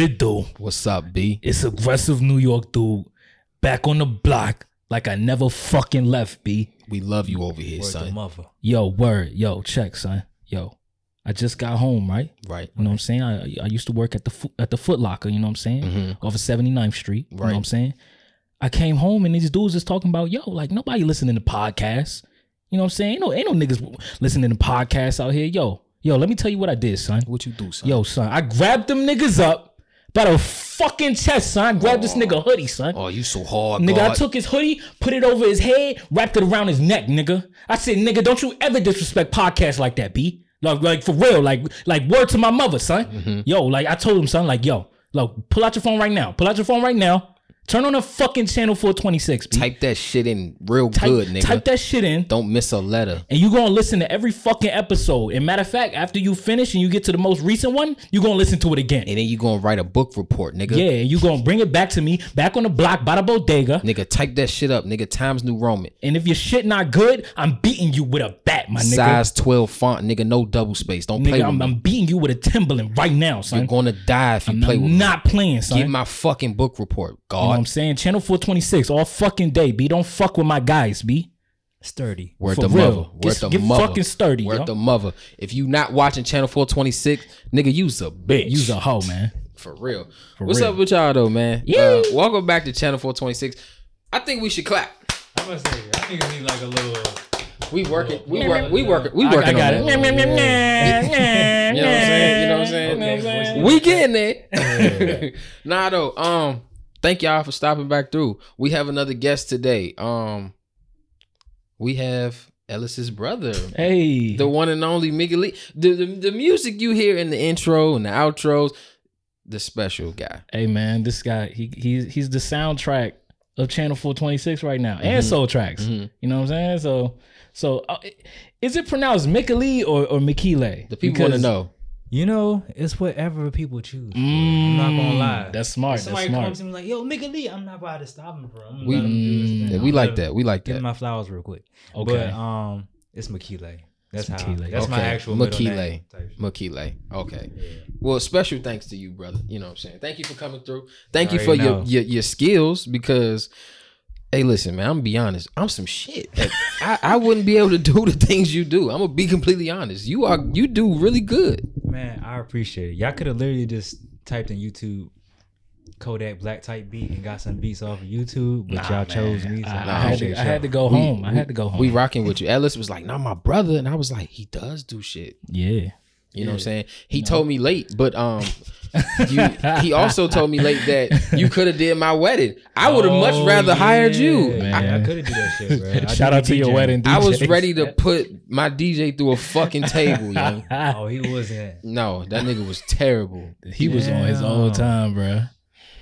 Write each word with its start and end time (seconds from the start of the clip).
Yo, 0.00 0.06
it 0.06 0.18
do? 0.18 0.44
What's 0.56 0.86
up, 0.86 1.12
B? 1.12 1.38
It's 1.42 1.62
aggressive 1.62 2.22
New 2.22 2.38
York 2.38 2.72
dude 2.72 3.04
back 3.60 3.86
on 3.86 3.98
the 3.98 4.06
block 4.06 4.66
like 4.88 5.06
I 5.06 5.14
never 5.14 5.50
fucking 5.50 6.06
left, 6.06 6.42
B. 6.42 6.70
We 6.88 7.00
love 7.00 7.28
you 7.28 7.42
over 7.42 7.60
here, 7.60 7.82
Word 7.82 7.86
son. 7.90 8.14
mother. 8.14 8.44
Yo, 8.62 8.86
word. 8.86 9.32
Yo, 9.32 9.60
check, 9.60 9.94
son. 9.96 10.22
Yo, 10.46 10.78
I 11.26 11.34
just 11.34 11.58
got 11.58 11.76
home, 11.76 12.10
right? 12.10 12.30
Right. 12.48 12.70
You 12.78 12.82
know 12.84 12.88
what 12.88 12.94
I'm 12.94 12.98
saying? 12.98 13.22
I, 13.22 13.56
I 13.62 13.66
used 13.66 13.88
to 13.88 13.92
work 13.92 14.14
at 14.14 14.24
the 14.24 14.30
Fo- 14.30 14.52
at 14.58 14.70
the 14.70 14.78
Foot 14.78 15.00
Locker, 15.00 15.28
you 15.28 15.38
know 15.38 15.44
what 15.48 15.50
I'm 15.50 15.56
saying? 15.56 15.82
Mhm. 15.82 16.16
Off 16.22 16.34
of 16.34 16.40
79th 16.40 16.94
Street. 16.94 17.26
Right. 17.30 17.38
You 17.38 17.44
know 17.44 17.44
what 17.52 17.56
I'm 17.58 17.64
saying? 17.64 17.94
I 18.58 18.70
came 18.70 18.96
home 18.96 19.26
and 19.26 19.34
these 19.34 19.50
dudes 19.50 19.74
is 19.74 19.84
talking 19.84 20.08
about, 20.08 20.30
yo, 20.30 20.48
like 20.48 20.70
nobody 20.70 21.04
listening 21.04 21.34
to 21.34 21.42
podcasts. 21.42 22.24
You 22.70 22.78
know 22.78 22.84
what 22.84 22.86
I'm 22.86 22.90
saying? 22.90 23.10
Ain't 23.12 23.20
no, 23.20 23.32
ain't 23.34 23.52
no 23.52 23.66
niggas 23.66 24.00
listening 24.22 24.48
to 24.48 24.56
podcasts 24.56 25.22
out 25.22 25.34
here. 25.34 25.44
Yo, 25.44 25.82
yo, 26.00 26.16
let 26.16 26.30
me 26.30 26.36
tell 26.36 26.50
you 26.50 26.56
what 26.56 26.70
I 26.70 26.74
did, 26.74 26.98
son. 26.98 27.20
What 27.26 27.44
you 27.44 27.52
do, 27.52 27.70
son? 27.70 27.86
Yo, 27.86 28.02
son, 28.02 28.28
I 28.28 28.40
grabbed 28.40 28.88
them 28.88 29.00
niggas 29.06 29.38
up 29.40 29.69
by 30.12 30.30
the 30.30 30.38
fucking 30.38 31.14
chest, 31.14 31.52
son. 31.52 31.76
I 31.76 31.78
grabbed 31.78 32.02
this 32.02 32.14
nigga 32.14 32.42
hoodie, 32.42 32.66
son. 32.66 32.94
Oh, 32.96 33.08
you 33.08 33.22
so 33.22 33.44
hard, 33.44 33.82
Nigga, 33.82 34.10
I 34.10 34.14
took 34.14 34.34
his 34.34 34.46
hoodie, 34.46 34.80
put 35.00 35.12
it 35.12 35.24
over 35.24 35.44
his 35.44 35.60
head, 35.60 36.02
wrapped 36.10 36.36
it 36.36 36.42
around 36.42 36.68
his 36.68 36.80
neck, 36.80 37.06
nigga. 37.06 37.48
I 37.68 37.76
said, 37.76 37.96
nigga, 37.98 38.22
don't 38.22 38.40
you 38.42 38.56
ever 38.60 38.80
disrespect 38.80 39.32
podcasts 39.32 39.78
like 39.78 39.96
that, 39.96 40.14
B. 40.14 40.44
Like, 40.62 40.82
like 40.82 41.02
for 41.02 41.12
real, 41.12 41.40
like, 41.40 41.62
like 41.86 42.06
word 42.08 42.28
to 42.30 42.38
my 42.38 42.50
mother, 42.50 42.78
son. 42.78 43.06
Mm-hmm. 43.06 43.40
Yo, 43.46 43.62
like 43.64 43.86
I 43.86 43.94
told 43.94 44.18
him, 44.18 44.26
son, 44.26 44.46
like, 44.46 44.64
yo, 44.64 44.88
look, 45.12 45.48
pull 45.48 45.64
out 45.64 45.74
your 45.74 45.82
phone 45.82 45.98
right 45.98 46.12
now. 46.12 46.32
Pull 46.32 46.48
out 46.48 46.56
your 46.56 46.64
phone 46.66 46.82
right 46.82 46.96
now. 46.96 47.29
Turn 47.70 47.84
on 47.84 47.92
the 47.92 48.02
fucking 48.02 48.46
channel 48.46 48.74
426, 48.74 49.46
B. 49.46 49.56
Type 49.56 49.78
that 49.78 49.96
shit 49.96 50.26
in 50.26 50.56
real 50.66 50.90
Type- 50.90 51.08
good, 51.08 51.28
nigga. 51.28 51.42
Type 51.42 51.64
that 51.66 51.78
shit 51.78 52.02
in. 52.02 52.24
Don't 52.24 52.52
miss 52.52 52.72
a 52.72 52.80
letter. 52.80 53.22
And 53.30 53.38
you 53.38 53.48
gonna 53.48 53.68
listen 53.70 54.00
to 54.00 54.10
every 54.10 54.32
fucking 54.32 54.70
episode. 54.70 55.34
And 55.34 55.46
matter 55.46 55.60
of 55.60 55.68
fact, 55.68 55.94
after 55.94 56.18
you 56.18 56.34
finish 56.34 56.74
and 56.74 56.82
you 56.82 56.88
get 56.88 57.04
to 57.04 57.12
the 57.12 57.18
most 57.18 57.42
recent 57.42 57.72
one, 57.72 57.96
you 58.10 58.20
gonna 58.20 58.34
listen 58.34 58.58
to 58.58 58.72
it 58.72 58.80
again. 58.80 59.04
And 59.06 59.16
then 59.18 59.24
you 59.24 59.38
gonna 59.38 59.60
write 59.60 59.78
a 59.78 59.84
book 59.84 60.14
report, 60.16 60.56
nigga. 60.56 60.76
Yeah, 60.76 60.90
and 60.90 61.08
you 61.08 61.20
gonna 61.20 61.44
bring 61.44 61.60
it 61.60 61.70
back 61.70 61.90
to 61.90 62.00
me, 62.00 62.18
back 62.34 62.56
on 62.56 62.64
the 62.64 62.68
block 62.68 63.04
by 63.04 63.14
the 63.14 63.22
bodega. 63.22 63.78
Nigga, 63.84 64.04
type 64.08 64.34
that 64.34 64.50
shit 64.50 64.72
up, 64.72 64.84
nigga. 64.84 65.08
Times 65.08 65.44
New 65.44 65.56
Roman. 65.56 65.92
And 66.02 66.16
if 66.16 66.26
your 66.26 66.34
shit 66.34 66.66
not 66.66 66.90
good, 66.90 67.24
I'm 67.36 67.60
beating 67.62 67.92
you 67.92 68.02
with 68.02 68.22
a 68.22 68.36
bat, 68.44 68.68
my 68.68 68.80
nigga. 68.80 68.96
Size 68.96 69.30
12 69.30 69.70
font, 69.70 70.04
nigga. 70.04 70.26
No 70.26 70.44
double 70.44 70.74
space. 70.74 71.06
Don't 71.06 71.22
play 71.22 71.38
with 71.38 71.42
I'm, 71.42 71.58
me. 71.58 71.64
I'm 71.66 71.74
beating 71.78 72.08
you 72.08 72.18
with 72.18 72.32
a 72.32 72.34
Timberland 72.34 72.98
right 72.98 73.12
now, 73.12 73.42
son. 73.42 73.60
You're 73.60 73.68
gonna 73.68 73.92
die 73.92 74.38
if 74.38 74.48
you 74.48 74.54
I'm 74.54 74.60
play 74.60 74.76
with 74.76 74.90
me. 74.90 74.98
not 74.98 75.24
playing, 75.24 75.62
son. 75.62 75.78
Get 75.78 75.88
my 75.88 76.04
fucking 76.04 76.54
book 76.54 76.80
report, 76.80 77.19
you 77.32 77.42
know 77.42 77.48
what 77.48 77.58
I'm 77.58 77.66
saying? 77.66 77.96
Channel 77.96 78.20
426 78.20 78.90
all 78.90 79.04
fucking 79.04 79.50
day, 79.50 79.72
B. 79.72 79.88
Don't 79.88 80.06
fuck 80.06 80.36
with 80.38 80.46
my 80.46 80.60
guys, 80.60 81.02
B. 81.02 81.30
Sturdy. 81.82 82.34
Word 82.38 82.56
For 82.56 82.62
the 82.62 82.68
real. 82.68 82.84
mother. 82.86 83.00
Word 83.00 83.20
Get- 83.22 83.34
the 83.40 83.48
get 83.48 83.62
mother. 83.62 83.86
fucking 83.86 84.02
sturdy, 84.04 84.44
Word 84.44 84.58
yo. 84.58 84.64
the 84.66 84.74
mother. 84.74 85.12
If 85.38 85.54
you 85.54 85.66
not 85.66 85.92
watching 85.92 86.24
Channel 86.24 86.48
426, 86.48 87.24
nigga, 87.54 87.72
you's 87.72 88.02
a 88.02 88.10
bitch. 88.10 88.50
Use 88.50 88.68
a 88.68 88.78
hoe, 88.78 89.00
man. 89.08 89.32
For 89.56 89.74
real. 89.74 90.06
What's 90.38 90.60
real. 90.60 90.70
up 90.70 90.76
with 90.76 90.90
y'all 90.90 91.12
though, 91.14 91.28
man? 91.30 91.62
Yeah. 91.66 91.80
Uh, 91.80 92.14
welcome 92.14 92.44
back 92.46 92.64
to 92.64 92.72
Channel 92.72 92.98
426. 92.98 93.56
I 94.12 94.18
think 94.20 94.42
we 94.42 94.50
should 94.50 94.66
clap. 94.66 94.90
I 95.36 95.46
must 95.46 95.66
say, 95.68 95.80
I 95.94 95.98
think 96.00 96.22
we 96.24 96.38
need 96.40 96.42
like 96.46 96.60
a 96.62 96.66
little. 96.66 97.02
We 97.72 97.84
working. 97.84 98.20
We 98.26 98.46
work. 98.48 98.70
We 98.72 98.82
working. 98.82 99.12
We 99.14 99.24
I, 99.26 99.34
working 99.34 99.54
I 99.54 99.58
got 99.58 99.74
on 99.74 99.88
it. 99.88 100.02
that. 100.36 101.50
You 101.76 101.82
know 101.82 102.58
what 102.58 102.60
I'm 102.60 102.66
saying? 102.66 102.90
You 102.90 102.96
know 103.06 103.12
what 103.12 103.20
I'm 103.20 103.22
saying? 103.24 103.58
Okay, 103.58 103.62
We 103.62 103.80
getting 103.80 104.16
it. 104.16 105.36
nah, 105.64 105.88
though. 105.88 106.16
Um, 106.16 106.62
thank 107.02 107.22
y'all 107.22 107.42
for 107.42 107.52
stopping 107.52 107.88
back 107.88 108.12
through. 108.12 108.38
We 108.58 108.70
have 108.70 108.88
another 108.88 109.14
guest 109.14 109.48
today. 109.48 109.94
Um, 109.98 110.54
we 111.78 111.94
have 111.96 112.50
Ellis's 112.68 113.10
brother, 113.10 113.54
Hey. 113.76 114.36
the 114.36 114.46
one 114.48 114.68
and 114.68 114.84
only 114.84 115.10
Lee. 115.10 115.54
The, 115.74 115.94
the 115.94 116.06
the 116.06 116.32
music 116.32 116.80
you 116.80 116.92
hear 116.92 117.16
in 117.16 117.30
the 117.30 117.38
intro 117.38 117.96
and 117.96 118.04
the 118.06 118.10
outros, 118.10 118.70
the 119.44 119.58
special 119.58 120.12
guy. 120.12 120.42
Hey 120.52 120.66
man, 120.66 121.02
this 121.02 121.22
guy, 121.22 121.46
he 121.46 121.72
he's 121.76 122.12
he's 122.14 122.30
the 122.30 122.38
soundtrack 122.38 123.12
of 123.58 123.68
Channel 123.68 123.96
426 123.96 124.62
right 124.62 124.80
now. 124.80 124.96
Mm-hmm. 124.96 125.04
And 125.04 125.24
SoleTracks. 125.24 126.10
You 126.20 126.28
know 126.28 126.36
what 126.36 126.42
I'm 126.42 126.48
saying? 126.48 126.78
So 126.78 127.18
so 127.52 127.84
uh, 127.88 127.98
is 128.62 128.76
it 128.76 128.88
pronounced 128.88 129.26
Mikali 129.26 129.82
or, 129.82 130.06
or 130.06 130.20
Mikile? 130.20 130.88
The 130.88 130.96
people 130.96 131.22
want 131.22 131.34
to 131.34 131.40
know. 131.40 131.70
You 132.12 132.26
know, 132.26 132.64
it's 132.74 132.98
whatever 132.98 133.50
people 133.52 133.80
choose. 133.80 134.12
Mm, 134.14 134.18
I'm 134.18 134.76
not 134.76 134.88
gonna 134.88 135.14
lie. 135.18 135.50
That's 135.52 135.68
smart. 135.68 136.00
If 136.00 136.04
That's 136.06 136.06
somebody 136.06 136.28
smart. 136.28 136.44
comes 136.46 136.58
to 136.58 136.64
me 136.64 136.72
like, 136.72 136.84
"Yo, 136.84 137.04
Mika 137.04 137.26
Lee," 137.28 137.48
I'm 137.48 137.64
not 137.64 137.76
about 137.76 138.00
to 138.00 138.06
stop 138.08 138.34
him, 138.36 138.48
bro. 138.48 138.62
I'm 138.66 138.78
gonna 138.78 138.86
We- 138.88 138.96
let 138.96 139.04
him 139.04 139.10
do 139.10 139.16
his 139.40 139.50
thing. 139.50 139.58
Yeah, 139.70 139.76
I'm 139.76 139.82
we 139.84 139.90
gonna 139.92 140.06
like 140.06 140.16
that. 140.16 140.34
We 140.34 140.42
like 140.42 140.64
Give 140.64 140.74
him 140.76 140.82
that. 140.82 140.88
my 140.88 140.92
flowers 140.94 141.30
real 141.30 141.42
quick. 141.42 141.62
Okay. 141.94 142.12
But 142.12 142.32
um, 142.34 142.88
it's 143.14 143.28
Makile. 143.28 143.78
That's 144.12 144.26
how. 144.26 144.38
Makile. 144.38 144.70
That's 144.72 144.88
my 144.88 145.00
actual 145.00 145.36
middle 145.36 145.56
Makile. 145.56 145.76
name. 145.76 146.00
type 146.10 146.30
shit. 146.30 146.38
Makile. 146.40 146.94
Okay. 147.12 147.52
Well, 148.00 148.18
special 148.18 148.58
thanks 148.60 148.86
to 148.86 148.96
you, 148.96 149.10
brother. 149.12 149.38
You 149.46 149.60
know 149.60 149.66
what 149.66 149.70
I'm 149.70 149.76
saying? 149.76 149.98
Thank 150.00 150.18
you 150.18 150.24
for 150.24 150.34
coming 150.34 150.62
through. 150.62 150.88
Thank 151.12 151.32
you 151.32 151.38
for 151.38 151.54
your, 151.54 151.82
your 151.84 152.02
your 152.02 152.22
skills 152.22 152.86
because 152.86 153.50
hey, 154.32 154.42
listen, 154.42 154.76
man, 154.76 154.86
I'm 154.86 154.92
gonna 154.96 155.02
be 155.02 155.18
honest. 155.18 155.48
I'm 155.56 155.68
some 155.68 155.86
shit. 155.86 156.36
Like, 156.36 156.50
I, 156.80 156.98
I 157.02 157.16
wouldn't 157.16 157.46
be 157.46 157.56
able 157.56 157.70
to 157.70 157.78
do 157.78 158.04
the 158.04 158.12
things 158.12 158.54
you 158.54 158.64
do. 158.64 158.90
I'm 158.90 158.98
gonna 158.98 159.08
be 159.08 159.26
completely 159.26 159.70
honest. 159.70 160.06
You 160.06 160.24
are 160.24 160.38
you 160.52 160.66
do 160.66 160.98
really 160.98 161.20
good. 161.20 161.70
Man, 161.84 162.22
I 162.24 162.38
appreciate 162.38 162.90
it. 162.90 162.94
Y'all 162.94 163.12
could 163.12 163.26
have 163.26 163.38
literally 163.38 163.66
just 163.66 163.96
typed 164.24 164.50
in 164.50 164.58
YouTube 164.58 165.10
Kodak 165.98 166.40
Black 166.40 166.62
type 166.62 166.88
beat 166.88 167.10
and 167.10 167.22
got 167.22 167.40
some 167.40 167.56
beats 167.56 167.82
off 167.82 168.00
of 168.00 168.06
YouTube, 168.06 168.68
but 168.68 168.88
y'all 168.88 169.04
chose 169.04 169.44
me. 169.44 169.62
So 169.62 169.68
I, 169.68 169.74
I, 169.74 170.00
had 170.00 170.18
to, 170.18 170.32
I 170.32 170.42
had 170.42 170.62
to 170.62 170.68
go 170.68 170.88
home. 170.88 171.24
I 171.24 171.32
had 171.32 171.48
to 171.48 171.54
go 171.54 171.68
home. 171.68 171.78
We 171.78 171.90
rocking 171.90 172.24
with 172.24 172.40
you. 172.40 172.48
Ellis 172.48 172.76
was 172.76 172.88
like, 172.88 173.04
"Not 173.04 173.20
my 173.20 173.34
brother," 173.34 173.76
and 173.76 173.88
I 173.88 173.94
was 173.94 174.10
like, 174.10 174.30
"He 174.30 174.46
does 174.46 174.82
do 174.82 175.02
shit." 175.02 175.38
yeah. 175.46 175.90
You 176.32 176.44
know 176.44 176.52
what 176.52 176.54
I'm 176.54 176.60
saying? 176.60 176.84
He 177.08 177.22
told 177.22 177.48
me 177.48 177.58
late, 177.58 177.92
but 177.96 178.14
um, 178.14 178.44
you, 179.28 179.48
he 179.80 179.92
also 179.92 180.26
told 180.28 180.50
me 180.50 180.60
late 180.60 180.80
that 180.86 181.32
you 181.38 181.48
could 181.48 181.66
have 181.66 181.78
did 181.78 181.96
my 181.96 182.12
wedding. 182.12 182.54
I 182.76 182.90
would 182.90 183.04
have 183.04 183.14
much 183.14 183.34
Oh, 183.34 183.46
rather 183.46 183.74
hired 183.74 184.16
you. 184.16 184.52
yeah. 184.54 184.76
I, 184.78 184.96
I, 184.96 185.04
could 185.04 185.16
have 185.18 185.26
did 185.26 185.34
that 185.34 185.54
shit, 185.58 185.80
bro. 186.06 186.06
Shout 186.14 186.32
out 186.34 186.44
to 186.44 186.56
your 186.56 186.68
DJing. 186.68 186.74
wedding. 186.74 187.02
I 187.06 187.18
was 187.18 187.46
ready 187.46 187.74
to 187.74 187.92
put 187.92 188.28
my 188.50 188.68
DJ 188.70 189.16
through 189.16 189.32
a 189.32 189.36
fucking 189.36 189.82
table, 189.84 190.32
yo. 190.32 190.62
Oh, 190.70 191.06
he 191.06 191.20
wasn't. 191.20 191.84
No, 191.84 192.24
that 192.26 192.44
nigga 192.44 192.66
was 192.66 192.80
terrible. 192.88 193.54
He 193.72 193.88
was 193.88 194.08
on 194.08 194.26
his 194.26 194.42
own 194.42 194.72
time, 194.72 195.14
bro. 195.14 195.42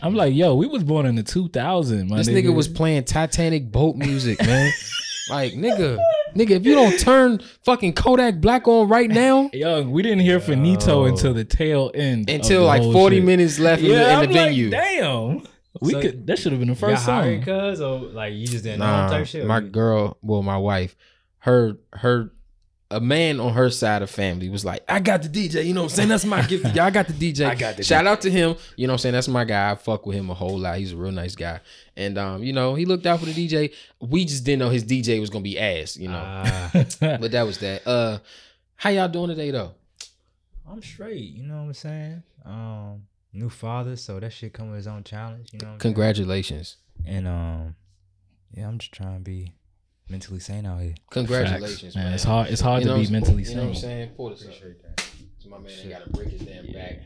I'm 0.00 0.14
like, 0.14 0.32
yo, 0.34 0.54
we 0.54 0.66
was 0.66 0.84
born 0.84 1.06
in 1.06 1.16
the 1.16 1.24
2000. 1.24 2.08
My 2.08 2.18
This 2.18 2.28
nigga 2.28 2.54
was 2.54 2.68
playing 2.68 3.04
Titanic 3.04 3.70
boat 3.72 3.96
music, 3.96 4.40
man. 4.46 4.72
like, 5.30 5.54
nigga, 5.54 5.98
nigga, 6.38 6.50
if 6.52 6.64
you 6.64 6.74
don't 6.74 6.98
turn 6.98 7.40
fucking 7.64 7.92
Kodak 7.94 8.40
Black 8.40 8.66
on 8.68 8.88
right 8.88 9.10
now, 9.10 9.50
Yo, 9.52 9.82
we 9.88 10.02
didn't 10.02 10.20
hear 10.20 10.40
Finito 10.40 11.04
until 11.04 11.34
the 11.34 11.44
tail 11.44 11.90
end. 11.94 12.30
until 12.30 12.64
like 12.64 12.82
40 12.82 13.16
shit. 13.16 13.24
minutes 13.24 13.58
left 13.58 13.82
in 13.82 13.88
the, 13.88 13.94
in 13.94 14.00
I'm 14.16 14.20
the 14.20 14.26
like, 14.26 14.34
venue. 14.34 14.70
damn. 14.70 15.46
We 15.80 15.92
So, 15.92 16.00
could. 16.00 16.26
That 16.26 16.38
should 16.38 16.52
have 16.52 16.60
been 16.60 16.68
the 16.70 16.74
first 16.74 17.04
song. 17.04 17.42
cuz 17.42 17.80
or 17.80 17.98
like 18.00 18.32
you 18.34 18.46
just 18.46 18.64
didn't 18.64 18.80
know 18.80 19.08
type 19.10 19.26
shit? 19.26 19.44
my 19.46 19.60
girl, 19.60 20.16
well, 20.22 20.42
my 20.42 20.56
wife, 20.56 20.96
her, 21.40 21.76
her, 21.92 22.30
a 22.90 23.00
man 23.00 23.38
on 23.38 23.52
her 23.52 23.68
side 23.68 24.00
of 24.00 24.08
family 24.08 24.48
was 24.48 24.64
like, 24.64 24.82
I 24.88 25.00
got 25.00 25.22
the 25.22 25.28
DJ. 25.28 25.66
You 25.66 25.74
know 25.74 25.82
what 25.82 25.92
I'm 25.92 25.96
saying? 25.96 26.08
That's 26.08 26.24
my 26.24 26.40
gift. 26.42 26.64
to 26.64 26.70
y'all. 26.70 26.86
I 26.86 26.90
got 26.90 27.06
the 27.06 27.12
DJ. 27.12 27.46
I 27.50 27.54
got 27.54 27.76
the 27.76 27.84
Shout 27.84 28.06
out 28.06 28.22
to 28.22 28.30
him. 28.30 28.56
You 28.76 28.86
know 28.86 28.92
what 28.92 28.94
I'm 28.94 28.98
saying? 28.98 29.12
That's 29.12 29.28
my 29.28 29.44
guy. 29.44 29.70
I 29.70 29.74
fuck 29.74 30.06
with 30.06 30.16
him 30.16 30.30
a 30.30 30.34
whole 30.34 30.58
lot. 30.58 30.78
He's 30.78 30.92
a 30.92 30.96
real 30.96 31.12
nice 31.12 31.34
guy. 31.34 31.60
And 31.96 32.16
um, 32.16 32.42
you 32.42 32.52
know, 32.52 32.74
he 32.74 32.86
looked 32.86 33.06
out 33.06 33.20
for 33.20 33.26
the 33.26 33.32
DJ. 33.32 33.74
We 34.00 34.24
just 34.24 34.44
didn't 34.44 34.60
know 34.60 34.70
his 34.70 34.84
DJ 34.84 35.20
was 35.20 35.28
gonna 35.28 35.42
be 35.42 35.58
ass, 35.58 35.96
you 35.96 36.08
know. 36.08 36.22
Ah, 36.24 36.70
but 37.00 37.30
that 37.32 37.42
was 37.42 37.58
that. 37.58 37.86
Uh 37.86 38.18
how 38.76 38.90
y'all 38.90 39.08
doing 39.08 39.28
today 39.28 39.50
though? 39.50 39.72
I'm 40.70 40.80
straight. 40.82 41.30
You 41.32 41.42
know 41.42 41.56
what 41.56 41.62
I'm 41.62 41.74
saying? 41.74 42.22
Um, 42.44 43.02
new 43.32 43.50
father, 43.50 43.96
so 43.96 44.20
that 44.20 44.32
shit 44.32 44.52
come 44.52 44.68
with 44.68 44.76
his 44.76 44.86
own 44.86 45.02
challenge. 45.04 45.48
You 45.52 45.58
know. 45.60 45.68
What 45.68 45.72
I'm? 45.74 45.78
Congratulations. 45.80 46.76
And 47.04 47.26
um, 47.26 47.74
yeah, 48.54 48.68
I'm 48.68 48.78
just 48.78 48.92
trying 48.92 49.16
to 49.16 49.20
be 49.20 49.52
mentally 50.08 50.40
sane 50.40 50.66
out 50.66 50.80
here. 50.80 50.94
Congratulations, 51.10 51.80
Facts, 51.80 51.94
man. 51.96 52.04
man. 52.06 52.14
It's 52.14 52.24
hard. 52.24 52.48
It's 52.50 52.60
hard 52.60 52.82
You 52.82 52.88
to 52.88 52.92
what 52.94 52.98
be 53.00 53.04
I'm- 53.04 53.12
mentally 53.12 53.42
You 53.44 53.54
know 53.54 53.60
what 53.62 53.68
I'm 53.68 53.74
sane. 53.74 53.82
saying? 53.82 54.08
Pull 54.16 54.30
this 54.30 54.44
up. 54.46 54.52
So 55.38 55.48
my 55.50 55.58
man 55.58 55.70
ain't 55.80 55.90
gotta 55.90 56.10
break 56.10 56.28
his 56.28 56.40
damn 56.42 56.72
back. 56.72 57.00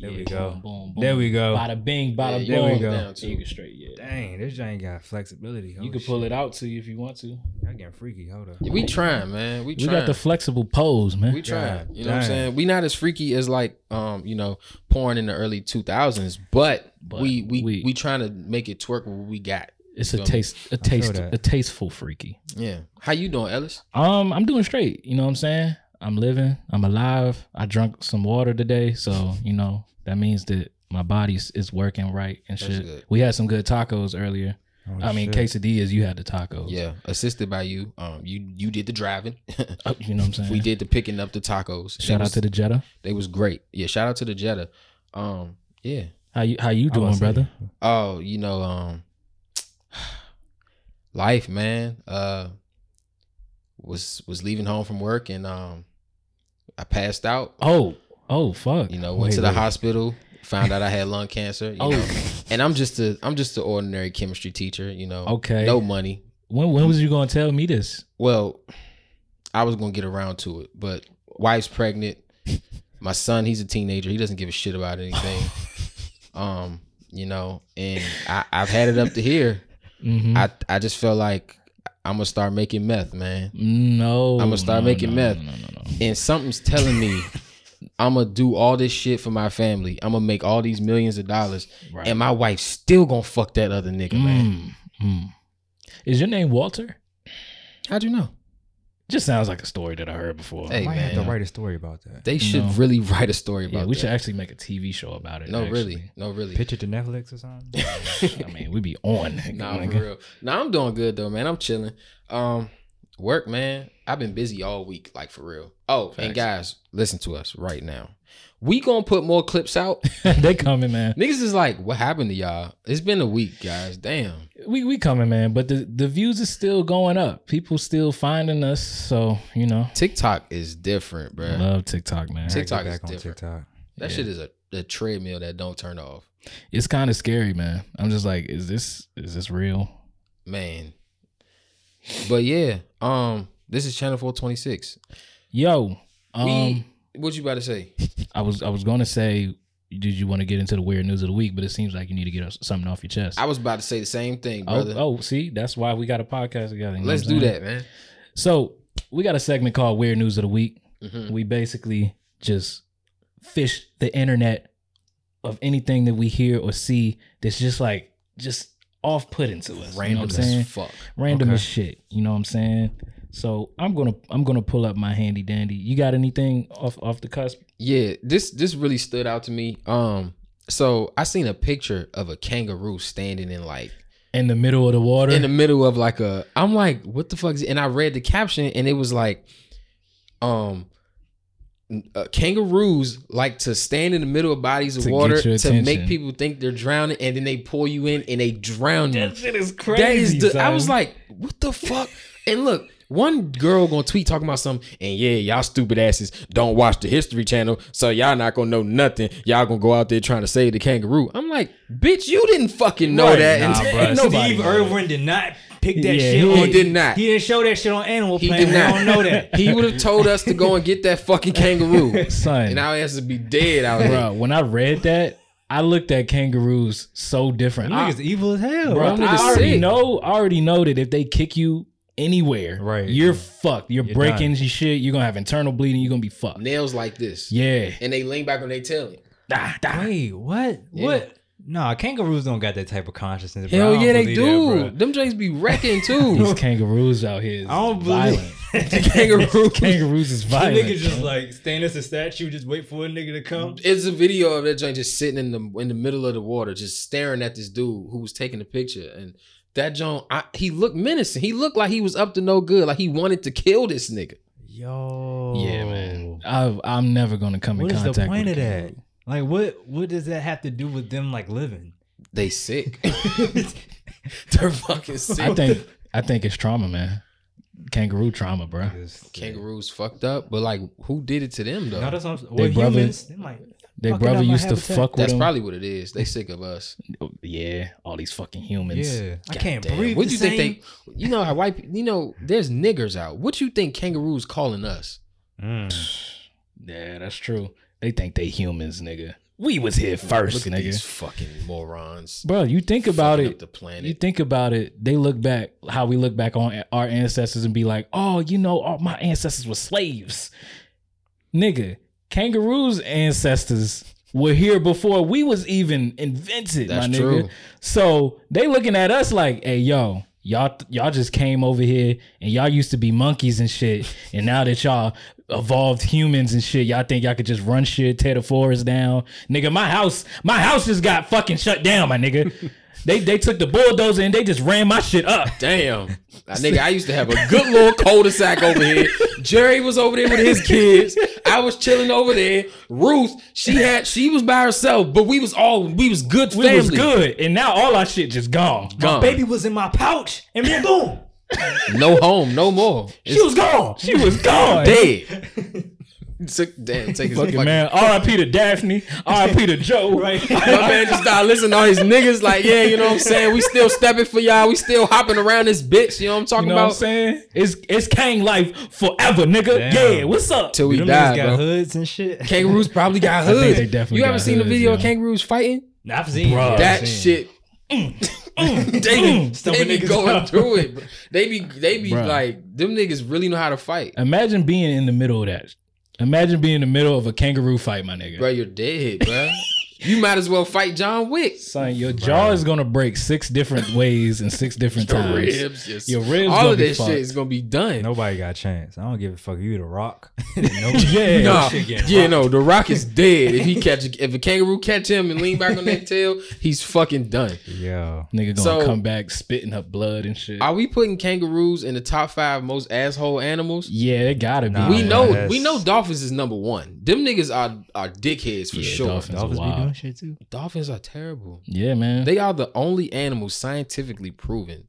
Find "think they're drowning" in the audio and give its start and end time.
196.30-197.18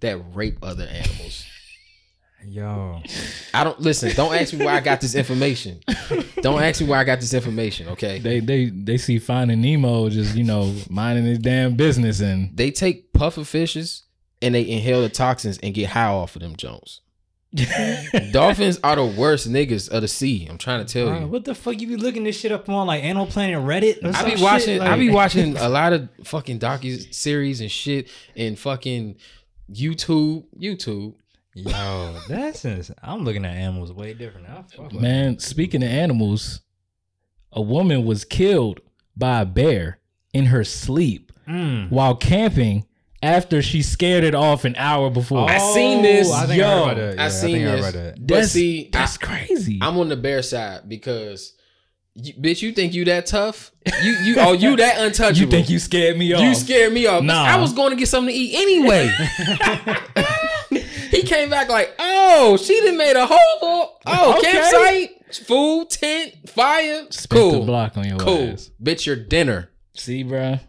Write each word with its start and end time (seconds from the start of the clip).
that 0.00 0.18
rape 0.34 0.58
other 0.62 0.84
animals. 0.84 1.44
Yo, 2.44 3.00
I 3.54 3.62
don't 3.62 3.80
listen. 3.80 4.12
Don't 4.16 4.34
ask 4.34 4.52
me 4.52 4.64
where 4.64 4.74
I 4.74 4.80
got 4.80 5.00
this 5.00 5.14
information. 5.14 5.80
Don't 6.40 6.60
ask 6.60 6.80
me 6.80 6.88
where 6.88 6.98
I 6.98 7.04
got 7.04 7.20
this 7.20 7.34
information. 7.34 7.86
Okay. 7.90 8.18
they 8.18 8.40
they 8.40 8.64
they 8.64 8.96
see 8.96 9.20
Finding 9.20 9.60
Nemo 9.60 10.08
just 10.08 10.34
you 10.34 10.42
know 10.42 10.74
minding 10.90 11.24
his 11.24 11.38
damn 11.38 11.76
business 11.76 12.18
and 12.18 12.56
They 12.56 12.72
take 12.72 13.12
puffer 13.12 13.44
fishes 13.44 14.02
and 14.40 14.56
they 14.56 14.68
inhale 14.68 15.02
the 15.02 15.08
toxins 15.08 15.58
and 15.58 15.72
get 15.72 15.90
high 15.90 16.08
off 16.08 16.34
of 16.34 16.42
them 16.42 16.56
Jones. 16.56 17.00
Dolphins 18.32 18.80
are 18.82 18.96
the 18.96 19.04
worst 19.04 19.48
niggas 19.50 19.90
of 19.90 20.00
the 20.02 20.08
sea. 20.08 20.46
I'm 20.48 20.58
trying 20.58 20.84
to 20.86 20.90
tell 20.92 21.08
Bruh, 21.08 21.20
you. 21.20 21.26
what 21.26 21.44
the 21.44 21.54
fuck 21.54 21.80
you 21.80 21.86
be 21.86 21.96
looking 21.96 22.24
this 22.24 22.38
shit 22.38 22.50
up 22.52 22.68
on 22.68 22.86
like 22.86 23.04
Animal 23.04 23.26
Planet 23.26 23.58
Reddit? 23.58 24.04
I 24.04 24.12
some 24.12 24.24
be 24.24 24.30
shit? 24.32 24.40
watching. 24.40 24.80
I 24.80 24.88
Like- 24.90 24.98
be 24.98 25.10
watching 25.10 25.56
a 25.58 25.68
lot 25.68 25.92
of 25.92 26.08
fucking 26.24 26.58
docu 26.60 27.12
series 27.14 27.60
and 27.60 27.70
shit 27.70 28.08
and 28.36 28.58
fucking 28.58 29.16
YouTube. 29.70 30.44
YouTube. 30.58 31.14
Yo, 31.54 32.16
that's 32.28 32.64
ins- 32.64 32.90
I'm 33.02 33.24
looking 33.24 33.44
at 33.44 33.54
animals 33.54 33.92
way 33.92 34.14
different. 34.14 34.48
I 34.48 34.62
fuck 34.62 34.90
with 34.92 35.02
man. 35.02 35.38
Speaking 35.38 35.82
of 35.82 35.90
animals, 35.90 36.60
a 37.52 37.60
woman 37.60 38.06
was 38.06 38.24
killed 38.24 38.80
by 39.14 39.42
a 39.42 39.46
bear 39.46 39.98
in 40.32 40.46
her 40.46 40.64
sleep 40.64 41.30
Mm. 41.46 41.90
while 41.90 42.14
camping 42.14 42.86
after 43.22 43.62
she 43.62 43.82
scared 43.82 44.24
it 44.24 44.34
off 44.34 44.64
an 44.64 44.74
hour 44.76 45.08
before. 45.10 45.48
I 45.48 45.58
seen 45.58 46.02
this. 46.02 46.28
Oh, 46.30 46.34
I 46.34 46.46
think 46.46 46.62
I 46.62 46.66
Yo, 46.66 46.84
heard 46.86 46.92
about 46.92 46.96
that. 46.96 47.18
I 47.20 47.22
Yeah, 47.24 47.28
seen 47.28 47.52
think 47.54 47.68
I 47.68 47.70
this. 47.76 47.84
read 47.84 47.94
that. 47.94 48.26
But 48.26 48.34
that's 48.34 48.50
see, 48.52 48.88
that's 48.92 49.18
I- 49.22 49.26
crazy. 49.26 49.78
I'm 49.80 49.96
on 49.98 50.08
the 50.08 50.16
bear 50.16 50.42
side 50.42 50.88
because, 50.88 51.54
you, 52.14 52.34
bitch, 52.34 52.62
you 52.62 52.72
think 52.72 52.92
you 52.94 53.04
that 53.06 53.26
tough? 53.26 53.70
You 54.02 54.12
you 54.24 54.36
oh 54.38 54.52
you 54.52 54.76
that 54.76 54.98
untouchable? 55.06 55.38
you 55.40 55.46
think 55.46 55.70
you 55.70 55.78
scared 55.78 56.18
me 56.18 56.32
off? 56.34 56.42
You 56.42 56.54
scared 56.54 56.92
me 56.92 57.06
off. 57.06 57.22
Nah. 57.22 57.44
I 57.44 57.56
was 57.60 57.72
going 57.72 57.90
to 57.90 57.96
get 57.96 58.08
something 58.08 58.34
to 58.34 58.38
eat 58.38 58.54
anyway. 58.54 59.10
he 61.10 61.22
came 61.22 61.50
back 61.50 61.68
like, 61.68 61.94
oh, 61.98 62.56
she 62.56 62.80
done 62.80 62.96
made 62.96 63.16
a 63.16 63.26
whole 63.26 63.38
little, 63.60 64.00
oh, 64.06 64.38
Okay. 64.38 64.52
campsite, 64.52 65.36
food, 65.46 65.90
tent, 65.90 66.48
fire. 66.50 67.06
Spent 67.10 67.30
cool. 67.40 67.60
the 67.60 67.66
block 67.66 67.96
on 67.96 68.06
your 68.08 68.18
cool. 68.18 68.50
ass. 68.52 68.70
Bitch, 68.82 69.06
your 69.06 69.16
dinner. 69.16 69.70
See, 69.94 70.24
bruh. 70.24 70.60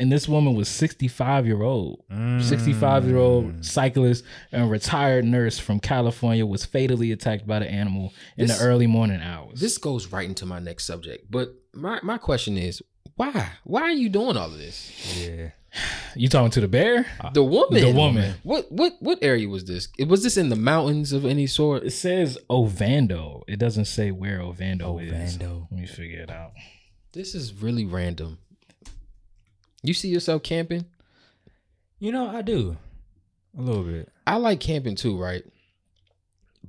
And 0.00 0.12
this 0.12 0.28
woman 0.28 0.54
was 0.54 0.68
65 0.68 1.46
year 1.46 1.62
old. 1.62 2.04
Mm. 2.10 2.42
65 2.42 3.06
year 3.06 3.16
old 3.16 3.64
cyclist 3.64 4.24
and 4.52 4.70
retired 4.70 5.24
nurse 5.24 5.58
from 5.58 5.80
California 5.80 6.46
was 6.46 6.64
fatally 6.64 7.10
attacked 7.12 7.46
by 7.46 7.58
the 7.58 7.68
animal 7.70 8.12
in 8.36 8.46
This- 8.46 8.58
the 8.58 8.64
early 8.64 8.86
morning 8.86 9.20
hours. 9.20 9.58
This 9.60 9.76
goes 9.78 10.06
right 10.12 10.28
into 10.28 10.46
my 10.46 10.60
next 10.60 10.84
subject. 10.84 11.30
But 11.30 11.54
my, 11.74 11.98
my 12.02 12.16
question 12.18 12.56
is, 12.56 12.80
why? 13.16 13.50
Why 13.64 13.82
are 13.82 13.90
you 13.90 14.08
doing 14.08 14.36
all 14.36 14.46
of 14.52 14.58
this? 14.58 15.18
Yeah. 15.18 15.50
you 16.14 16.28
talking 16.28 16.52
to 16.52 16.60
the 16.60 16.68
bear? 16.68 17.04
The 17.34 17.42
woman. 17.42 17.80
The 17.82 17.92
woman. 17.92 18.34
What 18.44 18.70
what 18.70 18.94
what 19.00 19.18
area 19.20 19.48
was 19.48 19.64
this? 19.64 19.88
Was 20.06 20.22
this 20.22 20.36
in 20.36 20.48
the 20.48 20.56
mountains 20.56 21.12
of 21.12 21.24
any 21.26 21.46
sort? 21.48 21.82
It 21.82 21.90
says 21.90 22.38
Ovando. 22.48 23.42
It 23.48 23.58
doesn't 23.58 23.84
say 23.86 24.10
where 24.12 24.40
Ovando, 24.40 24.98
is. 24.98 25.12
Ovando. 25.12 25.66
Let 25.70 25.80
me 25.80 25.86
figure 25.86 26.20
it 26.22 26.30
out. 26.30 26.52
This 27.12 27.34
is 27.34 27.52
really 27.54 27.84
random. 27.84 28.38
You 29.82 29.94
see 29.94 30.08
yourself 30.08 30.42
camping? 30.42 30.84
You 31.98 32.12
know, 32.12 32.28
I 32.28 32.42
do. 32.42 32.76
A 33.56 33.60
little 33.60 33.82
bit. 33.82 34.08
I 34.26 34.36
like 34.36 34.60
camping 34.60 34.96
too, 34.96 35.18
right? 35.20 35.44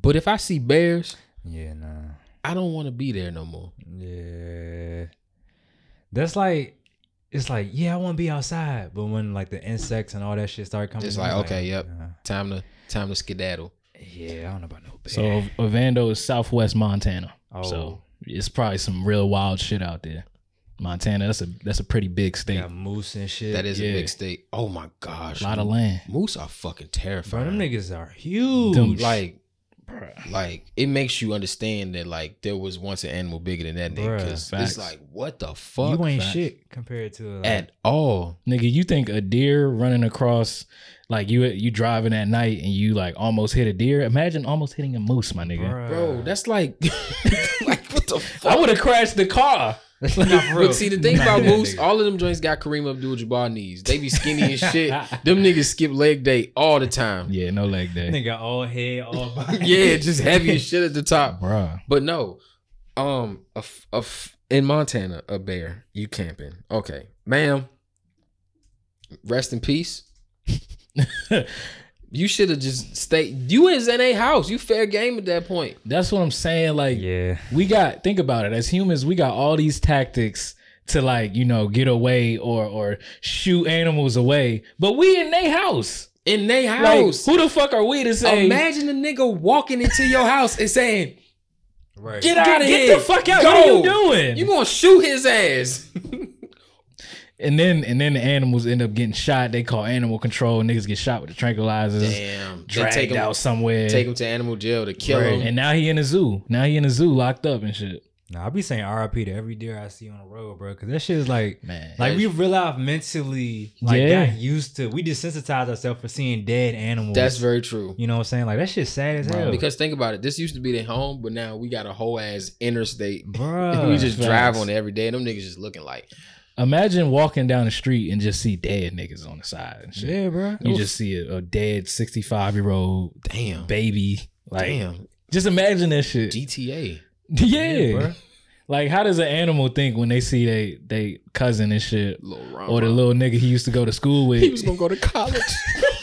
But 0.02 0.16
if 0.16 0.28
I 0.28 0.38
see 0.38 0.60
bears, 0.60 1.16
Yeah, 1.44 1.74
nah. 1.74 2.12
I 2.44 2.54
don't 2.54 2.74
want 2.74 2.88
to 2.88 2.92
be 2.92 3.12
there 3.12 3.32
no 3.32 3.46
more. 3.46 3.72
Yeah. 3.86 5.06
That's 6.12 6.36
like 6.36 6.78
it's 7.32 7.50
like, 7.50 7.70
yeah, 7.72 7.94
I 7.94 7.98
want 7.98 8.16
to 8.16 8.18
be 8.18 8.30
outside, 8.30 8.92
but 8.94 9.06
when 9.06 9.34
like 9.34 9.50
the 9.50 9.64
insects 9.64 10.16
and 10.16 10.24
all 10.24 10.36
that 10.36 10.50
shit 10.50 10.66
start 10.66 10.90
coming, 10.90 11.06
It's 11.06 11.16
in, 11.16 11.22
like, 11.22 11.34
okay, 11.46 11.66
yep. 11.66 11.88
nah. 11.88 12.08
Time 12.24 12.50
to 12.50 12.64
time 12.88 13.10
to 13.10 13.16
skedaddle. 13.16 13.72
Yeah, 14.00 14.48
I 14.50 14.52
don't 14.52 14.62
know 14.62 14.66
about 14.66 14.84
no 14.84 15.00
bear. 15.04 15.14
So 15.14 15.64
Ovando 15.64 16.10
is 16.10 16.24
southwest 16.24 16.76
Montana. 16.76 17.34
Oh. 17.52 17.64
So 17.64 18.02
it's 18.26 18.50
probably 18.50 18.78
some 18.78 19.06
real 19.06 19.30
wild 19.30 19.60
shit 19.60 19.82
out 19.84 20.02
there. 20.04 20.26
Montana, 20.80 21.26
that's 21.28 21.42
a 21.42 21.48
that's 21.64 21.80
a 21.80 21.84
pretty 21.84 22.08
big 22.08 22.38
state. 22.38 22.60
got 22.62 22.72
moose 22.72 23.16
and 23.16 23.30
shit. 23.30 23.54
That 23.54 23.66
is 23.66 23.80
Yeah. 23.80 23.90
a 23.90 23.94
big 23.94 24.10
state. 24.10 24.48
Oh 24.54 24.70
my 24.70 24.90
gosh. 25.00 25.42
A 25.42 25.44
lot 25.44 25.60
of 25.60 25.68
land. 25.68 26.02
Moose 26.08 26.38
are 26.38 26.48
fucking 26.48 26.88
Bro, 26.94 27.02
terrifying. 27.04 27.46
them 27.46 27.60
niggas 27.60 27.96
are 27.96 28.10
huge. 28.10 28.76
Them- 28.76 28.96
like 28.98 29.38
like 30.30 30.72
it 30.78 30.86
makes 30.86 31.20
you 31.20 31.34
understand 31.34 31.96
that 31.96 32.06
like 32.06 32.42
there 32.44 32.56
was 32.56 32.78
once 32.78 33.04
an 33.04 33.10
animal 33.10 33.40
bigger 33.40 33.64
than 33.64 33.76
that 33.76 33.96
nigga 33.96 34.18
because 34.20 34.52
it's 34.54 34.78
like 34.78 35.00
what 35.12 35.40
the 35.40 35.56
fuck 35.56 35.98
you 35.98 36.06
ain't 36.06 36.22
facts. 36.22 36.34
shit 36.34 36.70
compared 36.70 37.12
to 37.14 37.24
like, 37.40 37.46
at 37.48 37.72
all 37.84 38.38
Nigga, 38.48 38.72
you 38.72 38.84
think 38.84 39.10
a 39.10 39.20
deer 39.20 39.68
running 39.68 40.04
across 40.04 40.66
like 41.10 41.28
you 41.30 41.44
you 41.46 41.72
driving 41.72 42.14
at 42.14 42.28
night 42.28 42.60
and 42.60 42.68
you 42.72 42.94
like 42.94 43.16
almost 43.18 43.56
hit 43.56 43.66
a 43.66 43.74
deer? 43.74 44.02
Imagine 44.02 44.46
almost 44.46 44.74
hitting 44.76 44.96
a 44.96 45.00
moose, 45.00 45.34
my 45.34 45.44
nigga. 45.44 45.68
Bruh. 45.72 45.88
bro 45.90 46.22
that's 46.22 46.46
like 46.46 46.78
like 47.66 47.79
what 47.79 47.79
the 48.10 48.20
fuck 48.20 48.52
I 48.52 48.56
would 48.60 48.70
have 48.70 48.80
crashed 48.80 49.16
the 49.16 49.26
car. 49.26 49.78
Nah. 50.02 50.54
Look, 50.56 50.72
see 50.74 50.88
the 50.88 50.98
thing 50.98 51.18
Nah, 51.18 51.24
about 51.24 51.44
Moose, 51.44 51.78
all 51.78 52.00
of 52.00 52.06
them 52.06 52.18
joints 52.18 52.40
got 52.40 52.62
Kareem 52.62 52.90
Abdul-Jabbar 52.90 53.52
knees. 53.52 53.84
They 53.84 53.98
be 53.98 54.08
skinny 54.08 54.54
as 54.54 54.60
shit. 54.62 54.92
Them 55.26 55.44
niggas 55.44 55.66
skip 55.66 55.92
leg 55.92 56.24
day 56.24 56.54
all 56.56 56.80
the 56.80 56.88
time. 56.88 57.28
Yeah, 57.30 57.50
no 57.52 57.66
leg 57.66 57.94
day. 57.94 58.10
nigga 58.10 58.40
all 58.40 58.64
head, 58.66 59.02
all 59.04 59.30
body. 59.36 59.58
Yeah, 59.66 59.98
just 59.98 60.22
heavy 60.22 60.56
as 60.56 60.62
shit 60.64 60.84
at 60.84 60.94
the 60.94 61.04
top. 61.04 61.42
Bruh. 61.42 61.82
But 61.90 62.04
no, 62.04 62.40
um, 62.96 63.42
a, 63.58 63.60
f- 63.60 63.88
a 63.92 63.98
f- 63.98 64.38
in 64.50 64.64
Montana, 64.64 65.22
a 65.28 65.38
bear, 65.38 65.84
you 65.92 66.08
camping. 66.08 66.54
Okay, 66.72 67.10
ma'am. 67.26 67.68
Rest 69.26 69.52
in 69.52 69.60
peace. 69.60 70.04
you 72.12 72.28
should 72.28 72.50
have 72.50 72.60
just 72.60 72.96
stayed. 72.96 73.52
You 73.52 73.68
is 73.68 73.88
in 73.88 74.02
a 74.02 74.14
house. 74.14 74.50
You 74.50 74.58
fair 74.58 74.86
game 74.86 75.18
at 75.18 75.26
that 75.26 75.48
point. 75.48 75.78
That's 75.86 76.12
what 76.12 76.22
I'm 76.22 76.32
saying. 76.32 76.76
Like 76.76 77.00
yeah. 77.00 77.38
we 77.54 77.66
got 77.66 78.04
think 78.04 78.20
about 78.20 78.46
it. 78.46 78.54
As 78.54 78.68
humans, 78.68 79.06
we 79.06 79.16
got 79.16 79.34
all 79.34 79.56
these 79.56 79.80
tactics 79.80 80.56
to 80.88 81.02
like, 81.02 81.36
you 81.36 81.46
know, 81.46 81.68
get 81.68 81.88
away 81.88 82.38
or 82.38 82.66
or 82.66 82.98
shoot 83.22 83.68
animals 83.68 84.16
away. 84.16 84.64
But 84.80 84.94
we 84.94 85.20
in 85.20 85.32
their 85.32 85.52
house. 85.52 86.08
In 86.26 86.48
they 86.48 86.68
Like, 86.68 87.06
house. 87.06 87.26
who 87.26 87.38
the 87.38 87.50
fuck 87.50 87.74
are 87.74 87.84
we 87.84 88.04
to 88.04 88.14
say 88.14 88.46
Imagine 88.46 88.90
a 88.90 88.94
nigga 88.94 89.36
walking 89.36 89.82
into 89.82 90.06
your 90.06 90.28
house 90.28 90.60
and 90.60 90.70
saying, 90.70 91.18
Right. 91.98 92.22
"Get 92.22 92.36
get, 92.36 92.48
out 92.48 92.62
of 92.62 92.68
here! 92.68 92.88
get 92.88 92.98
the 92.98 93.04
fuck 93.04 93.30
out? 93.30 93.42
Go. 93.42 93.50
What 93.50 93.68
are 93.68 93.78
you 93.78 93.84
doing? 93.84 94.38
You 94.38 94.46
gonna 94.46 94.66
shoot 94.66 95.00
his 95.02 95.26
ass?" 95.26 95.90
And 97.42 97.58
then 97.58 97.84
and 97.86 98.00
then 98.02 98.14
the 98.14 98.20
animals 98.22 98.68
end 98.68 98.82
up 98.82 98.94
getting 98.94 99.14
shot. 99.14 99.52
They 99.52 99.64
call 99.64 99.86
animal 99.86 100.20
control. 100.20 100.62
Niggas 100.62 100.86
get 100.88 100.98
shot 100.98 101.22
with 101.22 101.30
the 101.30 101.36
tranquilizers. 101.36 102.10
Damn. 102.12 102.66
Dragged 102.66 102.94
take 102.94 103.12
him, 103.12 103.18
out 103.18 103.36
somewhere. 103.36 103.88
take 103.90 104.08
him 104.08 104.14
to 104.16 104.26
animal 104.26 104.56
jail 104.58 104.86
to 104.86 104.94
kill 104.94 105.22
Right. 105.22 105.34
him. 105.40 105.48
and 105.48 105.56
now 105.56 105.72
he 105.74 105.88
in 105.90 105.98
a 105.98 106.04
zoo. 106.04 106.44
Now 106.50 106.66
he 106.66 106.76
in 106.76 106.84
a 106.86 106.90
zoo 106.90 107.14
locked 107.14 107.46
up 107.46 107.64
and 107.64 107.74
shit. 107.76 108.04
Nah, 108.32 108.46
I 108.46 108.50
be 108.50 108.62
saying 108.62 108.86
RIP 108.86 109.26
to 109.26 109.32
every 109.32 109.56
deer 109.56 109.80
I 109.80 109.88
see 109.88 110.08
on 110.08 110.20
the 110.20 110.26
road, 110.26 110.60
bro. 110.60 110.76
Cause 110.76 110.88
that 110.90 111.00
shit 111.00 111.18
is 111.18 111.28
like, 111.28 111.64
Man. 111.64 111.96
like 111.98 112.16
we 112.16 112.28
realize 112.28 112.78
mentally, 112.78 113.74
like 113.82 114.00
Yeah. 114.02 114.28
got 114.28 114.38
used 114.38 114.76
to. 114.76 114.88
We 114.88 115.02
desensitize 115.02 115.68
ourselves 115.68 116.00
for 116.02 116.08
seeing 116.10 116.46
dead 116.46 116.76
animals. 116.76 117.16
That's 117.16 117.38
very 117.38 117.62
true. 117.62 117.96
you 117.98 118.06
know 118.06 118.14
what 118.14 118.20
I'm 118.20 118.24
saying. 118.26 118.46
Like 118.46 118.60
that 118.60 118.70
shit 118.70 118.88
sad 118.88 119.16
as 119.16 119.28
hell. 119.28 119.50
Because 119.50 119.78
think 119.78 119.94
about 119.94 120.14
it, 120.14 120.22
this 120.22 120.38
used 120.38 120.54
to 120.54 120.62
be 120.62 120.72
their 120.72 120.84
home, 120.84 121.22
but 121.24 121.32
now 121.32 121.56
we 121.56 121.70
got 121.70 121.88
a 121.88 121.94
whole 121.94 122.20
ass 122.20 122.52
interstate. 122.60 123.26
Bruh, 123.32 123.90
we 123.90 123.98
just 123.98 124.18
facts. 124.18 124.28
drive 124.28 124.58
on 124.58 124.70
it 124.70 124.74
every 124.74 124.92
day, 124.92 125.08
and 125.08 125.16
them 125.16 125.26
niggas 125.26 125.42
just 125.42 125.58
looking 125.58 125.82
like 125.84 126.08
Imagine 126.60 127.10
walking 127.10 127.48
down 127.48 127.64
the 127.64 127.72
street 127.72 128.12
and 128.12 128.20
just 128.20 128.42
see 128.42 128.58
dead 128.58 128.94
niggas 128.94 129.28
on 129.28 129.38
the 129.38 129.46
side 129.46 129.80
and 129.84 129.96
shit. 129.96 130.10
yeah, 130.10 130.28
bro. 130.28 130.58
You 130.60 130.76
just 130.76 130.96
see 130.96 131.16
a, 131.16 131.38
a 131.38 131.42
dead 131.42 131.88
65 131.88 132.56
year 132.56 132.70
old 132.70 133.22
damn, 133.24 133.66
baby. 133.66 134.30
Like, 134.50 134.66
damn, 134.66 135.08
just 135.32 135.48
imagine 135.48 135.90
that 135.92 136.04
shit. 136.04 136.32
GTA. 136.32 137.00
yeah. 137.30 137.70
bruh. 137.72 138.16
like, 138.68 138.90
how 138.90 139.04
does 139.04 139.20
an 139.20 139.28
animal 139.28 139.70
think 139.70 139.96
when 139.96 140.10
they 140.10 140.20
see 140.20 140.46
they 140.46 140.78
they 140.86 141.20
cousin 141.34 141.72
and 141.72 141.82
shit? 141.82 142.20
Or 142.24 142.82
the 142.82 142.90
little 142.90 143.14
nigga 143.14 143.40
he 143.40 143.48
used 143.48 143.66
to 143.66 143.72
go 143.72 143.86
to 143.86 143.94
school 143.94 144.28
with. 144.28 144.42
he 144.42 144.50
was 144.50 144.62
gonna 144.62 144.78
go 144.78 144.90
to 144.90 144.98
college. 144.98 145.42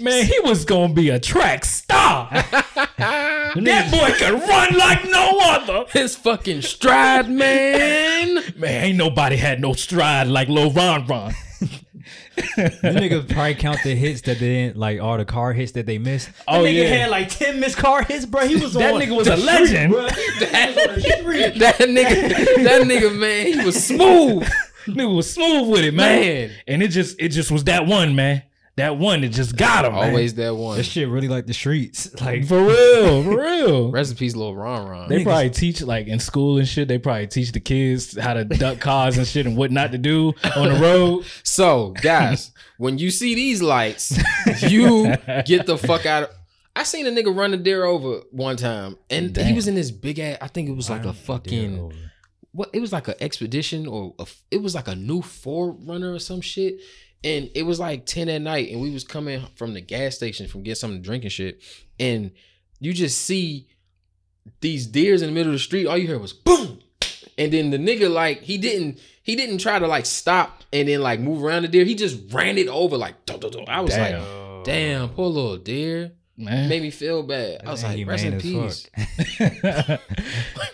Man, 0.00 0.24
he 0.26 0.38
was 0.40 0.64
gonna 0.64 0.92
be 0.92 1.10
a 1.10 1.18
track 1.18 1.64
star. 1.64 2.28
that 2.32 3.88
boy 3.90 4.14
can 4.18 4.34
run 4.40 4.78
like 4.78 5.04
no 5.10 5.38
other. 5.42 5.84
His 5.90 6.14
fucking 6.16 6.62
stride, 6.62 7.28
man. 7.28 8.42
Man, 8.56 8.84
ain't 8.84 8.98
nobody 8.98 9.36
had 9.36 9.60
no 9.60 9.72
stride 9.72 10.28
like 10.28 10.48
Lil 10.48 10.70
Ron 10.72 11.06
Ron. 11.06 11.34
Them 12.56 12.70
niggas 12.96 13.28
probably 13.28 13.54
count 13.56 13.80
the 13.82 13.94
hits 13.96 14.20
that 14.22 14.38
they 14.38 14.48
didn't 14.48 14.76
like 14.76 15.00
all 15.00 15.16
the 15.16 15.24
car 15.24 15.52
hits 15.52 15.72
that 15.72 15.86
they 15.86 15.98
missed. 15.98 16.30
Oh, 16.46 16.62
that 16.62 16.68
nigga 16.68 16.82
yeah. 16.82 16.88
had 16.96 17.10
like 17.10 17.28
ten 17.28 17.58
missed 17.58 17.76
car 17.76 18.02
hits, 18.04 18.24
bro. 18.26 18.46
He 18.46 18.56
was 18.56 18.74
That 18.74 18.94
on 18.94 19.00
nigga 19.00 19.16
was 19.16 19.26
a 19.26 19.32
street, 19.36 19.46
legend. 19.46 19.92
bruh. 19.94 20.12
He 20.14 20.30
was 20.30 20.88
on 20.88 20.94
the 20.94 21.00
street. 21.00 21.58
that 21.58 21.76
nigga, 21.78 22.64
that 22.64 22.82
nigga, 22.82 23.16
man, 23.18 23.46
he 23.46 23.64
was 23.64 23.84
smooth, 23.84 24.48
Nigga 24.86 25.14
was 25.14 25.30
smooth 25.32 25.68
with 25.68 25.84
it, 25.84 25.92
man. 25.94 26.20
man. 26.48 26.50
And 26.68 26.82
it 26.82 26.88
just 26.88 27.20
it 27.20 27.30
just 27.30 27.50
was 27.50 27.64
that 27.64 27.86
one, 27.86 28.14
man. 28.14 28.42
That 28.78 28.96
one 28.96 29.22
that 29.22 29.30
just 29.30 29.56
got 29.56 29.84
him. 29.84 29.92
man. 29.94 30.10
Always 30.10 30.34
that 30.34 30.54
one. 30.54 30.76
That 30.76 30.84
shit 30.84 31.08
really 31.08 31.26
like 31.28 31.46
the 31.46 31.52
streets. 31.54 32.08
Like 32.20 32.46
For 32.46 32.62
real, 32.64 33.22
for 33.24 33.36
real. 33.42 33.90
Recipes, 33.90 34.36
little 34.36 34.52
peace, 34.54 34.56
Lil 34.56 34.56
Ron 34.56 34.88
Ron. 34.88 35.08
They 35.08 35.24
probably 35.24 35.50
teach 35.50 35.82
like 35.82 36.06
in 36.06 36.20
school 36.20 36.58
and 36.58 36.66
shit. 36.66 36.86
They 36.88 36.98
probably 36.98 37.26
teach 37.26 37.52
the 37.52 37.60
kids 37.60 38.18
how 38.18 38.34
to 38.34 38.44
duck 38.44 38.78
cars 38.80 39.18
and 39.18 39.26
shit 39.26 39.46
and 39.46 39.56
what 39.56 39.70
not 39.70 39.92
to 39.92 39.98
do 39.98 40.32
on 40.56 40.72
the 40.72 40.78
road. 40.80 41.24
So, 41.42 41.90
guys, 42.02 42.52
when 42.76 42.98
you 42.98 43.10
see 43.10 43.34
these 43.34 43.62
lights, 43.62 44.16
you 44.62 45.16
get 45.44 45.66
the 45.66 45.76
fuck 45.76 46.06
out 46.06 46.24
of. 46.24 46.30
I 46.76 46.84
seen 46.84 47.06
a 47.06 47.10
nigga 47.10 47.36
run 47.36 47.52
a 47.54 47.56
deer 47.56 47.84
over 47.84 48.20
one 48.30 48.56
time, 48.56 48.96
and 49.10 49.36
he 49.36 49.52
was 49.52 49.66
in 49.66 49.74
this 49.74 49.90
big 49.90 50.20
ass. 50.20 50.38
I 50.40 50.46
think 50.46 50.68
it 50.68 50.76
was 50.76 50.88
like 50.88 51.04
a 51.04 51.12
fucking 51.12 51.92
what? 52.52 52.70
It 52.72 52.80
was 52.80 52.92
like 52.92 53.08
an 53.08 53.14
expedition 53.20 53.86
or 53.86 54.14
a, 54.18 54.26
it 54.50 54.62
was 54.62 54.74
like 54.74 54.88
a 54.88 54.94
new 54.94 55.20
4Runner 55.20 56.14
or 56.14 56.18
some 56.18 56.40
shit. 56.40 56.80
And 57.24 57.50
it 57.54 57.64
was 57.64 57.80
like 57.80 58.06
ten 58.06 58.28
at 58.28 58.42
night, 58.42 58.70
and 58.70 58.80
we 58.80 58.90
was 58.90 59.02
coming 59.04 59.44
from 59.56 59.74
the 59.74 59.80
gas 59.80 60.14
station 60.14 60.46
from 60.46 60.62
getting 60.62 60.76
something 60.76 61.02
to 61.02 61.04
drink 61.04 61.24
and 61.24 61.32
shit, 61.32 61.60
and 61.98 62.30
you 62.78 62.92
just 62.92 63.22
see 63.22 63.66
these 64.60 64.86
deers 64.86 65.20
in 65.22 65.28
the 65.28 65.34
middle 65.34 65.50
of 65.52 65.54
the 65.54 65.62
street. 65.62 65.86
All 65.86 65.98
you 65.98 66.06
heard 66.06 66.20
was 66.20 66.32
boom, 66.32 66.78
and 67.36 67.52
then 67.52 67.70
the 67.70 67.78
nigga 67.78 68.08
like 68.10 68.42
he 68.42 68.56
didn't 68.56 69.00
he 69.22 69.34
didn't 69.36 69.58
try 69.58 69.78
to 69.78 69.86
like 69.86 70.06
stop 70.06 70.62
and 70.72 70.88
then 70.88 71.00
like 71.02 71.20
move 71.20 71.42
around 71.42 71.62
the 71.62 71.68
deer. 71.68 71.84
He 71.84 71.94
just 71.94 72.32
ran 72.32 72.56
it 72.56 72.68
over 72.68 72.96
like. 72.96 73.26
Dun, 73.26 73.40
dun, 73.40 73.50
dun. 73.50 73.64
I 73.68 73.80
was 73.80 73.94
Damn. 73.94 74.22
like, 74.22 74.64
damn, 74.64 75.08
poor 75.10 75.26
little 75.28 75.56
deer. 75.56 76.12
Man. 76.40 76.68
Made 76.68 76.82
me 76.82 76.90
feel 76.90 77.24
bad. 77.24 77.62
I 77.66 77.70
was 77.72 77.82
like, 77.82 78.06
rest 78.06 78.24
in 78.24 78.38
peace. 78.38 78.86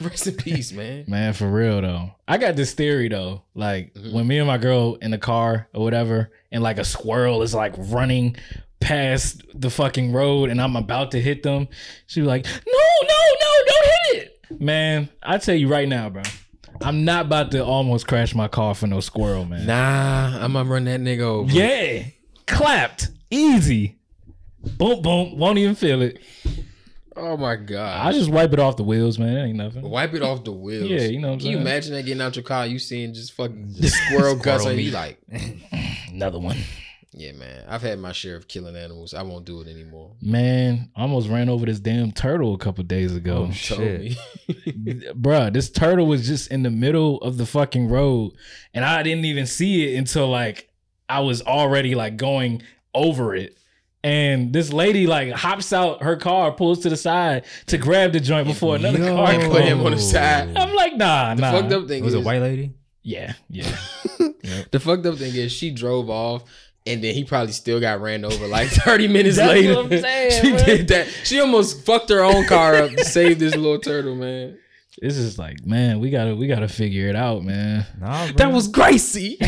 rest 0.01 0.27
in 0.27 0.35
peace, 0.37 0.73
man. 0.73 1.05
Man, 1.09 1.33
for 1.33 1.51
real 1.51 1.81
though. 1.81 2.13
I 2.29 2.37
got 2.39 2.55
this 2.57 2.75
theory 2.75 3.09
though. 3.09 3.43
Like 3.55 3.95
Mhm. 3.95 4.13
when 4.13 4.27
me 4.27 4.39
and 4.39 4.47
my 4.47 4.59
girl 4.59 4.97
in 4.97 5.11
the 5.11 5.19
car 5.19 5.69
or 5.73 5.83
whatever, 5.83 6.31
and 6.53 6.63
like 6.63 6.79
a 6.79 6.85
squirrel 6.85 7.43
is 7.43 7.55
like 7.55 7.75
running 7.79 8.37
past 8.81 9.43
the 9.55 9.71
fucking 9.71 10.13
road 10.13 10.51
and 10.51 10.61
I'm 10.61 10.77
about 10.77 11.13
to 11.13 11.21
hit 11.21 11.43
them, 11.43 11.69
she 12.07 12.21
be 12.21 12.27
like, 12.27 12.45
No, 12.45 12.53
no, 13.03 13.09
no, 13.41 13.65
don't 13.67 13.87
hit 14.13 14.23
it. 14.51 14.61
Man, 14.61 15.09
I 15.23 15.39
tell 15.39 15.55
you 15.55 15.69
right 15.69 15.89
now, 15.89 16.11
bro. 16.11 16.23
I'm 16.83 17.05
not 17.07 17.27
about 17.27 17.53
to 17.53 17.65
almost 17.65 18.07
crash 18.07 18.35
my 18.35 18.49
car 18.49 18.75
for 18.75 18.87
no 18.87 19.01
squirrel, 19.01 19.45
man. 19.47 19.65
Nah, 19.67 20.45
I'm 20.45 20.53
gonna 20.53 20.69
run 20.69 20.85
that 20.85 21.01
nigga 21.01 21.21
over. 21.21 21.51
Yeah. 21.51 22.03
Clapped. 22.47 23.09
Easy. 23.31 23.97
Boom, 24.79 25.03
boom. 25.03 25.39
Won't 25.39 25.59
even 25.59 25.75
feel 25.75 26.03
it. 26.03 26.19
Oh 27.17 27.37
my 27.37 27.55
god! 27.55 28.05
I 28.05 28.11
just 28.13 28.29
wipe 28.29 28.53
it 28.53 28.59
off 28.59 28.77
the 28.77 28.83
wheels, 28.83 29.21
man. 29.21 29.37
It 29.37 29.45
ain't 29.47 29.57
nothing. 29.57 29.89
Wipe 29.89 30.15
it 30.15 30.23
off 30.23 30.43
the 30.43 30.51
wheels. 30.51 30.91
Yeah, 30.91 31.03
you 31.03 31.21
know 31.21 31.29
what 31.29 31.35
I'm 31.35 31.39
Can 31.39 31.47
you 31.49 31.55
saying? 31.55 31.67
imagine 31.67 31.93
that 31.95 32.03
getting 32.05 32.21
out 32.21 32.35
your 32.35 32.43
car, 32.43 32.67
you 32.67 32.81
seeing 32.81 33.15
just 33.15 33.33
fucking 33.35 33.73
squirrel 33.83 34.35
guts 34.35 34.67
on 34.67 34.77
you? 34.79 34.91
Like, 34.91 35.21
Another 36.11 36.41
one. 36.41 36.57
yeah, 37.13 37.31
man. 37.31 37.65
I've 37.69 37.83
had 37.83 38.01
my 38.01 38.11
share 38.11 38.35
of 38.35 38.49
killing 38.49 38.75
animals. 38.75 39.15
I 39.15 39.23
won't 39.23 39.45
do 39.45 39.61
it 39.61 39.69
anymore. 39.69 40.11
Man, 40.21 40.91
I 40.97 41.03
almost 41.03 41.29
ran 41.29 41.49
over 41.49 41.65
this 41.67 41.79
damn 41.79 42.11
turtle 42.11 42.53
a 42.53 42.59
couple 42.59 42.83
days 42.83 43.15
ago. 43.15 43.47
Oh, 43.49 43.53
Shit. 43.53 44.01
me. 44.01 44.17
Bruh, 45.15 45.53
this 45.53 45.71
turtle 45.71 46.07
was 46.07 46.27
just 46.27 46.51
in 46.51 46.65
the 46.65 46.71
middle 46.71 47.19
of 47.19 47.37
the 47.37 47.47
fucking 47.47 47.89
road. 47.89 48.33
And 48.75 48.85
I 48.85 49.05
didn't 49.05 49.25
even 49.27 49.47
see 49.47 49.95
it 49.95 49.99
until 49.99 50.29
like 50.29 50.69
I 51.09 51.21
was 51.21 51.43
already 51.43 51.95
like 51.95 52.17
going 52.17 52.63
over 52.93 53.37
it. 53.37 53.57
And 54.05 54.53
this 54.53 54.71
lady 54.73 55.07
like 55.07 55.33
hops 55.33 55.73
out 55.73 56.03
her 56.03 56.15
car, 56.17 56.53
pulls 56.53 56.81
to 56.81 56.91
the 56.91 56.97
side 56.97 57.45
to 57.67 57.79
grab 57.79 58.13
the 58.13 58.21
joint 58.21 58.47
before 58.47 58.77
another 58.77 58.99
Yo. 58.99 59.17
car 59.17 59.33
Put 59.49 59.63
him 59.65 59.81
on 59.81 59.93
the 59.93 59.99
side. 59.99 60.55
I'm 60.57 60.75
like, 60.75 60.95
nah, 60.97 61.35
The 61.35 61.41
nah. 61.41 61.53
fucked 61.53 61.73
up 61.73 61.89
thing 61.89 62.05
Was 62.05 62.13
is 62.15 62.21
a 62.21 62.23
white 62.23 62.43
lady? 62.43 62.75
Yeah, 63.03 63.33
yeah. 63.49 63.75
the 64.71 64.79
fucked 64.79 65.07
up 65.07 65.17
thing 65.17 65.35
is 65.35 65.53
she 65.53 65.71
drove 65.71 66.11
off 66.11 66.45
and 66.87 67.03
then 67.03 67.15
he 67.15 67.25
probably 67.25 67.53
still 67.53 67.81
got 67.81 68.03
ran 68.03 68.27
over 68.27 68.47
like 68.47 68.69
30 68.71 69.09
minutes 69.09 69.37
That's 69.39 69.49
later. 69.53 69.75
what 69.75 69.93
I'm 69.93 70.01
saying, 70.01 70.31
she 70.43 70.51
bro. 70.51 70.65
did 70.65 70.89
that. 70.89 71.07
She 71.25 71.41
almost 71.41 71.85
fucked 71.87 72.11
her 72.11 72.23
own 72.23 72.47
car 72.47 72.75
up 72.75 72.91
to 72.91 73.05
save 73.07 73.39
this 73.39 73.57
little 73.57 73.79
turtle, 73.79 74.15
man. 74.17 74.59
It's 75.01 75.17
just 75.17 75.39
like, 75.39 75.65
man, 75.67 75.99
we 75.99 76.11
gotta 76.11 76.37
we 76.37 76.47
gotta 76.47 76.69
figure 76.69 77.09
it 77.09 77.17
out, 77.17 77.43
man. 77.43 77.87
Nah. 77.99 78.27
That 78.37 78.53
was 78.53 78.69
Gracie. 78.69 79.39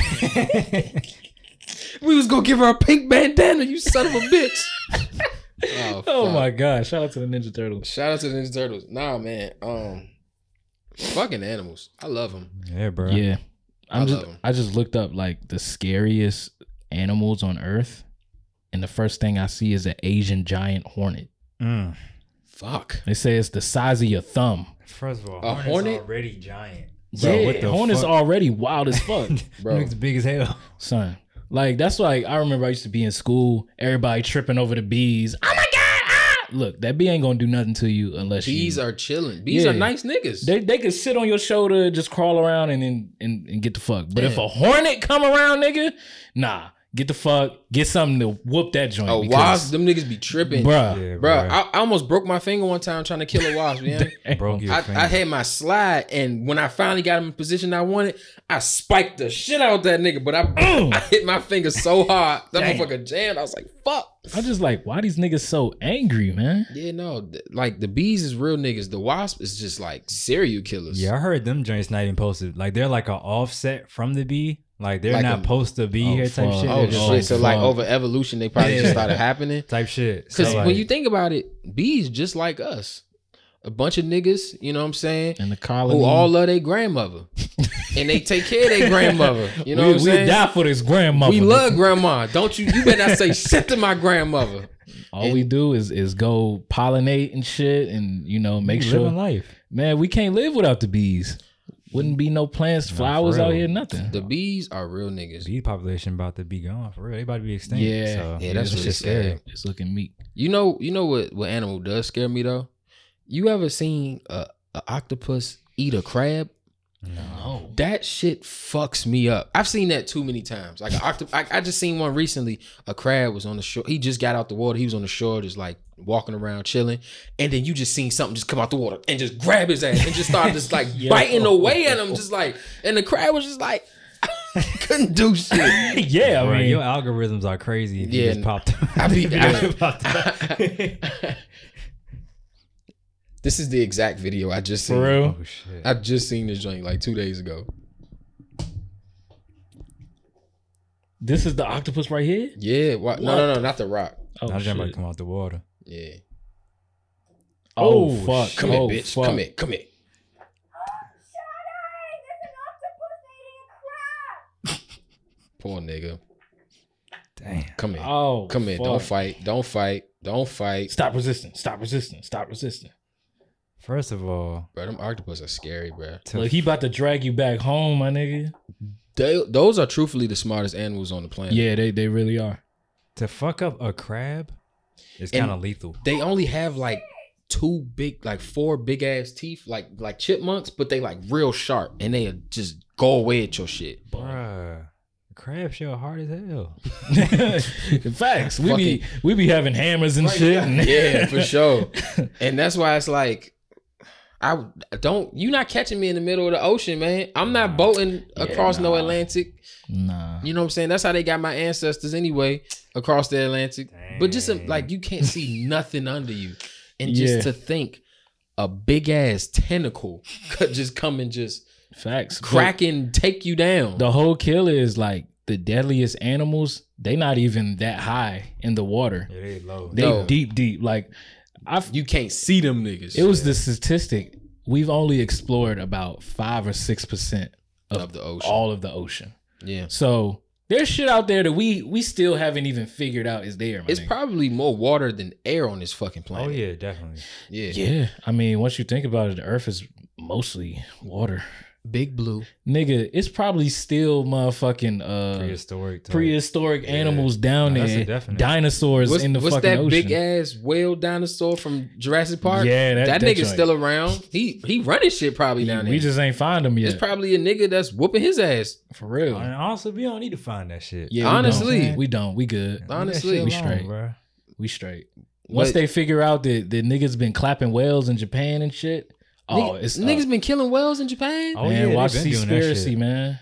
We 2.03 2.15
was 2.17 2.27
gonna 2.27 2.43
give 2.43 2.59
her 2.59 2.69
a 2.69 2.75
pink 2.75 3.09
bandana, 3.11 3.65
you 3.65 3.79
son 3.79 4.07
of 4.07 4.15
a 4.15 4.21
bitch. 4.21 4.63
oh, 5.65 6.03
Oh 6.07 6.31
my 6.31 6.51
god! 6.51 6.87
Shout 6.87 7.03
out 7.03 7.13
to 7.13 7.21
the 7.21 7.27
Ninja 7.27 7.55
Turtles. 7.55 7.87
Shout 7.87 8.13
out 8.13 8.21
to 8.21 8.29
the 8.29 8.37
Ninja 8.37 8.53
Turtles. 8.55 8.85
Nah, 8.89 9.19
man. 9.19 9.53
Um, 9.63 10.09
fucking 10.97 11.43
animals. 11.43 11.91
I 12.01 12.07
love 12.07 12.33
them. 12.33 12.51
yeah, 12.73 12.91
bro. 12.91 13.11
Yeah, 13.11 13.37
I'm 13.91 14.03
I 14.03 14.07
just 14.07 14.19
love 14.21 14.29
'em. 14.29 14.39
I 14.45 14.53
just 14.53 14.75
looked 14.75 14.97
up 14.97 15.15
like 15.15 15.49
the 15.49 15.59
scariest 15.59 16.51
animals 16.91 17.43
on 17.43 17.59
Earth, 17.59 18.05
and 18.73 18.83
the 18.83 18.89
first 18.89 19.21
thing 19.21 19.39
I 19.39 19.47
see 19.47 19.73
is 19.73 19.87
an 19.87 19.95
Asian 20.03 20.45
giant 20.45 20.87
hornet. 20.87 21.29
Mm. 21.61 21.97
Fuck. 22.47 23.03
They 23.05 23.15
say 23.15 23.37
it's 23.37 23.51
the 23.51 23.61
size 23.61 24.01
of 24.01 24.09
your 24.09 24.23
thumb. 24.23 24.67
First 24.87 25.25
of 25.25 25.29
all, 25.31 25.39
A 25.45 25.55
hornet's 25.55 25.69
hornet? 25.69 26.01
already 26.03 26.37
giant. 26.37 26.87
yeah, 27.13 27.45
what 27.45 27.61
the 27.61 27.71
hornet's 27.71 28.01
fuck? 28.01 28.09
already 28.11 28.49
wild 28.51 28.89
as 28.89 28.99
fuck, 29.01 29.31
Bro. 29.63 29.79
Looks 29.79 29.95
big 29.95 30.17
as 30.17 30.25
hell. 30.25 30.57
son. 30.79 31.19
Like 31.51 31.79
that's 31.79 31.99
like 31.99 32.25
I 32.25 32.37
remember 32.37 32.67
I 32.67 32.71
used 32.71 32.83
to 32.85 32.89
be 32.89 33.05
in 33.05 33.13
school, 33.13 33.69
everybody 33.79 34.23
tripping 34.23 34.59
over 34.59 34.75
the 34.75 34.83
bees. 34.83 35.35
Oh 35.43 35.53
my 35.57 35.65
god! 35.73 36.03
Ah! 36.07 36.47
Look, 36.53 36.81
that 36.81 36.97
bee 36.99 37.09
ain't 37.09 37.23
gonna 37.23 37.39
do 37.39 37.47
nothing 37.47 37.75
to 37.75 37.89
you 37.91 38.17
unless 38.17 38.47
Bees 38.47 38.77
you, 38.77 38.83
are 38.83 38.93
chilling. 38.93 39.45
Bees 39.45 39.65
Yeah. 39.65 39.71
are 39.71 39.75
nice 39.75 40.03
niggas. 40.03 40.43
They 40.45 40.61
they 40.61 40.79
could 40.79 40.93
sit 40.93 41.17
on 41.17 41.27
your 41.29 41.39
shoulder, 41.39 41.91
just 41.91 42.11
crawl 42.11 42.39
around 42.39 42.71
and 42.71 42.83
and, 42.83 43.13
and, 43.21 43.49
and 43.49 43.63
get 43.63 43.75
the 43.75 43.81
fuck. 43.81 44.07
But 44.13 44.25
if 44.25 44.37
Yeah. 44.37 44.45
a 44.45 44.49
hornet 44.49 45.01
come 45.01 45.23
around, 45.23 45.63
nigga, 45.63 45.93
nah, 46.35 46.69
get 46.97 47.07
the 47.09 47.15
fuck, 47.15 47.53
get 47.71 47.87
something 47.87 48.19
to 48.19 48.31
whoop 48.45 48.73
that 48.73 48.91
joint. 48.91 49.09
a 49.11 49.21
because- 49.21 49.31
wasp, 49.31 49.71
them 49.71 49.87
niggas 49.87 50.09
be 50.09 50.17
tripping. 50.17 50.65
bruh. 50.65 50.97
Yeah, 50.99 51.17
Bro, 51.19 51.31
bruh. 51.31 51.51
I, 51.51 51.61
I 51.73 51.79
almost 51.79 52.09
broke 52.09 52.25
my 52.25 52.39
finger 52.41 52.67
one 52.67 52.81
time 52.81 53.05
trying 53.05 53.21
to 53.21 53.27
kill 53.27 53.43
a 53.47 53.57
wasp, 53.57 53.83
man. 53.83 54.11
Broke 54.39 54.63
your 54.63 54.73
I, 54.73 54.83
finger. 54.83 55.01
I 55.01 55.07
had 55.07 55.29
my 55.29 55.43
slide, 55.43 56.07
and 56.11 56.49
when 56.49 56.59
I 56.59 56.69
finally 56.69 57.03
got 57.03 57.19
him 57.19 57.27
in 57.27 57.33
position 57.35 57.73
I 57.73 57.83
wanted, 57.83 58.19
I 58.51 58.59
spiked 58.59 59.19
the 59.19 59.31
shit 59.31 59.61
out 59.61 59.75
of 59.75 59.83
that 59.85 60.01
nigga. 60.01 60.25
But 60.25 60.35
I. 60.35 60.53
I 60.97 61.01
hit 61.11 61.25
my 61.25 61.41
finger 61.41 61.71
so 61.71 62.05
hard, 62.05 62.43
that 62.53 62.61
Damn. 62.61 62.77
motherfucker 62.79 63.07
jammed. 63.07 63.39
I 63.39 63.43
was 63.43 63.55
like, 63.55 63.67
"Fuck." 63.85 64.09
I'm 64.35 64.43
just 64.43 64.61
like, 64.61 64.85
why 64.85 65.01
these 65.01 65.17
niggas 65.19 65.41
so 65.41 65.73
angry, 65.81 66.33
man? 66.33 66.67
Yeah, 66.75 66.91
no, 66.93 67.21
th- 67.21 67.45
like 67.53 67.79
the 67.79 67.87
bees 67.87 68.25
is 68.25 68.35
real 68.35 68.57
niggas. 68.57 68.91
The 68.91 68.99
wasp 68.99 69.41
is 69.41 69.57
just 69.59 69.79
like 69.79 70.05
serial 70.09 70.63
killers. 70.63 71.01
Yeah, 71.01 71.15
I 71.15 71.19
heard 71.19 71.45
them 71.45 71.63
joints 71.63 71.91
not 71.91 72.03
even 72.03 72.17
posted. 72.17 72.57
Like 72.57 72.75
they're 72.75 72.89
like 72.89 73.07
an 73.09 73.15
offset 73.15 73.89
from 73.91 74.15
the 74.15 74.25
bee. 74.25 74.63
Like 74.79 75.01
they're 75.03 75.15
Like 75.15 75.23
not 75.23 75.39
a- 75.39 75.43
supposed 75.43 75.77
to 75.77 75.87
be 75.87 76.05
Oh, 76.07 76.15
here 76.17 76.29
type 76.29 76.51
fuck. 76.51 76.61
shit. 76.61 76.71
Oh 76.71 76.83
They're 76.83 76.93
shit! 76.93 77.09
like 77.09 77.23
so 77.25 77.37
like 77.39 77.59
over 77.59 77.83
evolution, 77.83 78.39
they 78.39 78.49
probably 78.51 78.75
Yeah. 78.75 78.81
just 78.83 78.93
started 78.93 79.17
happening. 79.17 79.63
type 79.69 79.89
shit. 79.89 80.25
Because 80.29 80.53
So, 80.53 80.65
when 80.67 80.77
you 80.77 80.85
think 80.85 81.07
about 81.07 81.33
it, 81.33 81.75
bees 81.75 82.09
just 82.11 82.37
like 82.37 82.61
us. 82.61 83.03
a 83.65 83.71
bunch 83.71 83.99
of 83.99 84.05
niggas, 84.05 84.57
you 84.61 84.73
know 84.73 84.79
what 84.81 84.87
I'm 84.87 84.93
saying, 84.93 85.37
And 85.41 85.51
the 85.51 85.57
colony. 85.57 85.99
who 85.99 86.05
all 86.05 86.29
love 86.29 86.47
their 86.47 86.61
grandmother. 86.61 87.23
and 87.97 88.09
they 88.09 88.21
take 88.21 88.45
care 88.45 88.63
of 88.65 88.69
their 88.79 88.89
grandmother. 88.89 89.51
You 89.65 89.75
know 89.75 89.89
we, 89.89 89.93
what 89.95 90.01
I'm 90.03 90.05
we 90.05 90.11
saying? 90.13 90.29
die 90.29 90.47
for 90.53 90.63
this 90.65 90.83
grandmother. 90.83 91.31
we 91.33 91.41
love 91.41 91.75
grandma. 91.75 92.27
Don't 92.27 92.57
you 92.59 92.67
you 92.67 92.85
better 92.85 93.09
not 93.09 93.19
say 93.19 93.33
shit 93.33 93.67
to 93.69 93.77
my 93.77 93.95
grandmother. 93.95 94.69
All 95.13 95.33
we 95.33 95.43
do 95.43 95.73
is 95.73 95.91
is 95.91 96.15
go 96.15 96.63
pollinate 96.71 97.33
and 97.33 97.45
shit, 97.45 97.89
and 97.89 98.25
you 98.29 98.39
know 98.39 98.61
make 98.61 98.83
sure. 98.83 99.01
living 99.01 99.17
life. 99.17 99.47
Man, 99.71 99.99
we 99.99 100.07
can't 100.09 100.35
live 100.35 100.55
without 100.55 100.79
the 100.81 100.87
bees. 100.89 101.39
Wouldn't 101.93 102.17
be 102.17 102.31
no 102.31 102.47
plants, 102.47 102.91
flowers 102.91 103.39
out 103.39 103.53
here, 103.53 103.69
nothing. 103.69 104.11
The 104.11 104.21
bees 104.21 104.69
are 104.71 104.89
real 104.89 105.09
niggas. 105.09 105.47
Bee 105.47 105.61
population 105.61 106.15
about 106.15 106.37
to 106.37 106.45
be 106.45 106.61
gone 106.61 106.91
for 106.93 107.03
real. 107.03 107.17
They 107.17 107.23
about 107.23 107.39
to 107.39 107.43
be 107.45 107.55
extinct. 107.55 107.83
Yeah. 107.83 108.15
so, 108.15 108.39
Yeah, 108.41 108.55
that's 108.55 108.69
it's 108.69 108.75
really 108.75 108.85
just 108.85 108.99
scary. 109.01 109.41
It's 109.47 109.65
looking 109.65 109.95
meek. 109.95 110.13
You 110.35 110.49
know, 110.49 110.77
you 110.81 110.91
know 110.91 111.07
what 111.07 111.33
what 111.33 111.49
animal 111.49 111.79
does 111.79 112.07
scare 112.07 112.29
me 112.29 112.43
though? 112.43 112.69
You 113.29 113.49
ever 113.49 113.69
seen 113.69 114.21
a, 114.29 114.47
a 114.75 114.83
octopus 114.89 115.59
eat 115.77 115.95
a 115.95 116.03
crab? 116.03 116.51
No. 117.03 117.71
That 117.77 118.05
shit 118.05 118.43
fucks 118.43 119.07
me 119.07 119.29
up. 119.29 119.51
I've 119.55 119.69
seen 119.69 119.89
that 119.89 120.07
too 120.07 120.25
many 120.25 120.43
times. 120.43 120.81
Like 120.81 120.93
an 120.93 121.29
I, 121.33 121.47
I 121.51 121.61
just 121.61 121.79
seen 121.79 121.99
one 121.99 122.15
recently. 122.15 122.59
A 122.87 122.95
crab 122.95 123.33
was 123.35 123.47
on 123.47 123.57
the 123.57 123.63
shore. 123.63 123.85
He 123.87 123.99
just 123.99 124.21
got 124.21 124.35
out 124.35 124.49
the 124.49 124.55
water. 124.55 124.79
He 124.79 124.85
was 124.85 124.95
on 124.95 125.03
the 125.03 125.09
shore, 125.09 125.41
just 125.43 125.57
like 125.57 125.77
walking 125.97 126.35
around, 126.35 126.65
chilling. 126.65 126.99
And 127.39 127.53
then 127.53 127.65
you 127.65 127.75
just 127.75 127.95
seen 127.95 128.11
something 128.11 128.35
just 128.35 128.49
come 128.49 128.59
out 128.59 128.71
the 128.71 128.77
water 128.77 128.99
and 129.09 129.19
just 129.19 129.39
grab 129.39 129.69
his 129.69 129.85
ass 129.85 130.05
and 130.05 130.15
just 130.15 130.31
start 130.31 130.53
just 130.53 130.73
like 130.73 130.89
biting 131.09 131.47
away 131.47 131.87
at 131.87 131.99
him, 131.99 132.15
just 132.15 132.33
like. 132.33 132.57
And 132.83 132.97
the 132.97 133.03
crab 133.03 133.33
was 133.35 133.45
just 133.45 133.61
like, 133.61 133.87
couldn't 134.81 135.15
do 135.15 135.35
shit. 135.37 135.59
yeah, 136.09 136.43
I 136.43 136.47
Bro, 136.47 136.59
mean, 136.59 136.69
your 136.71 136.83
algorithms 136.83 137.45
are 137.45 137.59
crazy. 137.59 138.03
If 138.05 138.11
Yeah, 138.11 138.23
you 138.25 138.33
just 138.33 138.43
popped. 138.43 138.75
I 138.97 139.09
be. 139.09 139.29
I, 139.37 139.75
I- 139.81 141.37
this 143.47 143.61
is 143.61 143.69
the 143.69 143.81
exact 143.81 144.19
video 144.19 144.51
I 144.51 144.61
just 144.61 144.87
seen. 144.87 144.97
for 144.97 145.03
real. 145.05 145.37
oh 145.39 145.45
shit! 145.45 145.87
I 145.87 145.95
just 145.95 146.29
seen 146.29 146.49
this 146.49 146.59
joint 146.59 146.83
like 146.83 147.01
two 147.01 147.15
days 147.15 147.39
ago. 147.39 147.65
This 151.21 151.47
is 151.47 151.55
the 151.55 151.65
octopus 151.65 152.11
right 152.11 152.25
here. 152.25 152.51
Yeah. 152.57 152.97
Why, 152.97 153.15
no, 153.15 153.37
no, 153.37 153.55
no, 153.55 153.61
not 153.61 153.77
the 153.77 153.87
rock. 153.87 154.17
Oh, 154.43 154.49
Now 154.49 154.59
jump 154.59 154.65
shit. 154.65 154.75
about 154.75 154.87
to 154.87 154.93
come 154.95 155.05
out 155.05 155.17
the 155.17 155.25
water. 155.25 155.63
Yeah. 155.85 156.15
oh, 157.77 158.11
Oh, 158.11 158.17
fuck! 158.27 158.57
Come 158.57 158.73
oh, 158.73 158.89
here, 158.89 159.01
bitch. 159.01 159.15
fuck. 159.15 159.27
Come 159.27 159.39
here. 159.39 159.51
Come 159.57 159.71
here. 159.71 159.85
Poor 165.61 165.81
nigga. 165.81 166.19
Damn. 167.37 167.63
Come 167.77 167.95
here. 167.95 168.03
Oh, 168.05 168.49
Come 168.51 168.65
here. 168.65 168.79
fuck. 168.79 168.87
Don't 168.87 169.03
fight. 169.03 169.45
Don't 169.45 169.65
fight. 169.65 170.03
Don't 170.21 170.49
fight. 170.49 170.91
Stop 170.91 171.15
resisting! 171.15 171.53
Stop 171.55 171.81
resisting! 171.81 172.21
Stop 172.25 172.49
resisting! 172.49 172.91
First 173.87 174.11
of 174.13 174.25
all, 174.29 174.69
Bro, 174.75 174.87
them 174.87 174.97
octopus 174.99 175.41
are 175.41 175.47
scary, 175.49 175.91
bro. 175.91 176.19
to 176.27 176.41
Look, 176.41 176.51
he 176.51 176.59
about 176.59 176.81
to 176.81 176.89
drag 176.89 177.23
you 177.25 177.33
back 177.33 177.61
home, 177.61 177.99
my 177.99 178.11
nigga. 178.11 178.53
They, 179.15 179.43
those 179.49 179.79
are 179.79 179.87
truthfully 179.87 180.27
the 180.27 180.37
smartest 180.37 180.75
animals 180.75 181.13
on 181.13 181.23
the 181.23 181.29
planet. 181.29 181.55
Yeah, 181.55 181.75
they 181.77 181.91
they 181.93 182.09
really 182.09 182.39
are. 182.39 182.63
to 183.17 183.29
fuck 183.29 183.63
up 183.63 183.81
a 183.81 183.93
crab 183.93 184.51
is 185.19 185.31
And- 185.31 185.41
kind 185.41 185.53
of 185.53 185.61
lethal. 185.61 185.97
They 186.05 186.21
only 186.21 186.47
have 186.47 186.77
like 186.77 187.03
two 187.49 187.87
big, 187.95 188.25
like 188.25 188.41
four 188.41 188.77
big 188.77 189.03
ass 189.05 189.31
teeth, 189.33 189.63
like 189.67 189.87
like 189.99 190.19
chipmunks, 190.19 190.69
but 190.69 190.89
they 190.89 191.01
like 191.01 191.19
real 191.31 191.53
sharp, 191.53 191.95
and 192.01 192.13
they 192.13 192.31
just 192.51 192.77
go 192.97 193.13
away 193.15 193.45
at 193.45 193.57
your 193.57 193.69
shit. 193.69 194.11
Bruh, 194.11 194.89
crab 195.35 195.73
shell 195.73 195.97
hard 195.97 196.21
as 196.21 196.29
hell. 196.29 196.77
In 198.05 198.13
facts, 198.15 198.59
we 198.59 198.77
be 198.77 199.03
we 199.23 199.35
be 199.35 199.47
having 199.49 199.75
hammers 199.75 200.17
and 200.17 200.29
shit. 200.29 200.57
and- 200.59 200.85
yeah, 200.87 201.27
for 201.27 201.41
sure. 201.41 201.89
And 202.41 202.59
that's 202.59 202.77
why 202.77 202.97
it's 202.97 203.09
like, 203.09 203.55
I 204.41 204.65
don't. 205.01 205.35
You 205.37 205.51
not 205.51 205.69
catching 205.69 205.99
me 205.99 206.09
in 206.09 206.15
the 206.15 206.21
middle 206.21 206.47
of 206.47 206.53
the 206.53 206.61
ocean, 206.63 206.99
man. 206.99 207.29
I'm 207.35 207.53
not 207.53 207.77
boating 207.77 208.25
across 208.37 208.79
no. 208.79 208.95
Atlantic. 208.95 209.55
Nah. 209.89 210.41
You 210.43 210.53
know 210.53 210.61
what 210.61 210.65
I'm 210.65 210.71
saying? 210.71 210.89
That's 210.91 211.03
how 211.05 211.13
they 211.13 211.23
got 211.23 211.41
my 211.41 211.55
ancestors 211.55 212.13
anyway 212.15 212.63
across 212.95 213.29
the 213.29 213.45
Atlantic. 213.45 213.89
But 214.21 214.33
just 214.33 214.49
like 214.67 214.91
you 214.91 215.01
can't 215.01 215.25
see 215.25 215.65
nothing 215.69 216.07
under 216.09 216.33
you, 216.33 216.55
and 217.01 217.15
just 217.15 217.37
Yeah. 217.37 217.41
to 217.43 217.53
think 217.53 218.01
a 218.59 218.69
big 218.69 219.09
ass 219.09 219.47
tentacle 219.47 220.23
could 220.51 220.73
just 220.73 220.95
come 220.97 221.21
and 221.21 221.31
just 221.33 221.67
Facts. 221.95 222.41
But 222.41 222.49
crack 222.51 222.83
and 222.83 223.15
take 223.15 223.47
you 223.47 223.57
down. 223.57 223.97
The 223.97 224.13
whole 224.13 224.37
kill 224.37 224.69
is 224.69 224.99
like 224.99 225.27
the 225.47 225.57
deadliest 225.57 226.17
animals. 226.21 226.83
They 226.99 227.17
not 227.17 227.39
even 227.39 227.77
that 227.77 228.01
high 228.01 228.53
in 228.61 228.75
the 228.75 228.85
water. 228.85 229.29
Yeah, 229.31 229.41
they 229.41 229.61
low. 229.61 229.91
They 229.95 230.03
No. 230.03 230.27
deep, 230.27 230.55
deep. 230.55 230.83
Like 230.83 231.11
I've. 231.67 231.95
You 231.95 232.05
can't 232.05 232.33
see 232.33 232.61
them 232.61 232.85
niggas. 232.85 233.17
It 233.17 233.25
was 233.25 233.43
the 233.45 233.55
statistic. 233.55 234.35
We've 234.67 234.91
only 234.91 235.21
explored 235.21 235.79
about 235.79 236.23
five 236.23 236.67
or 236.67 236.73
six 236.73 237.05
percent 237.05 237.55
of, 237.91 238.01
of 238.03 238.13
the 238.13 238.23
ocean. 238.23 238.51
all 238.51 238.71
of 238.71 238.81
the 238.81 238.93
ocean. 238.93 239.35
yeah. 239.65 239.87
So 239.89 240.43
there's 240.69 240.89
shit 240.89 241.09
out 241.09 241.29
there 241.29 241.43
that 241.45 241.53
we 241.53 241.83
we 241.83 242.03
still 242.03 242.35
haven't 242.37 242.67
even 242.67 242.87
figured 242.87 243.27
out 243.27 243.45
is 243.45 243.57
there. 243.59 243.81
My 243.83 243.87
It's 243.89 244.01
nigga. 244.01 244.09
probably 244.09 244.49
more 244.49 244.77
water 244.77 245.13
than 245.13 245.35
air 245.45 245.69
on 245.69 245.79
this 245.79 245.93
fucking 245.93 246.25
oh, 246.27 246.29
planet. 246.29 246.49
oh 246.49 246.51
yeah, 246.51 246.73
definitely. 246.75 247.21
yeah. 247.49 247.71
yeah. 247.73 248.09
I 248.27 248.33
mean, 248.33 248.59
once 248.59 248.79
you 248.79 248.85
think 248.85 249.05
about 249.05 249.31
it, 249.31 249.37
the 249.37 249.45
Earth 249.45 249.69
is 249.69 249.85
mostly 250.19 250.85
water. 251.03 251.45
Big 251.91 252.17
blue. 252.17 252.43
Nigga, 252.67 253.09
it's 253.13 253.29
probably 253.29 253.69
still 253.69 254.25
motherfucking 254.25 255.01
uh 255.03 255.39
Prehistoric. 255.39 256.05
type. 256.05 256.13
prehistoric 256.13 256.83
Yeah. 256.85 256.91
animals 256.91 257.37
down 257.37 257.75
Nah, 257.75 257.81
that's 257.87 257.93
a 257.93 258.05
there, 258.05 258.21
dinosaurs 258.37 259.11
What's, 259.11 259.23
in 259.25 259.33
the 259.33 259.41
what's 259.41 259.55
fucking 259.57 259.71
that 259.71 259.79
ocean. 259.79 259.89
big 259.91 260.11
ass 260.13 260.57
whale 260.61 260.95
dinosaur 260.95 261.57
from 261.57 261.91
Jurassic 261.99 262.41
Park? 262.41 262.67
Yeah, 262.67 262.95
that- 262.95 263.07
that, 263.07 263.21
that 263.21 263.27
nigga's 263.29 263.43
joint. 263.43 263.53
still 263.53 263.73
around. 263.73 264.27
He 264.31 264.61
he 264.67 264.81
running 264.81 265.11
shit 265.11 265.35
probably 265.37 265.65
down 265.65 265.85
there. 265.85 265.93
we 265.93 265.99
just 265.99 266.19
ain't 266.19 266.37
find 266.37 266.65
him 266.67 266.79
yet. 266.79 266.91
It's 266.91 266.99
probably 266.99 267.35
a 267.35 267.39
nigga 267.39 267.71
that's 267.71 267.93
whooping 267.93 268.23
his 268.23 268.39
ass. 268.39 268.79
for 268.95 269.07
real. 269.07 269.37
And 269.37 269.55
honestly, 269.55 269.93
we 269.93 270.03
don't 270.03 270.21
need 270.21 270.31
to 270.31 270.37
find 270.37 270.71
that 270.71 270.83
shit. 270.83 271.11
Yeah, 271.13 271.29
Honestly. 271.29 271.79
we 271.81 271.87
don't. 271.87 271.97
we 271.97 272.07
don't. 272.07 272.35
We 272.35 272.47
good. 272.47 272.85
Honestly, 272.89 273.37
shit 273.37 273.45
we 273.45 273.51
alone, 273.53 273.65
straight. 273.65 273.87
bro. 273.87 274.11
We 274.59 274.69
straight. 274.69 275.07
Once 275.49 275.69
But 275.69 275.75
they 275.75 275.87
figure 275.87 276.21
out 276.23 276.43
that 276.43 276.71
the 276.71 276.83
niggas 276.83 277.17
been 277.17 277.33
clapping 277.33 277.71
whales 277.71 278.09
in 278.09 278.17
Japan 278.17 278.63
and 278.63 278.75
shit, 278.75 279.13
oh, 279.49 279.55
nigga- 279.73 279.83
it's 279.83 279.97
niggas 279.99 280.23
up. 280.25 280.29
been 280.31 280.41
killing 280.41 280.71
whales 280.71 281.01
in 281.01 281.09
Japan. 281.09 281.55
Oh, 281.57 281.69
man, 281.69 281.89
yeah, 281.91 281.95
watch 281.95 282.13
they 282.13 282.25
been 282.25 282.33
doing 282.33 282.49
that 282.49 282.63
Seaspiracy, 282.63 282.97
man. 282.97 283.39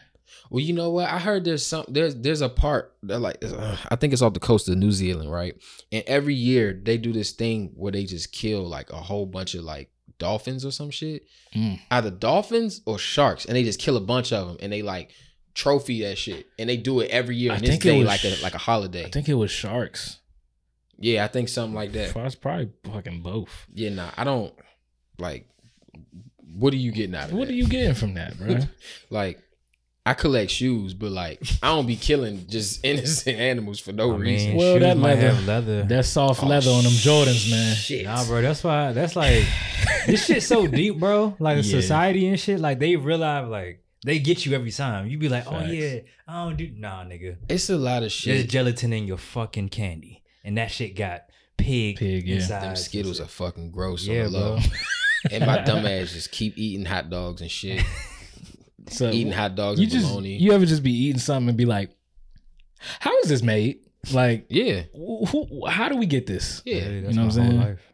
Well, 0.51 0.61
you 0.61 0.73
know 0.75 0.91
what? 0.91 1.09
I 1.09 1.19
heard 1.19 1.45
there's 1.45 1.67
some 1.67 1.85
there's 1.89 2.15
there's 2.15 2.41
a 2.43 2.49
part 2.49 2.95
that 3.05 3.19
like 3.19 3.39
uh, 3.45 3.77
I 3.91 3.97
think 3.97 4.13
it's 4.13 4.23
off 4.23 4.35
the 4.35 4.41
coast 4.41 4.69
of 4.69 4.77
New 4.77 4.93
Zealand, 4.93 5.33
right? 5.33 5.57
And 5.91 6.05
every 6.07 6.35
year 6.35 6.79
they 6.81 6.97
do 6.99 7.13
this 7.13 7.33
thing 7.33 7.73
where 7.75 7.91
they 7.91 8.05
just 8.05 8.31
kill 8.33 8.63
like 8.69 8.91
a 8.91 8.97
whole 8.97 9.27
bunch 9.27 9.55
of 9.55 9.65
like 9.65 9.91
dolphins 10.19 10.65
or 10.65 10.71
some 10.71 10.91
shit, 10.91 11.25
Mm. 11.57 11.81
either 11.91 12.11
dolphins 12.11 12.83
or 12.87 12.99
sharks, 12.99 13.47
and 13.47 13.57
they 13.57 13.65
just 13.65 13.81
kill 13.81 13.97
a 13.97 14.01
bunch 14.01 14.33
of 14.33 14.47
them 14.47 14.57
and 14.61 14.73
they 14.73 14.83
like 14.83 15.11
trophy 15.55 16.03
that 16.03 16.19
shit, 16.19 16.47
and 16.59 16.69
they 16.69 16.77
do 16.77 17.01
it 17.01 17.11
every 17.11 17.37
year. 17.37 17.51
I 17.51 17.57
And 17.57 17.63
this 17.65 17.71
think 17.71 17.87
it 17.87 17.91
day 17.91 17.99
was 17.99 18.07
like 18.07 18.25
a 18.25 18.43
like 18.43 18.55
a 18.55 18.59
holiday. 18.59 19.07
I 19.07 19.11
think 19.11 19.29
it 19.29 19.35
was 19.35 19.51
sharks. 19.51 20.21
yeah, 20.99 21.25
I 21.25 21.29
think 21.29 21.49
something 21.49 21.75
like 21.75 21.93
that. 21.93 22.15
It's 22.17 22.35
probably 22.37 22.69
fucking 22.85 23.23
both. 23.23 23.67
Yeah, 23.73 23.89
nah, 23.91 24.11
I 24.17 24.23
don't 24.25 24.55
like. 25.19 25.49
What 26.57 26.73
are 26.73 26.77
you 26.77 26.93
getting 26.93 27.15
out 27.15 27.25
of 27.27 27.33
it? 27.33 27.35
What 27.37 27.49
that? 27.49 27.55
are 27.55 27.57
you 27.57 27.67
getting 27.67 27.95
from 27.95 28.15
that, 28.15 28.39
bro? 28.39 28.59
like? 29.11 29.41
I 30.07 30.13
collect 30.13 30.51
shoes, 30.51 30.93
but 30.93 31.13
like 31.13 31.41
I 31.63 31.69
don't 31.69 31.87
be 31.87 31.97
killing 31.97 32.47
just 32.47 32.85
innocent 32.85 33.39
animals 33.39 33.81
for 33.81 33.91
no 33.93 34.13
I 34.13 34.17
reason. 34.17 34.55
Well, 34.55 34.75
shoes 34.75 34.83
that 34.83 34.99
might 34.99 35.15
leather- 35.15 35.31
have 35.33 35.47
leather. 35.47 35.83
that 35.85 36.05
soft 36.05 36.43
Oh, 36.45 36.47
leather 36.47 36.71
on 36.71 36.83
them 36.83 36.93
Jordans, 36.93 37.51
man. 37.51 37.75
Shit. 37.75 38.05
Nah, 38.05 38.23
bro, 38.27 38.43
that's 38.43 38.63
why. 38.63 38.93
That's 38.93 39.17
like 39.17 39.45
this 40.07 40.27
shit 40.27 40.43
so 40.43 40.67
deep, 40.67 40.99
bro. 41.01 41.35
Like 41.39 41.57
Yeah. 41.57 41.63
society 41.63 42.29
and 42.29 42.39
shit. 42.39 42.61
Like 42.61 42.81
they 42.81 42.97
realize, 42.97 43.49
like 43.49 43.83
they 44.05 44.19
get 44.19 44.45
you 44.45 44.53
every 44.55 44.73
time. 44.73 45.07
You 45.07 45.17
be 45.17 45.31
like, 45.31 45.47
oh 45.47 45.53
Facts. 45.53 45.73
yeah, 45.73 46.01
I 46.29 46.45
don't 46.45 46.59
do. 46.59 46.71
Nah, 46.77 47.05
nigga. 47.05 47.39
It's 47.49 47.71
a 47.71 47.79
lot 47.79 48.03
of 48.03 48.13
shit. 48.13 48.27
There's 48.31 48.41
shit. 48.43 48.51
gelatin 48.51 48.93
in 48.93 49.07
your 49.07 49.17
fucking 49.17 49.71
candy, 49.71 50.23
and 50.45 50.59
that 50.59 50.71
shit 50.71 50.97
got 50.97 51.23
pig, 51.57 51.97
Pig, 51.97 52.29
yeah. 52.29 52.35
inside. 52.37 52.63
Them 52.63 52.77
Skittles 52.77 53.21
are 53.23 53.27
fucking 53.27 53.71
gross. 53.71 54.05
Yeah, 54.07 54.27
on 54.27 54.33
the 54.33 54.39
bro. 54.39 54.49
low. 54.51 54.59
And 55.31 55.47
my 55.47 55.63
dumb 55.63 55.87
ass 55.87 56.13
just 56.13 56.31
keep 56.31 56.57
eating 56.59 56.85
hot 56.87 57.11
dogs 57.11 57.41
and 57.41 57.51
shit. 57.51 57.83
So 58.91 59.09
eating 59.11 59.33
hot 59.33 59.55
dogs 59.55 59.81
you 59.81 59.85
and 59.85 59.93
just 59.93 60.07
bologna. 60.07 60.37
you 60.37 60.53
ever 60.53 60.67
just 60.67 60.83
be 60.83 60.93
eating 60.93 61.19
something 61.19 61.49
and 61.49 61.57
be 61.57 61.65
like, 61.65 61.89
how 63.01 63.17
is 63.21 63.31
this 63.31 63.43
made? 63.43 63.79
Like, 64.13 64.45
yeah, 64.51 64.83
wh- 64.95 65.27
who, 65.31 65.67
how 65.67 65.89
do 65.89 65.97
we 65.97 66.05
get 66.05 66.27
this? 66.27 66.61
yeah. 66.67 66.81
that's 66.81 66.91
You 66.91 67.01
know 67.01 67.07
what 67.09 67.19
I'm 67.23 67.31
saying? 67.31 67.57
life. 67.59 67.93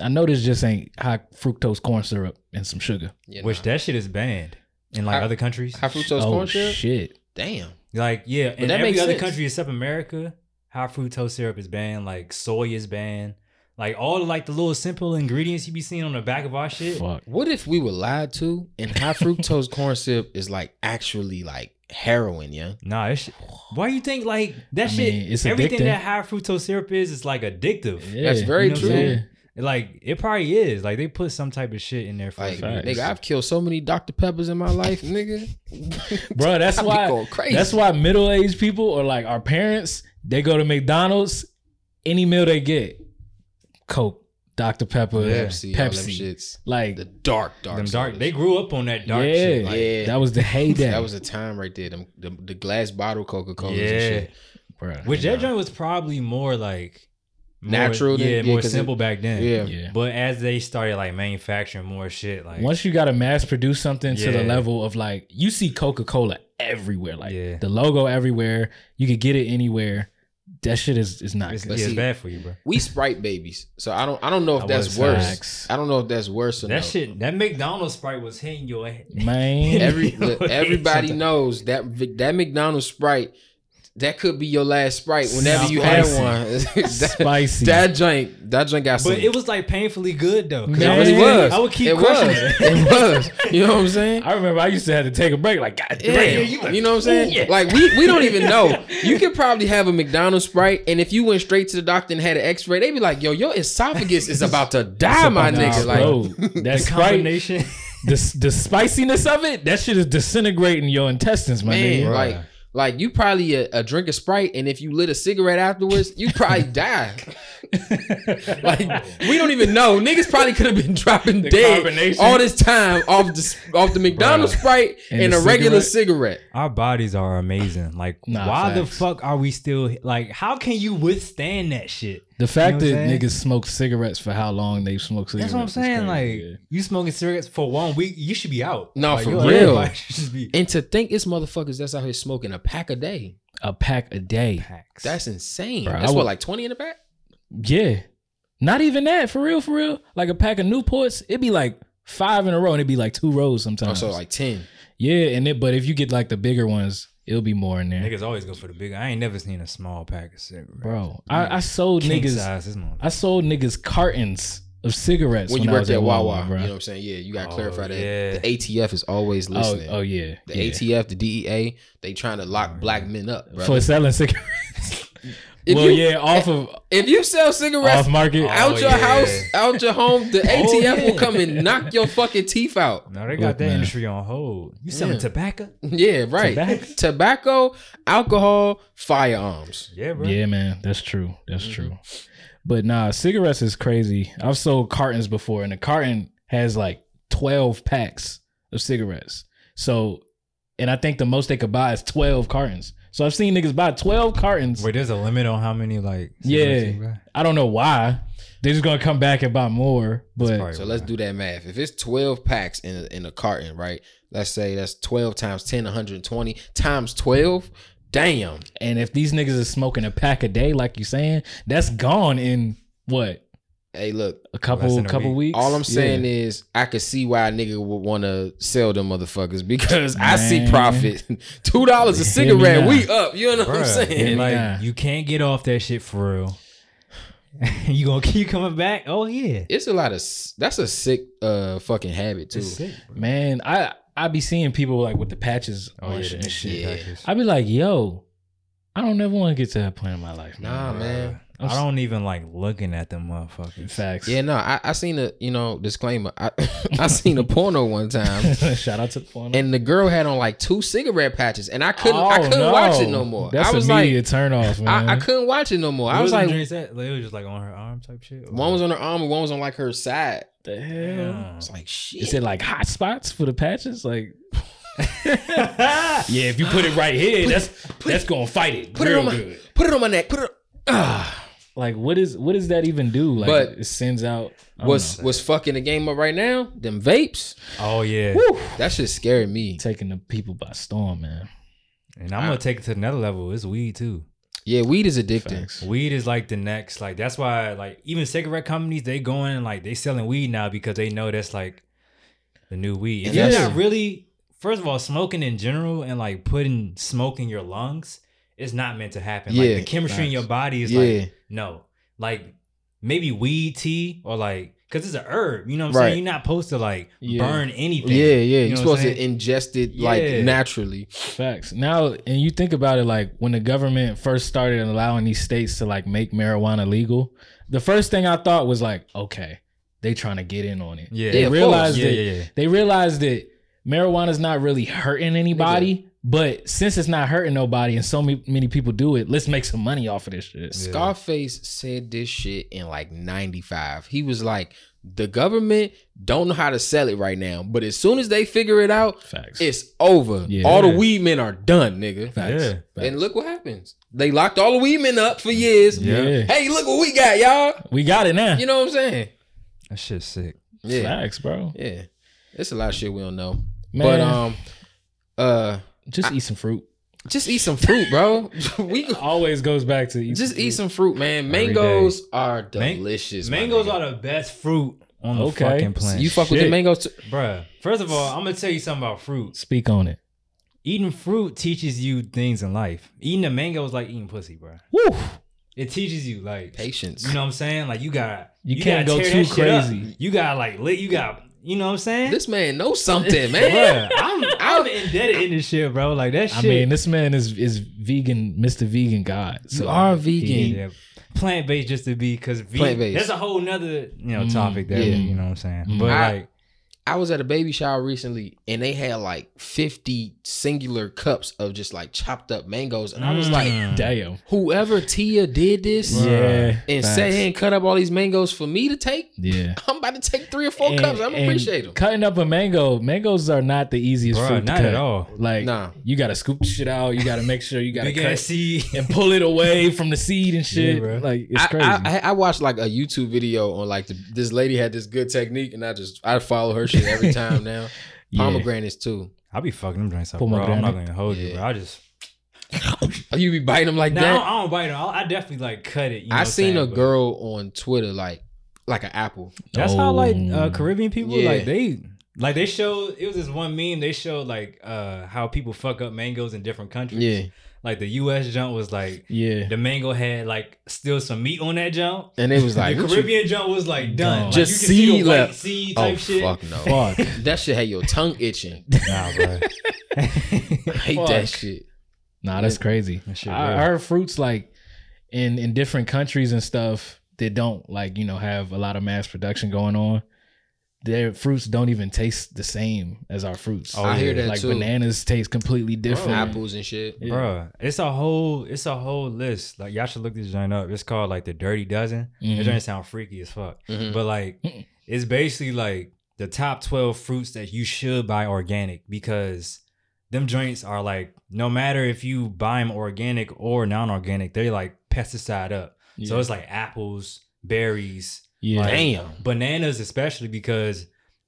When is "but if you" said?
155.60-155.94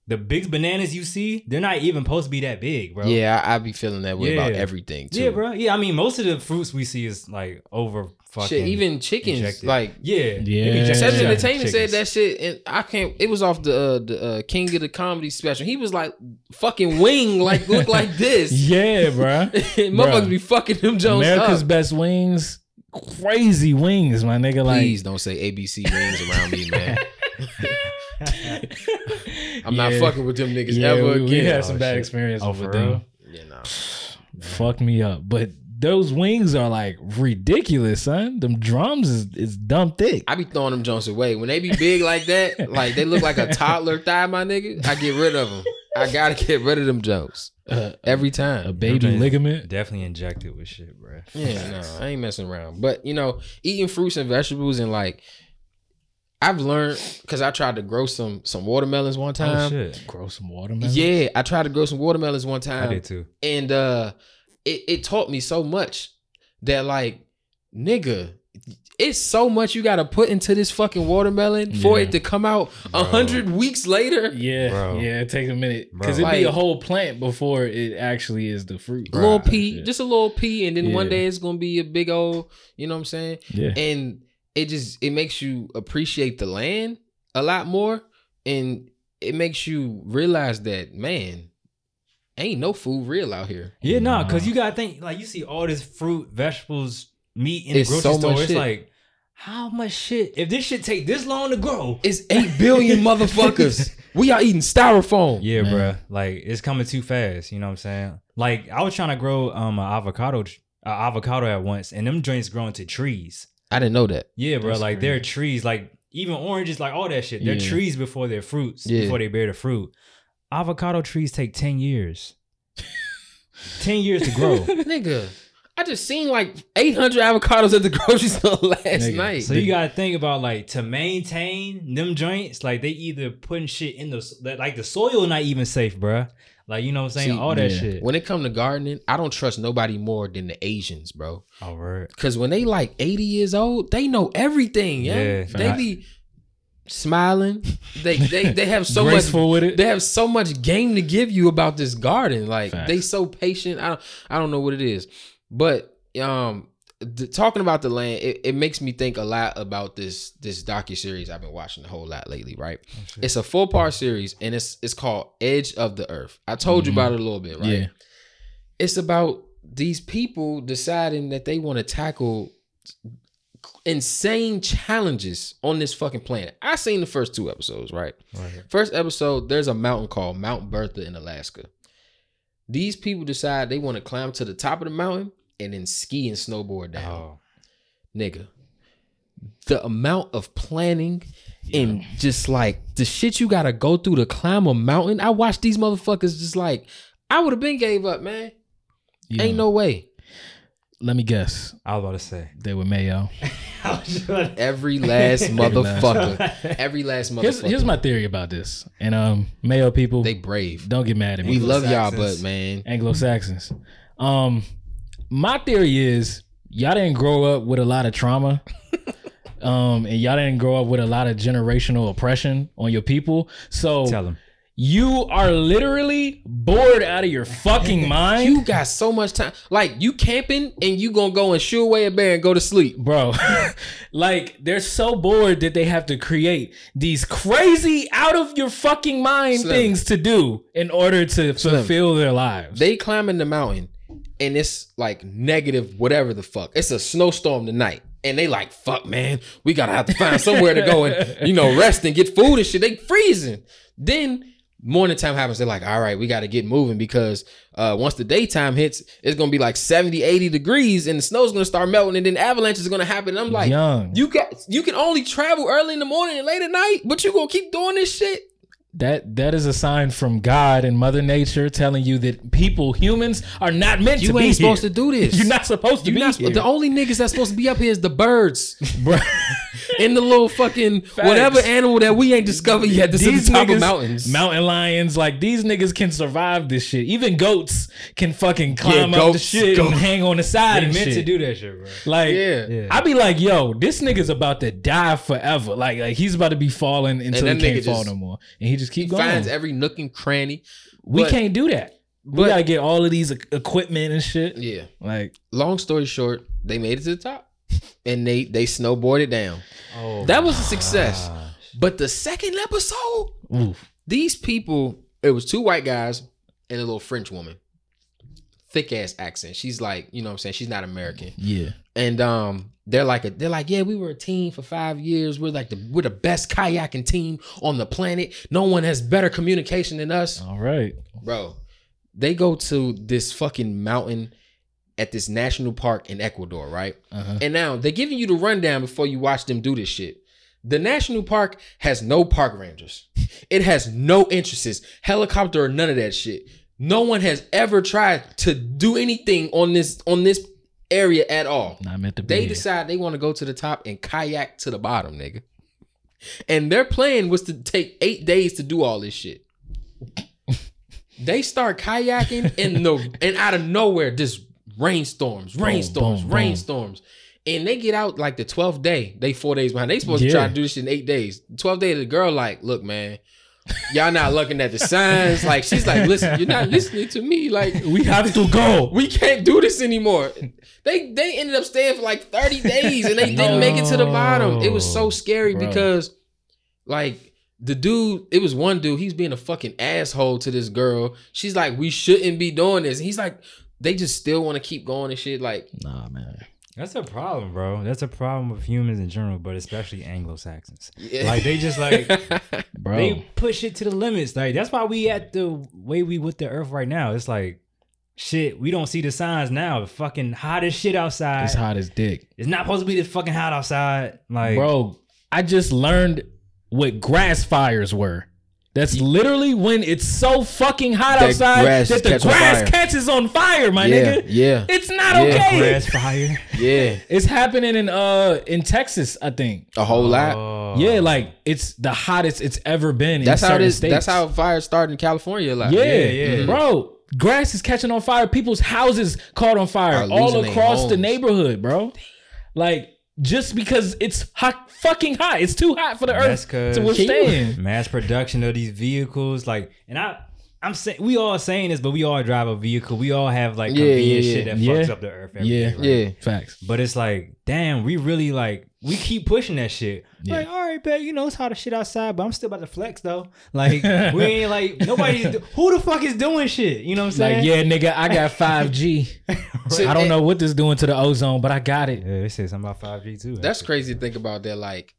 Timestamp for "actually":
77.96-78.48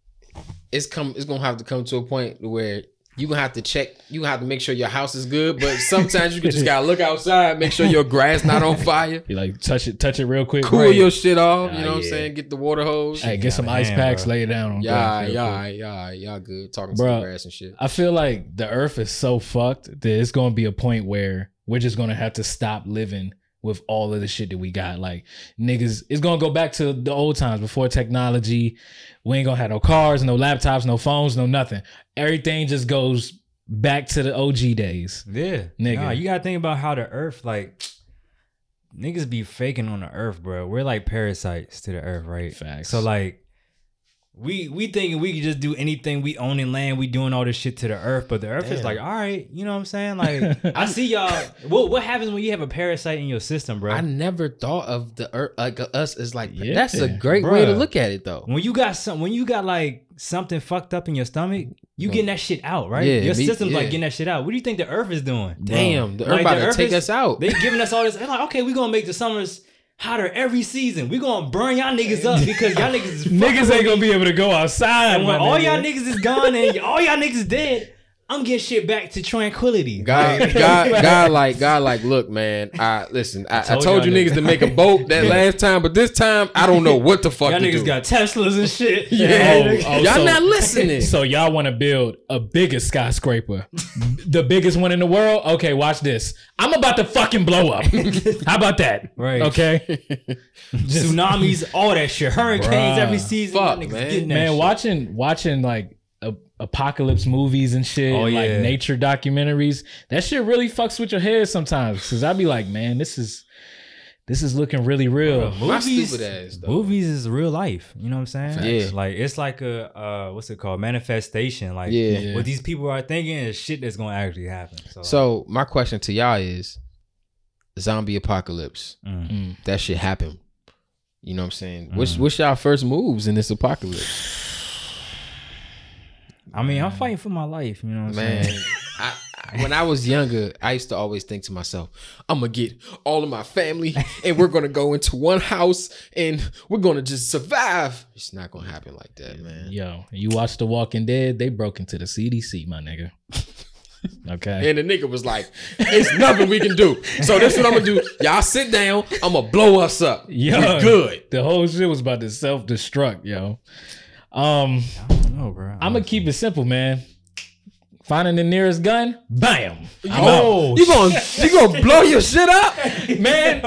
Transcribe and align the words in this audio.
it's 0.71 0.87
come. 0.87 1.13
It's 1.15 1.25
gonna 1.25 1.41
have 1.43 1.57
to 1.57 1.63
come 1.63 1.83
to 1.83 1.97
a 1.97 2.01
point 2.03 2.37
where 2.41 2.83
you 3.15 3.27
gonna 3.27 3.39
have 3.41 3.53
to 3.53 3.61
check. 3.61 3.89
You 4.09 4.21
gonna 4.21 4.31
have 4.31 4.39
to 4.39 4.45
make 4.45 4.59
sure 4.61 4.73
your 4.73 4.87
house 4.87 5.13
is 5.15 5.25
good. 5.25 5.59
But 5.59 5.77
sometimes 5.77 6.35
you 6.35 6.41
can 6.41 6.51
just 6.51 6.65
gotta 6.65 6.85
look 6.85 6.99
outside, 6.99 7.59
make 7.59 7.71
sure 7.71 7.85
your 7.85 8.03
grass 8.03 8.43
not 8.43 8.63
on 8.63 8.77
fire. 8.83 9.23
You 9.27 9.35
like 9.35 9.59
touch 9.59 9.87
it, 9.87 9.99
touch 9.99 10.19
it 10.19 10.25
real 10.25 10.45
quick. 10.45 10.63
Cool 10.65 10.79
right. 10.79 10.95
your 10.95 11.11
shit 11.11 11.37
off. 11.37 11.71
You 11.71 11.77
Ah, 11.77 11.81
know 11.81 11.87
what 11.89 11.97
I'm 11.97 12.03
saying? 12.03 12.33
Get 12.33 12.49
the 12.49 12.55
water 12.55 12.83
hose. 12.83 13.21
Hey, 13.21 13.37
get 13.37 13.53
some 13.53 13.69
ice 13.69 13.87
hand, 13.89 13.99
packs, 13.99 14.23
bro. 14.25 14.31
lay 14.33 14.43
it 14.43 14.47
down 14.47 14.71
on 14.71 14.81
Yeah, 14.81 15.21
yeah, 15.27 15.67
yeah, 15.67 16.11
yeah. 16.11 16.39
Good 16.39 16.73
talking 16.73 16.95
Bruh. 16.95 17.15
to 17.17 17.21
the 17.21 17.27
grass 17.27 17.43
and 17.45 17.53
shit. 17.53 17.75
I 17.79 17.87
feel 17.87 18.11
like 18.11 18.55
the 18.55 18.69
earth 18.69 18.97
is 18.97 19.11
so 19.11 19.39
fucked 19.39 19.85
that 20.01 20.05
it's 20.19 20.31
going 20.31 20.51
to 20.51 20.55
be 20.55 20.65
a 20.65 20.71
point 20.71 21.05
where 21.05 21.51
we're 21.65 21.79
just 21.79 21.97
going 21.97 22.09
to 22.09 22.15
have 22.15 22.33
to 22.33 22.43
stop 22.43 22.83
living 22.85 23.33
with 23.63 23.81
all 23.87 24.13
of 24.13 24.21
the 24.21 24.27
shit 24.27 24.51
that 24.51 24.57
we 24.59 24.69
got. 24.69 24.99
Like 24.99 25.23
niggas, 25.59 26.03
it's 26.09 26.21
to 26.39 26.45
go 26.45 26.51
back 26.51 26.73
to 26.73 26.93
the 26.93 27.11
old 27.11 27.37
times 27.37 27.61
before 27.61 27.87
technology. 27.87 28.77
We 29.23 29.37
ain't 29.37 29.45
to 29.55 29.61
have 29.61 29.71
no 29.71 29.79
cars, 29.79 30.23
no 30.23 30.37
laptops, 30.37 30.85
no 30.85 30.97
phones, 30.97 31.35
no 31.35 31.47
nothing. 31.47 31.81
Everything 32.15 32.67
just 32.67 32.87
goes 32.87 33.39
back 33.67 34.07
to 34.09 34.21
the 34.21 34.35
OG 34.35 34.75
days. 34.75 35.25
Yeah, 35.27 35.63
Nigga. 35.79 35.95
Nah, 35.95 36.09
you 36.11 36.25
gotta 36.25 36.43
think 36.43 36.57
about 36.57 36.77
how 36.77 36.93
the 36.93 37.07
Earth, 37.07 37.43
like, 37.45 37.81
niggas 38.97 39.29
be 39.29 39.43
faking 39.43 39.87
on 39.87 40.01
the 40.01 40.11
Earth, 40.11 40.43
bro. 40.43 40.67
We're 40.67 40.83
like 40.83 41.05
parasites 41.05 41.81
to 41.81 41.93
the 41.93 42.01
Earth, 42.01 42.25
right? 42.25 42.53
Facts. 42.53 42.89
So 42.89 42.99
like, 42.99 43.42
we 44.35 44.67
we 44.67 44.87
thinking 44.87 45.19
we 45.19 45.31
can 45.33 45.43
just 45.43 45.59
do 45.59 45.75
anything. 45.75 46.21
We 46.23 46.37
own 46.39 46.59
in 46.59 46.71
land. 46.71 46.97
We 46.97 47.05
doing 47.05 47.33
all 47.33 47.45
this 47.45 47.55
shit 47.55 47.77
to 47.77 47.87
the 47.87 47.93
Earth, 47.93 48.25
but 48.27 48.41
the 48.41 48.47
Earth 48.47 48.71
is 48.71 48.83
like, 48.83 48.99
all 48.99 49.05
right, 49.05 49.47
you 49.53 49.63
know 49.63 49.71
what 49.71 49.77
I'm 49.77 49.85
saying? 49.85 50.17
Like, 50.17 50.57
I 50.75 50.85
see 50.87 51.05
y'all. 51.05 51.29
What 51.67 51.91
what 51.91 52.01
happens 52.01 52.31
when 52.31 52.41
you 52.43 52.49
have 52.51 52.61
a 52.61 52.67
parasite 52.67 53.19
in 53.19 53.25
your 53.27 53.39
system, 53.39 53.79
bro? 53.79 53.91
I 53.93 54.01
never 54.01 54.49
thought 54.49 54.87
of 54.87 55.15
the 55.15 55.33
earth 55.35 55.51
like 55.57 55.79
us 55.93 56.15
as 56.17 56.33
like 56.33 56.49
Yeah. 56.53 56.73
that's 56.73 56.95
a 56.95 57.07
great 57.09 57.43
way 57.45 57.65
to 57.65 57.73
look 57.73 57.95
at 57.95 58.11
it 58.11 58.25
though. 58.25 58.43
when 58.47 58.63
you 58.63 58.73
got 58.73 58.95
some, 58.95 59.19
when 59.21 59.33
you 59.33 59.45
got 59.45 59.65
like 59.65 60.05
something 60.17 60.59
fucked 60.59 60.93
up 60.95 61.07
in 61.07 61.13
your 61.15 61.25
stomach, 61.25 61.67
you 61.97 62.09
getting 62.09 62.25
that 62.25 62.39
shit 62.39 62.61
out, 62.63 62.89
right? 62.89 63.05
Yeah, 63.05 63.19
your 63.21 63.35
me- 63.35 63.45
system's 63.45 63.71
like 63.73 63.85
getting 63.85 64.01
that 64.01 64.13
shit 64.13 64.27
out. 64.27 64.45
What 64.45 64.51
do 64.51 64.57
you 64.57 64.63
think 64.63 64.79
the 64.79 64.87
Earth 64.87 65.11
is 65.11 65.21
doing? 65.21 65.55
Damn, 65.63 66.17
the 66.17 66.23
earth 66.25 66.31
Like, 66.31 66.41
about 66.41 66.55
the 66.55 66.61
to 66.61 66.67
earth 66.69 66.75
take 66.77 66.87
is- 66.87 66.93
us 66.95 67.09
out. 67.11 67.39
They 67.39 67.49
giving 67.49 67.79
us 67.81 67.93
all 67.93 68.03
this. 68.03 68.15
They're 68.15 68.27
like, 68.27 68.41
okay, 68.41 68.63
we 68.63 68.73
gonna 68.73 68.91
make 68.91 69.05
the 69.05 69.13
summers 69.13 69.61
hotter 69.99 70.29
every 70.29 70.63
season. 70.63 71.09
We 71.09 71.17
gonna 71.19 71.49
burn 71.49 71.77
y'all 71.77 71.95
niggas 71.95 72.25
up 72.25 72.45
because 72.45 72.77
y'all 72.77 72.91
niggas 72.91 73.05
is 73.05 73.25
Niggas 73.27 73.71
ain't 73.71 73.85
to 73.87 73.97
be 73.97 74.11
able 74.11 74.25
to 74.25 74.33
go 74.33 74.51
outside. 74.51 75.15
And 75.17 75.27
when 75.27 75.39
all 75.39 75.59
y'all 75.59 75.81
niggas 75.81 76.07
is 76.07 76.19
gone 76.19 76.55
and 76.55 76.79
all 76.79 76.99
y'all 77.01 77.17
niggas 77.17 77.47
dead, 77.47 77.92
I'm 78.33 78.43
getting 78.43 78.59
shit 78.59 78.87
back 78.87 79.11
to 79.11 79.21
tranquility. 79.21 80.01
God, 80.01 80.39
God, 80.53 80.91
God, 81.01 81.31
like, 81.31 81.59
God, 81.59 81.83
like, 81.83 82.03
look, 82.03 82.29
man. 82.29 82.71
I 82.79 83.05
listen. 83.11 83.45
I, 83.49 83.59
I 83.59 83.61
told, 83.61 83.83
told 83.83 84.05
you 84.05 84.11
niggas 84.11 84.31
niggas. 84.31 84.35
to 84.35 84.41
make 84.41 84.61
a 84.61 84.67
boat 84.67 85.07
that 85.09 85.25
last 85.35 85.59
time, 85.59 85.81
but 85.81 85.93
this 85.93 86.11
time 86.11 86.49
I 86.55 86.65
don't 86.65 86.83
know 86.83 86.95
what 86.95 87.21
the 87.21 87.29
fuck 87.31 87.51
Y'all 87.51 87.59
to 87.59 87.65
niggas 87.65 87.79
do. 87.79 87.85
got 87.85 88.03
Teslas 88.03 88.57
and 88.57 88.67
shit. 88.69 89.11
yeah, 89.11 89.61
Oh, 89.85 89.87
oh, 89.87 89.97
y'all 89.99 90.13
so- 90.15 90.25
not 90.25 90.41
listening. 90.41 91.01
So 91.01 91.21
y'all 91.23 91.51
want 91.51 91.65
to 91.65 91.71
build 91.71 92.17
a 92.29 92.39
bigger 92.39 92.79
skyscraper, 92.79 93.67
the 94.25 94.43
biggest 94.43 94.77
one 94.77 94.91
in 94.91 94.99
the 94.99 95.05
world? 95.05 95.45
Okay, 95.45 95.73
watch 95.73 95.99
this. 95.99 96.33
I'm 96.57 96.73
about 96.73 96.97
to 96.97 97.03
fucking 97.05 97.45
blow 97.45 97.69
up. 97.69 97.85
How 98.47 98.55
about 98.55 98.77
that? 98.79 99.11
Right. 99.15 99.41
Okay. 99.43 100.03
Tsunamis, 100.73 101.69
all 101.73 101.93
that 101.93 102.09
shit. 102.09 102.33
Hurricanes 102.33 102.71
Bruh. 102.71 102.97
every 102.97 103.19
season. 103.19 103.57
Fuck, 103.59 103.81
y'all 103.81 103.89
man. 103.89 104.09
getting 104.09 104.27
Man, 104.27 104.51
shit. 104.51 104.57
watching 104.59 105.15
watching 105.15 105.61
like 105.61 105.97
a, 106.29 106.35
apocalypse 106.59 107.25
movies 107.25 107.73
and 107.73 107.85
shit, 107.85 108.13
Oh, 108.13 108.25
and, 108.25 108.35
like 108.35 108.49
nature 108.61 108.97
documentaries. 108.97 109.83
That 110.09 110.23
shit 110.23 110.43
really 110.43 110.69
fucks 110.69 110.99
with 110.99 111.11
your 111.11 111.21
head 111.21 111.47
sometimes. 111.49 112.09
Cause 112.09 112.23
I'd 112.23 112.37
be 112.37 112.45
like, 112.45 112.67
man, 112.67 112.97
this 112.97 113.17
is 113.17 113.45
this 114.25 114.41
is 114.41 114.55
looking 114.55 114.85
really 114.85 115.09
real. 115.09 115.51
Bruh, 115.51 115.59
My 115.59 115.79
movies, 115.79 116.21
ass, 116.21 116.57
movies 116.65 117.07
is 117.07 117.27
real 117.29 117.51
life. 117.51 117.93
You 117.97 118.09
know 118.09 118.15
what 118.15 118.33
I'm 118.35 118.55
saying? 118.55 118.63
Yeah. 118.63 118.89
Like 118.93 119.15
it's 119.15 119.37
like 119.37 119.61
a 119.61 119.97
uh, 119.97 120.31
what's 120.33 120.49
it 120.49 120.57
called? 120.59 120.79
Manifestation. 120.79 121.75
Like 121.75 121.91
Yeah. 121.91 122.19
Yeah. 122.19 122.35
what 122.35 122.45
these 122.45 122.61
people 122.61 122.89
are 122.89 123.01
thinking 123.01 123.35
is 123.37 123.57
shit 123.57 123.81
that's 123.81 123.97
gonna 123.97 124.15
actually 124.15 124.45
happen. 124.47 124.77
So, 124.91 125.03
So 125.03 125.45
my 125.49 125.65
question 125.65 125.99
to 126.01 126.13
y'all 126.13 126.39
is, 126.39 126.79
zombie 127.79 128.15
apocalypse. 128.15 128.97
mm. 129.05 129.29
Mm. 129.29 129.63
That 129.65 129.81
shit 129.81 129.97
happen. 129.97 130.39
You 131.21 131.33
know 131.33 131.41
what 131.43 131.47
I'm 131.47 131.51
saying? 131.51 131.91
What's 131.95 132.17
what's 132.17 132.37
y'all 132.39 132.55
first 132.55 132.83
moves 132.85 133.27
in 133.27 133.35
this 133.35 133.49
apocalypse? 133.49 134.42
I 136.53 136.63
mean, 136.63 136.81
I'm 136.83 136.91
fighting 136.91 137.17
for 137.17 137.29
my 137.29 137.43
life. 137.43 137.83
You 137.83 137.89
know 137.89 138.03
what 138.05 138.09
I'm 138.09 138.15
Man, 138.15 138.43
saying? 138.43 138.59
I, 138.99 139.13
I, 139.53 139.61
when 139.61 139.73
I 139.73 139.83
was 139.83 140.07
younger, 140.07 140.53
I 140.61 140.73
used 140.73 140.89
to 140.89 140.95
always 140.95 141.23
think 141.23 141.43
to 141.43 141.51
myself, 141.51 141.89
I'm 142.27 142.39
gonna 142.39 142.49
get 142.49 142.73
all 143.03 143.23
of 143.23 143.29
my 143.29 143.43
family 143.43 143.95
and 144.25 144.37
we're 144.37 144.47
gonna 144.47 144.67
go 144.67 144.93
into 144.93 145.15
one 145.15 145.39
house 145.39 145.89
and 146.15 146.41
we're 146.69 146.79
gonna 146.79 147.01
just 147.01 147.29
survive. 147.31 148.05
It's 148.15 148.33
not 148.33 148.51
gonna 148.51 148.69
happen 148.69 148.95
like 148.95 149.15
that, 149.15 149.39
man. 149.39 149.71
Yo, 149.71 150.05
you 150.11 150.29
watch 150.29 150.57
The 150.57 150.65
Walking 150.65 151.05
Dead? 151.05 151.39
They 151.39 151.49
broke 151.49 151.79
into 151.79 151.97
the 151.97 152.05
CDC, 152.05 152.67
my 152.67 152.79
nigga. 152.81 153.11
Okay. 154.29 154.69
And 154.69 154.77
the 154.77 154.83
nigga 154.83 155.09
was 155.09 155.25
like, 155.25 155.49
"It's 155.79 156.13
nothing 156.17 156.49
we 156.49 156.59
can 156.59 156.75
do." 156.75 157.01
So 157.21 157.39
this 157.39 157.55
what 157.55 157.65
I'm 157.65 157.73
gonna 157.73 157.85
do. 157.85 158.01
Y'all 158.19 158.41
sit 158.41 158.71
down. 158.71 159.05
I'm 159.23 159.31
gonna 159.33 159.47
blow 159.47 159.79
us 159.79 160.01
up. 160.01 160.25
Yo, 160.27 160.59
We 160.59 160.81
good. 160.81 161.23
The 161.31 161.41
whole 161.41 161.65
shit 161.67 161.87
was 161.87 162.01
about 162.01 162.19
to 162.19 162.29
self 162.29 162.65
destruct, 162.65 163.23
yo. 163.23 163.59
Um, 164.33 164.81
I 165.09 165.13
don't 165.13 165.37
know, 165.37 165.51
bro. 165.51 165.77
I'm 165.79 165.93
gonna 165.93 166.03
keep 166.03 166.27
it 166.27 166.33
simple, 166.33 166.65
man. 166.65 167.01
Finding 168.03 168.35
the 168.35 168.43
nearest 168.43 168.83
gun, 168.83 169.17
bam. 169.29 169.77
I'm 170.03 170.11
Oh, 170.25 170.75
You 170.75 170.85
gonna 170.85 171.19
you 171.37 171.49
gonna 171.51 171.81
blow 171.81 172.01
your 172.01 172.19
shit 172.21 172.49
up? 172.49 172.75
man. 173.19 173.61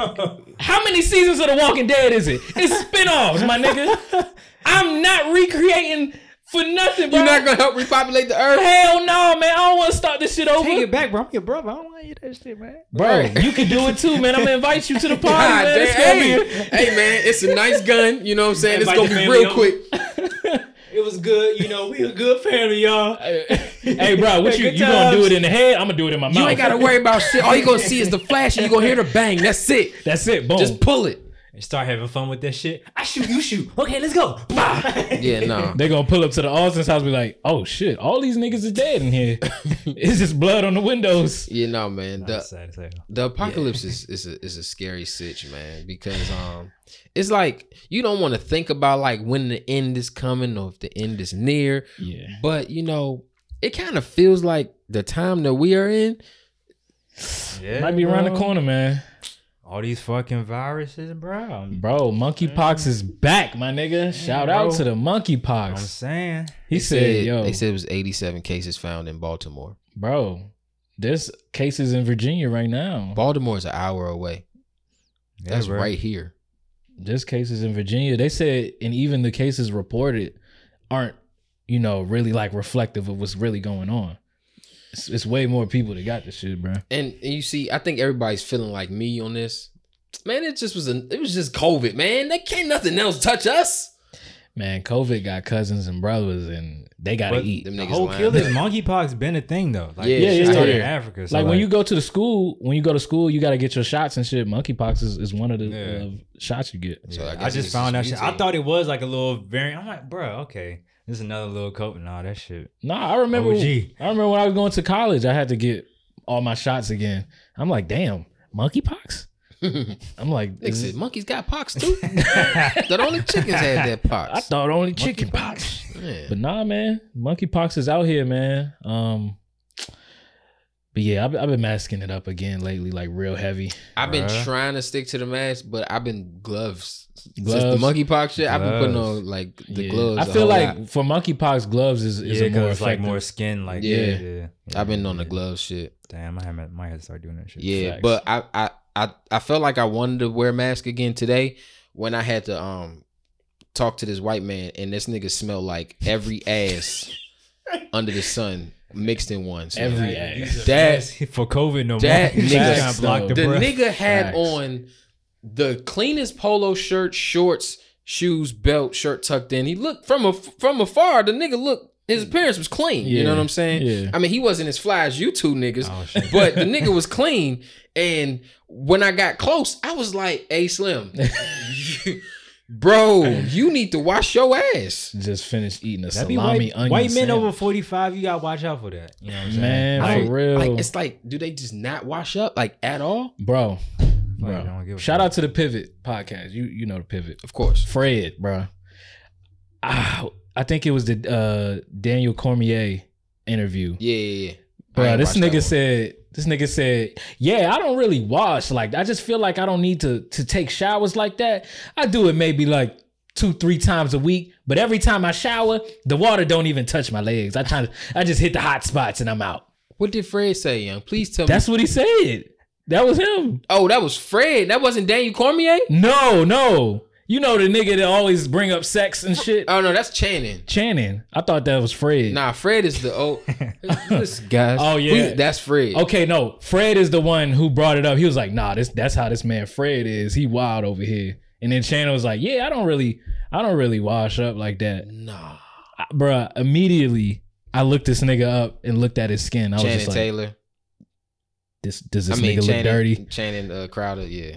How 0.59 0.83
many 0.85 1.01
seasons 1.03 1.41
of 1.41 1.47
The 1.47 1.57
Walking 1.57 1.87
Dead 1.87 2.13
is 2.13 2.29
it? 2.29 2.41
It's 2.57 2.75
spinoffs, 2.85 3.47
my 3.47 3.59
nigga. 3.59 4.29
I'm 4.67 5.01
not 5.01 5.33
recreating 5.33 6.13
for 6.47 6.63
nothing, 6.65 7.11
bro. 7.11 7.19
You're 7.19 7.27
not 7.27 7.45
gonna 7.45 7.57
help 7.57 7.77
repopulate 7.77 8.29
the 8.29 8.41
earth? 8.41 8.61
Hell 8.61 9.01
no, 9.05 9.37
man. 9.39 9.51
I 9.53 9.57
don't 9.57 9.79
want 9.79 9.91
to 9.93 9.97
start 9.97 10.21
this 10.21 10.35
shit 10.35 10.49
over. 10.49 10.67
Take 10.69 10.79
it 10.83 10.91
back, 10.91 11.11
bro. 11.11 11.23
I'm 11.23 11.29
your 11.33 11.43
brother. 11.43 11.71
I 11.71 11.75
don't 11.75 11.85
want 11.87 12.01
to 12.01 12.07
hear 12.07 12.15
that 12.23 12.37
shit, 12.37 12.59
man. 12.61 12.77
Bro, 12.93 13.21
you 13.43 13.53
can 13.53 13.69
do 13.69 13.89
it 13.89 13.99
too, 13.99 14.19
man. 14.21 14.35
I'm 14.35 14.43
gonna 14.45 14.57
invite 14.57 14.89
you 14.89 14.99
to 14.99 15.09
the 15.09 15.17
party, 15.19 15.25
God 15.27 15.65
man. 15.65 15.87
Damn. 15.87 15.97
Hey, 15.97 16.39
be 16.39 16.45
a- 16.45 16.65
hey, 16.65 16.97
man, 16.97 17.23
it's 17.25 17.43
a 17.43 17.55
nice 17.55 17.81
gun. 17.83 18.25
You 18.25 18.35
know 18.35 18.45
what 18.45 18.49
I'm 18.51 18.55
saying? 18.57 18.81
It's 18.83 18.93
gonna 18.93 19.09
be 19.09 19.29
real 19.29 19.47
over. 19.47 19.55
quick. 19.55 19.75
It 20.93 21.05
was 21.05 21.19
good. 21.19 21.61
You 21.61 21.69
know, 21.69 21.91
we 21.91 22.03
a 22.05 22.11
good 22.13 22.41
family, 22.41 22.77
y'all. 22.85 23.17
hey, 23.17 24.17
bro, 24.19 24.41
what 24.41 24.59
you 24.59 24.71
you 24.71 24.79
gonna 24.79 25.15
do 25.15 25.27
it 25.27 25.33
in 25.33 25.43
the 25.43 25.49
head? 25.51 25.75
I'm 25.75 25.89
gonna 25.89 25.93
do 25.99 26.09
it 26.09 26.15
in 26.15 26.21
my 26.21 26.29
mouth. 26.29 26.37
You 26.39 26.49
ain't 26.49 26.57
gotta 26.57 26.79
worry 26.79 26.97
about 26.97 27.21
shit. 27.21 27.45
All 27.45 27.55
you 27.55 27.67
gonna 27.67 27.79
see 27.81 28.01
is 28.01 28.09
the 28.09 28.19
flash, 28.31 28.57
and 28.57 28.65
you 28.65 28.73
gonna 28.73 28.87
hear 28.87 28.97
the 28.97 29.05
bang. 29.05 29.37
That's 29.37 29.69
it. 29.69 29.93
That's 30.05 30.27
it. 30.27 30.49
Boom. 30.49 30.57
Just 30.57 30.81
pull 30.81 31.05
it. 31.05 31.21
Start 31.61 31.87
having 31.87 32.09
fun 32.09 32.29
with 32.29 32.41
that 32.43 32.55
shit. 32.55 32.83
I 32.97 33.05
shoot, 33.05 33.29
you 33.29 33.41
shoot. 33.41 33.71
Okay, 33.79 34.01
let's 34.01 34.15
go. 34.15 34.39
Yeah, 34.51 35.47
no. 35.47 35.75
They 35.77 35.89
gonna 35.89 36.07
pull 36.07 36.25
up 36.25 36.31
to 36.33 36.43
the 36.43 36.49
Austin's 36.49 36.87
house, 36.87 37.03
and 37.03 37.07
be 37.07 37.13
like, 37.13 37.39
"Oh 37.45 37.65
shit, 37.65 37.99
all 37.99 38.21
these 38.21 38.37
niggas 38.37 38.65
is 38.65 38.73
dead 38.73 39.03
in 39.03 39.13
here. 39.13 39.39
it's 39.87 40.19
just 40.19 40.39
blood 40.39 40.65
on 40.65 40.75
the 40.75 40.81
windows." 40.81 41.49
Yeah, 41.49 41.69
no, 41.69 41.91
man. 41.91 42.21
The 42.21 42.27
That's 42.27 42.51
sad 42.51 42.75
the 43.09 43.25
apocalypse 43.25 43.85
is 43.85 44.05
is 44.07 44.27
a, 44.27 44.45
is 44.45 44.57
a 44.57 44.63
scary 44.63 45.05
sitch, 45.05 45.51
man, 45.51 45.87
because 45.87 46.31
um 46.31 46.73
it's 47.15 47.31
like 47.31 47.73
you 47.89 48.03
don't 48.03 48.21
want 48.21 48.35
to 48.35 48.41
think 48.41 48.71
about 48.71 49.01
like 49.01 49.23
when 49.23 49.49
the 49.49 49.69
end 49.69 49.97
is 49.97 50.11
coming 50.11 50.57
or 50.59 50.71
if 50.71 50.79
the 50.81 50.97
end 50.97 51.21
is 51.21 51.33
near, 51.33 51.87
Yeah, 51.99 52.27
but 52.43 52.71
you 52.71 52.83
know, 52.83 53.25
it 53.63 53.71
kind 53.71 53.97
of 53.99 54.05
feels 54.05 54.45
like 54.45 54.75
the 54.89 55.03
time 55.03 55.43
that 55.45 55.55
we 55.55 55.75
are 55.75 55.89
in. 55.89 56.21
Yeah, 57.63 57.81
might 57.81 57.97
be 57.97 58.05
around 58.05 58.25
the 58.25 58.37
corner, 58.39 58.61
man. 58.61 59.03
All 59.69 59.83
these 59.83 60.01
fucking 60.01 60.45
viruses, 60.45 61.13
bro. 61.15 61.69
Bro, 61.73 62.13
monkeypox 62.13 62.87
is 62.87 63.03
back, 63.03 63.57
my 63.59 63.73
nigga. 63.73 64.15
Shout 64.15 64.47
bro. 64.47 64.55
out 64.55 64.73
to 64.75 64.85
the 64.85 64.95
monkeypox. 64.95 65.71
I'm 65.71 65.77
saying. 65.77 66.49
He 66.69 66.79
said, 66.79 67.27
"Yo, 67.27 67.43
they 67.43 67.53
said 67.53 67.71
it 67.71 67.73
was 67.73 67.85
87 67.89 68.43
cases 68.43 68.77
found 68.77 69.09
in 69.09 69.19
Baltimore. 69.19 69.77
bro, 69.97 70.53
there's 70.99 71.31
cases 71.53 71.93
in 71.93 72.05
Virginia 72.05 72.49
right 72.49 72.71
now. 72.71 73.13
Baltimore 73.17 73.59
is 73.59 73.65
an 73.65 73.73
hour 73.75 74.07
away. 74.07 74.47
Yeah, 75.43 75.55
That's 75.55 75.67
bro. 75.67 75.79
right 75.79 75.99
here. 75.99 76.35
There's 76.97 77.25
cases 77.25 77.63
in 77.63 77.75
Virginia. 77.75 78.17
They 78.17 78.29
said, 78.29 78.73
and 78.81 78.95
even 78.95 79.23
the 79.23 79.31
cases 79.33 79.73
reported 79.73 80.39
aren't, 80.91 81.17
you 81.67 81.79
know, 81.81 82.03
really 82.03 82.33
like 82.33 82.55
reflective 82.55 83.09
of 83.09 83.19
what's 83.19 83.37
really 83.37 83.61
going 83.61 83.91
on. 83.91 84.17
It's, 84.97 85.09
it's 85.09 85.27
way 85.27 85.47
more 85.47 85.67
people 85.67 85.95
that 85.95 86.05
got 86.05 86.25
this 86.25 86.37
shit, 86.37 86.61
bro. 86.63 86.73
And, 86.91 87.13
and 87.23 87.35
you 87.35 87.43
see, 87.43 87.71
I 87.71 87.79
think 87.79 87.99
everybody's 88.01 88.43
feeling 88.43 88.73
like 88.73 88.91
me 88.91 89.21
on 89.21 89.35
this. 89.35 89.71
Man, 90.25 90.43
it 90.45 90.57
just 90.57 90.75
was 90.75 90.89
a, 90.89 91.07
it 91.13 91.21
was 91.21 91.35
just 91.35 91.53
COVID, 91.53 91.95
man. 91.95 92.29
That 92.29 92.47
can't 92.47 92.69
nothing 92.69 92.99
else 92.99 93.19
touch 93.21 93.47
us. 93.47 93.93
Man, 94.59 94.83
COVID 94.83 95.23
got 95.23 95.45
cousins 95.45 95.87
and 95.87 96.01
brothers, 96.01 96.49
and 96.49 96.89
they 96.99 97.15
gotta 97.15 97.37
But 97.37 97.45
eat. 97.45 97.65
Them 97.67 97.77
The 97.77 97.83
niggas 97.85 97.89
whole 97.91 98.07
lying. 98.07 98.19
killer 98.19 98.41
monkeypox 98.53 99.19
been 99.19 99.37
a 99.37 99.43
thing 99.43 99.73
though. 99.73 99.93
Like, 99.95 100.07
Yeah, 100.07 100.17
it 100.17 100.23
yeah, 100.23 100.31
yeah, 100.47 100.53
started 100.53 100.71
yeah. 100.71 100.77
in 100.77 100.83
Africa. 100.83 101.29
So 101.29 101.37
like, 101.37 101.47
when 101.47 101.59
you 101.59 101.69
go 101.69 101.83
to 101.83 101.95
the 101.95 102.01
school, 102.01 102.57
when 102.61 102.75
you 102.75 102.83
go 102.83 102.95
to 102.95 102.99
school, 102.99 103.29
you 103.29 103.39
gotta 103.39 103.59
get 103.59 103.75
your 103.75 103.85
shots 103.85 104.17
and 104.17 104.27
shit. 104.27 104.49
Monkeypox 104.49 105.03
is, 105.03 105.19
is 105.19 105.35
one 105.35 105.51
of 105.51 105.59
the 105.59 105.67
Yeah. 105.67 106.05
uh, 106.07 106.11
shots 106.39 106.73
you 106.73 106.81
get. 106.81 107.03
So 107.11 107.27
I 107.27 107.45
I, 107.45 107.51
just 107.51 107.71
found 107.71 107.95
that 107.97 108.07
shit. 108.07 108.21
I 108.23 108.35
thought 108.35 108.55
it 108.55 108.65
was 108.65 108.89
like 108.89 109.03
a 109.03 109.07
little 109.07 109.37
variant. 109.43 109.83
I'm 109.83 109.87
like, 109.87 110.09
bro, 110.09 110.27
okay, 110.45 110.81
this 111.07 111.17
is 111.17 111.21
another 111.21 111.47
little 111.47 111.71
coat 111.71 111.97
and 111.97 112.09
all 112.09 112.23
that 112.23 112.37
shit. 112.37 112.71
Nah, 112.83 113.13
I 113.15 113.17
remember. 113.19 113.51
OG. 113.53 113.61
I 113.61 113.95
remember 114.01 114.29
when 114.29 114.41
I 114.41 114.47
was 114.47 114.55
going 114.55 114.73
to 114.73 114.83
college, 114.83 115.25
I 115.25 115.33
had 115.33 115.49
to 115.49 115.57
get 115.57 115.87
all 116.27 116.41
my 116.41 116.55
shots 116.55 116.91
again. 116.91 117.27
I'm 117.57 117.69
like, 117.69 117.87
damn, 117.89 118.27
monkeypox. 118.55 119.27
I'm 120.19 120.29
like, 120.31 120.59
Nigga 120.59 120.69
is 120.69 120.81
said, 120.81 120.91
it- 120.91 120.97
monkeys 120.97 121.25
got 121.25 121.47
pox 121.47 121.75
too. 121.75 121.97
that 122.03 122.99
only 123.01 123.23
chickens 123.23 123.55
had 123.55 123.89
that 123.89 124.03
pox. 124.03 124.31
I 124.35 124.41
thought 124.41 124.71
only 124.71 124.93
chicken 124.93 125.31
pox. 125.31 125.83
Man. 125.95 126.27
But 126.29 126.39
nah, 126.39 126.63
man, 126.65 127.01
monkeypox 127.17 127.79
is 127.79 127.89
out 127.89 128.03
here, 128.05 128.25
man. 128.25 128.75
Um, 128.85 129.37
but 130.93 131.03
yeah, 131.03 131.25
I've, 131.25 131.35
I've 131.37 131.49
been 131.49 131.61
masking 131.61 132.03
it 132.03 132.11
up 132.11 132.27
again 132.27 132.61
lately, 132.61 132.91
like 132.91 133.09
real 133.13 133.35
heavy. 133.37 133.71
I've 133.97 134.11
been 134.11 134.27
Bruh. 134.27 134.45
trying 134.45 134.75
to 134.75 134.83
stick 134.83 135.07
to 135.09 135.19
the 135.19 135.27
mask, 135.27 135.65
but 135.69 135.91
I've 135.91 136.05
been 136.05 136.39
gloves. 136.43 137.06
Since 137.35 137.47
the 137.47 137.77
monkeypox 137.79 138.31
shit, 138.31 138.49
I've 138.49 138.61
been 138.61 138.79
putting 138.81 138.97
on 138.97 139.25
like 139.27 139.57
the 139.69 139.85
Yeah. 139.85 139.91
gloves. 139.91 140.29
I 140.29 140.33
feel 140.33 140.47
like 140.47 140.79
lot. 140.79 140.89
for 140.91 141.03
monkeypox, 141.03 141.69
gloves 141.71 142.05
is, 142.05 142.21
is 142.21 142.41
yeah, 142.41 142.47
a 142.47 142.51
more 142.51 142.61
because 142.61 142.73
it's 142.73 142.81
like 142.81 143.01
more 143.01 143.21
skin. 143.21 143.67
Like 143.67 143.83
Yeah. 143.83 143.97
yeah, 143.97 144.19
yeah. 144.19 144.47
I've 144.81 144.87
been 144.87 145.03
yeah, 145.03 145.09
on 145.09 145.17
the 145.17 145.23
yeah. 145.25 145.29
glove 145.29 145.59
shit. 145.59 145.95
Damn, 146.09 146.39
I 146.39 146.45
have, 146.45 146.73
might 146.73 146.89
have 146.89 146.99
to 146.99 147.05
start 147.05 147.23
doing 147.23 147.37
that 147.37 147.51
shit. 147.51 147.63
Yeah, 147.63 147.91
Facts. 147.93 148.03
but 148.03 148.23
I, 148.27 148.43
I 148.55 148.71
I 148.95 149.11
I 149.31 149.39
felt 149.41 149.61
like 149.63 149.79
I 149.79 149.85
wanted 149.85 150.21
to 150.21 150.31
wear 150.31 150.51
a 150.51 150.53
mask 150.53 150.87
again 150.87 151.15
today 151.15 151.57
when 151.93 152.15
I 152.15 152.23
had 152.23 152.45
to 152.47 152.63
um 152.63 153.03
talk 153.75 153.99
to 153.99 154.07
this 154.07 154.21
white 154.21 154.43
man 154.43 154.71
and 154.79 154.93
this 154.93 155.07
nigga 155.07 155.31
smelled 155.31 155.65
like 155.65 155.97
every 156.07 156.47
ass 156.47 157.11
under 157.93 158.13
the 158.13 158.23
sun 158.23 158.73
mixed 158.95 159.31
in 159.31 159.45
one. 159.45 159.69
So 159.71 159.83
Every 159.83 160.07
Like, 160.09 160.17
ass. 160.17 160.65
That- 160.65 161.03
for 161.33 161.47
COVID 161.47 161.85
no 161.87 161.99
that 162.01 162.35
more. 162.35 162.45
You 162.45 162.51
nigga- 162.51 162.77
can't 162.77 163.01
block 163.01 163.29
the, 163.29 163.35
the 163.35 163.43
nigga 163.43 163.91
had 163.91 164.27
Facts. 164.27 164.37
on 164.39 164.87
the 165.55 165.83
cleanest 165.87 166.37
polo 166.37 166.75
shirt, 166.75 167.15
shorts, 167.15 167.79
shoes, 168.05 168.53
belt, 168.53 168.95
shirt 168.95 169.23
tucked 169.23 169.53
in. 169.53 169.67
He 169.67 169.75
looked 169.75 170.07
from 170.07 170.25
a 170.27 170.33
from 170.33 170.81
afar. 170.81 171.23
The 171.23 171.33
nigga 171.33 171.59
looked. 171.59 171.93
His 172.09 172.23
appearance 172.23 172.57
was 172.57 172.69
clean. 172.69 173.05
You 173.07 173.25
know 173.25 173.31
what 173.35 173.41
I'm 173.41 173.49
saying? 173.49 173.83
Yeah. 173.83 174.11
I 174.15 174.21
mean, 174.21 174.31
he 174.31 174.39
wasn't 174.39 174.69
as 174.69 174.79
fly 174.79 175.07
as 175.07 175.19
you 175.19 175.33
two 175.33 175.55
niggas, 175.57 175.89
Oh, 175.91 176.29
but 176.31 176.55
the 176.55 176.61
nigga 176.65 176.95
was 176.95 177.05
clean. 177.05 177.65
And 177.97 178.43
when 178.69 179.03
I 179.03 179.11
got 179.11 179.39
close, 179.39 179.79
I 179.83 179.93
was 179.95 180.15
like, 180.15 180.47
"Hey, 180.49 180.69
Slim, 180.69 181.11
bro, 182.69 183.25
you 183.25 183.71
need 183.73 183.93
to 183.93 183.99
wash 183.99 184.35
your 184.35 184.57
ass." 184.57 185.13
Just 185.19 185.45
finished 185.47 185.85
eating 185.85 186.05
a 186.05 186.09
That 186.11 186.29
be 186.29 186.37
salami 186.37 186.67
white, 186.71 186.77
onion. 186.77 186.91
white 186.91 187.11
men 187.11 187.27
sandwich. 187.29 187.37
over 187.37 187.53
45, 187.53 188.17
you 188.17 188.23
gotta 188.23 188.43
watch 188.43 188.65
out 188.65 188.81
for 188.81 188.91
that. 188.91 189.17
You 189.21 189.31
know 189.33 189.39
what 189.39 189.45
I'm 189.47 189.51
saying? 189.53 189.63
Man, 189.63 190.01
I 190.03 190.27
for 190.27 190.33
real. 190.33 190.59
Like, 190.59 190.79
it's 190.79 190.95
like, 190.95 191.21
do 191.27 191.39
they 191.39 191.51
just 191.51 191.73
not 191.75 192.05
wash 192.05 192.37
up 192.37 192.57
like 192.57 192.77
at 192.83 193.01
all? 193.01 193.35
bro. 193.39 193.79
Like, 194.39 194.51
Bro. 194.53 194.61
I 194.61 194.65
don't 194.65 194.87
give 194.87 194.97
a 194.97 195.01
Shout 195.01 195.19
fuck. 195.21 195.27
out 195.27 195.33
to 195.33 195.41
the 195.43 195.49
Pivot 195.49 196.03
podcast. 196.03 196.53
You 196.53 196.65
you 196.65 196.87
know 196.87 196.99
the 196.99 197.05
Pivot. 197.05 197.43
Of 197.45 197.53
course. 197.53 197.83
Fred, 197.85 198.35
bro. 198.39 198.67
Ah, 199.83 200.29
I 200.55 200.63
think 200.63 200.87
it 200.87 200.91
was 200.91 201.05
the 201.05 201.31
uh, 201.31 201.81
Daniel 202.01 202.35
Cormier 202.35 203.03
interview. 203.47 203.97
Yeah, 203.99 204.17
yeah, 204.17 204.47
yeah. 204.49 204.53
I 204.53 204.55
Bro, 204.95 205.05
ain't 205.05 205.19
this 205.19 205.29
watched 205.29 205.41
that 205.41 205.47
nigga 205.47 205.53
one. 205.55 205.61
said 205.63 206.15
this 206.33 206.47
nigga 206.47 206.69
said, 206.69 207.19
"Yeah, 207.39 207.75
I 207.75 207.79
don't 207.79 207.97
really 207.97 208.21
wash. 208.25 208.71
Like 208.71 208.95
I 208.95 209.05
just 209.05 209.23
feel 209.23 209.39
like 209.39 209.59
I 209.59 209.67
don't 209.67 209.81
need 209.83 210.01
to 210.03 210.21
to 210.23 210.45
take 210.45 210.71
showers 210.71 211.17
like 211.17 211.37
that. 211.39 211.67
I 211.97 212.07
do 212.07 212.29
it 212.29 212.35
maybe 212.35 212.67
like 212.67 212.99
two, 213.35 213.53
three 213.53 213.79
times 213.79 214.15
a 214.15 214.19
week, 214.19 214.53
but 214.67 214.79
every 214.79 214.99
time 214.99 215.25
I 215.25 215.33
shower, 215.33 215.81
the 216.07 216.17
water 216.17 216.45
don't 216.45 216.67
even 216.67 216.87
touch 216.87 217.13
my 217.13 217.21
legs. 217.21 217.57
I 217.57 217.63
try 217.63 217.87
to 217.87 217.93
I 218.15 218.25
just 218.25 218.41
hit 218.41 218.53
the 218.55 218.61
hot 218.61 218.85
spots 218.85 219.21
and 219.21 219.31
I'm 219.31 219.43
out." 219.43 219.67
What 219.99 220.11
did 220.13 220.27
Fred 220.27 220.57
say, 220.59 220.81
young? 220.81 221.01
Please 221.01 221.35
tell 221.35 221.45
me. 221.45 221.49
That's 221.49 221.69
what 221.69 221.81
he 221.81 221.87
said. 221.87 222.45
That 222.89 223.05
was 223.07 223.19
him. 223.19 223.63
Oh, 223.69 223.89
that 223.89 224.03
was 224.03 224.17
Fred. 224.17 224.71
That 224.71 224.81
wasn't 224.81 225.09
Daniel 225.09 225.35
Cormier. 225.35 225.79
No, 225.91 226.45
no. 226.45 227.03
You 227.29 227.41
know 227.41 227.59
the 227.59 227.65
nigga 227.67 227.97
that 227.97 228.05
always 228.05 228.47
bring 228.47 228.71
up 228.71 228.85
sex 228.85 229.25
and 229.25 229.37
shit. 229.37 229.65
Oh 229.67 229.81
no, 229.81 229.93
that's 229.93 230.11
Channing. 230.11 230.63
Channing. 230.67 231.23
I 231.33 231.41
thought 231.41 231.65
that 231.65 231.83
was 231.83 231.91
Fred. 231.91 232.33
Nah, 232.33 232.53
Fred 232.53 232.85
is 232.85 233.03
the 233.03 233.13
old. 233.13 233.43
this 234.09 234.39
guy. 234.39 234.77
Oh, 234.79 234.97
yeah. 234.97 235.35
that's 235.35 235.59
Fred. 235.59 235.97
Okay, 235.97 236.25
no. 236.25 236.59
Fred 236.61 236.97
is 236.97 237.11
the 237.11 237.21
one 237.21 237.51
who 237.51 237.69
brought 237.69 237.99
it 237.99 238.07
up. 238.07 238.17
He 238.17 238.25
was 238.25 238.37
like, 238.37 238.53
"Nah, 238.53 238.77
this 238.77 238.91
that's 238.91 239.17
how 239.17 239.29
this 239.29 239.43
man 239.43 239.67
Fred 239.67 240.07
is. 240.07 240.35
He 240.35 240.47
wild 240.47 240.85
over 240.85 241.03
here." 241.03 241.39
And 241.61 241.73
then 241.73 241.83
Channing 241.83 242.13
was 242.13 242.23
like, 242.25 242.41
"Yeah, 242.41 242.65
I 242.65 242.69
don't 242.69 242.87
really, 242.87 243.21
I 243.51 243.61
don't 243.63 243.77
really 243.77 243.99
wash 243.99 244.39
up 244.39 244.55
like 244.55 244.79
that, 244.79 245.09
Nah, 245.09 245.57
I- 245.99 246.05
bruh." 246.15 246.53
Immediately, 246.55 247.43
I 247.75 247.83
looked 247.83 248.05
this 248.07 248.21
nigga 248.21 248.47
up 248.47 248.85
and 248.85 248.99
looked 248.99 249.19
at 249.19 249.31
his 249.31 249.43
skin. 249.43 249.73
I 249.73 249.77
was 249.77 249.83
Channing 249.83 249.99
just 249.99 250.09
like, 250.11 250.15
Taylor. 250.15 250.57
"This 251.87 252.01
does 252.01 252.27
this 252.27 252.39
I 252.39 252.43
mean, 252.43 252.59
nigga 252.59 252.67
Channing, 252.67 252.85
look 252.85 252.93
dirty?" 252.93 253.17
Channing 253.31 253.71
uh, 253.71 253.87
Crowder. 253.89 254.27
Yeah. 254.27 254.57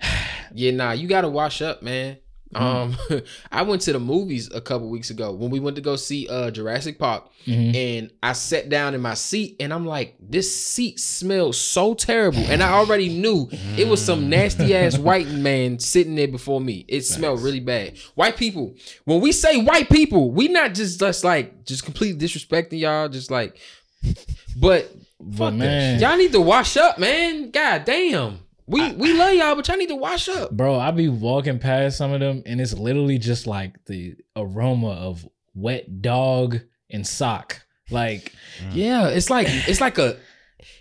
Yeah, 0.52 0.72
nah, 0.72 0.90
you 0.92 1.06
gotta 1.06 1.28
wash 1.28 1.62
up, 1.62 1.80
man. 1.80 2.16
Mm-hmm. 2.52 3.14
Um, 3.14 3.22
I 3.52 3.62
went 3.62 3.82
to 3.82 3.92
the 3.92 4.00
movies 4.00 4.50
a 4.52 4.60
couple 4.60 4.90
weeks 4.90 5.10
ago 5.10 5.30
when 5.32 5.50
we 5.50 5.60
went 5.60 5.76
to 5.76 5.82
go 5.82 5.94
see 5.94 6.26
uh 6.28 6.50
Jurassic 6.50 6.98
Park, 6.98 7.28
Mhm. 7.46 7.74
and 7.76 8.10
I 8.20 8.32
sat 8.32 8.68
down 8.68 8.94
in 8.94 9.00
my 9.00 9.14
seat, 9.14 9.54
and 9.60 9.72
I'm 9.72 9.86
like, 9.86 10.16
this 10.18 10.52
seat 10.66 10.98
smells 10.98 11.56
so 11.60 11.94
terrible, 11.94 12.40
and 12.40 12.64
I 12.64 12.70
already 12.72 13.08
knew 13.08 13.48
it 13.76 13.86
was 13.86 14.04
some 14.04 14.28
nasty 14.28 14.74
ass 14.74 14.98
white 15.08 15.28
man 15.28 15.78
sitting 15.78 16.16
there 16.16 16.26
before 16.26 16.60
me. 16.60 16.84
It 16.88 17.02
smelled 17.02 17.42
really 17.42 17.60
bad. 17.60 17.96
White 18.16 18.36
people, 18.36 18.74
when 19.04 19.20
we 19.20 19.30
say 19.30 19.62
white 19.62 19.88
people, 19.88 20.32
we 20.32 20.48
not 20.48 20.74
just 20.74 20.98
just 20.98 21.22
like 21.22 21.64
just 21.64 21.84
completely 21.84 22.18
disrespecting 22.26 22.80
y'all, 22.80 23.08
just 23.08 23.30
like, 23.30 23.56
but 24.60 24.90
But 25.20 25.36
fuck 25.36 25.54
man, 25.54 25.98
that. 25.98 26.08
Y'all 26.08 26.18
need 26.18 26.32
to 26.32 26.40
wash 26.40 26.76
up, 26.76 26.98
man. 26.98 27.50
God 27.50 27.84
damn. 27.84 28.38
We 28.66 28.92
we 28.92 29.14
love 29.14 29.34
y'all, 29.34 29.56
but 29.56 29.66
y'all 29.66 29.76
need 29.76 29.88
to 29.88 29.96
wash 29.96 30.28
up. 30.28 30.52
bro, 30.52 30.78
I 30.78 30.92
be 30.92 31.08
walking 31.08 31.58
past 31.58 31.98
some 31.98 32.12
of 32.12 32.20
them, 32.20 32.42
and 32.46 32.60
it's 32.60 32.72
literally 32.72 33.18
just 33.18 33.46
like 33.46 33.84
the 33.86 34.14
aroma 34.36 34.92
of 34.92 35.28
wet 35.54 36.02
dog 36.02 36.60
and 36.88 37.06
sock. 37.06 37.62
Like, 37.90 38.32
mm. 38.62 38.74
Yeah, 38.74 39.08
it's 39.08 39.28
like 39.28 39.48
it's 39.50 39.80
like 39.80 39.98
a 39.98 40.16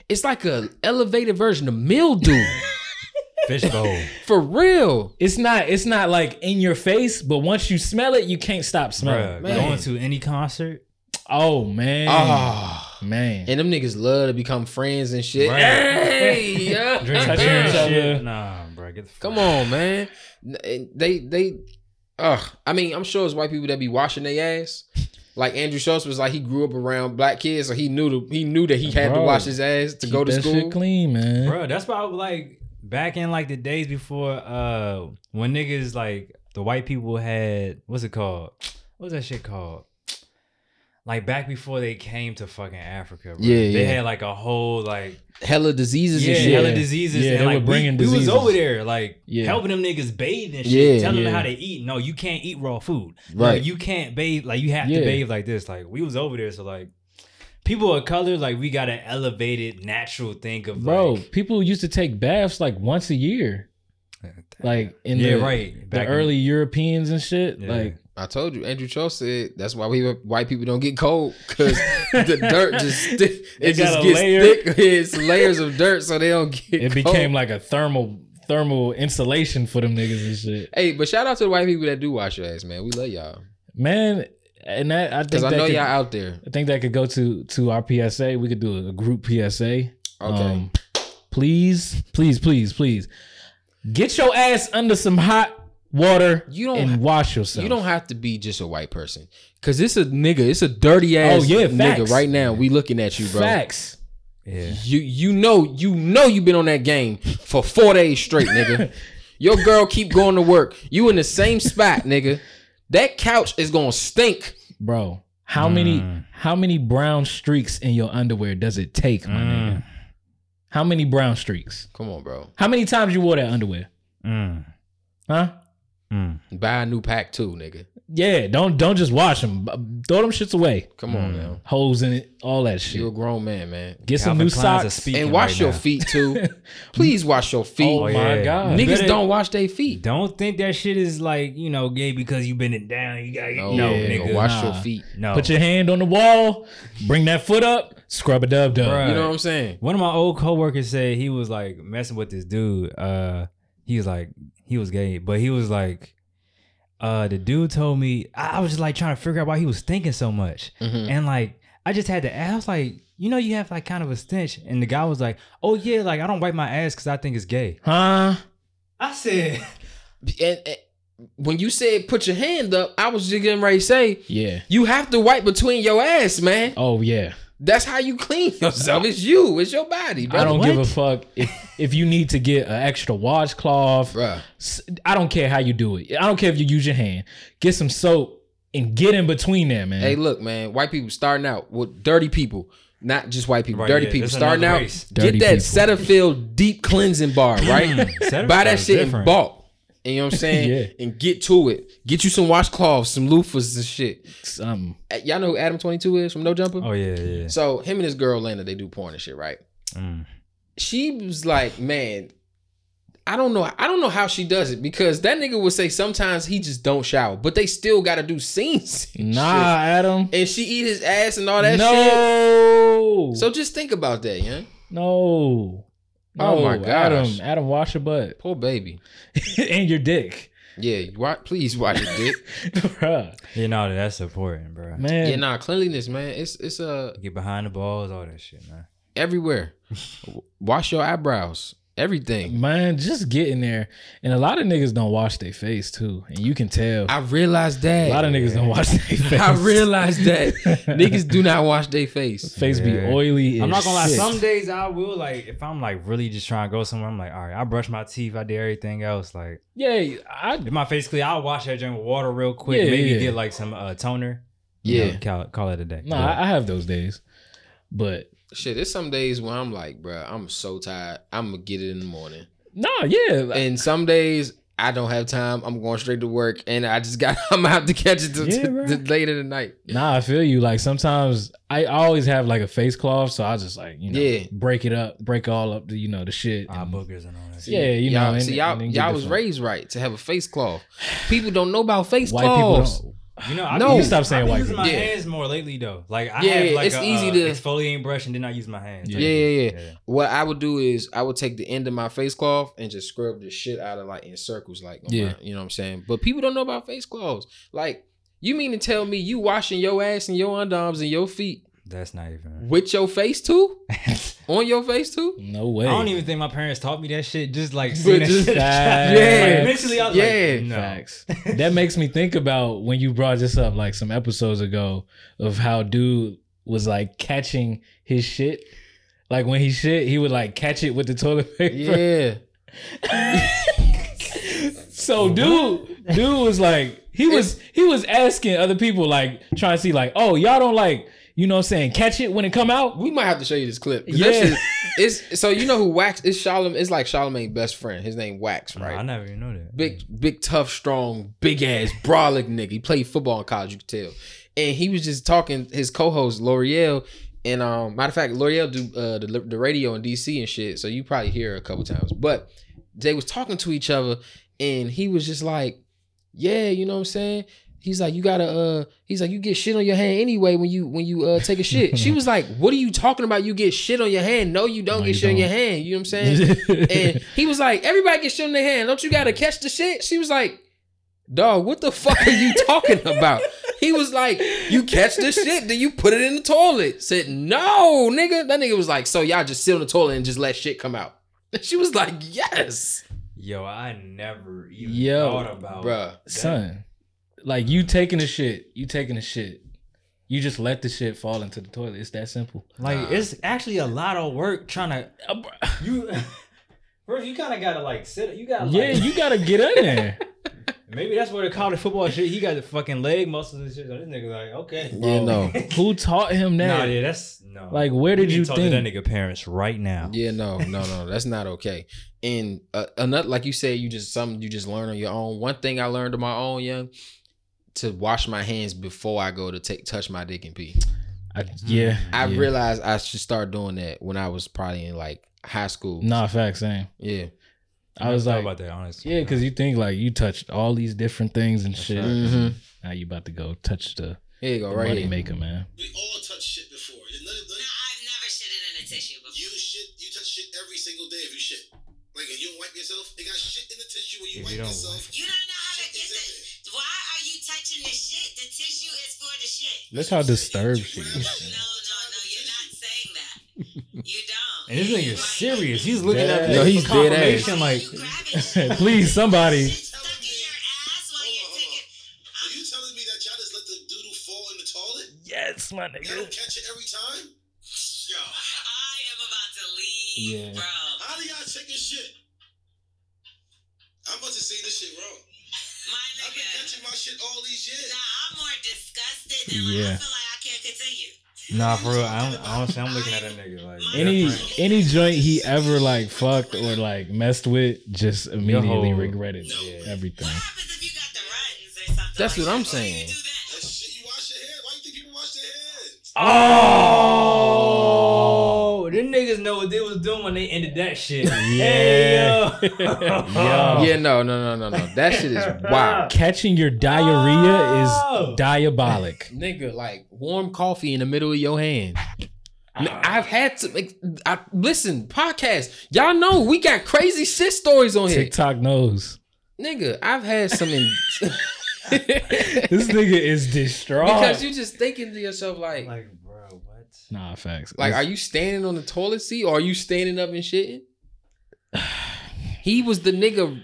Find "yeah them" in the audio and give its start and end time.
51.17-51.33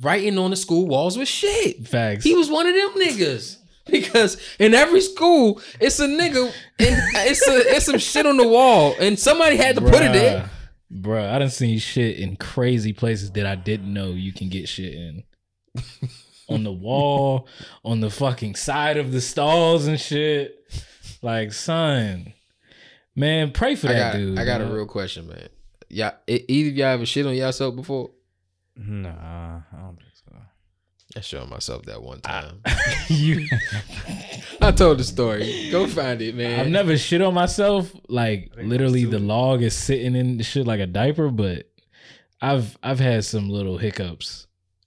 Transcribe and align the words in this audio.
writing 0.00 0.38
on 0.38 0.50
the 0.50 0.56
school 0.56 0.86
walls 0.86 1.18
with 1.18 1.28
shit. 1.28 1.86
facts? 1.86 2.24
He 2.24 2.34
was 2.34 2.48
one 2.50 2.66
of 2.66 2.74
them 2.74 2.90
niggas. 2.96 3.58
Because 3.86 4.40
in 4.58 4.74
every 4.74 5.00
school, 5.00 5.60
it's 5.80 6.00
a 6.00 6.06
nigga 6.06 6.52
and 6.78 6.96
it's 7.14 7.46
a 7.46 7.76
it's 7.76 7.86
some 7.86 7.98
shit 7.98 8.26
on 8.26 8.36
the 8.36 8.46
wall, 8.46 8.94
and 9.00 9.18
somebody 9.18 9.56
had 9.56 9.74
to 9.76 9.80
put 9.80 10.02
it 10.02 10.12
there. 10.12 10.50
Bruh. 10.92 11.02
Bruh, 11.02 11.30
I 11.30 11.38
done 11.38 11.50
seen 11.50 11.78
shit 11.78 12.18
in 12.18 12.36
crazy 12.36 12.92
places 12.92 13.30
that 13.32 13.46
I 13.46 13.54
didn't 13.54 13.92
know 13.92 14.10
you 14.10 14.32
can 14.32 14.48
get 14.48 14.68
shit 14.68 14.94
in. 14.94 15.22
on 16.48 16.64
the 16.64 16.72
wall, 16.72 17.48
on 17.84 18.00
the 18.00 18.10
fucking 18.10 18.56
side 18.56 18.96
of 18.96 19.12
the 19.12 19.20
stalls 19.20 19.86
and 19.86 20.00
shit. 20.00 20.56
Like, 21.22 21.52
son, 21.52 22.32
man, 23.16 23.52
pray 23.52 23.74
for 23.74 23.88
I 23.88 23.92
that 23.92 24.12
got 24.12 24.18
dude. 24.18 24.38
I 24.38 24.44
got 24.44 24.60
a 24.60 24.66
real 24.66 24.86
question, 24.86 25.26
man. 25.28 25.48
Yeah, 25.88 26.12
either 26.26 26.70
of 26.70 26.76
y'all 26.76 26.86
ever 26.88 27.06
shit 27.06 27.26
on 27.26 27.34
yourself 27.34 27.74
before? 27.76 28.10
Nah, 28.76 29.08
I 29.10 29.76
don't 29.78 29.96
think 29.96 30.12
so. 30.14 30.36
I 31.16 31.20
showed 31.20 31.48
myself 31.50 31.84
that 31.86 32.00
one 32.02 32.20
time. 32.20 32.60
you. 33.08 33.46
I 34.60 34.70
told 34.72 34.98
the 34.98 35.04
story. 35.04 35.68
Go 35.72 35.86
find 35.88 36.22
it, 36.22 36.34
man. 36.36 36.60
I've 36.60 36.68
never 36.68 36.96
shit 36.96 37.20
on 37.22 37.34
myself. 37.34 37.90
Like 38.08 38.52
literally, 38.56 39.04
the 39.06 39.18
log 39.18 39.62
is 39.62 39.74
sitting 39.74 40.14
in 40.14 40.36
the 40.38 40.44
shit 40.44 40.66
like 40.66 40.80
a 40.80 40.86
diaper. 40.86 41.28
But 41.30 41.68
I've 42.40 42.78
I've 42.82 43.00
had 43.00 43.24
some 43.24 43.48
little 43.48 43.76
hiccups. 43.78 44.46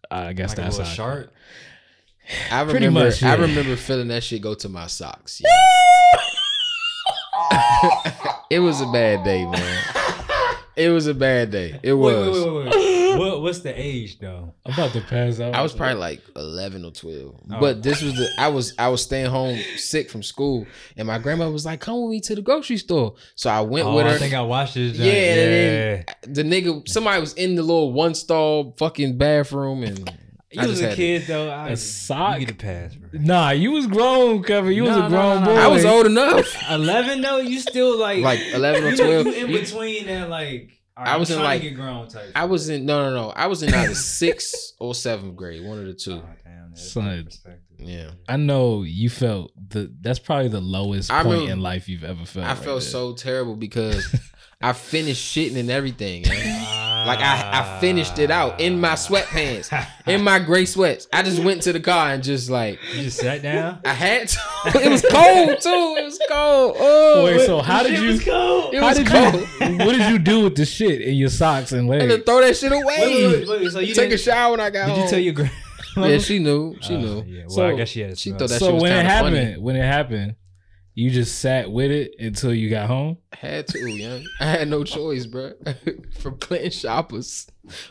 I 0.10 0.32
guess 0.34 0.52
Like 0.52 0.60
a 0.60 0.62
that's 0.62 0.78
little 0.78 0.86
how 0.86 0.92
I- 0.92 0.96
shark. 0.96 1.34
I 2.52 2.62
remember. 2.62 3.02
much, 3.04 3.22
I 3.22 3.34
remember 3.36 3.76
feeling 3.76 4.08
that 4.08 4.24
shit 4.24 4.42
go 4.42 4.54
to 4.54 4.70
my 4.70 4.88
socks. 4.88 5.42
it 8.50 8.60
was 8.60 8.82
a 8.82 8.86
bad 8.88 9.24
day, 9.24 9.46
man. 9.46 9.84
It 10.76 10.90
was 10.90 11.06
a 11.08 11.14
bad 11.14 11.52
day. 11.52 11.80
It 11.84 11.94
was. 11.94 12.16
Wait, 12.16 12.46
wait, 12.46 12.54
wait, 12.66 12.66
wait, 12.66 12.76
wait. 13.14 13.20
what, 13.20 13.42
what's 13.44 13.60
the 13.60 13.80
age 13.80 14.18
though? 14.18 14.56
I'm 14.66 14.74
about 14.74 14.92
to 14.94 15.02
pass 15.02 15.40
out. 15.40 15.54
I 15.54 15.62
was 15.62 15.72
probably 15.72 15.96
like 16.00 16.22
eleven 16.36 16.84
or 16.84 16.90
twelve, 16.92 17.36
Oh. 17.52 17.60
but 17.60 17.84
this 17.84 18.02
was 18.02 18.16
the 18.16 18.28
I 18.40 18.48
was 18.48 18.74
I 18.80 18.88
was 18.88 19.04
staying 19.04 19.28
home 19.30 19.56
sick 19.76 20.10
from 20.10 20.24
school, 20.24 20.66
and 20.98 21.08
my 21.08 21.20
grandma 21.20 21.48
was 21.50 21.64
like, 21.64 21.80
"Come 21.80 22.02
with 22.02 22.10
me 22.12 22.20
to 22.22 22.34
the 22.34 22.42
grocery 22.42 22.78
store." 22.78 23.14
So 23.36 23.52
I 23.52 23.62
went 23.62 23.86
Oh, 23.86 23.96
with 23.96 24.08
her. 24.08 24.14
I 24.14 24.18
think 24.18 24.34
I 24.34 24.42
watched 24.42 24.74
this. 24.74 24.98
yeah, 24.98 25.96
joint. 25.98 26.10
and 26.24 26.36
then 26.36 26.50
the 26.50 26.62
nigga, 26.62 26.88
somebody 26.90 27.22
was 27.22 27.34
in 27.36 27.54
the 27.54 27.62
little 27.62 27.94
one 27.94 28.16
stall 28.16 28.74
fucking 28.80 29.20
bathroom, 29.20 29.84
and 29.84 30.12
You 30.54 30.62
I 30.62 30.66
was 30.68 30.82
a 30.82 30.88
had 30.90 30.96
kid 30.96 31.24
though. 31.28 31.50
I, 31.50 31.70
A 31.70 31.78
sock? 31.78 32.40
You 32.40 32.46
get 32.46 32.56
a 32.56 32.58
pass, 32.58 32.96
bro. 32.96 33.10
Nah, 33.14 33.50
you 33.52 33.72
was 33.72 33.88
grown, 33.88 34.44
Kevin. 34.44 34.74
You 34.74 34.84
was 34.84 34.96
a 34.96 35.00
nah, 35.00 35.10
grown 35.10 35.40
nah, 35.42 35.46
boy. 35.46 35.56
I 35.56 35.68
was 35.68 35.84
old 35.86 36.06
enough, 36.06 36.46
Eleven 36.70 37.22
though, 37.22 37.38
you 37.40 37.60
still 37.60 37.98
like 38.00 38.22
like 38.24 38.40
eleven 38.54 38.84
or 38.84 38.90
you 38.92 38.98
know, 38.98 39.24
twelve. 39.24 39.26
you 39.38 39.46
in 39.46 39.52
between 39.52 40.06
that 40.08 40.30
like 40.30 40.72
I 40.96 41.18
was 41.18 41.32
in, 41.32 41.42
like- 41.42 41.62
to 41.62 41.70
get 41.70 41.76
grown 41.76 42.08
type. 42.08 42.32
I 42.36 42.46
was 42.46 42.70
in 42.70 42.86
no 42.86 43.10
no 43.10 43.16
no. 43.16 43.30
I 43.32 43.48
was 43.48 43.64
in 43.64 43.74
either 43.74 43.96
sixth 43.96 44.74
or 44.80 44.94
seventh 44.94 45.36
grade, 45.36 45.66
one 45.66 45.80
of 45.80 45.86
the 45.86 45.94
two. 45.96 46.22
Oh, 46.24 46.30
damn, 46.44 46.76
Son. 46.76 47.28
Yeah, 47.80 48.12
I 48.30 48.38
know 48.38 48.84
you 48.84 49.10
felt 49.10 49.52
the. 49.70 49.92
That's 50.02 50.20
probably 50.20 50.48
the 50.50 50.62
lowest 50.62 51.12
I 51.12 51.24
point 51.24 51.34
remember- 51.34 51.52
in 51.54 51.60
life 51.62 51.90
you've 51.90 52.04
ever 52.04 52.26
felt. 52.26 52.46
I 52.46 52.50
right 52.50 52.58
felt 52.58 52.82
there. 52.82 52.90
so 52.90 53.14
terrible 53.14 53.56
because 53.56 54.06
I 54.64 54.74
finished 54.74 55.36
shitting 55.36 55.58
and 55.58 55.70
everything. 55.70 56.24
man. 56.28 57.08
Like 57.08 57.20
I, 57.20 57.60
I 57.60 57.80
finished 57.82 58.18
it 58.18 58.32
out 58.32 58.62
in 58.62 58.80
my 58.80 58.94
sweatpants, 58.94 59.70
in 60.08 60.24
my 60.24 60.40
gray 60.40 60.64
sweats. 60.64 61.06
I 61.12 61.22
just 61.22 61.44
went 61.44 61.62
to 61.64 61.74
the 61.74 61.82
car 61.82 62.12
and 62.14 62.24
just 62.24 62.50
like 62.50 62.80
You 62.96 63.04
just 63.04 63.18
sat 63.20 63.42
down. 63.42 63.80
I 63.84 63.94
had 63.94 64.30
to. 64.30 64.40
It 64.80 64.90
was 64.90 65.02
cold 65.02 65.60
too. 65.62 65.96
It 66.00 66.06
was 66.06 66.18
cold. 66.32 66.76
Oh, 66.80 67.26
Wait, 67.26 67.46
so 67.46 67.60
how 67.62 67.84
did 67.84 68.00
you? 68.00 68.12
it 68.12 68.80
How 68.80 68.88
was 68.88 68.98
did 68.98 69.08
cold. 69.08 69.34
you? 69.34 69.78
What 69.86 69.98
did 69.98 70.10
you 70.12 70.18
do 70.18 70.46
with 70.46 70.56
the 70.56 70.66
shit 70.66 71.02
in 71.02 71.16
your 71.16 71.28
socks 71.30 71.74
and 71.74 71.92
I 71.92 71.98
had 71.98 72.10
to 72.10 72.20
throw 72.20 72.40
that 72.40 72.56
shit 72.56 72.72
away. 72.72 72.84
Wait, 72.86 73.28
wait, 73.40 73.50
wait, 73.50 73.62
wait, 73.64 73.72
so 73.72 73.80
you 73.80 73.94
Take 73.94 74.14
a 74.14 74.18
shower 74.18 74.52
when 74.52 74.62
I 74.62 74.70
got 74.70 74.86
Did 74.86 74.94
home. 74.94 75.04
you 75.04 75.10
tell 75.10 75.20
your 75.20 75.34
grand? 75.34 75.52
Yeah, 75.98 76.18
she 76.20 76.40
knew. 76.40 76.76
She 76.82 76.96
Oh, 76.96 77.00
knew. 77.02 77.24
Yeah, 77.28 77.42
well, 77.42 77.50
So, 77.50 77.68
I 77.68 77.76
guess 77.76 77.90
she 77.90 78.00
had. 78.00 78.18
she 78.18 78.30
smell. 78.30 78.40
thought 78.40 78.50
that 78.50 78.60
so 78.60 78.66
shit 78.68 78.74
was 78.76 78.82
when 78.84 78.92
it 78.94 78.96
kinda 78.96 79.12
happened, 79.12 79.36
funny. 79.38 79.58
when 79.62 79.76
it 79.76 79.84
happened, 79.84 80.36
you 80.96 81.10
just 81.10 81.40
sat 81.40 81.72
with 81.72 81.92
it 81.92 82.16
until 82.20 82.54
you 82.54 82.70
got 82.70 82.88
home. 82.88 83.18
Had 83.34 83.68
to, 83.68 83.80
young. 83.80 84.24
I 84.40 84.46
had 84.46 84.68
no 84.68 84.84
choice, 84.84 85.26
bro. 85.26 85.54
From 86.20 86.38
Clinton 86.38 86.72
Shoppers 86.72 87.48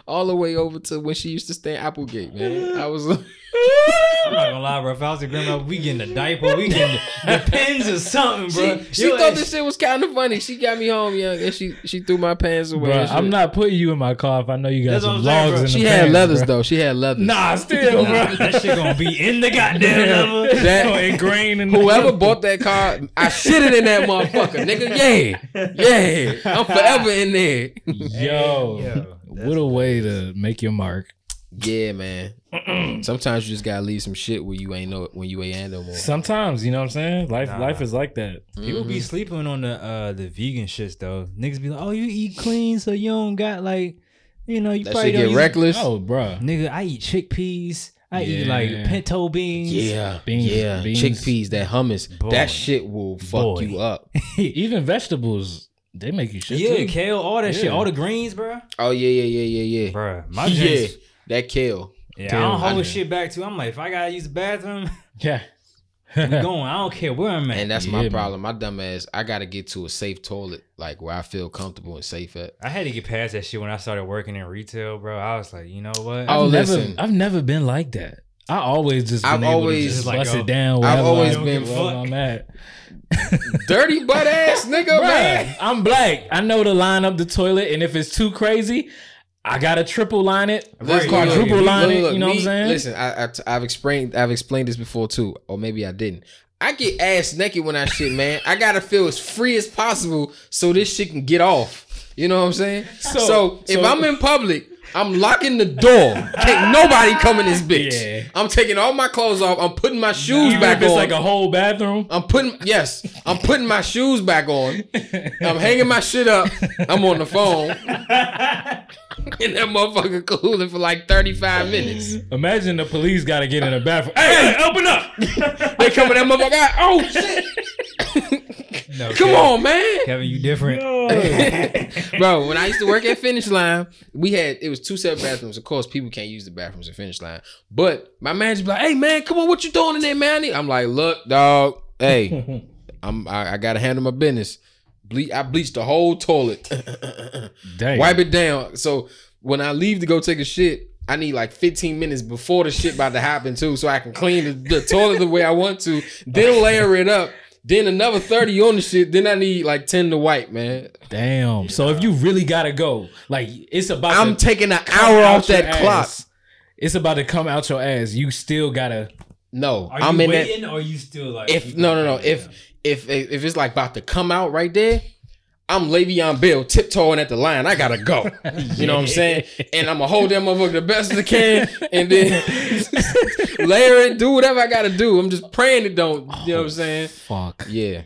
all 0.07 0.27
the 0.27 0.37
way 0.37 0.57
over 0.57 0.79
to 0.79 1.01
when 1.01 1.15
she 1.15 1.31
used 1.31 1.49
to 1.49 1.55
stay 1.55 1.75
in 1.75 1.81
Applegate, 1.81 2.35
man. 2.35 2.79
I 2.79 2.87
was 2.87 3.07
I'm 3.55 4.33
not 4.33 4.47
gonna 4.51 4.61
lie, 4.61 4.81
bro. 4.81 4.93
If 4.93 5.03
I 5.03 5.11
was 5.11 5.23
a 5.23 5.27
grandma, 5.27 5.59
we 5.59 5.79
getting 5.79 6.01
a 6.01 6.15
diaper, 6.15 6.57
we 6.57 6.69
getting 6.69 6.99
the, 7.27 7.39
the 7.45 7.51
pins 7.51 7.87
or 7.89 7.99
something, 7.99 8.51
bro. 8.51 8.79
she, 8.85 8.93
she 8.95 9.03
Your 9.03 9.19
thought 9.19 9.33
ass- 9.33 9.39
this 9.39 9.51
shit 9.51 9.65
was 9.65 9.77
kind 9.77 10.03
of 10.03 10.13
funny. 10.15 10.41
She 10.41 10.57
got 10.57 10.79
me 10.79 10.89
home, 10.89 11.15
young, 11.15 11.39
and 11.39 11.53
she 11.53 11.75
she 11.85 12.01
threw 12.01 12.17
my 12.19 12.35
pants 12.35 12.73
away. 12.73 12.91
Bro. 12.93 13.03
I'm 13.11 13.29
not 13.31 13.53
putting 13.53 13.75
you 13.75 13.93
in 13.93 13.99
my 13.99 14.15
car 14.15 14.41
if 14.43 14.49
I 14.49 14.57
know 14.57 14.69
you 14.69 14.85
got 14.85 14.93
That's 14.93 15.05
what 15.05 15.11
some 15.11 15.19
I'm 15.21 15.25
saying, 15.25 15.51
logs 15.51 15.61
in 15.63 15.67
She 15.69 15.83
the 15.83 15.89
had 15.91 16.01
pants, 16.01 16.15
leathers 16.15 16.39
bro. 16.39 16.47
though. 16.47 16.63
She 16.63 16.77
had 16.77 16.97
leathers. 16.97 17.27
Nah, 17.27 17.55
still, 17.57 18.05
bro. 18.05 18.13
that 18.37 18.63
shit 18.63 18.77
gonna 18.77 18.95
be 18.95 19.21
in 19.29 19.41
the 19.41 19.51
goddamn 19.51 20.31
leather. 20.43 20.55
That- 20.63 20.85
So 20.87 20.95
ingrained 20.95 21.61
in 21.61 21.69
Whoever 21.71 22.13
bought 22.13 22.43
that 22.43 22.61
car, 22.61 23.01
I 23.17 23.27
shitted 23.27 23.75
in 23.77 23.85
that 23.85 24.09
motherfucker, 24.09 24.65
nigga. 24.65 24.97
Yeah, 24.97 25.73
yeah. 25.75 26.59
I'm 26.59 26.65
forever 26.65 27.11
in 27.11 27.33
there. 27.33 27.71
Yo, 27.87 28.79
Yo, 28.81 29.17
what 29.27 29.57
a 29.59 29.65
way 29.67 30.01
to 30.01 30.33
make 30.37 30.63
your 30.63 30.73
mark. 30.73 31.13
Yeah, 31.55 31.93
man. 31.93 33.03
Sometimes 33.03 33.47
you 33.49 33.55
just 33.55 33.65
gotta 33.65 33.83
leave 33.83 34.03
some 34.03 34.15
shit 34.15 34.45
where 34.45 34.57
you 34.57 34.75
ain't 34.75 34.91
know 34.91 35.09
when 35.13 35.29
you 35.29 35.43
ain't 35.43 35.71
no 35.73 35.83
more. 35.83 35.95
Sometimes, 35.95 36.65
you 36.65 36.71
know 36.73 36.79
what 36.79 36.85
I'm 36.85 36.91
saying? 36.91 37.29
Life, 37.29 37.49
Nah. 37.51 37.59
life 37.59 37.81
is 37.81 37.93
like 37.93 38.15
that. 38.15 38.43
People 38.57 38.85
be 38.85 39.01
sleeping 39.01 39.47
on 39.47 39.61
the 39.63 39.83
uh 39.83 40.13
the 40.13 40.29
vegan 40.29 40.67
shits 40.67 40.99
though. 40.99 41.29
Niggas 41.39 41.61
be 41.61 41.69
like, 41.71 41.81
oh, 41.81 41.91
you 41.91 42.05
eat 42.09 42.39
clean, 42.39 42.79
so 42.79 42.93
you 42.93 43.11
don't 43.11 43.37
got 43.37 43.63
like, 43.63 43.97
you 44.47 44.61
know, 44.61 44.73
you 44.73 44.85
That 44.85 44.93
probably 44.93 45.11
shit 45.13 45.19
don't 45.19 45.23
get 45.25 45.31
use- 45.31 45.37
reckless. 45.37 45.77
Oh, 45.79 45.99
bro. 45.99 46.39
Nigga, 46.41 46.71
I 46.71 46.85
eat 46.85 47.01
chickpeas. 47.01 47.91
I 48.11 48.25
eat 48.25 48.47
like 48.47 48.71
Yeah. 48.71 48.87
pinto 48.89 49.29
beans. 49.31 49.73
Yeah, 49.73 50.19
Beans- 50.27 50.45
yeah. 50.47 50.83
beans. 50.83 51.03
Chickpeas, 51.03 51.49
that 51.51 51.69
hummus, 51.69 52.19
Boy. 52.19 52.31
that 52.31 52.51
shit 52.51 52.87
will 52.89 53.19
fuck 53.19 53.43
Boy. 53.43 53.61
you 53.61 53.79
up. 53.79 54.11
Even 54.39 54.85
vegetables, 54.85 55.69
they 55.95 56.11
make 56.11 56.33
you 56.35 56.41
shit 56.41 56.59
yeah, 56.59 56.77
too. 56.77 56.87
kale, 56.87 57.19
all 57.19 57.41
that 57.41 57.55
shit, 57.55 57.65
Yeah. 57.65 57.71
all 57.71 57.85
the 57.87 57.93
greens, 57.93 58.35
bro. 58.35 58.61
Oh 58.79 58.91
yeah, 58.91 59.09
yeah, 59.09 59.23
yeah, 59.25 59.63
yeah, 59.63 59.81
yeah. 59.87 59.93
Bruh, 59.93 60.25
my 60.31 60.47
yeah, 60.47 60.63
drinks. 60.63 60.95
That 61.33 61.49
kale. 61.49 61.93
Yeah, 62.17 62.29
Kale, 62.29 62.39
I 62.39 62.43
don't 62.43 62.61
hold 62.61 62.79
I- 62.79 62.83
shit 62.83 63.09
back 63.11 63.33
too. 63.33 63.43
I'm 63.45 63.57
like, 63.57 63.71
if 63.71 63.79
I 63.79 63.91
gotta 63.91 64.11
use 64.13 64.25
the 64.25 64.29
bathroom, 64.31 64.89
Yeah. 65.21 65.41
we 66.15 66.27
going. 66.27 66.61
I 66.63 66.75
don't 66.75 66.93
care 66.93 67.13
where 67.15 67.31
I'm 67.31 67.51
at. 67.51 67.57
And 67.57 67.71
that's 67.71 67.87
Yeah, 67.87 67.93
my 67.93 68.03
man. 68.03 68.11
problem. 68.11 68.41
My 68.43 68.53
dumb 68.53 68.81
ass, 68.81 69.07
I 69.15 69.23
gotta 69.23 69.47
get 69.47 69.69
to 69.69 69.87
a 69.87 69.89
safe 69.89 70.21
toilet, 70.23 70.63
like 70.77 71.01
where 71.01 71.17
I 71.17 71.23
feel 71.23 71.49
comfortable 71.49 71.97
and 71.97 72.05
safe 72.05 72.37
at. 72.37 72.55
I 72.63 72.69
had 72.69 72.85
to 72.85 72.91
get 72.91 73.05
past 73.07 73.33
that 73.33 73.47
shit 73.47 73.61
when 73.63 73.71
I 73.71 73.79
started 73.79 74.05
working 74.05 74.37
in 74.37 74.45
retail, 74.45 74.99
bro. 74.99 75.19
I 75.19 75.39
was 75.39 75.53
like, 75.55 75.69
you 75.69 75.81
know 75.81 75.93
what? 76.03 76.27
Oh, 76.29 76.45
I've 76.47 76.53
never, 76.53 76.73
listen. 76.77 76.99
I've 76.99 77.13
never 77.13 77.41
been 77.41 77.65
like 77.65 77.93
that. 77.93 78.19
I 78.49 78.59
always 78.59 79.09
just 79.09 79.23
been 79.25 79.33
I've 79.33 79.43
able 79.43 79.53
always- 79.55 79.87
to 79.91 79.95
just 79.95 80.07
Like, 80.07 80.19
bust 80.19 80.35
it 80.35 80.41
uh, 80.41 80.45
down. 80.45 80.85
I've 80.85 81.05
always 81.07 81.35
I- 81.37 81.45
been- 81.45 81.63
wherever 81.63 81.97
I'm 81.97 82.13
at. 82.13 82.49
Dirty 83.69 84.05
butt 84.05 84.27
ass 84.27 84.67
nigga, 84.67 85.01
man. 85.01 85.55
I'm 85.61 85.83
black. 85.83 86.25
I 86.31 86.41
know 86.43 86.63
to 86.63 86.75
line 86.75 87.05
up 87.07 87.17
the 87.17 87.25
toilet, 87.25 87.71
and 87.73 87.83
if 87.83 87.97
it's 87.97 88.15
too 88.15 88.31
crazy, 88.33 88.91
I 89.45 89.59
gotta 89.59 89.83
triple 89.85 90.23
line 90.23 90.51
it, 90.51 90.73
Right. 90.81 91.09
quadruple 91.09 91.57
Look, 91.57 91.67
line 91.67 91.89
look, 91.89 92.11
it. 92.11 92.13
You 92.15 92.19
know 92.21 92.27
what 92.27 92.33
I'm 92.33 92.39
me- 92.39 92.45
saying? 92.45 92.69
Listen, 92.69 92.95
I, 92.95 93.25
I, 93.25 93.51
have 93.53 93.65
explained, 93.65 94.15
I've 94.15 94.31
explained 94.31 94.69
this 94.69 94.77
before 94.77 95.09
too, 95.09 95.35
or 95.49 95.59
maybe 95.59 95.85
I 95.85 95.91
didn't. 95.93 96.23
I 96.61 96.73
get 96.75 97.01
ass 97.01 97.35
naked 97.35 97.65
when 97.65 97.75
I 97.75 97.87
shit, 97.87 98.13
man. 98.17 98.41
I 98.47 98.55
gotta 98.55 98.81
feel 98.81 99.09
as 99.09 99.19
free 99.19 99.57
as 99.57 99.67
possible 99.67 100.33
so 100.51 100.73
this 100.73 100.95
shit 100.95 101.11
can 101.11 101.25
get 101.25 101.41
off. 101.41 102.13
You 102.17 102.29
know 102.29 102.39
what 102.41 102.47
I'm 102.47 102.53
saying? 102.53 102.85
So, 103.01 103.19
So- 103.19 103.59
if 103.69 103.81
so- 103.81 103.85
I'm 103.85 104.05
in 104.05 104.17
public, 104.19 104.69
I'm 104.95 105.19
locking 105.19 105.59
the 105.59 105.65
door. 105.65 106.15
Can't 106.43 106.73
nobody 106.73 107.15
come 107.15 107.41
in 107.41 107.47
this 107.47 107.63
bitch. 107.73 107.93
Yeah. 107.93 108.23
I'm 108.35 108.49
taking 108.49 108.79
all 108.79 108.93
my 108.93 109.09
clothes 109.09 109.43
off. 109.43 109.59
I'm 109.59 109.75
putting 109.75 110.01
my 110.01 110.13
shoes 110.13 110.49
Even 110.55 110.61
back 110.61 110.79
if 110.79 110.85
it's 110.85 110.93
on. 110.93 110.97
like 110.99 111.11
a 111.11 111.17
whole 111.21 111.51
bathroom. 111.51 112.07
I'm 112.11 112.25
putting 112.25 112.57
yes, 112.65 113.05
I'm 113.27 113.39
putting 113.39 113.67
my 113.67 113.81
shoes 113.81 114.21
back 114.21 114.49
on. 114.49 114.83
I'm 115.43 115.57
hanging 115.57 115.89
my 115.89 116.01
shit 116.01 116.29
up. 116.29 116.49
I'm 116.89 117.05
on 117.05 117.19
the 117.19 117.27
phone. 117.27 117.71
and 119.41 119.57
that 119.57 119.69
motherfucker 119.69 120.25
cooling 120.27 120.69
for 120.69 120.79
like 120.79 121.07
35 121.09 121.69
minutes. 121.71 122.15
Imagine 122.31 122.77
the 122.77 122.85
police 122.85 123.25
gotta 123.25 123.47
get 123.47 123.63
in 123.63 123.73
the 123.73 123.81
bathroom. 123.81 124.15
Hey, 124.17 124.55
hey, 124.57 124.65
open 124.65 124.87
up! 124.87 125.77
They 125.79 125.91
coming 125.91 126.17
in 126.17 126.29
that 126.29 126.39
motherfucker. 126.39 126.75
Oh 126.79 127.03
shit! 127.09 128.42
No, 128.99 129.09
Come 129.09 129.29
Kevin, 129.29 129.35
on, 129.35 129.63
man. 129.63 129.99
Kevin, 130.07 130.27
you 130.27 130.39
different. 130.41 130.81
Bro, 132.19 132.47
when 132.49 132.57
I 132.57 132.67
used 132.67 132.79
to 132.81 132.87
work 132.87 133.05
at 133.05 133.19
Finish 133.19 133.49
Line, 133.49 133.87
we 134.13 134.33
had 134.33 134.59
it 134.61 134.69
was 134.69 134.81
two 134.81 134.97
separate 134.97 135.23
bathrooms. 135.23 135.57
Of 135.57 135.65
course, 135.65 135.87
people 135.87 136.11
can't 136.11 136.29
use 136.29 136.45
the 136.45 136.51
bathrooms 136.51 136.89
at 136.89 136.95
Finish 136.95 137.21
Line. 137.23 137.41
But 137.71 138.15
my 138.21 138.33
manager 138.33 138.63
be 138.65 138.69
like, 138.69 138.81
"Hey 138.81 138.95
man, 138.95 139.23
come 139.23 139.39
on, 139.39 139.49
what 139.49 139.65
you 139.65 139.73
doing 139.73 139.97
in 139.97 140.03
there, 140.03 140.15
man?" 140.15 140.37
I 140.37 140.39
need-" 140.41 140.53
I'm 140.53 140.69
like, 140.69 140.89
"Look, 140.89 141.19
dog, 141.27 141.81
hey, 141.99 142.67
I'm 143.03 143.27
I, 143.29 143.55
I 143.55 143.57
gotta 143.57 143.79
handle 143.81 144.03
my 144.05 144.11
business. 144.11 144.59
Ble- 145.05 145.33
I 145.35 145.43
bleached 145.43 145.75
the 145.75 145.85
whole 145.85 146.17
toilet, 146.17 146.69
Dang. 147.77 147.99
wipe 147.99 148.19
it 148.19 148.31
down. 148.31 148.77
So 148.77 149.09
when 149.41 149.61
I 149.61 149.73
leave 149.73 150.01
to 150.01 150.07
go 150.07 150.21
take 150.21 150.39
a 150.39 150.45
shit." 150.45 150.89
I 151.09 151.17
need 151.17 151.33
like 151.33 151.51
15 151.51 151.99
minutes 151.99 152.23
before 152.23 152.63
the 152.63 152.71
shit 152.71 152.95
about 152.95 153.13
to 153.15 153.21
happen 153.21 153.57
too, 153.57 153.77
so 153.77 153.89
I 153.89 153.99
can 153.99 154.13
clean 154.13 154.45
the, 154.45 154.53
the 154.77 154.81
toilet 154.81 155.19
the 155.19 155.27
way 155.27 155.43
I 155.43 155.51
want 155.51 155.81
to, 155.81 156.01
then 156.29 156.63
layer 156.63 156.95
it 156.95 157.09
up, 157.09 157.31
then 157.65 157.87
another 157.87 158.19
30 158.19 158.61
on 158.63 158.75
the 158.77 158.83
shit, 158.83 159.13
then 159.13 159.27
I 159.27 159.35
need 159.35 159.65
like 159.65 159.87
10 159.87 160.11
to 160.11 160.19
wipe, 160.19 160.51
man. 160.51 160.89
Damn. 161.09 161.69
So 161.69 161.89
if 161.89 162.03
you 162.03 162.13
really 162.13 162.45
gotta 162.45 162.73
go, 162.73 163.09
like 163.29 163.49
it's 163.71 163.91
about 163.91 164.15
I'm 164.15 164.37
to 164.37 164.45
taking 164.45 164.73
an 164.73 164.81
hour 164.93 165.23
off 165.25 165.47
that 165.47 165.65
your 165.65 165.75
clock. 165.75 166.09
It's 166.77 166.95
about 166.97 167.15
to 167.15 167.25
come 167.25 167.47
out 167.47 167.69
your 167.69 167.81
ass. 167.81 168.13
You 168.13 168.31
still 168.31 168.71
gotta. 168.71 169.11
No, 169.53 169.89
Are 169.93 170.01
I'm 170.01 170.17
you 170.17 170.25
in 170.25 170.31
that. 170.31 170.47
waiting 170.47 170.65
or 170.65 170.79
are 170.79 170.81
you 170.81 170.99
still 170.99 171.31
like? 171.31 171.51
If 171.51 171.77
no, 171.77 171.95
no, 171.95 172.05
no. 172.05 172.17
wait 172.17 172.25
If 172.25 172.49
if 172.83 173.09
if 173.09 173.45
it's 173.45 173.57
like 173.57 173.73
about 173.73 173.95
to 173.95 174.01
come 174.01 174.33
out 174.33 174.51
right 174.51 174.73
there, 174.73 175.03
I'm 175.73 175.89
Le'Veon 175.89 176.39
Bell 176.39 176.65
tiptoeing 176.65 177.19
at 177.19 177.31
the 177.31 177.37
line. 177.37 177.67
I 177.67 177.75
gotta 177.75 177.97
go. 177.97 178.31
You 178.77 178.87
know 178.87 178.97
what 178.97 179.03
I'm 179.03 179.07
saying? 179.07 179.45
And 179.73 179.89
I'm 179.89 179.99
gonna 179.99 180.09
hold 180.09 180.31
that 180.31 180.43
motherfucker 180.43 180.73
the 180.73 180.83
best 180.83 181.13
I 181.15 181.23
can, 181.23 181.69
and 181.93 182.11
then 182.11 182.43
layer 183.67 183.95
it, 184.07 184.19
do 184.19 184.31
whatever 184.31 184.61
I 184.61 184.67
gotta 184.67 184.91
do. 184.91 185.19
I'm 185.19 185.31
just 185.31 185.51
praying 185.53 185.87
it 185.87 185.95
don't. 185.95 186.21
You 186.21 186.27
know 186.27 186.29
what 186.29 186.61
I'm 186.61 186.65
oh, 186.65 186.69
saying? 186.69 187.09
Fuck. 187.09 187.67
Yeah, 187.69 188.03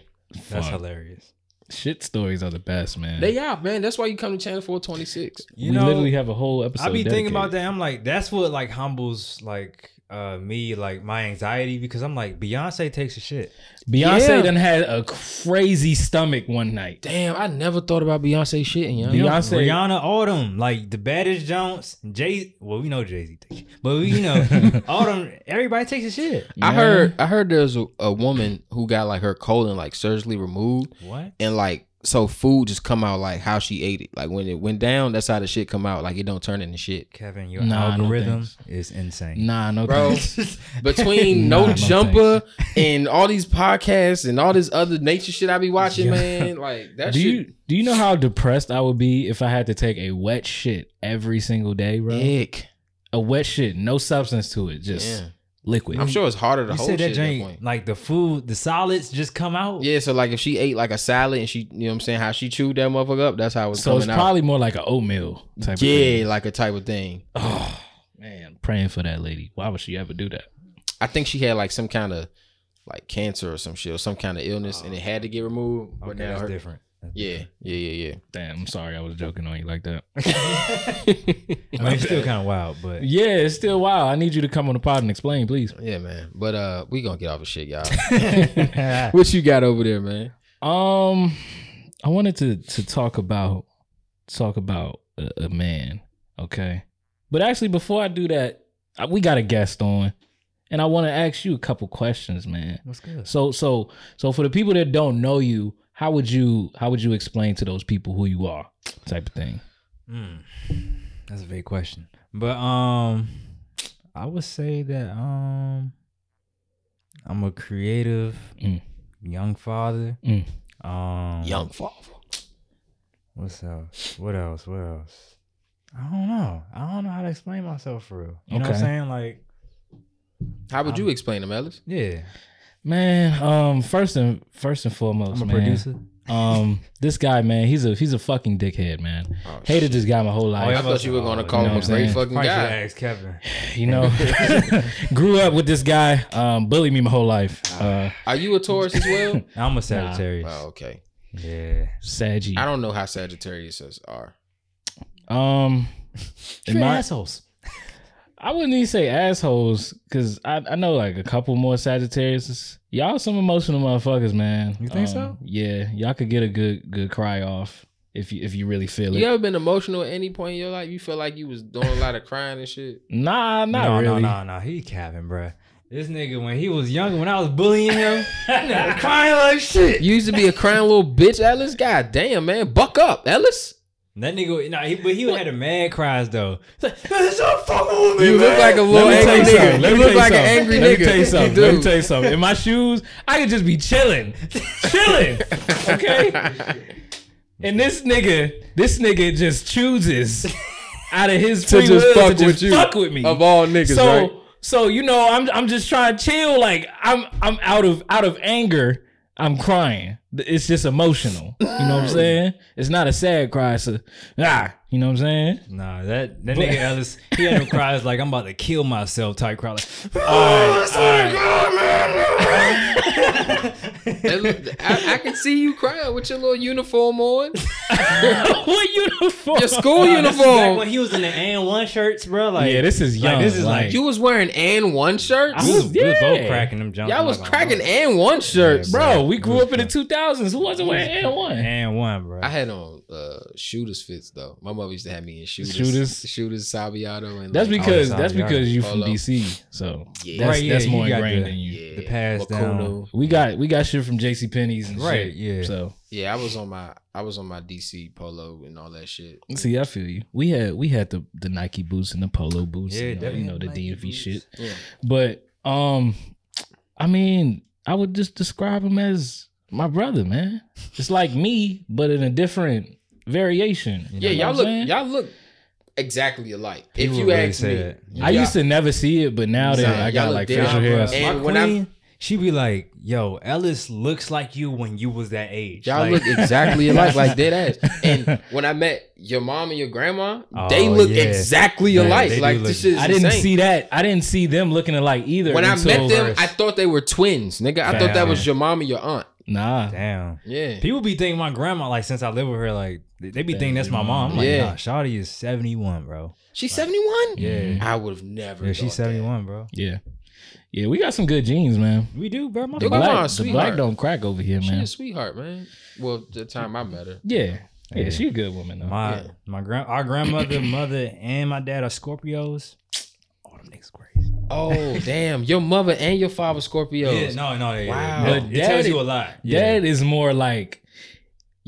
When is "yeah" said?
14.29-14.43, 46.07-46.13, 55.23-55.29, 59.83-59.99, 65.83-66.27, 77.15-77.45, 77.63-77.75, 77.77-78.09, 78.09-78.15, 83.03-83.37, 85.81-85.99, 131.87-132.23, 151.33-151.87, 165.43-165.89, 232.73-232.81, 238.91-238.99, 250.25-250.39, 250.65-250.73, 251.73-251.97, 255.37-255.63, 256.11-256.33, 262.97-263.09, 264.59-264.73, 274.21-274.29, 291.11-291.25, 291.93-292.03, 300.45-300.81, 304.47-304.65, 307.39-307.79, 308.67-308.73, 309.73-309.99, 310.73-310.87, 317.25-317.59, 317.95-318.03, 318.05-318.11, 319.23-319.27, 327.29-327.35, 327.75-327.89, 327.97-328.25, 329.43-329.61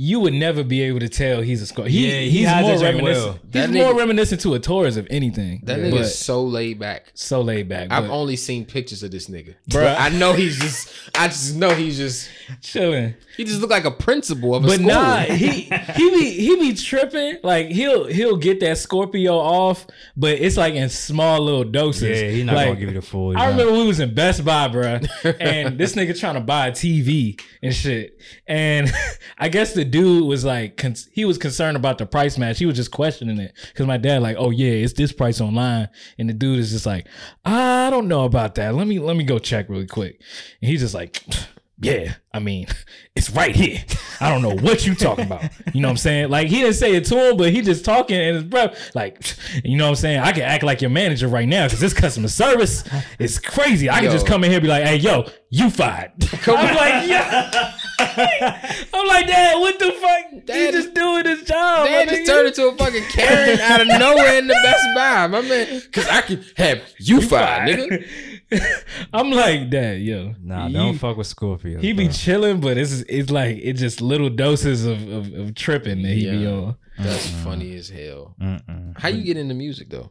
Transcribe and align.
you 0.00 0.20
would 0.20 0.32
never 0.32 0.62
be 0.62 0.80
able 0.82 1.00
to 1.00 1.08
tell 1.08 1.40
he's 1.42 1.60
a 1.60 1.66
Scorpio. 1.66 1.90
He, 1.90 2.06
Yeah, 2.06 2.20
he 2.20 2.30
he's 2.30 2.46
hides 2.48 2.66
more 2.66 2.74
it 2.76 2.78
very 2.78 2.94
reminiscent. 2.94 3.26
well. 3.26 3.38
He's 3.42 3.52
That 3.52 3.70
more 3.70 3.94
reminiscent 3.98 4.40
to 4.42 4.54
a 4.54 4.60
Taurus, 4.60 4.96
of 4.96 5.08
anything. 5.10 5.60
That 5.64 5.80
But 5.80 5.92
nigga's 5.92 6.16
so 6.16 6.42
laid 6.44 6.78
back. 6.78 7.10
so 7.14 7.40
laid 7.40 7.68
back. 7.68 7.90
I've 7.90 8.08
only 8.08 8.36
seen 8.36 8.64
pictures 8.64 9.02
of 9.02 9.10
this 9.10 9.26
nigga. 9.28 9.56
Bruh. 9.68 9.82
But 9.82 10.00
I 10.00 10.10
know 10.10 10.34
he's 10.34 10.56
just 10.56 10.88
I 11.16 11.26
just 11.26 11.56
know 11.56 11.70
he's 11.74 11.96
just 11.96 12.28
chilling. 12.62 13.14
he 13.36 13.42
just 13.44 13.60
look 13.60 13.70
like 13.70 13.84
a 13.86 13.90
principal 13.90 14.54
of 14.54 14.62
a 14.64 14.68
But 14.68 14.74
school. 14.76 14.86
nah, 14.86 15.18
he 15.22 15.62
he 15.62 16.10
be 16.10 16.30
he 16.30 16.56
be 16.60 16.74
tripping. 16.74 17.38
Like 17.42 17.66
he'll 17.66 18.04
he'll 18.06 18.36
get 18.36 18.60
that 18.60 18.78
Scorpio 18.78 19.36
off, 19.36 19.84
but 20.16 20.38
it's 20.38 20.56
like 20.56 20.74
in 20.74 20.88
small 20.90 21.40
little 21.40 21.64
doses. 21.64 22.20
Yeah, 22.22 22.28
he's 22.30 22.44
not 22.44 22.54
like, 22.54 22.66
gonna 22.68 22.78
give 22.80 22.88
you 22.90 23.00
the 23.00 23.02
full. 23.06 23.30
I 23.36 23.46
amount. 23.46 23.58
remember 23.58 23.80
we 23.80 23.86
was 23.88 23.98
in 23.98 24.14
Best 24.14 24.44
Buy, 24.44 24.68
bruh, 24.68 25.36
and 25.40 25.76
this 25.80 25.96
nigga 25.96 26.16
trying 26.18 26.34
to 26.34 26.40
buy 26.40 26.68
a 26.68 26.70
TV 26.72 27.40
and 27.62 27.74
shit. 27.74 28.20
And 28.46 28.88
I 29.38 29.48
guess 29.48 29.72
the 29.74 29.87
dude 29.88 30.24
was 30.24 30.44
like, 30.44 30.76
con- 30.76 30.94
he 31.12 31.24
was 31.24 31.38
concerned 31.38 31.76
about 31.76 31.98
the 31.98 32.06
price 32.06 32.38
match. 32.38 32.58
He 32.58 32.66
was 32.66 32.76
just 32.76 32.90
questioning 32.90 33.38
it 33.38 33.52
because 33.68 33.86
my 33.86 33.96
dad 33.96 34.22
like, 34.22 34.36
oh 34.38 34.50
yeah, 34.50 34.70
it's 34.70 34.92
this 34.92 35.12
price 35.12 35.40
online, 35.40 35.88
and 36.18 36.28
the 36.28 36.34
dude 36.34 36.60
is 36.60 36.70
just 36.70 36.86
like, 36.86 37.06
I 37.44 37.90
don't 37.90 38.08
know 38.08 38.24
about 38.24 38.54
that. 38.56 38.74
Let 38.74 38.86
me 38.86 38.98
let 38.98 39.16
me 39.16 39.24
go 39.24 39.38
check 39.38 39.68
really 39.68 39.86
quick. 39.86 40.20
And 40.62 40.70
he's 40.70 40.80
just 40.80 40.94
like. 40.94 41.22
Yeah, 41.80 42.14
I 42.34 42.40
mean, 42.40 42.66
it's 43.14 43.30
right 43.30 43.54
here. 43.54 43.78
I 44.20 44.30
don't 44.30 44.42
know 44.42 44.56
what 44.64 44.84
you 44.84 44.96
talking 44.96 45.26
about. 45.26 45.44
You 45.72 45.80
know 45.80 45.86
what 45.86 45.92
I'm 45.92 45.96
saying? 45.96 46.28
Like 46.28 46.48
he 46.48 46.56
didn't 46.56 46.74
say 46.74 46.96
it 46.96 47.04
to 47.04 47.30
him, 47.30 47.36
but 47.36 47.52
he 47.52 47.62
just 47.62 47.84
talking 47.84 48.16
and 48.16 48.34
his 48.34 48.44
breath, 48.44 48.90
like, 48.96 49.24
you 49.64 49.76
know 49.76 49.84
what 49.84 49.90
I'm 49.90 49.94
saying? 49.94 50.18
I 50.18 50.32
can 50.32 50.42
act 50.42 50.64
like 50.64 50.80
your 50.80 50.90
manager 50.90 51.28
right 51.28 51.46
now 51.46 51.66
because 51.66 51.78
this 51.78 51.94
customer 51.94 52.26
service 52.26 52.82
is 53.20 53.38
crazy. 53.38 53.88
I 53.88 53.96
can 53.96 54.06
Yo. 54.06 54.10
just 54.10 54.26
come 54.26 54.42
in 54.42 54.50
here 54.50 54.58
and 54.58 54.62
be 54.64 54.68
like, 54.68 54.82
hey, 54.82 54.96
yo, 54.96 55.26
you 55.50 55.70
fired. 55.70 56.10
I'm 56.48 56.74
like, 56.74 57.08
yeah. 57.08 57.78
I'm 57.98 59.06
like, 59.06 59.26
Dad, 59.26 59.58
what 59.60 59.78
the 59.78 59.92
fuck? 59.92 60.30
he 60.30 60.40
Dad- 60.40 60.72
just 60.72 60.94
doing 60.94 61.24
his 61.26 61.42
job. 61.42 61.86
Dad 61.86 62.08
just 62.08 62.26
turned 62.30 62.48
into 62.48 62.68
a 62.68 62.76
fucking 62.76 63.04
Karen 63.10 63.60
out 63.60 63.80
of 63.80 63.88
nowhere 63.88 64.38
in 64.38 64.46
the 64.46 64.58
Best 64.62 64.84
Buy, 64.94 65.26
my 65.26 65.40
man. 65.42 65.82
Cause 65.92 66.06
I 66.08 66.20
can 66.22 66.44
have 66.56 66.82
you, 66.98 67.20
fired, 67.20 67.78
nigga. 67.78 68.04
I'm 69.12 69.30
like, 69.30 69.70
Dad, 69.70 70.00
yo. 70.00 70.34
Nah, 70.42 70.68
you- 70.68 70.74
don't 70.74 70.98
fuck 70.98 71.16
with 71.16 71.26
Scorpio. 71.26 71.80
He 71.80 71.92
be 71.92 72.08
chilling, 72.08 72.60
but 72.60 72.78
it's 72.78 73.02
it's 73.08 73.30
like 73.30 73.58
it's 73.60 73.80
just 73.80 74.00
little 74.00 74.30
doses 74.30 74.84
of 74.86 75.06
of, 75.08 75.32
of 75.34 75.54
tripping 75.54 76.02
that 76.02 76.08
he 76.12 76.30
be 76.30 76.46
on. 76.46 76.76
That's 76.98 77.28
funny 77.44 77.74
as 77.76 77.88
hell. 77.88 78.34
Mm-mm. 78.40 78.98
How 78.98 79.08
you 79.08 79.22
get 79.22 79.36
into 79.36 79.54
music 79.54 79.88
though? 79.90 80.10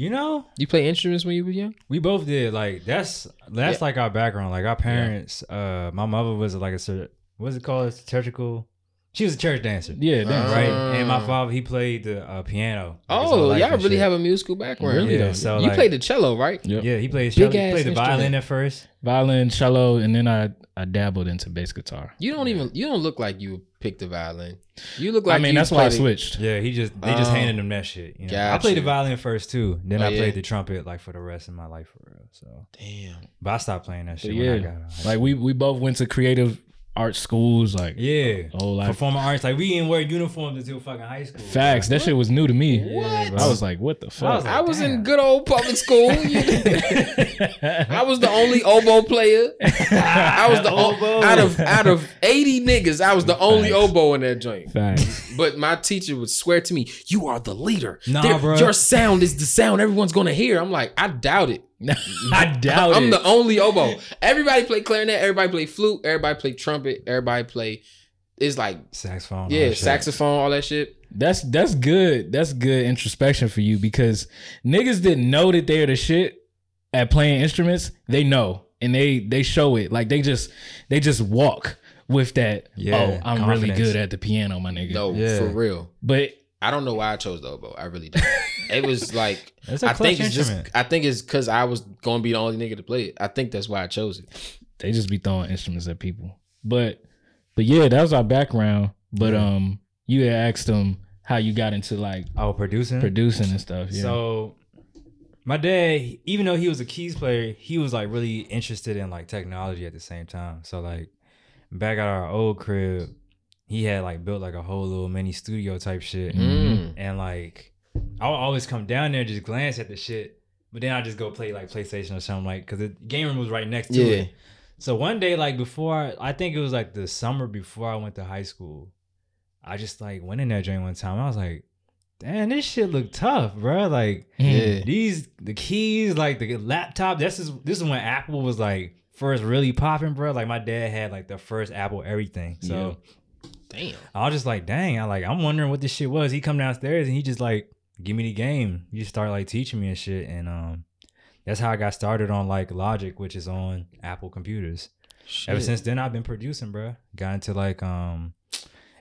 You 0.00 0.08
know, 0.08 0.46
You 0.56 0.66
play 0.66 0.88
instruments 0.88 1.26
when 1.26 1.36
you 1.36 1.44
were 1.44 1.50
young? 1.50 1.74
we 1.90 1.98
both 1.98 2.24
did. 2.24 2.54
Like 2.54 2.86
that's 2.86 3.26
that's 3.48 3.80
Yeah. 3.80 3.84
like 3.84 3.98
our 3.98 4.08
background. 4.08 4.50
Like 4.50 4.64
our 4.64 4.74
parents. 4.74 5.42
Uh, 5.42 5.90
my 5.92 6.06
mother 6.06 6.32
was 6.34 6.54
like 6.56 6.72
a 6.72 7.08
what's 7.36 7.56
it 7.56 7.62
called? 7.62 7.92
Liturgical. 7.92 8.66
She 9.12 9.24
was 9.24 9.34
a 9.34 9.38
church 9.38 9.62
dancer. 9.62 9.94
Yeah, 9.98 10.22
damn. 10.22 10.50
Right, 10.52 10.68
Uh, 10.68 10.92
and 10.92 11.08
my 11.08 11.18
father 11.26 11.50
he 11.50 11.62
played 11.62 12.04
the 12.04 12.22
uh, 12.28 12.42
piano. 12.42 13.00
like, 13.08 13.20
his 13.22 13.30
whole 13.30 13.50
Oh, 13.50 13.54
y'all 13.56 13.70
really 13.70 13.90
shit. 13.90 13.98
have 13.98 14.12
a 14.12 14.18
musical 14.20 14.54
background. 14.54 14.96
Really 14.98 15.14
Yeah, 15.18 15.26
though. 15.26 15.32
so 15.32 15.58
you 15.58 15.66
like, 15.66 15.74
played 15.74 15.90
the 15.90 15.98
cello, 15.98 16.36
right? 16.36 16.64
Yep. 16.64 16.84
Yeah, 16.84 16.96
he 16.98 17.08
played. 17.08 17.34
Big 17.34 17.52
He 17.52 17.58
ass 17.58 17.72
played 17.72 17.86
the 17.86 17.92
violin 17.92 18.34
at 18.36 18.44
first. 18.44 18.86
Violin, 19.02 19.50
cello, 19.50 19.96
and 19.96 20.14
then 20.14 20.28
I 20.28 20.50
I 20.76 20.84
dabbled 20.84 21.26
into 21.26 21.50
bass 21.50 21.72
guitar. 21.72 22.14
You 22.20 22.32
don't 22.32 22.46
even 22.48 22.70
you 22.72 22.86
don't 22.86 23.00
look 23.02 23.18
like 23.18 23.40
you 23.40 23.62
picked 23.80 23.98
the 23.98 24.06
violin. 24.06 24.58
You 24.96 25.10
look 25.10 25.26
like 25.26 25.34
I 25.34 25.38
mean, 25.42 25.54
you 25.54 25.58
that's 25.58 25.70
why 25.72 25.78
I 25.86 25.88
played 25.88 25.92
it- 25.92 25.96
switched. 26.20 26.38
Yeah, 26.38 26.60
he 26.60 26.70
just 26.70 26.98
they 27.00 27.12
just 27.14 27.32
Oh. 27.32 27.34
handed 27.34 27.58
him 27.58 27.68
that 27.70 27.84
shit. 27.86 28.16
You 28.18 28.28
know? 28.28 28.50
I 28.52 28.58
played 28.58 28.76
the 28.76 28.80
violin 28.82 29.16
first 29.16 29.50
too. 29.50 29.80
Then 29.84 30.02
Oh, 30.02 30.06
I 30.06 30.08
yeah. 30.10 30.18
played 30.20 30.34
the 30.34 30.42
trumpet 30.42 30.86
like 30.86 31.00
for 31.00 31.12
the 31.12 31.20
rest 31.20 31.48
of 31.48 31.54
my 31.54 31.66
life 31.66 31.88
for 31.88 31.98
real. 32.12 32.28
So, 32.30 32.46
Damn. 32.78 33.16
but 33.42 33.50
I 33.54 33.56
stopped 33.58 33.86
playing 33.86 34.06
that 34.06 34.20
shit. 34.20 34.30
But 34.30 34.38
when 34.38 34.48
I 34.48 34.54
yeah, 34.54 34.58
got 34.60 34.72
out 34.74 35.04
like 35.04 35.18
we 35.18 35.34
we 35.34 35.52
both 35.52 35.80
went 35.80 35.96
to 35.96 36.06
creative 36.06 36.60
art 36.96 37.14
schools. 37.16 37.74
Like 37.74 37.94
Yeah. 37.96 38.42
Oh, 38.60 38.72
like- 38.72 38.88
Performing 38.88 39.20
arts. 39.22 39.44
Like 39.44 39.56
we 39.56 39.68
didn't 39.70 39.88
wear 39.88 40.00
uniforms 40.00 40.58
until 40.58 40.80
fucking 40.80 41.00
high 41.06 41.24
school. 41.24 41.40
facts. 41.40 41.88
That 41.88 42.02
shit 42.02 42.16
was 42.16 42.28
new 42.30 42.46
to 42.46 42.52
me. 42.54 42.80
What? 42.80 43.06
I 43.06 43.46
was 43.48 43.62
like, 43.62 43.78
what 43.78 44.00
the 44.00 44.08
I 44.08 44.10
fuck? 44.10 44.34
was 44.36 44.44
like, 44.44 44.54
I 44.54 44.60
was 44.60 44.80
in 44.80 45.02
good 45.04 45.18
old 45.20 45.46
public 45.46 45.76
school. 45.76 46.10
I 46.10 48.02
was 48.06 48.20
the 48.20 48.28
only 48.30 48.62
oboe 48.62 49.02
player. 49.02 49.50
I 49.60 50.46
was 50.50 50.60
the 50.62 50.70
o- 50.72 50.94
Oboe. 50.96 51.22
out 51.22 51.38
of 51.38 51.60
out 51.60 51.86
of 51.86 52.08
eighty 52.22 52.60
niggas. 52.64 53.00
I 53.00 53.14
was 53.14 53.24
the 53.24 53.38
only 53.38 53.70
Facts. 53.70 53.82
oboe 53.90 54.14
in 54.14 54.20
that 54.22 54.36
joint. 54.40 54.72
Facts. 54.72 55.32
But 55.36 55.56
my 55.58 55.76
teacher 55.76 56.16
would 56.16 56.30
swear 56.30 56.60
to 56.62 56.74
me, 56.74 56.88
"You 57.06 57.28
are 57.28 57.38
the 57.40 57.54
leader. 57.54 58.00
Nah, 58.06 58.22
There- 58.22 58.34
bruh. 58.38 58.58
Your 58.60 58.72
sound 58.72 59.22
is 59.22 59.36
the 59.36 59.46
sound 59.46 59.80
everyone's 59.80 60.12
gonna 60.12 60.32
hear." 60.34 60.60
I'm 60.60 60.70
like, 60.70 60.92
I 60.98 61.08
doubt 61.08 61.50
it. 61.50 61.62
I 62.32 62.56
doubt 62.60 62.90
it. 62.90 62.96
I'm 62.96 63.04
it. 63.04 63.10
the 63.10 63.22
only 63.24 63.58
oboe. 63.58 63.98
Everybody 64.20 64.64
play 64.64 64.80
clarinet. 64.82 65.20
Everybody 65.20 65.48
play 65.48 65.66
flute. 65.66 66.00
Everybody 66.04 66.38
play 66.38 66.52
trumpet. 66.52 67.04
Everybody 67.06 67.44
play. 67.44 67.82
It's 68.36 68.56
like 68.58 68.78
saxophone. 68.92 69.50
yeah, 69.50 69.68
that 69.68 69.74
shit. 69.76 69.84
saxophone, 69.84 70.40
all 70.40 70.50
that 70.50 70.64
shit. 70.64 70.96
That's 71.10 71.42
that's 71.42 71.74
good. 71.74 72.32
That's 72.32 72.52
good 72.52 72.86
introspection 72.86 73.48
for 73.48 73.60
you 73.60 73.78
because 73.78 74.28
niggas 74.64 75.02
didn't 75.02 75.28
know 75.28 75.50
that 75.52 75.66
they're 75.66 75.86
the 75.86 75.96
shit 75.96 76.38
at 76.92 77.10
playing 77.10 77.40
instruments. 77.42 77.90
They 78.08 78.24
know 78.24 78.66
and 78.80 78.94
they 78.94 79.20
they 79.20 79.42
show 79.42 79.76
it. 79.76 79.92
Like 79.92 80.08
they 80.08 80.22
just 80.22 80.50
they 80.88 81.00
just 81.00 81.20
walk 81.20 81.78
with 82.08 82.34
that. 82.34 82.68
Yeah, 82.76 83.20
oh, 83.22 83.28
I'm 83.28 83.48
really 83.48 83.70
good 83.70 83.96
at 83.96 84.10
the 84.10 84.18
piano, 84.18 84.58
my 84.60 84.70
nigga. 84.70 84.94
No, 84.94 85.12
Yeah. 85.12 85.38
for 85.38 85.48
real. 85.48 85.90
but 86.02 86.30
I 86.62 86.70
don't 86.70 86.84
know 86.84 86.94
why 86.94 87.12
I 87.12 87.16
chose 87.16 87.40
the 87.40 87.48
oboe. 87.48 87.74
I 87.78 87.84
really 87.86 88.10
don't. 88.10 88.24
it 88.70 88.84
was 88.86 89.14
like 89.14 89.54
It's 89.62 89.82
a 89.82 89.88
I 89.90 89.92
think 89.94 90.18
clutch 90.18 90.26
it's 90.28 90.34
just. 90.34 90.52
I 90.74 90.82
think 90.82 91.04
it's 91.04 91.22
because 91.22 91.48
I 91.48 91.64
was 91.64 91.80
gonna 91.80 92.22
be 92.22 92.32
the 92.32 92.38
only 92.38 92.56
nigga 92.58 92.76
to 92.76 92.82
play 92.82 93.04
it. 93.04 93.16
I 93.20 93.28
think 93.28 93.50
that's 93.50 93.68
why 93.68 93.82
I 93.82 93.86
chose 93.86 94.18
it. 94.18 94.58
they 94.78 94.92
just 94.92 95.08
be 95.08 95.18
throwing 95.18 95.50
instruments 95.50 95.88
at 95.88 95.98
people. 95.98 96.38
But 96.62 97.02
but 97.54 97.64
yeah, 97.64 97.88
that 97.88 98.00
was 98.02 98.12
our 98.12 98.24
background. 98.24 98.90
But 99.12 99.32
Yeah. 99.32 99.44
um, 99.46 99.80
you 100.06 100.24
had 100.24 100.54
asked 100.54 100.66
them 100.66 100.98
how 101.22 101.36
you 101.36 101.52
got 101.52 101.72
into 101.72 101.94
like 101.96 102.26
Oh, 102.36 102.52
producing. 102.52 103.00
producing 103.00 103.50
and 103.50 103.60
stuff. 103.60 103.88
Yeah. 103.90 104.02
So 104.02 104.56
my 105.44 105.56
dad, 105.56 106.18
even 106.26 106.44
though 106.46 106.56
he 106.56 106.68
was 106.68 106.80
a 106.80 106.84
keys 106.84 107.14
player, 107.16 107.54
he 107.58 107.78
was 107.78 107.92
like 107.94 108.10
really 108.10 108.40
interested 108.40 108.96
in 108.96 109.08
like 109.10 109.26
technology 109.28 109.86
at 109.86 109.92
the 109.94 110.00
same 110.00 110.26
time. 110.26 110.60
So 110.64 110.80
like 110.80 111.08
back 111.72 111.98
at 111.98 112.06
our 112.06 112.28
old 112.28 112.58
crib, 112.58 113.14
he 113.70 113.84
had 113.84 114.02
like 114.02 114.24
built 114.24 114.42
like 114.42 114.54
a 114.54 114.62
whole 114.62 114.84
little 114.84 115.08
mini 115.08 115.30
studio 115.30 115.78
type 115.78 116.02
shit. 116.02 116.34
Mm. 116.34 116.94
And 116.96 117.16
like 117.16 117.72
I 118.20 118.28
would 118.28 118.34
always 118.34 118.66
come 118.66 118.84
down 118.84 119.12
there 119.12 119.22
just 119.22 119.44
glance 119.44 119.78
at 119.78 119.86
the 119.86 119.94
shit. 119.94 120.42
But 120.72 120.82
then 120.82 120.92
I 120.92 121.02
just 121.02 121.16
go 121.16 121.30
play 121.30 121.52
like 121.52 121.70
PlayStation 121.70 122.16
or 122.16 122.20
something 122.20 122.44
like 122.44 122.66
because 122.66 122.80
the 122.80 122.88
game 122.88 123.28
room 123.28 123.38
was 123.38 123.48
right 123.48 123.68
next 123.68 123.88
to 123.92 124.02
Yeah. 124.02 124.16
it. 124.22 124.34
So 124.78 124.96
one 124.96 125.20
day, 125.20 125.36
like 125.36 125.56
before, 125.56 126.14
I, 126.20 126.32
think 126.32 126.56
it 126.56 126.58
was 126.58 126.72
like 126.72 126.94
the 126.94 127.06
summer 127.06 127.46
before 127.46 127.88
I 127.88 127.94
went 127.96 128.16
to 128.16 128.24
high 128.24 128.42
school. 128.42 128.88
I 129.62 129.76
just 129.76 130.00
like 130.00 130.20
went 130.24 130.40
in 130.40 130.48
that 130.48 130.64
joint 130.64 130.82
one 130.82 130.94
time. 130.94 131.20
I 131.20 131.26
was 131.28 131.36
like, 131.36 131.64
"Damn, 132.18 132.48
this 132.48 132.64
shit 132.64 132.90
look 132.90 133.12
tough, 133.12 133.54
bro." 133.54 133.86
Like 133.86 134.26
Yeah. 134.38 134.80
these 134.84 135.28
the 135.40 135.54
keys, 135.54 136.16
like 136.16 136.40
the 136.40 136.56
laptop. 136.56 137.18
This 137.20 137.38
is 137.38 137.52
this 137.62 137.78
is 137.78 137.84
when 137.84 138.00
Apple 138.00 138.42
was 138.42 138.58
like 138.58 138.96
first 139.12 139.44
really 139.44 139.72
popping, 139.72 140.14
bro. 140.14 140.32
Like 140.32 140.48
my 140.48 140.58
dad 140.58 140.90
had 140.90 141.12
like 141.12 141.28
the 141.28 141.38
first 141.38 141.72
Apple 141.72 142.02
everything. 142.04 142.56
So 142.62 142.96
Damn. 143.70 143.94
I 144.14 144.24
was 144.26 144.34
just 144.34 144.46
like, 144.46 144.66
"Dang!" 144.66 144.98
I 144.98 145.04
like 145.04 145.24
I'm 145.24 145.42
wondering 145.42 145.70
what 145.70 145.80
this 145.80 145.92
shit 145.92 146.10
was. 146.10 146.30
He 146.32 146.40
come 146.40 146.58
downstairs 146.58 147.06
and 147.06 147.16
he 147.16 147.22
just 147.22 147.40
like 147.40 147.70
give 148.02 148.14
me 148.16 148.24
the 148.24 148.32
game. 148.32 148.86
You 148.92 149.00
just 149.00 149.10
start 149.10 149.30
like 149.30 149.46
teaching 149.46 149.80
me 149.80 149.88
and 149.88 149.98
shit, 149.98 150.28
and 150.28 150.48
um, 150.48 150.84
that's 151.44 151.60
how 151.60 151.70
I 151.70 151.76
got 151.76 151.94
started 151.94 152.30
on 152.30 152.48
like 152.48 152.70
Logic, 152.70 153.18
which 153.18 153.34
is 153.36 153.48
on 153.48 153.86
Apple 154.02 154.28
computers. 154.28 154.90
Ever 155.46 155.60
since 155.60 155.80
then, 155.82 155.98
I've 155.98 156.12
been 156.12 156.22
producing, 156.24 156.72
bro. 156.72 156.96
Got 157.14 157.34
into 157.34 157.54
like 157.54 157.82
um, 157.82 158.34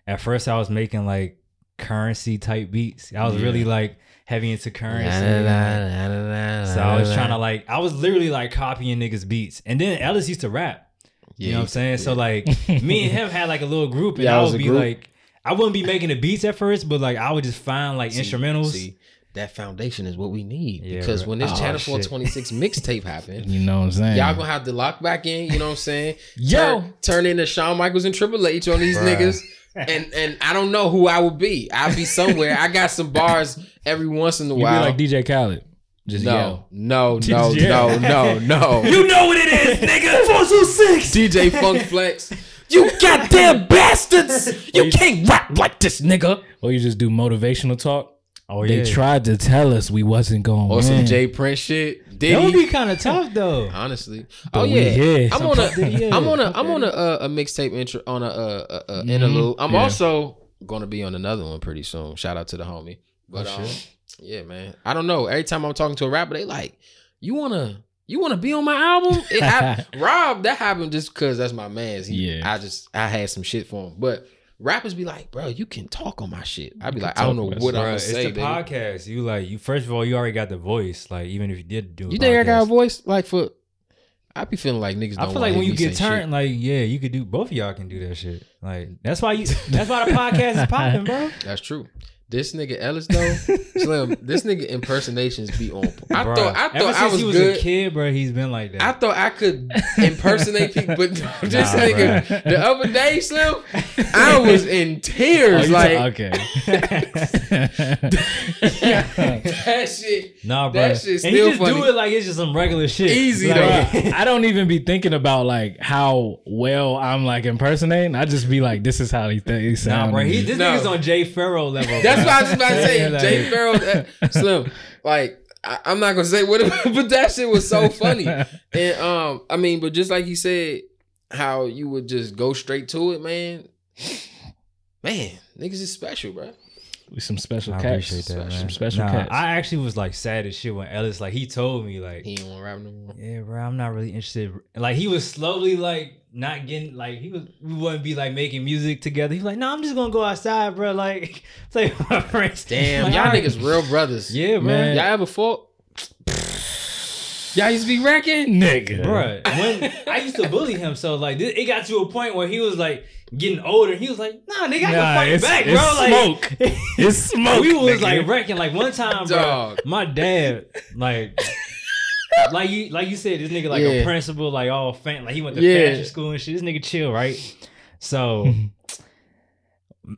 at 0.08 0.22
first 0.22 0.48
I 0.48 0.58
was 0.58 0.70
making 0.70 1.06
like 1.06 1.42
Curren$y 1.80 2.36
type 2.36 2.70
beats. 2.72 3.12
I 3.16 3.26
was 3.26 3.36
Yeah. 3.36 3.44
really 3.44 3.64
like 3.64 3.98
heavy 4.26 4.52
into 4.52 4.70
Curren$y. 4.70 5.42
La, 5.42 5.50
la, 5.50 6.08
la, 6.08 6.08
la, 6.08 6.60
la, 6.60 6.66
So 6.66 6.82
I 6.82 7.00
was 7.00 7.12
trying 7.14 7.30
to 7.30 7.38
like, 7.38 7.68
I 7.68 7.80
was 7.80 7.94
literally 7.96 8.30
like 8.30 8.52
copying 8.52 9.00
niggas 9.00 9.28
beats. 9.28 9.62
And 9.66 9.80
then 9.82 9.98
Ellis 10.00 10.28
used 10.30 10.42
to 10.42 10.50
rap. 10.50 10.89
You 11.40 11.52
know 11.54 11.58
what 11.60 11.62
I'm 11.64 11.68
saying? 11.70 11.98
So 12.00 12.14
like, 12.14 12.46
me 12.68 13.04
and 13.04 13.12
him 13.12 13.30
had 13.30 13.48
like 13.50 13.62
a 13.62 13.66
little 13.66 13.88
group, 13.88 14.16
and 14.16 14.26
Yeah, 14.26 14.40
I 14.40 14.44
would 14.44 14.58
be 14.58 14.66
group. 14.66 14.80
like, 14.80 15.10
I 15.46 15.54
wouldn't 15.54 15.74
be 15.74 15.84
making 15.84 16.10
the 16.10 16.16
beats 16.16 16.44
at 16.44 16.56
first, 16.56 16.88
but 16.90 17.00
like 17.02 17.18
I 17.18 17.32
would 17.32 17.44
just 17.44 17.60
find 17.62 17.98
like 17.98 18.12
See- 18.12 18.22
instrumentals. 18.22 18.72
See, 18.74 18.98
that 19.34 19.56
foundation 19.56 20.06
is 20.08 20.18
what 20.18 20.32
we 20.32 20.44
need 20.44 20.84
Yeah, 20.84 21.00
because 21.00 21.24
bro. 21.24 21.30
when 21.30 21.40
this 21.40 21.52
Oh, 21.52 21.56
Channel 21.56 21.80
426 21.80 22.52
mixtape 22.64 23.04
happened, 23.04 23.46
you 23.46 23.60
know 23.60 23.78
what 23.80 23.86
I'm 23.86 23.92
saying? 23.92 24.18
y'all 24.18 24.34
gonna 24.34 24.48
have 24.48 24.64
to 24.66 24.72
lock 24.74 25.02
back 25.02 25.26
in. 25.26 25.52
You 25.54 25.60
know 25.60 25.66
what 25.66 25.72
I'm 25.72 25.78
saying? 25.78 26.16
Yo. 26.36 26.58
turn, 26.82 26.94
turn 27.02 27.26
into 27.26 27.46
Shawn 27.46 27.78
Michaels 27.78 28.06
and 28.06 28.14
Triple 28.14 28.46
H 28.48 28.68
on 28.68 28.80
these 28.80 28.98
Bruh. 28.98 29.16
niggas. 29.16 29.42
And 29.76 30.12
and 30.16 30.38
I 30.42 30.52
don't 30.52 30.72
know 30.72 30.90
who 30.90 31.08
I 31.08 31.20
would 31.20 31.38
be. 31.38 31.72
I'd 31.72 31.96
be 31.96 32.04
somewhere. 32.04 32.58
I 32.60 32.68
got 32.70 32.90
some 32.92 33.12
bars 33.12 33.58
every 33.86 34.08
once 34.08 34.42
in 34.42 34.50
a 34.52 34.56
while. 34.64 34.82
like 34.82 34.98
DJ 34.98 35.26
Khaled. 35.26 35.64
Just 36.08 36.26
no, 36.26 36.32
yell. 36.34 36.68
no, 36.72 37.20
no, 37.20 37.52
Yeah. 37.52 37.70
no, 37.70 37.98
no, 38.00 38.40
no. 38.40 38.84
You 38.84 39.08
know 39.08 39.28
what 39.28 39.38
it 39.38 39.54
is, 39.54 39.78
nigga. 39.90 40.19
Four 40.50 40.60
two 40.60 40.66
six. 40.66 41.12
DJ 41.12 41.52
Funk 41.52 41.84
Flex. 41.84 42.32
You 42.72 42.88
goddamn 43.00 43.68
bastards! 43.68 44.72
You 44.76 44.92
can't 44.92 45.28
rap 45.28 45.58
like 45.58 45.80
this, 45.80 46.02
nigga. 46.02 46.44
Or 46.62 46.72
you 46.72 46.78
just 46.80 47.00
do 47.00 47.10
motivational 47.10 47.76
talk. 47.80 48.14
Oh 48.48 48.66
They 48.66 48.84
tried 48.86 49.26
to 49.26 49.38
tell 49.38 49.74
us 49.74 49.90
we 49.90 50.04
wasn't 50.04 50.44
going. 50.44 50.70
Or 50.70 50.82
to 50.82 50.84
some 50.84 51.06
Jay 51.08 51.26
Prince 51.26 51.58
shit. 51.58 52.20
Diddy. 52.20 52.36
That 52.36 52.44
would 52.44 52.54
be 52.54 52.68
kind 52.68 52.92
of 52.92 53.00
tough 53.00 53.34
though. 53.34 53.70
Honestly, 53.74 54.28
But 54.54 54.60
oh 54.60 54.64
we 54.64 54.82
yeah. 54.88 55.30
I'm 55.32 55.48
on 55.48 55.58
a, 55.58 55.90
yeah. 55.90 56.16
I'm 56.16 56.28
on 56.28 56.40
a, 56.40 56.46
Puff 56.52 56.56
I'm 56.58 56.70
on 56.70 56.84
a, 56.84 56.88
uh, 56.88 57.18
a 57.22 57.28
mixtape 57.28 57.74
intro 57.74 58.02
on 58.06 58.22
a, 58.22 58.28
uh, 58.28 58.66
uh, 58.70 58.84
uh, 58.92 59.02
Mhm. 59.04 59.10
interlude. 59.10 59.56
I'm 59.58 59.72
Yeah. 59.74 59.82
also 59.84 60.38
gonna 60.64 60.86
be 60.88 61.02
on 61.02 61.16
another 61.16 61.44
one 61.46 61.60
pretty 61.60 61.82
soon. 61.84 62.16
Shout 62.18 62.38
out 62.38 62.50
to 62.50 62.58
the 62.58 62.66
homie. 62.66 63.00
But 63.28 63.48
Oh, 63.48 63.64
um, 63.64 63.70
yeah, 64.20 64.44
man, 64.44 64.76
I 64.86 64.94
don't 64.94 65.08
know. 65.08 65.26
Every 65.26 65.44
time 65.44 65.64
I'm 65.66 65.74
talking 65.74 65.96
to 65.96 66.06
a 66.06 66.10
rapper, 66.10 66.36
they 66.36 66.46
like, 66.46 66.78
you 67.20 67.34
wanna, 67.34 67.82
you 68.10 68.20
wanna 68.20 68.38
be 68.38 68.52
on 68.54 68.66
my 68.66 68.76
album? 68.76 69.22
It 69.32 69.42
hap- 69.42 69.86
Rob, 69.98 70.44
that 70.44 70.58
happened 70.58 70.92
just 70.92 71.14
because 71.14 71.38
that's 71.38 71.54
my 71.54 71.68
man's. 71.68 72.08
He, 72.08 72.16
Yeah. 72.38 72.52
I 72.54 72.58
just, 72.58 72.90
I 72.94 73.08
had 73.08 73.30
some 73.30 73.44
shit 73.44 73.68
for 73.68 73.88
him, 73.90 73.96
but. 73.98 74.28
Rappers 74.62 74.94
be 74.94 75.06
like, 75.06 75.32
bro, 75.32 75.48
you 75.48 75.66
can 75.66 75.88
talk 75.88 76.22
on 76.22 76.32
my 76.32 76.44
shit. 76.44 76.74
I'd 76.82 76.94
be 76.94 77.00
like, 77.00 77.18
I 77.18 77.24
don't 77.24 77.38
know 77.38 77.46
what. 77.46 77.56
I'm 77.56 77.62
Bruh, 77.62 77.72
gonna 77.72 77.94
it's 77.94 78.06
say. 78.06 78.26
the 78.26 78.32
baby. 78.32 78.42
podcast. 78.42 79.08
You 79.08 79.22
like 79.22 79.48
you 79.48 79.58
first 79.58 79.86
of 79.86 79.94
all, 79.94 80.04
you 80.04 80.18
already 80.18 80.34
got 80.34 80.50
the 80.50 80.58
voice. 80.58 81.10
Like 81.10 81.28
even 81.28 81.50
if 81.50 81.56
you 81.60 81.64
did 81.64 81.96
do, 81.96 82.10
a 82.10 82.12
You 82.12 82.18
think 82.18 82.36
I 82.38 82.44
got 82.44 82.64
a 82.64 82.66
voice? 82.66 83.02
Like 83.06 83.26
for, 83.26 83.52
I 84.36 84.44
be 84.44 84.58
feeling 84.58 84.82
like 84.82 84.98
niggas. 84.98 85.16
Don't 85.16 85.30
I 85.30 85.32
feel 85.32 85.40
like 85.42 85.56
when 85.56 85.64
you 85.64 85.72
get 85.78 85.96
say 85.96 86.04
shit. 86.04 86.10
turned, 86.10 86.32
like 86.34 86.50
yeah, 86.54 86.82
you 86.82 87.00
could 87.00 87.14
do 87.14 87.24
both 87.24 87.48
of 87.48 87.52
y'all 87.54 87.74
can 87.74 87.88
do 87.88 88.06
that 88.06 88.16
shit. 88.16 88.46
Like 88.62 88.90
that's 89.02 89.22
why 89.22 89.32
you. 89.32 89.46
That's 89.70 89.90
why 89.90 90.04
the 90.04 90.12
podcast 90.18 90.62
is 90.64 90.68
popping, 90.68 91.04
bro. 91.06 91.30
That's 91.46 91.62
true. 91.62 91.88
This 92.32 92.54
nigga 92.54 92.78
Ellis 92.80 93.08
though, 93.08 93.34
Slim. 93.34 94.16
This 94.22 94.44
nigga 94.44 94.68
impersonations 94.68 95.50
be 95.58 95.72
on. 95.72 95.86
I 95.86 95.88
Bruh, 96.24 96.36
thought 96.36 96.56
I 96.56 96.66
ever 96.68 96.80
thought 96.80 96.96
I 96.96 97.06
was, 97.08 97.20
he 97.20 97.24
was 97.26 97.36
good. 97.36 97.56
a 97.58 97.60
kid, 97.60 97.94
bro. 97.94 98.12
He's 98.12 98.32
been 98.32 98.52
like 98.52 98.74
that. 98.74 98.82
I 98.84 98.92
thought 98.92 99.18
I 99.18 99.32
could 99.32 99.72
impersonate 99.98 100.74
people, 100.76 100.96
but 100.96 101.10
this 101.42 101.74
Nah, 101.74 101.80
nigga 101.80 102.22
bruh. 102.24 102.44
the 102.44 102.60
other 102.60 102.88
day, 102.94 103.20
Slim, 103.20 103.56
I 104.14 104.38
was 104.38 104.68
in 104.68 104.98
Oh, 104.98 105.00
tears. 105.02 105.68
you 105.70 105.74
like 105.74 105.98
ta- 105.98 106.04
okay. 106.06 106.30
that 108.60 109.90
shit. 109.90 110.46
nah, 110.46 110.70
bro. 110.70 110.82
that 110.82 110.98
shit's 110.98 111.24
and 111.24 111.34
he 111.36 111.40
still 111.42 111.66
just 111.68 111.78
do 111.78 111.84
it 111.86 111.96
like 111.96 112.12
it's 112.12 112.26
just 112.26 112.38
some 112.38 112.56
regular 112.56 112.88
shit. 112.88 113.10
Easy, 113.12 113.48
Like, 113.50 113.92
though. 113.92 114.12
I 114.14 114.24
don't 114.26 114.46
even 114.46 114.68
be 114.68 114.80
thinking 114.80 115.14
about 115.14 115.46
like 115.46 115.80
how 115.80 116.40
well 116.46 116.96
I'm 116.98 117.26
like 117.26 117.46
impersonating. 117.46 118.16
I 118.16 118.26
just 118.26 118.50
be 118.50 118.62
like, 118.62 118.84
this 118.84 119.00
is 119.00 119.12
how 119.12 119.30
he, 119.30 119.40
th- 119.40 119.82
he 119.84 119.90
Nah, 119.90 120.06
um, 120.06 120.12
bro. 120.12 120.24
He, 120.26 120.42
this 120.44 120.58
No. 120.58 120.72
nigga's 120.74 120.86
on 120.86 121.02
Jay 121.02 121.24
Pharoah 121.24 121.70
level. 121.70 122.02
That's 122.02 122.19
bro. 122.24 122.26
what 122.26 122.34
I 122.34 122.42
was 122.44 122.54
about 122.54 122.70
to 122.70 122.84
say. 122.86 123.00
Yeah, 123.02 123.08
like- 123.10 123.22
Jay 123.22 123.50
Pharoah, 123.50 124.06
uh, 124.22 124.28
Slim. 124.30 124.72
Like 125.04 125.46
I, 125.64 125.80
I'm 125.86 126.00
not 126.00 126.14
gonna 126.14 126.26
say 126.26 126.44
what, 126.44 126.62
but 126.84 127.10
that 127.10 127.32
shit 127.32 127.50
was 127.50 127.68
so 127.68 127.90
funny. 127.90 128.26
And 128.28 129.00
um, 129.02 129.42
I 129.50 129.58
mean, 129.58 129.80
but 129.80 129.94
just 129.94 130.10
like 130.12 130.26
he 130.26 130.36
said, 130.36 130.82
how 131.32 131.66
you 131.66 131.90
would 131.90 132.08
just 132.08 132.36
go 132.36 132.54
straight 132.54 132.88
to 132.90 133.12
it, 133.14 133.22
man. 133.22 133.68
Man, 135.04 135.32
niggas 135.58 135.74
is 135.74 135.92
special, 135.94 136.34
bro. 136.34 136.52
We 137.12 137.20
some 137.22 137.38
special 137.40 137.74
I 137.74 137.82
cats. 137.82 138.28
that, 138.28 138.38
man. 138.38 138.52
Some 138.52 138.70
special 138.70 139.06
Nah, 139.06 139.12
cats. 139.12 139.30
I 139.32 139.52
actually 139.58 139.84
was 139.84 139.98
like 139.98 140.14
sad 140.14 140.46
as 140.46 140.56
shit 140.56 140.76
when 140.76 140.88
Ellis 140.88 141.20
like 141.20 141.34
he 141.34 141.48
told 141.48 141.86
me 141.86 142.00
like, 142.00 142.24
He 142.24 142.32
ain't 142.34 142.44
want 142.44 142.58
to 142.58 142.64
rap 142.64 142.80
no 142.80 142.92
more. 142.92 143.16
yeah, 143.18 143.40
bro, 143.42 143.60
I'm 143.62 143.78
not 143.78 143.94
really 143.94 144.10
interested. 144.10 144.54
Like 144.76 144.96
he 144.96 145.08
was 145.08 145.28
slowly 145.30 145.76
like 145.76 146.19
not 146.32 146.68
getting 146.68 146.96
like 146.96 147.18
he 147.20 147.30
was 147.30 147.44
we 147.62 147.74
wouldn't 147.74 148.04
be 148.04 148.14
like 148.16 148.34
making 148.34 148.64
music 148.64 149.02
together. 149.02 149.34
He 149.34 149.40
was 149.40 149.46
like, 149.46 149.58
no, 149.58 149.72
I'm 149.74 149.82
just 149.82 149.96
gonna 149.96 150.12
go 150.14 150.24
outside, 150.24 150.76
bro. 150.76 150.92
Like 151.00 151.44
play 151.72 151.90
with 151.90 152.10
my 152.10 152.22
friends. 152.22 152.66
Damn, 152.66 153.06
Like, 153.06 153.14
y'all 153.14 153.26
niggas 153.32 153.58
real 153.64 153.82
brothers. 153.88 154.36
Yeah, 154.36 154.58
bro. 154.58 154.68
Man. 154.68 154.96
Y'all 154.96 155.06
ever 155.06 155.26
fought? 155.26 155.66
Y'all 157.56 157.72
used 157.72 157.86
to 157.86 157.88
be 157.88 158.04
wrecking? 158.04 158.62
Nigga. 158.62 159.04
Bruh, 159.04 159.44
when 159.44 159.92
I 160.08 160.18
used 160.20 160.36
to 160.36 160.48
bully 160.48 160.76
him, 160.76 160.96
so 160.96 161.16
like 161.16 161.40
this, 161.40 161.52
it 161.58 161.66
got 161.66 161.86
to 161.88 161.98
a 161.98 162.12
point 162.12 162.36
where 162.36 162.48
he 162.48 162.60
was 162.60 162.78
like 162.78 163.06
getting 163.36 163.60
older. 163.60 163.96
He 163.96 164.08
was 164.08 164.20
like, 164.20 164.44
"Nah, 164.48 164.68
nigga, 164.68 164.86
I 164.86 164.92
Nah, 164.92 164.92
can 164.92 165.16
fight 165.16 165.28
it's, 165.30 165.44
back, 165.44 165.66
it's 165.66 165.82
bro." 165.82 165.94
Like, 165.98 166.10
smoke. 166.10 166.70
It's 167.00 167.18
smoke. 167.32 167.62
we 167.62 167.74
was 167.74 168.00
nigga. 168.00 168.02
like 168.04 168.28
wrecking. 168.28 168.56
Like 168.56 168.74
one 168.74 168.92
time, 168.92 169.26
bro, 169.26 169.36
Dog. 169.38 169.80
my 169.84 170.06
dad, 170.06 170.68
like, 170.96 171.42
like 172.52 172.70
you, 172.70 172.90
like 172.90 173.08
you 173.10 173.16
said, 173.16 173.40
this 173.40 173.52
nigga 173.52 173.70
like 173.70 173.82
Yeah. 173.82 173.90
a 173.90 174.04
principal, 174.04 174.52
like 174.52 174.70
all 174.70 174.94
fan, 174.94 175.26
like 175.26 175.36
he 175.36 175.42
went 175.42 175.56
to 175.56 175.62
Yeah. 175.62 175.90
fashion 175.90 176.06
school 176.06 176.32
and 176.32 176.42
shit. 176.42 176.54
This 176.56 176.64
nigga 176.64 176.84
chill, 176.84 177.12
right? 177.12 177.38
So. 178.00 178.54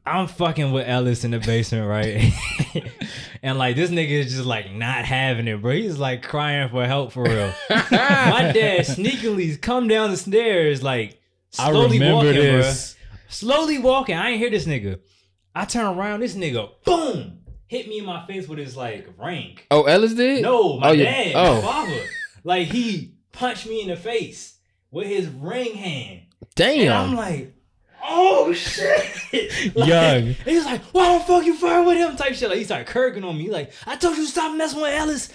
I'm 0.06 0.28
fucking 0.28 0.72
with 0.72 0.88
Ellis 0.88 1.26
in 1.26 1.32
the 1.32 1.40
basement, 1.40 1.86
right? 1.88 2.32
and 3.44 3.58
like 3.58 3.76
this 3.76 3.90
nigga 3.90 4.10
is 4.12 4.34
just 4.34 4.46
like 4.46 4.72
not 4.72 5.04
having 5.04 5.50
it, 5.50 5.62
bro. 5.62 5.74
He's 5.74 5.98
like 5.98 6.24
crying 6.24 6.70
for 6.70 6.86
help 6.86 7.12
for 7.12 7.24
real. 7.24 7.52
My 7.70 8.52
dad 8.54 8.86
sneakily 8.86 9.60
come 9.62 9.90
down 9.90 10.12
the 10.12 10.16
stairs, 10.18 10.82
like 10.82 11.20
I 11.60 11.72
slowly 11.72 12.00
remember 12.00 12.28
walking, 12.28 12.60
bro. 12.62 12.74
Slowly 13.28 13.80
walking. 13.80 14.16
I 14.16 14.30
ain't 14.30 14.40
hear 14.40 14.50
this 14.50 14.66
nigga. 14.66 15.00
I 15.54 15.66
turn 15.66 15.86
around, 15.98 16.22
this 16.22 16.36
nigga, 16.36 16.70
boom, 16.86 17.40
hit 17.72 17.88
me 17.88 18.00
in 18.00 18.06
my 18.06 18.26
face 18.28 18.50
with 18.50 18.60
his 18.60 18.76
like 18.76 19.08
ring. 19.18 19.58
Oh, 19.72 19.84
Ellis 19.84 20.14
did? 20.14 20.42
No, 20.44 20.78
my 20.78 20.90
Oh, 20.90 20.92
yeah. 20.92 21.04
dad, 21.06 21.32
Oh. 21.36 21.56
my 21.56 21.62
father. 21.62 22.02
Like 22.44 22.68
he 22.68 23.14
punched 23.32 23.66
me 23.66 23.82
in 23.82 23.88
the 23.88 23.96
face 23.96 24.58
with 24.92 25.08
his 25.08 25.28
ring 25.30 25.74
hand. 25.76 26.22
And 26.60 26.90
I'm 26.94 27.16
like, 27.16 27.54
oh 28.04 28.52
shit. 28.52 29.08
Like, 29.76 29.88
Young. 29.88 30.24
He's 30.44 30.66
like, 30.66 30.82
why 30.92 31.18
the 31.18 31.24
fuck 31.24 31.46
you 31.46 31.56
fight 31.56 31.86
with 31.86 31.96
him? 31.98 32.18
Type 32.18 32.34
shit. 32.34 32.50
Like 32.50 32.58
he 32.58 32.66
started 32.66 32.88
kirking 32.88 33.24
on 33.24 33.38
me. 33.38 33.50
Like, 33.50 33.72
I 33.88 33.96
told 33.96 34.18
you 34.18 34.26
to 34.26 34.30
stop 34.30 34.56
messing 34.58 34.82
with 34.82 34.94
Ellis. 34.94 35.32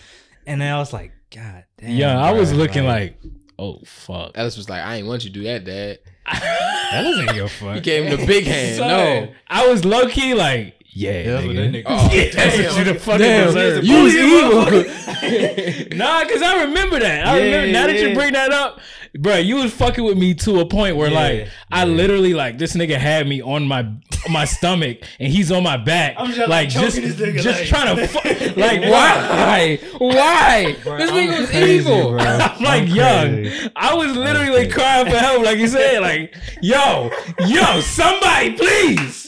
And 0.46 0.60
then 0.60 0.74
I 0.74 0.78
was 0.78 0.92
like, 0.92 1.12
God 1.34 1.64
damn. 1.78 1.90
Yeah, 1.90 2.20
I 2.20 2.32
was 2.32 2.50
bro, 2.50 2.58
looking 2.58 2.84
like, 2.84 3.18
oh 3.58 3.80
fuck. 3.86 4.32
Ellis 4.34 4.58
was 4.58 4.68
like, 4.68 4.82
I 4.82 4.96
ain't 4.96 5.06
want 5.06 5.24
you 5.24 5.30
to 5.30 5.34
do 5.34 5.44
that, 5.44 5.64
Dad. 5.64 5.98
That 6.30 6.90
Ellis 6.92 7.18
ain't 7.20 7.34
your 7.34 7.48
fuck. 7.48 7.76
He 7.76 7.80
gave 7.80 8.04
him 8.04 8.20
the 8.20 8.26
big 8.26 8.44
hand. 8.54 8.76
Son, 8.76 8.88
No. 8.88 9.32
I 9.48 9.68
was 9.68 9.84
low 9.86 10.06
key 10.08 10.34
like, 10.34 10.74
yeah, 10.96 11.22
that 11.24 11.44
nigga. 11.44 11.82
Oh, 11.86 12.08
Yeah, 12.12 12.30
that's 12.32 12.56
what 12.58 12.78
you 12.78 12.84
the 12.92 12.98
fucking 12.98 13.18
Damn. 13.20 13.46
deserve. 13.48 13.84
You 13.84 14.02
was 14.02 14.14
evil. 14.14 14.60
nah, 15.96 16.24
cause 16.24 16.42
I 16.42 16.64
remember 16.64 16.98
that. 17.00 17.26
I 17.26 17.38
Yeah, 17.38 17.44
remember 17.44 17.72
now 17.72 17.86
that 17.86 17.98
you 18.00 18.14
bring 18.14 18.32
that 18.32 18.50
up, 18.52 18.80
bro. 19.18 19.36
You 19.36 19.56
was 19.56 19.72
fucking 19.74 20.04
with 20.04 20.16
me 20.16 20.34
to 20.34 20.60
a 20.60 20.66
point 20.66 20.96
where 20.96 21.10
Yeah, 21.10 21.20
like 21.20 21.48
I 21.70 21.84
literally 21.84 22.32
like 22.34 22.58
this 22.58 22.74
nigga 22.74 22.96
had 22.96 23.26
me 23.28 23.42
on 23.42 23.66
my 23.66 23.86
my 24.30 24.44
stomach 24.44 24.98
and 25.20 25.32
he's 25.32 25.52
on 25.52 25.62
my 25.62 25.76
back, 25.76 26.16
I'm 26.18 26.32
just, 26.32 26.48
like, 26.48 26.68
just 26.68 26.96
nigga, 26.98 27.40
just 27.40 27.60
like- 27.60 27.68
trying 27.68 27.96
to 27.96 28.08
fu- 28.08 28.54
like 28.60 28.80
Why? 28.82 29.78
Why? 29.98 30.76
Bro, 30.82 30.98
this 30.98 31.10
nigga 31.10 31.40
was 31.40 31.50
crazy, 31.50 31.74
evil. 31.90 32.10
bro. 32.12 32.20
I'm 32.20 32.38
like 32.62 32.82
I'm 32.82 32.86
young. 32.88 33.28
crazy. 33.34 33.70
I 33.76 33.94
was 33.94 34.16
literally 34.16 34.68
crying 34.68 35.06
for 35.10 35.16
help, 35.16 35.44
like 35.44 35.58
you 35.58 35.68
said, 35.68 36.00
like 36.00 36.34
yo, 36.62 37.10
yo, 37.46 37.80
somebody 37.82 38.52
please. 38.56 39.25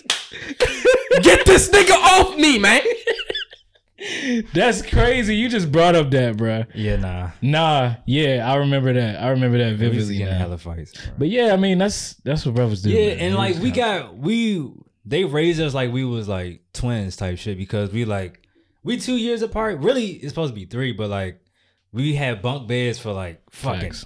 Get 1.23 1.44
this 1.47 1.69
nigga 1.70 1.90
off 1.93 2.36
me, 2.36 2.59
man. 2.59 2.82
That's 4.55 4.81
crazy. 4.82 5.35
You 5.35 5.48
just 5.48 5.73
brought 5.73 5.97
up 5.97 6.10
that, 6.12 6.36
bro. 6.36 6.65
Yeah, 6.74 6.97
nah. 6.97 7.31
Nah, 7.43 7.94
yeah, 8.06 8.48
I 8.51 8.56
remember 8.56 8.93
that. 8.93 9.20
I 9.20 9.31
remember 9.31 9.59
that 9.59 9.65
We 9.65 9.70
used 9.70 9.81
to 9.81 9.90
vividly. 9.90 10.19
get 10.19 10.28
in 10.28 10.35
now. 10.35 10.39
hella 10.39 10.59
fights. 10.59 10.93
bro. 10.93 11.15
But 11.19 11.28
yeah, 11.28 11.52
I 11.52 11.56
mean 11.56 11.78
that's 11.78 12.15
that's 12.24 12.47
what 12.47 12.55
brothers 12.55 12.82
do. 12.82 12.90
Yeah, 12.90 13.09
man. 13.15 13.19
and 13.19 13.35
They 13.35 13.39
like 13.39 13.56
we 13.56 13.70
got 13.73 14.16
we 14.16 14.70
they 15.05 15.24
raised 15.24 15.60
us 15.60 15.74
like 15.74 15.90
we 15.93 16.05
was 16.05 16.28
like 16.28 16.60
twins 16.73 17.16
type 17.16 17.39
shit 17.39 17.59
because 17.59 17.90
we 17.93 18.05
like 18.05 18.47
we 18.85 18.98
two 18.98 19.16
years 19.16 19.43
apart. 19.43 19.81
Really, 19.81 20.06
it's 20.10 20.28
supposed 20.28 20.55
to 20.55 20.60
be 20.60 20.65
three, 20.66 20.93
but 20.93 21.10
like 21.10 21.40
we 21.93 22.15
had 22.15 22.43
bunk 22.43 22.69
beds 22.69 22.98
for 22.98 23.12
like 23.12 23.40
fucking 23.51 23.93
Facts. 23.93 24.05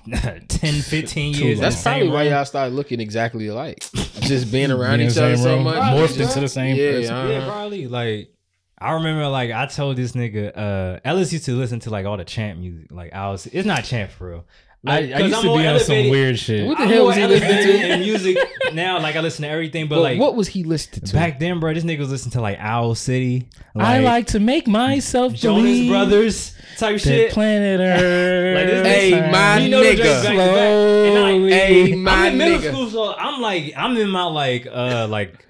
10, 0.60 0.82
15 0.82 1.34
years. 1.34 1.60
That's 1.60 1.82
probably 1.82 2.08
why 2.08 2.24
y'all 2.24 2.44
started 2.44 2.74
looking 2.74 3.00
exactly 3.00 3.48
alike. 3.48 3.82
Just 4.20 4.52
being 4.52 4.70
around 4.70 4.98
Being 4.98 5.10
each 5.10 5.18
other 5.18 5.36
so 5.36 5.54
room, 5.56 5.64
much. 5.64 5.76
morphed 5.82 6.20
into 6.20 6.40
the 6.40 6.48
same 6.48 6.76
yeah, 6.76 6.92
person. 6.92 7.14
uh-huh. 7.14 7.28
Yeah, 7.28 7.44
probably. 7.46 7.86
Like 7.88 8.32
I 8.78 8.92
remember, 8.92 9.28
like 9.28 9.50
I 9.50 9.66
told 9.66 9.96
this 9.96 10.12
nigga, 10.12 10.56
uh, 10.56 11.00
Ellis 11.04 11.32
used 11.32 11.44
to 11.46 11.56
listen 11.56 11.80
to 11.80 11.90
like 11.90 12.06
all 12.06 12.16
the 12.16 12.24
chant 12.24 12.58
music. 12.60 12.92
Like 12.92 13.12
I 13.12 13.30
was, 13.30 13.46
it's 13.46 13.66
not 13.66 13.84
chant 13.84 14.10
for 14.12 14.28
real. 14.30 14.44
I, 14.84 14.90
Like, 15.00 15.04
I 15.04 15.12
'cause 15.12 15.22
used 15.22 15.34
I'm 15.36 15.42
to 15.44 15.56
be 15.58 15.66
on 15.68 15.78
some 15.80 16.10
weird 16.10 16.38
shit. 16.40 16.66
What 16.66 16.76
the 16.76 16.82
I'm 16.84 16.90
hell 16.90 17.06
was 17.06 17.14
he 17.14 17.24
listening 17.24 17.50
to? 17.80 17.92
in 17.94 18.00
music 18.08 18.36
now. 18.72 18.98
Like 19.00 19.14
I 19.14 19.20
listen 19.20 19.42
to 19.42 19.48
everything, 19.48 19.86
but 19.86 19.96
But 19.96 20.00
like 20.02 20.18
what 20.18 20.34
was 20.34 20.48
he 20.48 20.64
listening 20.64 21.06
to? 21.06 21.12
back 21.14 21.38
then, 21.38 21.60
bro, 21.60 21.72
this 21.72 21.84
nigga 21.84 22.00
was 22.00 22.10
listening 22.10 22.32
to 22.32 22.40
like 22.40 22.58
Owl 22.58 22.96
City. 22.96 23.46
I 23.76 24.00
like 24.00 24.26
to 24.28 24.40
make 24.40 24.66
myself 24.66 25.34
Jonas 25.34 25.62
believe 25.62 25.88
Brothers 25.90 26.54
type 26.78 26.94
that 26.96 27.00
shit. 27.00 27.30
planet 27.32 27.78
Earth. 27.80 28.56
Like 28.58 28.66
this- 28.66 28.86
Hey, 28.86 29.10
turns 29.12 29.32
my 29.32 29.58
You 29.58 29.68
know 29.70 29.82
the 29.84 29.88
nigga. 29.88 30.02
back 30.02 30.22
to 30.22 30.28
back. 30.28 30.38
I- 30.38 31.10
slowly. 31.12 31.52
Hey, 31.52 31.94
my 31.94 32.12
I'm 32.12 32.32
in 32.32 32.38
middle 32.38 32.58
nigga. 32.58 32.68
school, 32.72 32.90
so 32.90 33.14
I'm 33.16 33.40
like, 33.40 33.72
I'm 33.76 33.96
in 33.96 34.08
my 34.10 34.24
like, 34.24 34.66
uh, 34.66 35.06
like, 35.08 35.46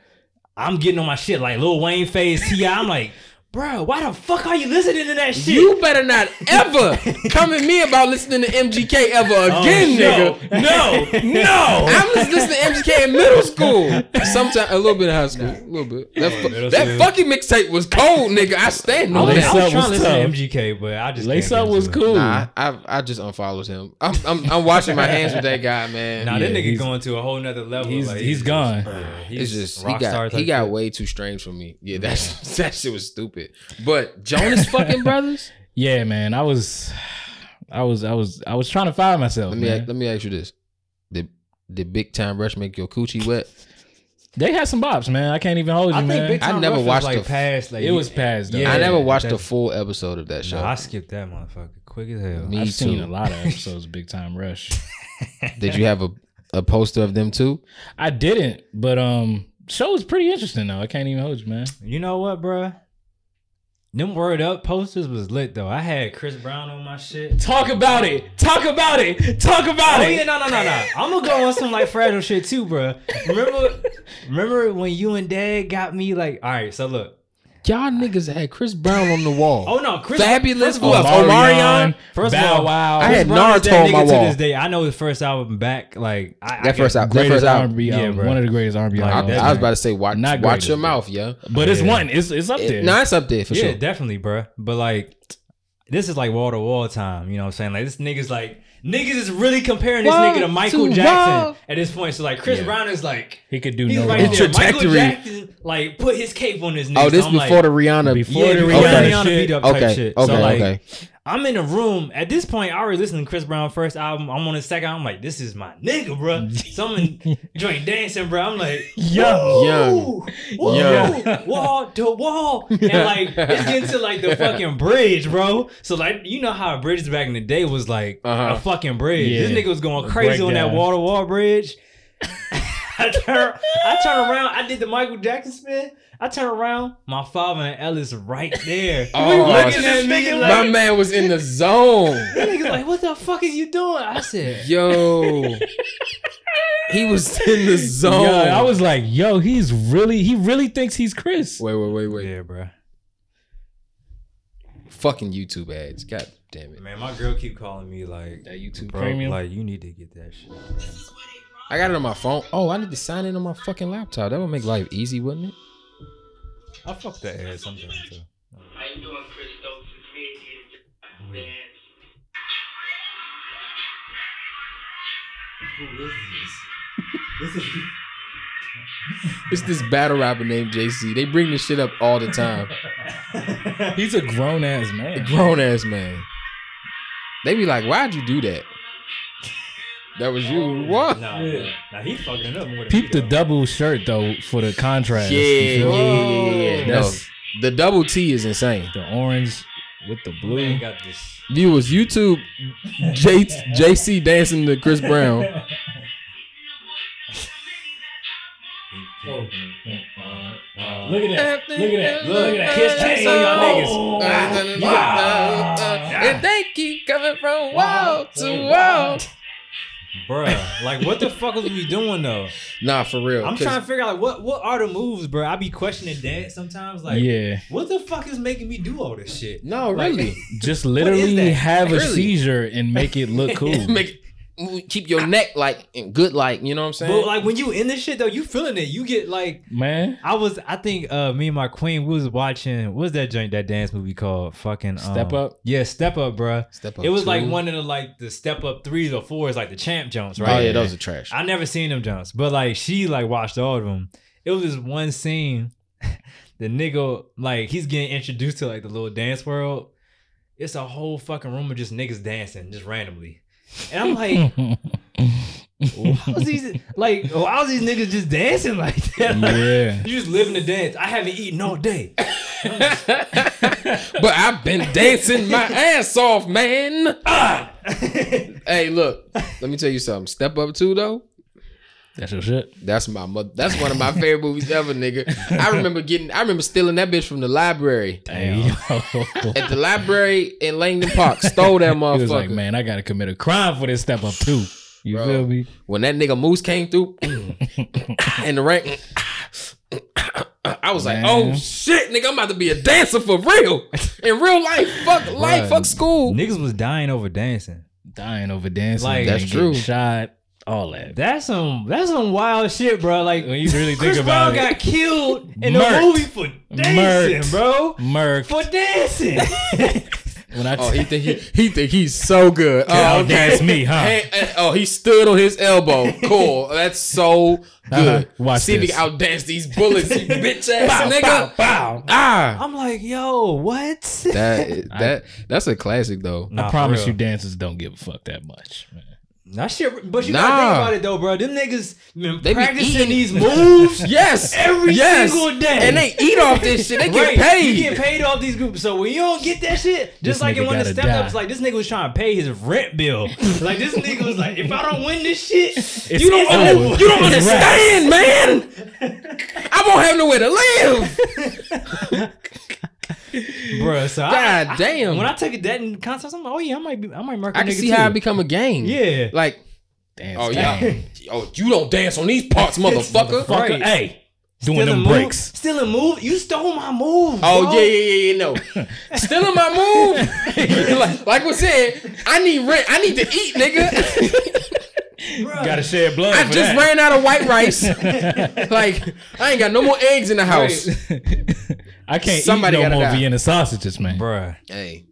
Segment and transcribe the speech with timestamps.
[0.58, 2.66] I'm getting on my shit like Lil Wayne phase, Ti.
[2.66, 3.12] I'm like,
[3.52, 5.54] bro, why the fuck are you listening to that shit?
[5.54, 6.96] You better not ever
[7.28, 11.22] come at me about listening to MGK ever Oh, again, no, nigga.
[11.22, 11.86] no, no.
[11.88, 13.90] I'm just listening to MGK in middle school.
[14.24, 16.14] Sometimes a little bit of high school, a little bit.
[16.14, 18.54] That, fu- middle that fucking mixtape was cold, nigga.
[18.54, 19.54] I stand I on was, Lace I that.
[19.54, 20.58] was Up trying to was listen to.
[20.58, 22.14] MGK, but I just Lace up was cool.
[22.14, 23.94] Nah, I, I I just unfollowed him.
[24.00, 26.26] I'm, I'm I'm washing my hands with that guy, man.
[26.26, 27.90] Nah, Yeah, that nigga going to a whole nother level.
[27.90, 28.84] he's- like, he's just- gone.
[28.86, 31.76] yeah, he's it's just he rock star got he got way too strange for me.
[31.82, 33.41] Yeah, that's that shit was stupid.
[33.84, 35.50] But Jonas fucking brothers.
[35.74, 36.34] Yeah, man.
[36.34, 36.92] I was
[37.70, 39.50] I was I was I was trying to find myself.
[39.52, 39.80] Let me man.
[39.80, 40.52] ask, let me ask you this:
[41.10, 41.28] Did
[41.72, 43.48] did Big Time Rush make your coochie wet?
[44.34, 45.30] They had some bops, man.
[45.30, 46.28] I can't even hold you, I think man.
[46.28, 47.72] Big I never Rush was, watched like the- past.
[47.72, 48.58] Like it was past though.
[48.58, 50.56] Yeah, I never watched the full episode of that show.
[50.60, 52.46] Nah, I skipped that motherfucker quick as hell.
[52.46, 53.04] Me I've seen too.
[53.04, 54.70] a lot of episodes of Big Time Rush.
[55.58, 56.08] Did you have a,
[56.54, 57.60] a poster of them too?
[57.98, 60.80] I didn't, but um, show was pretty interesting though.
[60.80, 61.66] I can't even hold you, man.
[61.82, 62.74] You know what, bruh?
[63.94, 65.68] Them word up posters was lit though.
[65.68, 67.38] I had Chris Brown on my shit.
[67.38, 68.38] Talk about it.
[68.38, 69.38] Talk about it.
[69.38, 70.06] Talk about oh, it.
[70.06, 70.84] Oh yeah, no, no, no, no.
[70.96, 72.98] I'm gonna go on some like fragile shit too, bruh.
[73.28, 73.82] Remember,
[74.30, 76.40] remember when you and Dad got me like?
[76.42, 77.21] All right, so look.
[77.64, 79.64] Y'all niggas had Chris Brown on the wall.
[79.68, 80.20] Oh no, Chris.
[80.20, 80.58] Fabolous.
[80.58, 81.06] First of Who all, else?
[81.06, 81.94] Omarion?
[82.12, 82.98] First Bow of all, Wow.
[83.00, 84.06] I Chris had Brown is that Naruto on my wall.
[84.22, 85.94] To this day, I know his first album back.
[85.94, 87.16] Like I, I That first album.
[87.16, 87.70] That first album.
[87.70, 88.26] R&B Yeah, bro.
[88.26, 89.38] One of the greatest R&B Like, albums.
[89.38, 91.34] I, I was about to say watch Not watch your but- mouth, yeah.
[91.50, 92.08] but it's one.
[92.10, 92.78] It's it's up there.
[92.80, 93.68] It, nah, it's up there for sure.
[93.68, 94.48] yeah, definitely, bruh.
[94.58, 95.14] But like,
[95.88, 97.30] this is like wall to wall time.
[97.30, 97.72] You know what I'm saying?
[97.74, 101.44] Like this nigga's like niggas is really comparing this Wall nigga to Michael to Jackson
[101.46, 101.56] wall.
[101.68, 102.14] at this point.
[102.14, 102.64] So like, Chris Yeah.
[102.64, 103.38] Brown is like.
[103.50, 104.32] he could do He's no right wrong.
[104.32, 104.48] there.
[104.48, 104.92] Michael Trajectory.
[104.92, 107.04] Jackson, like, put his cape on his nigga.
[107.04, 108.14] oh, this So I'm before like, the Rihanna.
[108.14, 109.12] Before yeah, the the Rihanna Rihanna, shit.
[109.12, 110.16] Rihanna beat up type okay, shit.
[110.16, 110.80] okay, so like, okay.
[111.24, 112.72] I'm in a room at this point.
[112.74, 114.28] I already listened to Chris Brown first album.
[114.28, 114.90] I'm on his second.
[114.90, 116.48] I'm like, this is my nigga, bro.
[116.50, 117.20] So I'm
[117.56, 118.40] joint dancing, bro.
[118.42, 120.26] I'm like, yo, yo,
[120.58, 121.46] woo, Young.
[121.46, 125.70] wall to wall, and like it's getting to like the fucking bridge, bro.
[125.82, 128.54] So like, you know how bridges back in the day was like Uh-huh.
[128.56, 129.28] a fucking bridge.
[129.28, 129.42] Yeah.
[129.46, 130.76] This nigga was going A crazy on that breakdown.
[130.76, 131.76] wall to wall bridge.
[132.98, 133.54] I turn,
[133.86, 134.54] I turn around.
[134.56, 135.90] I did the Michael Jackson spin.
[136.22, 136.94] I turn around.
[137.08, 139.08] My father and Ellis right there.
[139.14, 140.08] Oh, looking at shit.
[140.08, 142.14] me my man was in the zone.
[142.36, 144.04] that nigga like, what the fuck is you doing?
[144.04, 145.56] I said, Yo,
[146.92, 148.22] he was in the zone.
[148.22, 151.58] Yeah, I was like, yo, he's really he really thinks he's Chris.
[151.60, 152.28] Wait, wait, wait, wait.
[152.28, 152.68] yeah, bro.
[154.90, 156.04] Fucking YouTube ads.
[156.04, 156.82] God damn it.
[156.82, 159.32] Man, my girl keep calling me like, That YouTube bro, premium.
[159.32, 160.52] like you need to get that shit.
[161.68, 162.44] I got it on my phone.
[162.52, 164.30] Oh, I need to sign in on my fucking laptop.
[164.30, 165.54] That would make life easy, wouldn't it?
[166.84, 168.16] I fuck that ad sometimes too.
[168.74, 169.86] How you doing, Chris Stokes?
[169.96, 170.22] It's me
[171.28, 171.32] again.
[171.32, 171.54] Man.
[179.52, 181.14] It's this battle rapper named JC.
[181.14, 182.68] They bring this shit up all the time.
[183.96, 185.24] He's a grown ass man.
[185.24, 186.22] Grown ass man.
[187.44, 188.64] They be like, why'd you do that?
[190.18, 190.62] That was you.
[190.62, 191.20] Oh, what?
[191.20, 191.70] Nah, yeah.
[191.92, 193.28] nah, he's fucking it up more than Peep me, the though.
[193.28, 195.30] double shirt though for the contrast.
[195.30, 196.86] Yeah, yeah, yeah, yeah, yeah, yeah.
[196.86, 197.28] No, That's-
[197.60, 198.88] the double T is insane.
[198.94, 199.64] The orange
[200.08, 200.78] with the Man blue.
[200.78, 201.40] got this.
[201.50, 202.40] Viewers, YouTube
[203.14, 203.44] J-
[203.74, 205.40] JC dancing to Chris Brown.
[211.10, 211.68] Look at that.
[211.68, 212.26] Look at that.
[212.26, 212.74] Look, at that.
[212.74, 214.80] kiss, kiss on y'all niggas.
[214.80, 214.92] Wow!
[214.92, 216.20] Wow!
[216.22, 219.18] And they keep coming from wall to wall.
[220.28, 222.48] Bruh, like what the fuck was we doing though?
[222.82, 223.44] Nah, for real.
[223.46, 225.46] I'm trying to figure out like what what are the moves, bro.
[225.46, 227.02] I be questioning that sometimes.
[227.02, 227.60] Like, yeah.
[227.70, 229.64] what the fuck is making me do all this shit?
[229.64, 230.34] No, Like- really.
[230.58, 231.50] Just literally that?
[231.52, 232.14] have a Really?
[232.14, 233.88] seizure and make it look cool.
[233.88, 234.21] Make
[234.88, 237.12] keep your neck like in good like, you know what I'm saying?
[237.12, 238.88] But like when you in this shit though, you feeling it.
[238.88, 240.18] You get like man.
[240.24, 243.30] I was I think uh me and my queen we was watching what was that
[243.30, 245.58] joint that dance movie called fucking um, Step Up?
[245.64, 246.66] Yeah, Step Up, bruh.
[246.72, 247.28] Step up It was two.
[247.28, 250.38] like one of the like the step up threes or fours, like the champ jumps,
[250.40, 250.64] right Oh right?
[250.66, 251.30] yeah, those are trash.
[251.32, 254.10] I never seen them jumps, but like she like watched all of them.
[254.44, 255.70] It was this one scene,
[256.58, 259.90] the nigga like he's getting introduced to like the little dance world.
[260.56, 263.41] It's a whole fucking room of just niggas dancing just randomly,
[263.92, 264.52] and I'm like,
[266.18, 269.36] how's these like how's these niggas just dancing like that?
[269.38, 270.02] Like, Yeah.
[270.04, 270.96] you just living the dance.
[270.96, 272.14] I haven't eaten all day.
[272.62, 277.18] but I've been dancing my ass off, man.
[277.26, 277.72] Ah!
[278.64, 279.28] Hey, look.
[279.34, 280.26] Let me tell you something.
[280.28, 281.22] Step up two though.
[282.16, 282.74] That's your shit.
[282.84, 283.50] That's my mother.
[283.54, 285.24] That's one of my favorite movies ever, nigga.
[285.58, 286.30] I remember getting.
[286.30, 289.22] I remember stealing that bitch from the library Hey, yo.
[289.56, 291.40] at the library in Langdon Park.
[291.42, 292.20] Stole that He motherfucker.
[292.20, 294.64] was like, man, I gotta commit a crime for this step up too.
[295.04, 295.26] You Bro.
[295.26, 295.66] feel me?
[295.86, 297.16] when that nigga Moose came through
[298.44, 299.00] in the rank,
[300.64, 303.86] I was like, oh shit, nigga, I'm about to be a dancer for real.
[304.22, 306.34] In real life, fuck life, Bruh, fuck school.
[306.34, 307.84] Niggas was dying over dancing.
[308.12, 309.08] Dying over dancing.
[309.08, 309.74] Like- That's true.
[309.74, 310.34] Shot.
[310.66, 311.16] All that.
[311.16, 313.22] That's some that's some wild shit, bro.
[313.24, 314.70] Like When you really Chris think about Brown it.
[314.70, 316.00] got killed in the Murked.
[316.02, 317.50] movie for dancing, Murked.
[317.50, 317.96] bro.
[317.98, 318.46] Merc.
[318.46, 319.40] For dancing.
[320.54, 321.32] When I Oh, he think he,
[321.62, 322.84] he think he's so good.
[322.86, 323.28] Oh, okay.
[323.48, 324.02] that's me, huh?
[324.02, 326.12] Hey, eh, oh, he stood on his elbow.
[326.28, 326.68] Cool.
[326.70, 328.24] That's so good.
[328.24, 328.24] Uh-huh.
[328.36, 328.94] Watch See if he this.
[328.96, 331.22] can outdance these bullets, you bitch ass nigga.
[331.22, 332.04] bow, bow.
[332.06, 334.02] Ah, I'm like, yo, what?
[334.34, 336.48] that that that's a classic though.
[336.50, 338.88] Nah, I promise you, dancers don't give a fuck that much.
[338.92, 339.04] Man.
[339.54, 341.36] That shit, but you gotta think about it though, bro.
[341.36, 345.30] Them niggas been They be practicing eating- these moves Yes, every yes.
[345.30, 346.98] single day, and they eat off this shit.
[347.00, 347.76] They get Right, paid.
[347.76, 348.80] You get paid off these groups.
[348.80, 350.94] So when you don't get that shit, This just like in nigga one of the
[350.94, 353.24] gotta step ups, like this nigga was trying to pay his rent bill.
[353.60, 355.76] like this nigga was like, if I don't win this shit,
[356.20, 356.96] you don't over.
[357.02, 358.68] you don't understand, man.
[359.70, 360.48] I won't have nowhere to
[362.20, 362.32] live.
[363.80, 364.06] Bro.
[364.06, 365.16] So I, God damn.
[365.16, 367.22] when I take it that in context, I'm like, oh yeah, I might be, I
[367.22, 367.54] might mark.
[367.56, 367.94] a I can nigga see too.
[367.94, 368.84] how it become a game.
[368.84, 369.28] Yeah.
[369.32, 369.58] Like,
[370.16, 371.04] Dance oh game.
[371.22, 373.44] yeah, oh you don't dance on these parts, motherfucker.
[373.44, 373.82] Fucker, Right.
[373.82, 374.22] hey,
[374.60, 375.38] doing Stealing them move- breaks.
[375.38, 376.22] Stealing move.
[376.22, 377.40] You stole my move.
[377.42, 377.72] Oh bro.
[377.72, 379.16] yeah, yeah, yeah, yeah, no.
[379.16, 380.98] Still in my move.
[380.98, 382.84] like, like we said, I need rent.
[382.88, 383.88] I need to eat, nigga.
[385.46, 385.64] Bruh.
[385.64, 386.34] Gotta shed blood.
[386.34, 386.76] I for just that.
[386.76, 387.82] ran out of white rice.
[388.70, 389.02] like,
[389.40, 390.86] I ain't got no more eggs in the house.
[392.12, 393.16] I can't Somebody eat no gotta more die.
[393.16, 394.18] Vienna sausages, man.
[394.18, 394.54] Bruh.
[394.68, 395.06] Hey,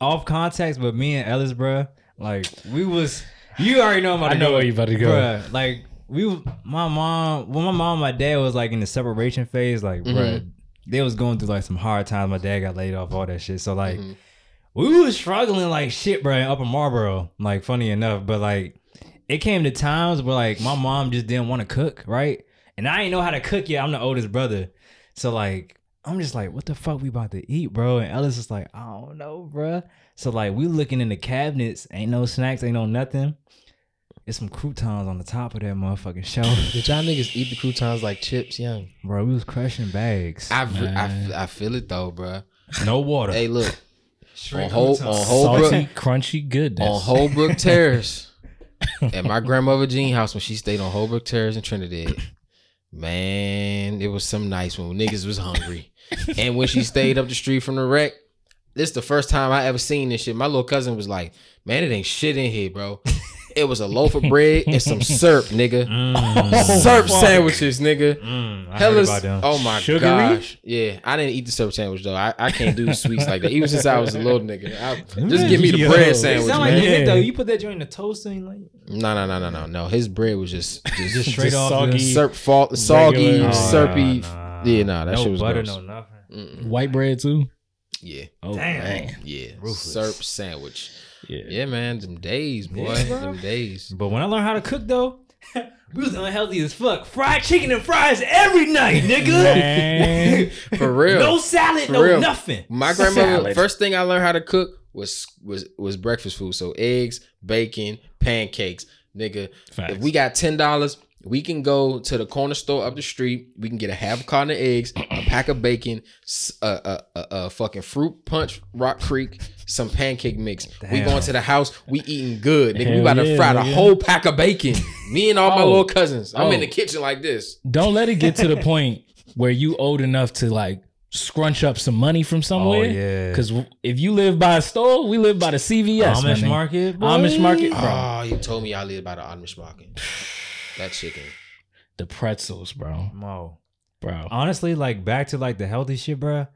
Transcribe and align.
off 0.00 0.24
context, 0.24 0.80
but 0.80 0.96
me 0.96 1.14
and 1.14 1.28
Ellis, 1.28 1.52
bruh, 1.52 1.86
like 2.18 2.46
we 2.72 2.84
was. 2.84 3.22
You 3.56 3.80
already 3.80 4.00
know 4.00 4.14
I'm 4.14 4.20
about 4.20 4.32
I 4.32 4.34
know 4.38 4.48
go, 4.48 4.54
where 4.54 4.64
you 4.64 4.72
about 4.72 4.88
to 4.88 4.96
go. 4.96 5.10
Bruh, 5.10 5.52
like 5.52 5.84
we, 6.08 6.26
my 6.64 6.88
mom, 6.88 7.52
when 7.52 7.64
my 7.64 7.70
mom, 7.70 7.92
and 7.92 8.00
my 8.00 8.10
dad 8.10 8.38
was 8.38 8.54
like 8.54 8.72
in 8.72 8.80
the 8.80 8.86
separation 8.86 9.46
phase, 9.46 9.84
like, 9.84 10.02
bruh, 10.02 10.40
mm-hmm. 10.40 10.48
they 10.88 11.02
was 11.02 11.14
going 11.14 11.38
through 11.38 11.48
like 11.48 11.62
some 11.62 11.76
hard 11.76 12.08
times. 12.08 12.30
My 12.30 12.38
dad 12.38 12.60
got 12.60 12.74
laid 12.74 12.94
off, 12.94 13.12
all 13.12 13.26
that 13.26 13.40
shit. 13.40 13.60
So 13.60 13.74
like, 13.74 14.00
mm-hmm. 14.00 14.12
we 14.74 15.00
was 15.00 15.16
struggling 15.16 15.68
like 15.68 15.92
shit, 15.92 16.24
bruh, 16.24 16.42
in 16.42 16.48
Upper 16.48 16.64
Marlboro. 16.64 17.30
Like, 17.38 17.62
funny 17.62 17.90
enough, 17.90 18.26
but 18.26 18.40
like, 18.40 18.80
it 19.28 19.38
came 19.38 19.62
to 19.62 19.70
times 19.70 20.20
where 20.20 20.34
like 20.34 20.60
my 20.60 20.74
mom 20.74 21.12
just 21.12 21.28
didn't 21.28 21.46
want 21.46 21.60
to 21.60 21.66
cook, 21.66 22.02
right? 22.08 22.44
And 22.76 22.88
I 22.88 23.02
ain't 23.02 23.12
know 23.12 23.22
how 23.22 23.30
to 23.30 23.40
cook 23.40 23.68
yet. 23.68 23.84
I'm 23.84 23.92
the 23.92 24.00
oldest 24.00 24.32
brother, 24.32 24.70
so 25.14 25.30
like. 25.30 25.76
I'm 26.04 26.18
just 26.20 26.34
like, 26.34 26.52
what 26.52 26.64
the 26.64 26.74
fuck 26.74 27.02
we 27.02 27.08
about 27.08 27.32
to 27.32 27.50
eat, 27.50 27.72
bro? 27.72 27.98
And 27.98 28.10
Ellis 28.10 28.38
is 28.38 28.50
like, 28.50 28.68
I 28.72 28.84
don't 28.84 29.18
know, 29.18 29.48
bro. 29.52 29.82
So 30.14 30.30
like 30.30 30.54
we 30.54 30.66
looking 30.66 31.00
in 31.00 31.10
the 31.10 31.16
cabinets, 31.16 31.86
ain't 31.92 32.10
no 32.10 32.26
snacks, 32.26 32.62
ain't 32.62 32.74
no 32.74 32.86
nothing. 32.86 33.36
It's 34.26 34.38
some 34.38 34.48
croutons 34.48 35.08
on 35.08 35.18
the 35.18 35.24
top 35.24 35.54
of 35.54 35.60
that 35.60 35.74
motherfucking 35.74 36.24
shelf. 36.24 36.46
did 36.72 36.88
y'all 36.88 37.02
niggas 37.02 37.34
eat 37.34 37.50
the 37.50 37.56
croutons 37.56 38.02
like 38.02 38.20
chips, 38.20 38.58
young? 38.58 38.88
bro, 39.02 39.24
we 39.24 39.34
was 39.34 39.44
crushing 39.44 39.90
bags. 39.90 40.50
I, 40.50 40.64
re- 40.64 40.88
I, 40.88 41.42
I 41.42 41.46
feel 41.46 41.74
it 41.74 41.88
though, 41.88 42.10
bro. 42.10 42.42
no 42.84 43.00
water. 43.00 43.32
Hey, 43.32 43.48
look 43.48 43.74
Straight 44.34 44.64
on 44.64 44.70
whole 44.70 44.96
on. 44.96 45.26
Holbrook 45.26 45.70
Salty, 45.70 45.88
crunchy 45.94 46.48
goodness. 46.48 46.88
on 46.88 47.00
Holbrook 47.00 47.56
Terrace 47.58 48.30
at 49.02 49.24
my 49.24 49.40
grandmother 49.40 49.86
Jean 49.86 50.14
house 50.14 50.32
when 50.32 50.40
she 50.40 50.56
stayed 50.56 50.80
on 50.80 50.90
Holbrook 50.90 51.24
Terrace 51.24 51.56
in 51.56 51.62
Trinidad. 51.62 52.16
Man, 52.92 54.00
it 54.00 54.08
was 54.08 54.24
some 54.24 54.48
nights 54.48 54.78
when 54.78 54.92
niggas 54.98 55.26
was 55.26 55.38
hungry. 55.38 55.89
And 56.38 56.56
when 56.56 56.68
she 56.68 56.82
stayed 56.82 57.18
up 57.18 57.28
the 57.28 57.34
street 57.34 57.60
from 57.60 57.76
the 57.76 57.84
wreck, 57.84 58.12
this 58.74 58.90
is 58.90 58.94
the 58.94 59.02
first 59.02 59.28
time 59.30 59.50
I 59.52 59.66
ever 59.66 59.78
seen 59.78 60.08
this 60.10 60.22
shit. 60.22 60.36
My 60.36 60.46
little 60.46 60.64
cousin 60.64 60.96
was 60.96 61.08
like, 61.08 61.32
"Man, 61.64 61.82
it 61.84 61.90
ain't 61.90 62.06
shit 62.06 62.36
in 62.36 62.50
here, 62.50 62.70
bro." 62.70 63.00
It 63.56 63.64
was 63.64 63.80
a 63.80 63.86
loaf 63.88 64.14
of 64.14 64.22
bread 64.22 64.62
and 64.68 64.80
some 64.80 65.02
syrup, 65.02 65.46
nigga. 65.46 65.84
Mm, 65.84 66.80
syrup 66.82 67.08
sandwiches, 67.08 67.80
nigga. 67.80 68.14
mm, 68.22 68.68
I 68.68 68.70
heard 68.70 68.78
Hellas, 68.78 69.08
about 69.08 69.22
them. 69.22 69.40
oh 69.42 69.58
my 69.58 69.80
Sugary? 69.80 70.00
gosh, 70.08 70.56
yeah. 70.62 71.00
I 71.02 71.16
didn't 71.16 71.32
eat 71.32 71.46
the 71.46 71.52
syrup 71.52 71.72
sandwich 71.72 72.04
though. 72.04 72.14
I, 72.14 72.32
I 72.38 72.52
can't 72.52 72.76
do 72.76 72.94
sweets 72.94 73.26
like 73.26 73.42
that. 73.42 73.50
Even 73.50 73.68
since 73.68 73.86
I 73.86 73.98
was 73.98 74.14
a 74.14 74.20
little 74.20 74.38
nigga, 74.38 74.80
I, 74.80 75.00
just 75.28 75.48
give 75.48 75.60
me 75.60 75.72
the 75.72 75.78
Yo. 75.78 75.88
bread 75.90 76.08
It 76.10 76.14
sandwich, 76.14 76.46
sound 76.46 76.60
like 76.60 76.74
man. 76.74 76.82
you 76.84 76.90
Yeah. 76.90 77.04
though. 77.06 77.14
You 77.16 77.32
put 77.32 77.48
that 77.48 77.58
joint 77.58 77.72
in 77.74 77.78
the 77.80 77.86
toaster 77.86 78.28
and 78.28 78.46
like 78.46 78.58
No, 78.88 79.14
no, 79.16 79.26
no, 79.26 79.40
no, 79.40 79.50
no, 79.50 79.66
no. 79.66 79.88
His 79.88 80.06
bread 80.06 80.36
was 80.36 80.52
just 80.52 80.86
just, 80.86 81.14
just 81.14 81.30
straight 81.32 81.46
Just 81.50 81.56
off 81.56 81.70
soggy. 81.70 81.90
the 81.92 81.98
syrup, 81.98 82.34
fault, 82.36 82.78
soggy, 82.78 83.26
Regular- 83.32 83.48
Oh, 83.48 83.52
syrupy. 83.52 84.20
nah, 84.20 84.34
nah. 84.34 84.49
Yeah, 84.64 84.80
um, 84.82 84.86
nah, 84.86 85.04
that 85.06 85.14
no 85.16 85.22
shit 85.22 85.32
was 85.32 85.40
butter, 85.40 85.62
gross. 85.62 85.76
no 85.76 85.80
nothing. 85.80 86.16
Mm-mm. 86.32 86.66
White 86.66 86.92
bread 86.92 87.18
too. 87.18 87.46
Yeah, 88.02 88.24
Oh 88.42 88.54
Damn. 88.54 88.82
man. 88.84 89.16
yeah. 89.24 89.48
Ruthless. 89.60 89.92
Syrup 89.92 90.14
sandwich. 90.16 90.90
Yeah. 91.28 91.42
Yeah, 91.48 91.66
man. 91.66 92.00
Some 92.00 92.18
days, 92.18 92.66
boy. 92.66 92.94
Yeah, 92.94 93.04
bro. 93.08 93.20
them 93.20 93.36
days. 93.38 93.90
But 93.90 94.08
when 94.08 94.22
I 94.22 94.24
learned 94.24 94.44
how 94.44 94.54
to 94.54 94.60
cook 94.62 94.82
though, 94.86 95.20
we 95.54 96.02
was 96.02 96.14
unhealthy 96.14 96.60
as 96.60 96.72
fuck. 96.72 97.04
Fried 97.04 97.42
chicken 97.42 97.70
and 97.72 97.82
fries 97.82 98.22
every 98.24 98.66
night, 98.66 99.02
nigga. 99.02 100.50
For 100.78 100.92
real. 100.92 101.18
no 101.20 101.38
salad, 101.38 101.84
For 101.84 101.92
no 101.92 102.02
real. 102.02 102.20
nothing. 102.20 102.64
My 102.68 102.94
grandmother. 102.94 103.28
Salad. 103.36 103.54
First 103.54 103.78
thing 103.78 103.94
I 103.94 104.00
learned 104.02 104.24
how 104.24 104.32
to 104.32 104.40
cook 104.40 104.70
was 104.92 105.26
was 105.44 105.68
was 105.78 105.96
breakfast 105.96 106.36
food. 106.36 106.54
So 106.54 106.72
eggs, 106.78 107.20
bacon, 107.44 107.98
pancakes, 108.18 108.86
nigga. 109.16 109.50
Facts. 109.72 109.92
If 109.94 109.98
we 109.98 110.10
got 110.12 110.34
ten 110.34 110.56
dollars, 110.56 110.96
we 111.22 111.42
can 111.42 111.62
go 111.62 111.98
to 112.00 112.16
the 112.16 112.24
corner 112.24 112.54
store 112.54 112.86
up 112.86 112.96
the 112.96 113.02
street. 113.02 113.48
We 113.58 113.68
can 113.68 113.76
get 113.76 113.90
a 113.90 113.94
half 113.94 114.22
a 114.22 114.24
carton 114.24 114.50
of 114.52 114.56
eggs, 114.56 114.92
a 114.96 115.02
pack 115.26 115.48
of 115.48 115.60
bacon, 115.60 116.02
a 116.62 117.02
a 117.14 117.26
a 117.30 117.50
fucking 117.50 117.82
fruit 117.82 118.24
punch, 118.24 118.62
Rock 118.72 119.00
Creek, 119.00 119.40
some 119.66 119.90
pancake 119.90 120.38
mix. 120.38 120.66
We 120.82 120.98
Damn. 121.00 121.04
going 121.08 121.22
to 121.22 121.32
the 121.32 121.40
house. 121.40 121.78
We 121.86 122.00
eating 122.00 122.40
good. 122.40 122.76
Nigga, 122.76 122.86
we 122.86 122.92
Hell 122.92 123.00
about 123.00 123.14
to 123.14 123.26
yeah, 123.26 123.36
fry 123.36 123.52
the 123.52 123.62
whole 123.64 123.96
pack 123.96 124.24
of 124.24 124.36
bacon. 124.36 124.74
Me 125.12 125.28
and 125.28 125.38
all 125.38 125.50
my 125.50 125.62
Oh. 125.62 125.68
little 125.68 125.84
cousins. 125.84 126.34
I'm 126.34 126.46
Oh. 126.46 126.50
in 126.52 126.60
the 126.60 126.68
oh. 126.68 126.70
kitchen 126.70 127.00
like 127.02 127.20
this. 127.20 127.56
Don't 127.70 127.92
let 127.94 128.08
it 128.08 128.16
get 128.16 128.36
to 128.36 128.48
the 128.48 128.56
point 128.62 129.02
where 129.34 129.50
you 129.50 129.76
old 129.76 130.00
enough 130.00 130.32
to 130.34 130.48
like 130.48 130.82
scrunch 131.10 131.64
up 131.64 131.76
some 131.76 131.96
money 131.96 132.22
from 132.22 132.38
oh, 132.38 132.42
somewhere. 132.42 132.80
Oh, 132.80 132.84
yeah. 132.84 133.28
Because 133.30 133.52
if 133.82 133.98
you 134.00 134.12
live 134.12 134.38
by 134.38 134.56
a 134.56 134.62
store, 134.62 135.06
we 135.06 135.18
live 135.18 135.38
by 135.38 135.50
the 135.50 135.58
CVS. 135.58 136.22
my 136.22 136.30
Amish 136.30 136.48
market, 136.48 136.98
boy. 136.98 137.06
Amish 137.06 137.38
market, 137.38 137.72
bro. 137.72 137.80
Oh, 137.82 138.22
you 138.22 138.38
told 138.38 138.62
me 138.62 138.72
I 138.72 138.84
live 138.84 139.04
by 139.04 139.16
the 139.16 139.22
Amish 139.22 139.58
market. 139.58 140.00
That 140.78 140.92
chicken. 140.92 141.22
The 141.96 142.06
pretzels, 142.06 142.72
bro. 142.72 143.10
Mo. 143.12 143.58
Bro. 144.00 144.28
Honestly, 144.30 144.74
like 144.74 145.04
back 145.04 145.28
to 145.28 145.38
like 145.38 145.58
the 145.58 145.66
healthy 145.66 145.96
shit, 145.96 146.18
bro. 146.20 146.46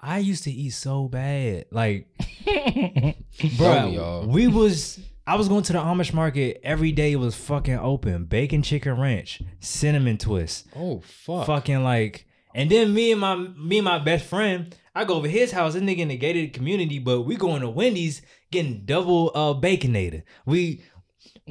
I 0.00 0.18
used 0.18 0.44
to 0.44 0.50
eat 0.52 0.70
so 0.70 1.08
bad, 1.08 1.64
like, 1.72 2.06
Tell 2.44 2.54
me, 2.54 3.16
bro. 3.56 4.26
We 4.28 4.46
was 4.46 5.00
I 5.26 5.36
was 5.36 5.48
going 5.48 5.62
to 5.64 5.72
the 5.72 5.78
Amish 5.80 6.12
market 6.12 6.60
every 6.62 6.92
day. 6.92 7.12
It 7.12 7.16
was 7.16 7.34
fucking 7.34 7.78
open. 7.78 8.24
Bacon 8.24 8.62
chicken 8.62 8.98
ranch, 8.98 9.42
cinnamon 9.60 10.18
twist, 10.18 10.66
Oh 10.76 11.00
fuck. 11.00 11.46
fucking 11.46 11.82
like. 11.82 12.26
And 12.54 12.70
then 12.70 12.94
me 12.94 13.12
and 13.12 13.20
my 13.20 13.34
me 13.36 13.78
and 13.78 13.84
my 13.84 13.98
best 13.98 14.24
friend, 14.26 14.74
I 14.94 15.04
go 15.04 15.14
over 15.16 15.28
his 15.28 15.52
house. 15.52 15.74
This 15.74 15.82
nigga 15.82 15.98
in 15.98 16.08
the 16.08 16.16
gated 16.16 16.52
community, 16.54 16.98
but 16.98 17.22
we 17.22 17.36
going 17.36 17.60
to 17.62 17.68
Wendy's 17.68 18.22
getting 18.50 18.84
double 18.84 19.30
uh 19.34 19.54
baconator. 19.54 20.22
We 20.46 20.82
fucking 20.82 20.84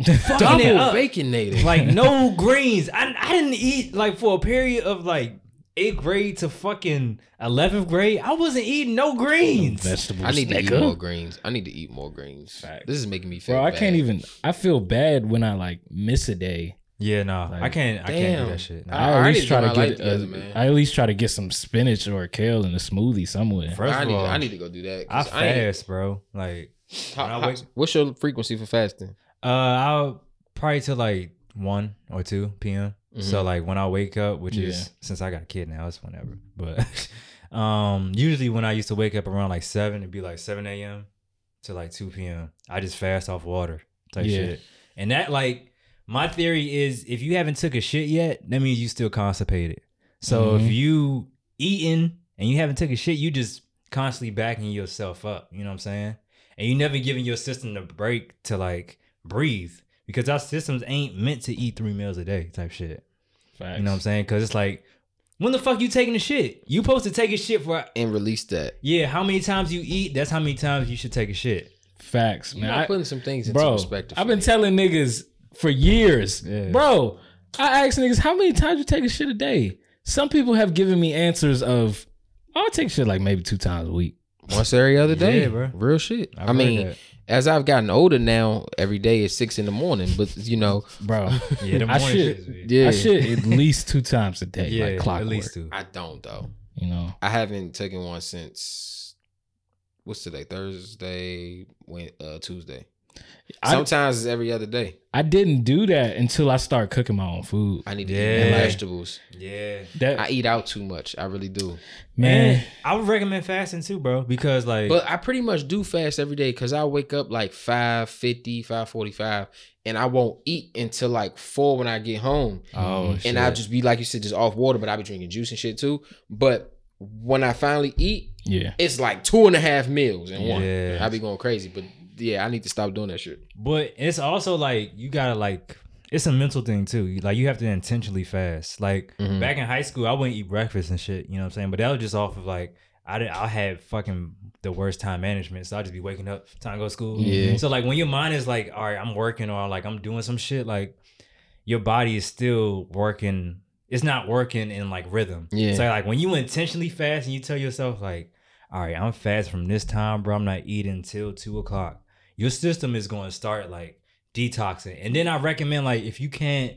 Double 0.04 0.60
it 0.62 0.76
up. 0.76 0.94
baconated. 0.94 1.64
like 1.64 1.86
no 1.88 2.32
greens. 2.38 2.90
I 2.94 3.14
I 3.18 3.32
didn't 3.34 3.54
eat 3.54 3.94
like 3.94 4.18
for 4.18 4.36
a 4.36 4.40
period 4.40 4.84
of 4.84 5.06
like 5.06 5.40
eighth 5.76 5.98
grade 5.98 6.38
to 6.38 6.50
fucking 6.50 7.20
eleventh 7.42 7.88
grade. 7.88 8.20
I 8.24 8.34
wasn't 8.34 8.66
eating 8.66 8.96
no 8.96 9.16
greens. 9.16 9.84
Vegetables. 9.84 10.26
I 10.28 10.32
need 10.32 10.50
to 10.50 10.60
eat 10.60 10.66
nigga. 10.70 10.80
more 10.80 10.96
greens. 10.96 11.40
I 11.44 11.50
need 11.50 11.66
to 11.66 11.72
eat 11.72 11.92
more 11.92 12.12
greens. 12.12 12.60
Facts. 12.60 12.86
This 12.88 12.98
is 12.98 13.08
making 13.08 13.30
me 13.30 13.40
feel. 13.40 13.56
Bro, 13.56 13.64
I 13.66 13.70
bad. 13.72 13.80
can't 13.80 13.96
even. 13.96 14.22
I 14.44 14.52
feel 14.52 14.80
bad 14.80 15.30
when 15.30 15.44
I 15.44 15.54
like 15.54 15.80
miss 15.90 16.30
a 16.30 16.36
day. 16.36 16.76
Yeah, 17.00 17.22
no, 17.22 17.48
Like, 17.52 17.62
I 17.62 17.70
can't. 17.70 18.02
I 18.04 18.08
can't 18.08 18.20
damn. 18.38 18.46
do 18.46 18.52
that 18.54 18.58
shit. 18.60 18.88
No. 18.88 18.94
I- 18.94 18.98
I, 18.98 19.10
at 19.10 19.14
I 19.14 19.28
least 19.28 19.36
need 19.36 19.42
to 19.42 19.48
try 19.50 19.62
get 19.62 19.74
to 19.76 19.76
get. 19.76 19.98
together, 19.98 20.24
uh, 20.24 20.28
man. 20.28 20.52
I 20.56 20.66
at 20.66 20.74
least 20.74 20.96
try 20.96 21.06
to 21.06 21.14
get 21.14 21.30
some 21.30 21.52
spinach 21.52 22.08
or 22.08 22.28
kale 22.28 22.66
in 22.66 22.74
a 22.74 22.78
smoothie 22.80 23.28
somewhere. 23.28 23.70
First 23.76 23.94
I 23.94 24.02
of 24.02 24.08
need. 24.08 24.14
all, 24.16 24.26
I 24.26 24.38
need 24.40 24.50
to 24.50 24.58
go 24.58 24.68
do 24.68 24.82
that. 24.82 25.06
I 25.08 25.22
'cause 25.24 25.32
I 25.32 25.46
ain't- 25.46 25.58
fast, 25.76 25.86
bro. 25.86 26.24
Like, 26.34 26.72
how- 27.16 27.26
when 27.26 27.32
I 27.34 27.40
how- 27.40 27.48
wake- 27.50 27.60
what's 27.76 27.94
your 27.94 28.16
frequency 28.16 28.56
for 28.58 28.66
fasting? 28.66 29.16
Uh, 29.44 29.48
I'll 29.48 30.24
probably 30.54 30.82
till 30.82 30.96
like 30.96 31.32
one 31.54 31.96
or 32.10 32.24
two 32.24 32.54
p.m. 32.60 32.96
So 33.20 33.42
like 33.42 33.66
when 33.66 33.80
I 33.80 33.88
wake 33.88 34.16
up, 34.18 34.40
which 34.40 34.56
Yeah. 34.58 34.68
is 34.70 34.92
since 35.02 35.22
I 35.22 35.32
got 35.32 35.42
a 35.42 35.46
kid 35.46 35.68
now, 35.70 35.88
it's 35.88 36.04
whenever. 36.04 36.38
But 36.56 37.10
um, 37.52 38.12
usually 38.16 38.50
when 38.50 38.64
I 38.64 38.74
used 38.74 38.90
to 38.90 38.96
wake 38.96 39.16
up 39.16 39.26
around 39.28 39.50
like 39.50 39.64
seven, 39.64 40.02
it'd 40.04 40.12
be 40.12 40.22
like 40.22 40.38
seven 40.40 40.68
a.m. 40.68 41.08
to 41.64 41.74
like 41.74 41.92
two 41.92 42.10
p.m. 42.12 42.52
I 42.70 42.80
just 42.80 42.96
fast 42.96 43.28
off 43.30 43.44
water 43.44 43.82
type 44.12 44.26
Yeah. 44.28 44.38
shit, 44.38 44.62
and 44.96 45.10
that 45.12 45.32
like 45.32 45.74
my 46.06 46.28
theory 46.28 46.84
is 46.84 47.06
if 47.08 47.22
you 47.24 47.38
haven't 47.38 47.58
took 47.58 47.74
a 47.76 47.82
shit 47.82 48.08
yet, 48.08 48.48
that 48.50 48.62
means 48.62 48.80
you 48.80 48.88
still 48.88 49.10
constipated. 49.10 49.82
So 50.22 50.52
Mhm. 50.52 50.66
if 50.66 50.72
you 50.72 51.28
eating 51.58 52.18
and 52.38 52.50
you 52.50 52.58
haven't 52.58 52.76
took 52.78 52.92
a 52.92 52.96
shit, 52.96 53.18
you 53.18 53.32
just 53.32 53.64
constantly 53.90 54.30
backing 54.32 54.72
yourself 54.72 55.26
up. 55.26 55.50
You 55.52 55.60
know 55.64 55.70
what 55.70 55.74
I'm 55.74 55.80
saying? 55.80 56.16
And 56.58 56.68
you 56.68 56.76
never 56.76 56.98
giving 57.00 57.26
your 57.26 57.36
system 57.38 57.74
the 57.74 57.82
break 57.82 58.42
to 58.44 58.58
like 58.58 59.00
breathe 59.28 59.74
because 60.06 60.30
our 60.30 60.40
systems 60.40 60.84
ain't 60.88 61.18
meant 61.18 61.44
to 61.44 61.54
eat 61.54 61.76
three 61.76 61.94
meals 61.94 62.18
a 62.18 62.26
day 62.26 62.46
type 62.54 62.72
shit. 62.72 63.04
Facts. 63.58 63.78
You 63.78 63.84
know 63.84 63.92
what 63.92 63.96
I'm 63.96 64.02
saying? 64.02 64.24
Because 64.24 64.44
it's 64.44 64.56
like, 64.56 64.84
when 65.40 65.52
the 65.52 65.60
fuck 65.60 65.80
you 65.82 65.88
taking 65.88 66.14
the 66.14 66.20
shit? 66.20 66.64
You 66.68 66.82
supposed 66.82 67.04
to 67.06 67.12
take 67.12 67.32
a 67.32 67.38
shit 67.38 67.62
for 67.64 67.86
and 67.96 68.12
release 68.14 68.44
that. 68.46 68.78
yeah. 68.82 69.06
How 69.08 69.24
many 69.24 69.40
times 69.40 69.72
you 69.74 69.82
eat? 69.84 70.14
That's 70.14 70.30
how 70.30 70.40
many 70.40 70.54
times 70.56 70.90
you 70.90 70.98
should 70.98 71.12
take 71.14 71.30
a 71.30 71.34
shit. 71.34 71.72
Facts, 72.00 72.56
man. 72.56 72.72
I'm 72.72 72.88
putting 72.88 73.04
some 73.06 73.22
things 73.22 73.48
into 73.48 73.60
bro, 73.60 73.74
perspective. 73.74 74.18
I've 74.18 74.28
been 74.28 74.40
me. 74.40 74.46
telling 74.46 74.76
niggas 74.76 75.24
for 75.56 75.70
years, 75.70 76.42
Yeah. 76.44 76.70
bro. 76.72 77.20
I 77.60 77.86
ask 77.86 77.98
niggas 78.00 78.20
how 78.20 78.36
many 78.36 78.54
times 78.54 78.80
you 78.80 78.86
take 78.86 79.04
a 79.04 79.10
shit 79.10 79.28
a 79.30 79.34
day. 79.34 79.78
Some 80.04 80.30
people 80.30 80.54
have 80.54 80.74
given 80.74 81.00
me 81.00 81.14
answers 81.14 81.62
of, 81.62 82.06
oh, 82.56 82.62
I 82.66 82.70
take 82.72 82.90
shit 82.92 83.08
like 83.08 83.20
maybe 83.22 83.44
two 83.44 83.58
times 83.58 83.90
a 83.90 83.92
week. 83.92 84.16
once 84.50 84.72
every 84.74 84.98
other 84.98 85.16
day, 85.16 85.42
Yeah, 85.42 85.48
bro. 85.50 85.70
Real 85.74 85.98
shit. 85.98 86.34
I've 86.38 86.50
I 86.50 86.54
mean, 86.54 86.88
that. 86.88 86.98
As 87.28 87.48
I've 87.48 87.66
gotten 87.66 87.90
older 87.90 88.20
now, 88.20 88.66
every 88.78 89.00
day 89.00 89.24
is 89.24 89.36
six 89.36 89.60
in 89.60 89.66
the 89.66 89.72
morning. 89.72 90.10
But 90.18 90.36
you 90.38 90.58
know, 90.58 90.86
bro. 91.02 91.30
Yeah, 91.64 91.80
the 91.80 91.86
I 91.86 92.00
morning 92.00 92.18
should- 92.18 92.48
shits 92.48 92.72
yeah, 92.72 92.88
I 92.88 92.92
shit 92.92 93.40
at 93.40 93.46
least 93.46 93.88
two 93.90 94.02
times 94.02 94.42
a 94.42 94.46
day, 94.46 94.70
yeah, 94.70 94.86
like 94.86 95.00
clockwork. 95.00 95.22
at 95.22 95.28
least 95.28 95.54
two. 95.54 95.70
I 95.72 95.84
don't 95.84 96.22
though. 96.24 96.50
You 96.76 96.88
know, 96.88 97.14
I 97.22 97.30
haven't 97.30 97.74
taken 97.74 98.04
one 98.04 98.22
since 98.22 99.16
what's 100.04 100.24
today? 100.24 100.44
Thursday, 100.44 101.66
when 101.86 102.10
uh 102.24 102.38
Tuesday. 102.40 102.86
I- 103.64 103.72
Sometimes 103.72 104.18
it's 104.18 104.26
every 104.28 104.52
other 104.52 104.66
day. 104.66 104.98
I 105.14 105.22
didn't 105.24 105.64
do 105.64 105.88
that 105.88 106.16
until 106.18 106.52
I 106.52 106.58
started 106.58 106.92
cooking 106.92 107.16
my 107.16 107.26
own 107.26 107.42
food. 107.44 107.82
I 107.88 107.96
need 107.96 108.08
to 108.10 108.14
Yeah. 108.14 108.48
eat 108.48 108.52
vegetables. 108.52 109.20
Yeah. 109.36 109.80
That 110.00 110.20
I 110.20 110.30
eat 110.30 110.46
out 110.46 110.68
too 110.68 110.84
much. 110.84 111.16
I 111.18 111.26
really 111.26 111.50
do. 111.50 111.78
man, 112.16 112.56
And 112.56 112.64
I 112.86 112.96
would 112.96 113.08
recommend 113.08 113.46
fasting 113.46 113.82
too, 113.82 114.00
bro, 114.00 114.22
because 114.24 114.66
like 114.68 114.90
But 114.90 115.10
I 115.10 115.18
pretty 115.18 115.42
much 115.42 115.68
do 115.68 115.84
fast 115.84 116.20
every 116.20 116.36
day 116.36 116.52
because 116.52 116.72
I 116.74 116.84
wake 116.84 117.14
up 117.14 117.32
like 117.32 117.52
5.50, 117.54 118.64
5.45 118.66 119.48
and 119.86 119.98
I 119.98 120.06
won't 120.06 120.40
eat 120.46 120.76
until 120.78 121.10
like 121.10 121.38
4 121.38 121.78
when 121.78 121.88
I 121.88 122.00
get 122.00 122.20
home. 122.20 122.62
oh 122.76 123.16
shit. 123.16 123.26
and 123.28 123.40
I'll 123.40 123.54
just 123.54 123.72
be 123.72 123.82
like 123.82 124.00
you 124.00 124.06
said, 124.06 124.22
just 124.24 124.36
off 124.36 124.56
water, 124.56 124.78
but 124.78 124.90
I'll 124.90 124.98
be 124.98 125.04
drinking 125.04 125.30
juice 125.30 125.50
and 125.52 125.58
shit 125.60 125.78
too. 125.78 126.02
But 126.30 126.74
when 127.00 127.44
I 127.44 127.54
finally 127.54 127.94
eat, 127.98 128.32
yeah. 128.44 128.74
it's 128.78 129.00
like 129.00 129.24
two 129.24 129.48
and 129.48 129.56
a 129.56 129.60
half 129.60 129.88
meals 129.88 130.32
in 130.32 130.42
one. 130.48 130.62
Yeah. 130.64 130.98
I 131.02 131.10
be 131.10 131.20
going 131.20 131.38
crazy. 131.38 131.70
But 131.74 131.84
yeah, 132.18 132.46
I 132.46 132.50
need 132.50 132.64
to 132.64 132.70
stop 132.70 132.94
doing 132.94 133.08
that 133.10 133.20
shit. 133.20 133.40
But 133.56 133.94
it's 133.98 134.20
also 134.20 134.56
like 134.56 134.92
you 134.96 135.10
gotta 135.10 135.36
like 135.36 135.78
it's 136.12 136.26
a 136.28 136.32
mental 136.32 136.62
thing 136.62 136.86
too. 136.86 137.20
Like 137.22 137.38
you 137.38 137.48
have 137.48 137.58
to 137.60 137.66
intentionally 137.66 138.24
fast. 138.24 138.80
Like 138.80 139.14
Mhm. 139.20 139.40
back 139.40 139.58
in 139.58 139.66
high 139.66 139.82
school, 139.82 140.08
I 140.08 140.14
wouldn't 140.14 140.36
eat 140.38 140.48
breakfast 140.50 140.90
and 140.90 141.00
shit. 141.00 141.28
You 141.30 141.36
know 141.36 141.42
what 141.42 141.46
I'm 141.46 141.52
saying? 141.52 141.72
But 141.72 141.80
that 141.80 141.92
was 141.92 142.00
just 142.00 142.16
off 142.16 142.38
of 142.38 142.46
like 142.46 142.76
I 143.06 143.20
did, 143.20 143.30
I 143.30 143.48
had 143.48 143.80
fucking 143.82 144.36
the 144.64 144.72
worst 144.72 145.00
time 145.00 145.22
management, 145.22 145.66
so 145.68 145.78
I 145.78 145.82
just 145.82 145.94
be 145.94 146.02
waking 146.02 146.28
up 146.28 146.48
time 146.60 146.74
to 146.74 146.80
go 146.80 146.84
to 146.86 146.90
school. 146.90 147.20
Yeah. 147.20 147.56
So 147.58 147.70
like 147.70 147.86
when 147.86 147.98
your 147.98 148.08
mind 148.08 148.34
is 148.34 148.48
like, 148.48 148.72
all 148.76 148.84
right, 148.84 148.98
I'm 148.98 149.16
working 149.16 149.50
or 149.50 149.68
like 149.70 149.86
I'm 149.86 150.02
doing 150.02 150.22
some 150.24 150.38
shit, 150.38 150.68
like 150.68 150.98
your 151.66 151.80
body 151.80 152.16
is 152.18 152.26
still 152.26 152.86
working. 152.92 153.62
It's 153.90 154.04
not 154.04 154.28
working 154.28 154.72
in 154.72 154.90
like 154.90 155.06
rhythm. 155.10 155.48
Yeah. 155.52 155.76
So 155.76 155.88
like 155.88 156.06
when 156.06 156.20
you 156.20 156.36
intentionally 156.36 156.90
fast 156.90 157.26
and 157.28 157.34
you 157.34 157.40
tell 157.40 157.56
yourself 157.58 158.02
like, 158.02 158.32
all 158.72 158.82
right, 158.82 158.96
I'm 158.98 159.14
fast 159.14 159.50
from 159.50 159.66
this 159.68 159.86
time, 159.86 160.24
bro. 160.24 160.36
I'm 160.36 160.44
not 160.46 160.64
eating 160.66 160.92
until 160.92 161.32
two 161.32 161.60
o'clock. 161.60 162.02
Your 162.38 162.50
system 162.52 162.96
is 162.96 163.08
going 163.08 163.26
to 163.28 163.32
start 163.36 163.70
like 163.70 164.00
detoxing, 164.34 164.98
and 165.02 165.16
then 165.16 165.28
I 165.28 165.38
recommend 165.40 165.86
like 165.86 166.04
if 166.04 166.22
you 166.22 166.30
can't 166.30 166.74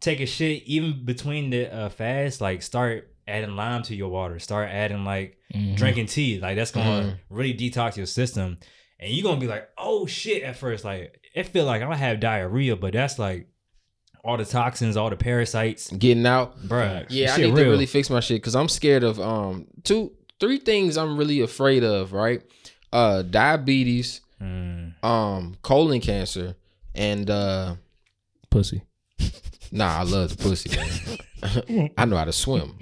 take 0.00 0.20
a 0.20 0.26
shit 0.26 0.62
even 0.64 1.04
between 1.04 1.50
the 1.50 1.72
uh, 1.74 1.88
fast, 1.90 2.40
like 2.40 2.62
start 2.62 3.10
adding 3.28 3.54
lime 3.56 3.82
to 3.84 3.94
your 3.94 4.08
water. 4.08 4.38
Start 4.38 4.68
adding 4.70 5.04
like 5.04 5.38
Mhm. 5.54 5.76
drinking 5.76 6.06
tea. 6.06 6.38
Like 6.40 6.56
that's 6.56 6.70
gonna 6.70 7.02
Mhm. 7.02 7.18
really 7.30 7.54
detox 7.54 7.96
your 7.96 8.06
system, 8.06 8.58
and 8.98 9.12
you're 9.12 9.22
gonna 9.22 9.40
be 9.40 9.46
like, 9.46 9.68
oh 9.78 10.06
shit. 10.06 10.42
At 10.42 10.56
first, 10.56 10.84
like 10.84 11.20
it 11.34 11.48
feel 11.48 11.64
like 11.66 11.82
I 11.82 11.94
have 11.96 12.20
diarrhea, 12.20 12.74
but 12.76 12.92
that's 12.94 13.18
like 13.18 13.48
all 14.24 14.38
the 14.38 14.44
toxins, 14.46 14.96
all 14.96 15.10
the 15.10 15.16
parasites, 15.16 15.90
Getting 15.90 16.24
out. 16.26 16.58
bruh. 16.66 17.04
Yeah, 17.10 17.34
I 17.34 17.36
need 17.36 17.44
real. 17.46 17.56
to 17.56 17.70
really 17.70 17.84
fix 17.86 18.08
my 18.08 18.20
shit 18.20 18.36
because 18.40 18.56
I'm 18.56 18.68
scared 18.70 19.02
of 19.04 19.20
um 19.20 19.66
two, 19.84 20.12
three 20.40 20.58
things 20.58 20.96
I'm 20.96 21.18
really 21.18 21.40
afraid 21.40 21.84
of. 21.84 22.12
Right, 22.14 22.42
uh, 22.92 23.20
diabetes, 23.22 24.20
Mm. 24.44 25.04
um, 25.04 25.56
colon 25.62 26.00
cancer, 26.00 26.54
and 26.94 27.28
uh, 27.30 27.76
Pussy. 28.50 28.82
nah, 29.72 29.98
I 29.98 30.02
love 30.02 30.36
the 30.36 30.42
pussy. 30.42 30.76
Man. 30.76 31.90
I 31.98 32.04
know 32.06 32.16
how 32.16 32.24
to 32.24 32.32
swim, 32.32 32.78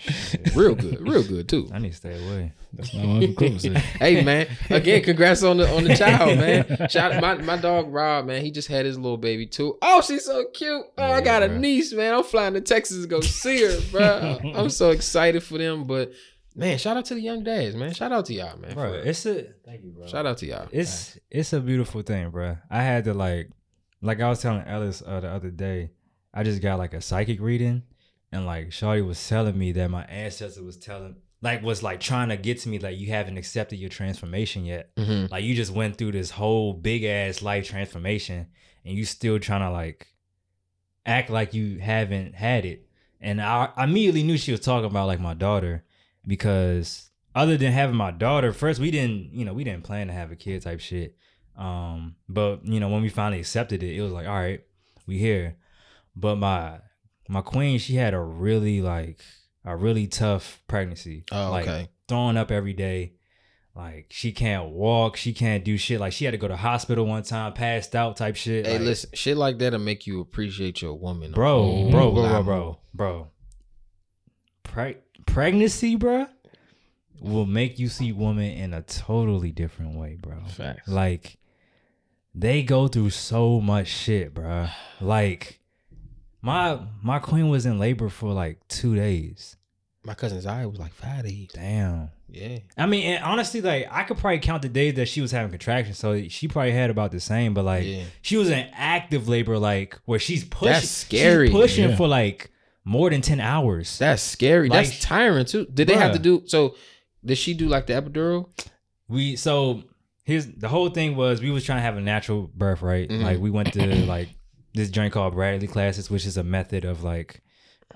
real 0.55 0.77
good, 0.77 1.01
real 1.01 1.25
good 1.25 1.49
too. 1.49 1.69
I 1.75 1.81
need 1.81 1.91
to 1.91 1.97
stay 1.97 2.15
away. 2.15 2.53
That's 2.73 2.95
not 2.95 3.05
what 3.07 3.17
Uncle 3.17 3.35
Cliff 3.35 3.61
said. 3.61 3.77
hey 3.77 4.23
man, 4.23 4.47
again, 4.71 5.03
congrats 5.03 5.43
on 5.43 5.57
the 5.57 5.69
on 5.75 5.83
the 5.83 5.97
child, 5.97 6.39
man. 6.39 6.89
Shout 6.89 7.21
my 7.21 7.35
my 7.39 7.57
dog 7.57 7.93
Rob, 7.93 8.27
man. 8.27 8.41
He 8.45 8.53
just 8.53 8.69
had 8.69 8.87
his 8.87 8.97
little 8.97 9.17
baby 9.17 9.47
too. 9.47 9.77
Oh, 9.83 10.01
she's 10.01 10.25
so 10.25 10.45
cute. 10.55 10.85
Oh, 10.97 11.03
I 11.03 11.19
Yeah, 11.19 11.21
got 11.23 11.43
a 11.43 11.59
niece, 11.59 11.93
man. 11.93 12.15
I'm 12.15 12.23
flying 12.23 12.55
to 12.55 12.61
Texas 12.61 13.03
to 13.03 13.09
go 13.09 13.21
see 13.21 13.65
her, 13.65 13.81
bro. 13.91 14.39
I'm 14.55 14.71
so 14.71 14.91
excited 14.91 15.43
for 15.43 15.59
them. 15.59 15.83
But 15.85 16.13
man, 16.55 16.79
shout 16.79 16.97
out 16.97 17.05
to 17.07 17.15
the 17.15 17.21
young 17.21 17.43
dads, 17.45 17.75
man. 17.75 17.93
Shout 17.95 18.13
out 18.13 18.27
to 18.27 18.35
y'all, 18.35 18.59
man. 18.59 18.75
Bro, 18.75 18.93
it's 19.05 19.27
a 19.27 19.45
thank 19.65 19.83
you, 19.85 19.91
bro. 19.91 20.07
Shout 20.07 20.27
out 20.27 20.39
to 20.39 20.47
y'all. 20.47 20.69
It's 20.71 21.19
it's 21.31 21.53
a 21.53 21.61
beautiful 21.61 22.03
thing, 22.03 22.31
bro. 22.31 22.57
I 22.71 22.83
had 22.83 23.05
to 23.05 23.15
like, 23.15 23.51
like 24.01 24.21
I 24.21 24.29
was 24.29 24.41
telling 24.41 24.63
Ellis 24.67 25.03
uh, 25.07 25.21
the 25.21 25.29
other 25.29 25.51
day, 25.51 25.91
I 26.35 26.43
just 26.43 26.63
got 26.63 26.79
like 26.79 26.95
a 26.95 27.01
psychic 27.01 27.41
reading, 27.41 27.83
and 28.31 28.47
like 28.47 28.69
Shawty 28.69 29.07
was 29.07 29.29
telling 29.29 29.59
me 29.59 29.73
that 29.73 29.89
my 29.91 30.05
ancestor 30.05 30.63
was 30.63 30.77
telling, 30.77 31.17
like, 31.41 31.63
was 31.63 31.83
like 31.83 32.01
trying 32.01 32.29
to 32.31 32.37
get 32.37 32.61
to 32.61 32.69
me, 32.69 32.79
like, 32.79 32.99
you 32.99 33.09
haven't 33.09 33.37
accepted 33.37 33.77
your 33.79 33.91
transformation 33.91 34.65
yet. 34.65 34.95
Mhm. 34.97 35.31
Like, 35.31 35.45
you 35.45 35.55
just 35.55 35.73
went 35.73 35.97
through 35.99 36.13
this 36.13 36.31
whole 36.31 36.73
big 36.73 37.05
ass 37.05 37.43
life 37.43 37.69
transformation, 37.69 38.47
and 38.85 38.97
you 38.97 39.05
still 39.05 39.39
trying 39.39 39.61
to 39.63 39.71
like 39.71 40.07
act 41.05 41.31
like 41.31 41.53
you 41.55 41.79
haven't 41.79 42.35
had 42.35 42.65
it. 42.65 42.87
And 43.21 43.41
I, 43.41 43.71
I 43.77 43.85
immediately 43.85 44.23
knew 44.23 44.37
she 44.37 44.51
was 44.53 44.61
talking 44.61 44.91
about 44.91 45.07
like 45.07 45.21
my 45.21 45.35
daughter 45.35 45.85
because 46.27 47.11
other 47.35 47.57
than 47.57 47.73
having 47.73 47.97
my 47.97 48.11
daughter, 48.11 48.53
first 48.53 48.81
we 48.81 48.91
didn't, 48.91 49.33
you 49.33 49.45
know, 49.45 49.53
we 49.53 49.65
didn't 49.65 49.85
plan 49.85 50.07
to 50.09 50.13
have 50.13 50.31
a 50.31 50.37
kid 50.37 50.63
type 50.63 50.81
shit. 50.81 51.17
Um, 51.57 52.17
but 52.29 52.65
you 52.67 52.81
know, 52.81 52.89
when 52.89 53.03
we 53.03 53.09
finally 53.09 53.41
accepted 53.41 53.83
it, 53.83 53.97
it 53.97 54.03
was 54.03 54.13
like, 54.13 54.27
all 54.27 54.35
right, 54.35 54.61
we 55.07 55.19
here. 55.19 55.57
But 56.17 56.37
my 56.37 56.79
my 57.29 57.41
queen, 57.41 57.79
she 57.79 57.97
had 57.97 58.15
a 58.15 58.21
really 58.21 58.81
like 58.81 59.21
a 59.65 59.77
really 59.77 60.07
tough 60.07 60.63
pregnancy. 60.69 61.25
Oh, 61.33 61.51
like 61.51 61.69
okay. 61.69 61.89
throwing 62.09 62.37
up 62.37 62.51
every 62.51 62.73
day. 62.73 63.15
Like 63.75 64.09
she 64.11 64.33
can't 64.33 64.69
walk, 64.71 65.17
she 65.17 65.33
can't 65.33 65.65
do 65.65 65.79
shit. 65.79 65.99
Like 65.99 66.13
she 66.13 66.27
had 66.27 66.33
to 66.33 66.39
go 66.39 66.47
to 66.49 66.57
hospital 66.57 67.07
one 67.07 67.23
time, 67.23 67.55
passed 67.55 67.95
out 67.97 68.19
type 68.19 68.37
shit. 68.37 68.67
Hey, 68.67 68.73
Like, 68.75 68.83
listen, 68.83 69.11
shit 69.15 69.39
like 69.39 69.59
that'll 69.59 69.79
make 69.79 70.07
you 70.07 70.21
appreciate 70.21 70.83
your 70.83 70.93
woman, 70.95 71.33
a 71.33 71.35
bro, 71.35 71.63
whole 71.63 71.91
bro, 71.91 72.13
bro, 72.13 72.23
lot 72.23 72.45
bro, 72.45 72.57
more. 72.61 72.79
bro, 72.93 73.15
bro. 73.15 73.29
Pre- 74.65 74.97
pregnancy, 75.33 75.97
bro, 75.97 76.27
will 77.21 77.47
make 77.47 77.79
you 77.79 77.89
see 77.89 78.13
women 78.13 78.51
in 78.53 78.75
a 78.75 78.83
totally 78.83 79.51
different 79.51 79.95
way, 79.97 80.17
bro. 80.21 80.37
Facts. 80.49 80.89
Like 80.89 81.39
they 82.35 82.63
go 82.63 82.89
through 82.89 83.11
so 83.11 83.61
much 83.61 83.89
shit, 83.89 84.35
bro. 84.35 84.69
Like 85.01 85.61
my 86.41 86.81
my 87.03 87.19
queen 87.19 87.49
was 87.49 87.67
in 87.67 87.79
labor 87.79 88.09
for 88.09 88.33
like 88.33 88.67
two 88.69 88.95
days. 88.95 89.57
My 90.05 90.15
cousin's 90.15 90.47
eye 90.47 90.67
was 90.67 90.81
like 90.81 90.93
five 90.93 91.25
days. 91.25 91.49
Damn. 91.55 92.11
Yeah. 92.29 92.59
I 92.77 92.87
mean, 92.87 93.05
and 93.05 93.23
honestly, 93.25 93.61
like 93.61 93.87
I 93.91 94.03
could 94.05 94.17
probably 94.19 94.41
count 94.41 94.63
the 94.63 94.69
days 94.69 94.95
that 94.95 95.07
she 95.07 95.21
was 95.21 95.31
having 95.31 95.51
contractions, 95.51 95.99
so 95.99 96.27
she 96.29 96.49
probably 96.49 96.73
had 96.73 96.91
about 96.91 97.13
the 97.13 97.21
same. 97.21 97.55
But 97.55 97.65
like, 97.67 97.85
Yeah. 97.87 98.05
she 98.23 98.37
was 98.37 98.49
in 98.51 98.67
active 98.73 99.29
labor, 99.29 99.59
like 99.59 99.99
where 100.07 100.19
she's 100.19 100.43
pushing. 100.45 100.73
That's 100.73 100.89
scary. 100.89 101.49
She's 101.49 101.55
pushing 101.55 101.91
Yeah. 101.91 101.97
for 101.97 102.09
like 102.09 102.51
more 102.85 103.11
than 103.11 103.21
ten 103.21 103.41
hours. 103.41 103.99
That's 103.99 104.23
scary. 104.23 104.69
Like- 104.69 104.87
That's 104.87 105.01
tiring 105.01 105.45
too. 105.47 105.67
Did 105.73 105.89
they 105.89 105.95
have 105.95 106.13
to 106.13 106.19
do 106.19 106.43
so? 106.47 106.75
Did 107.25 107.39
she 107.39 107.55
do 107.55 107.69
like 107.69 107.87
the 107.87 107.93
epidural? 107.95 108.49
we 109.09 109.37
so 109.37 109.83
here's 110.25 110.47
the 110.47 110.69
whole 110.69 110.89
thing 110.89 111.17
was 111.17 111.41
we 111.43 111.51
was 111.51 111.65
trying 111.65 111.79
to 111.79 111.83
have 111.83 111.97
a 111.97 112.01
natural 112.01 112.51
birth, 112.55 112.81
right? 112.83 113.09
Mhm. 113.09 113.23
Like 113.23 113.39
we 113.41 113.51
went 113.51 113.73
to 113.75 113.87
like 114.07 114.29
this 114.75 114.89
joint 114.91 115.13
called 115.13 115.35
Bradley 115.35 115.67
classes, 115.69 116.11
which 116.11 116.25
is 116.27 116.37
a 116.37 116.43
method 116.43 116.85
of 116.85 117.03
like 117.05 117.43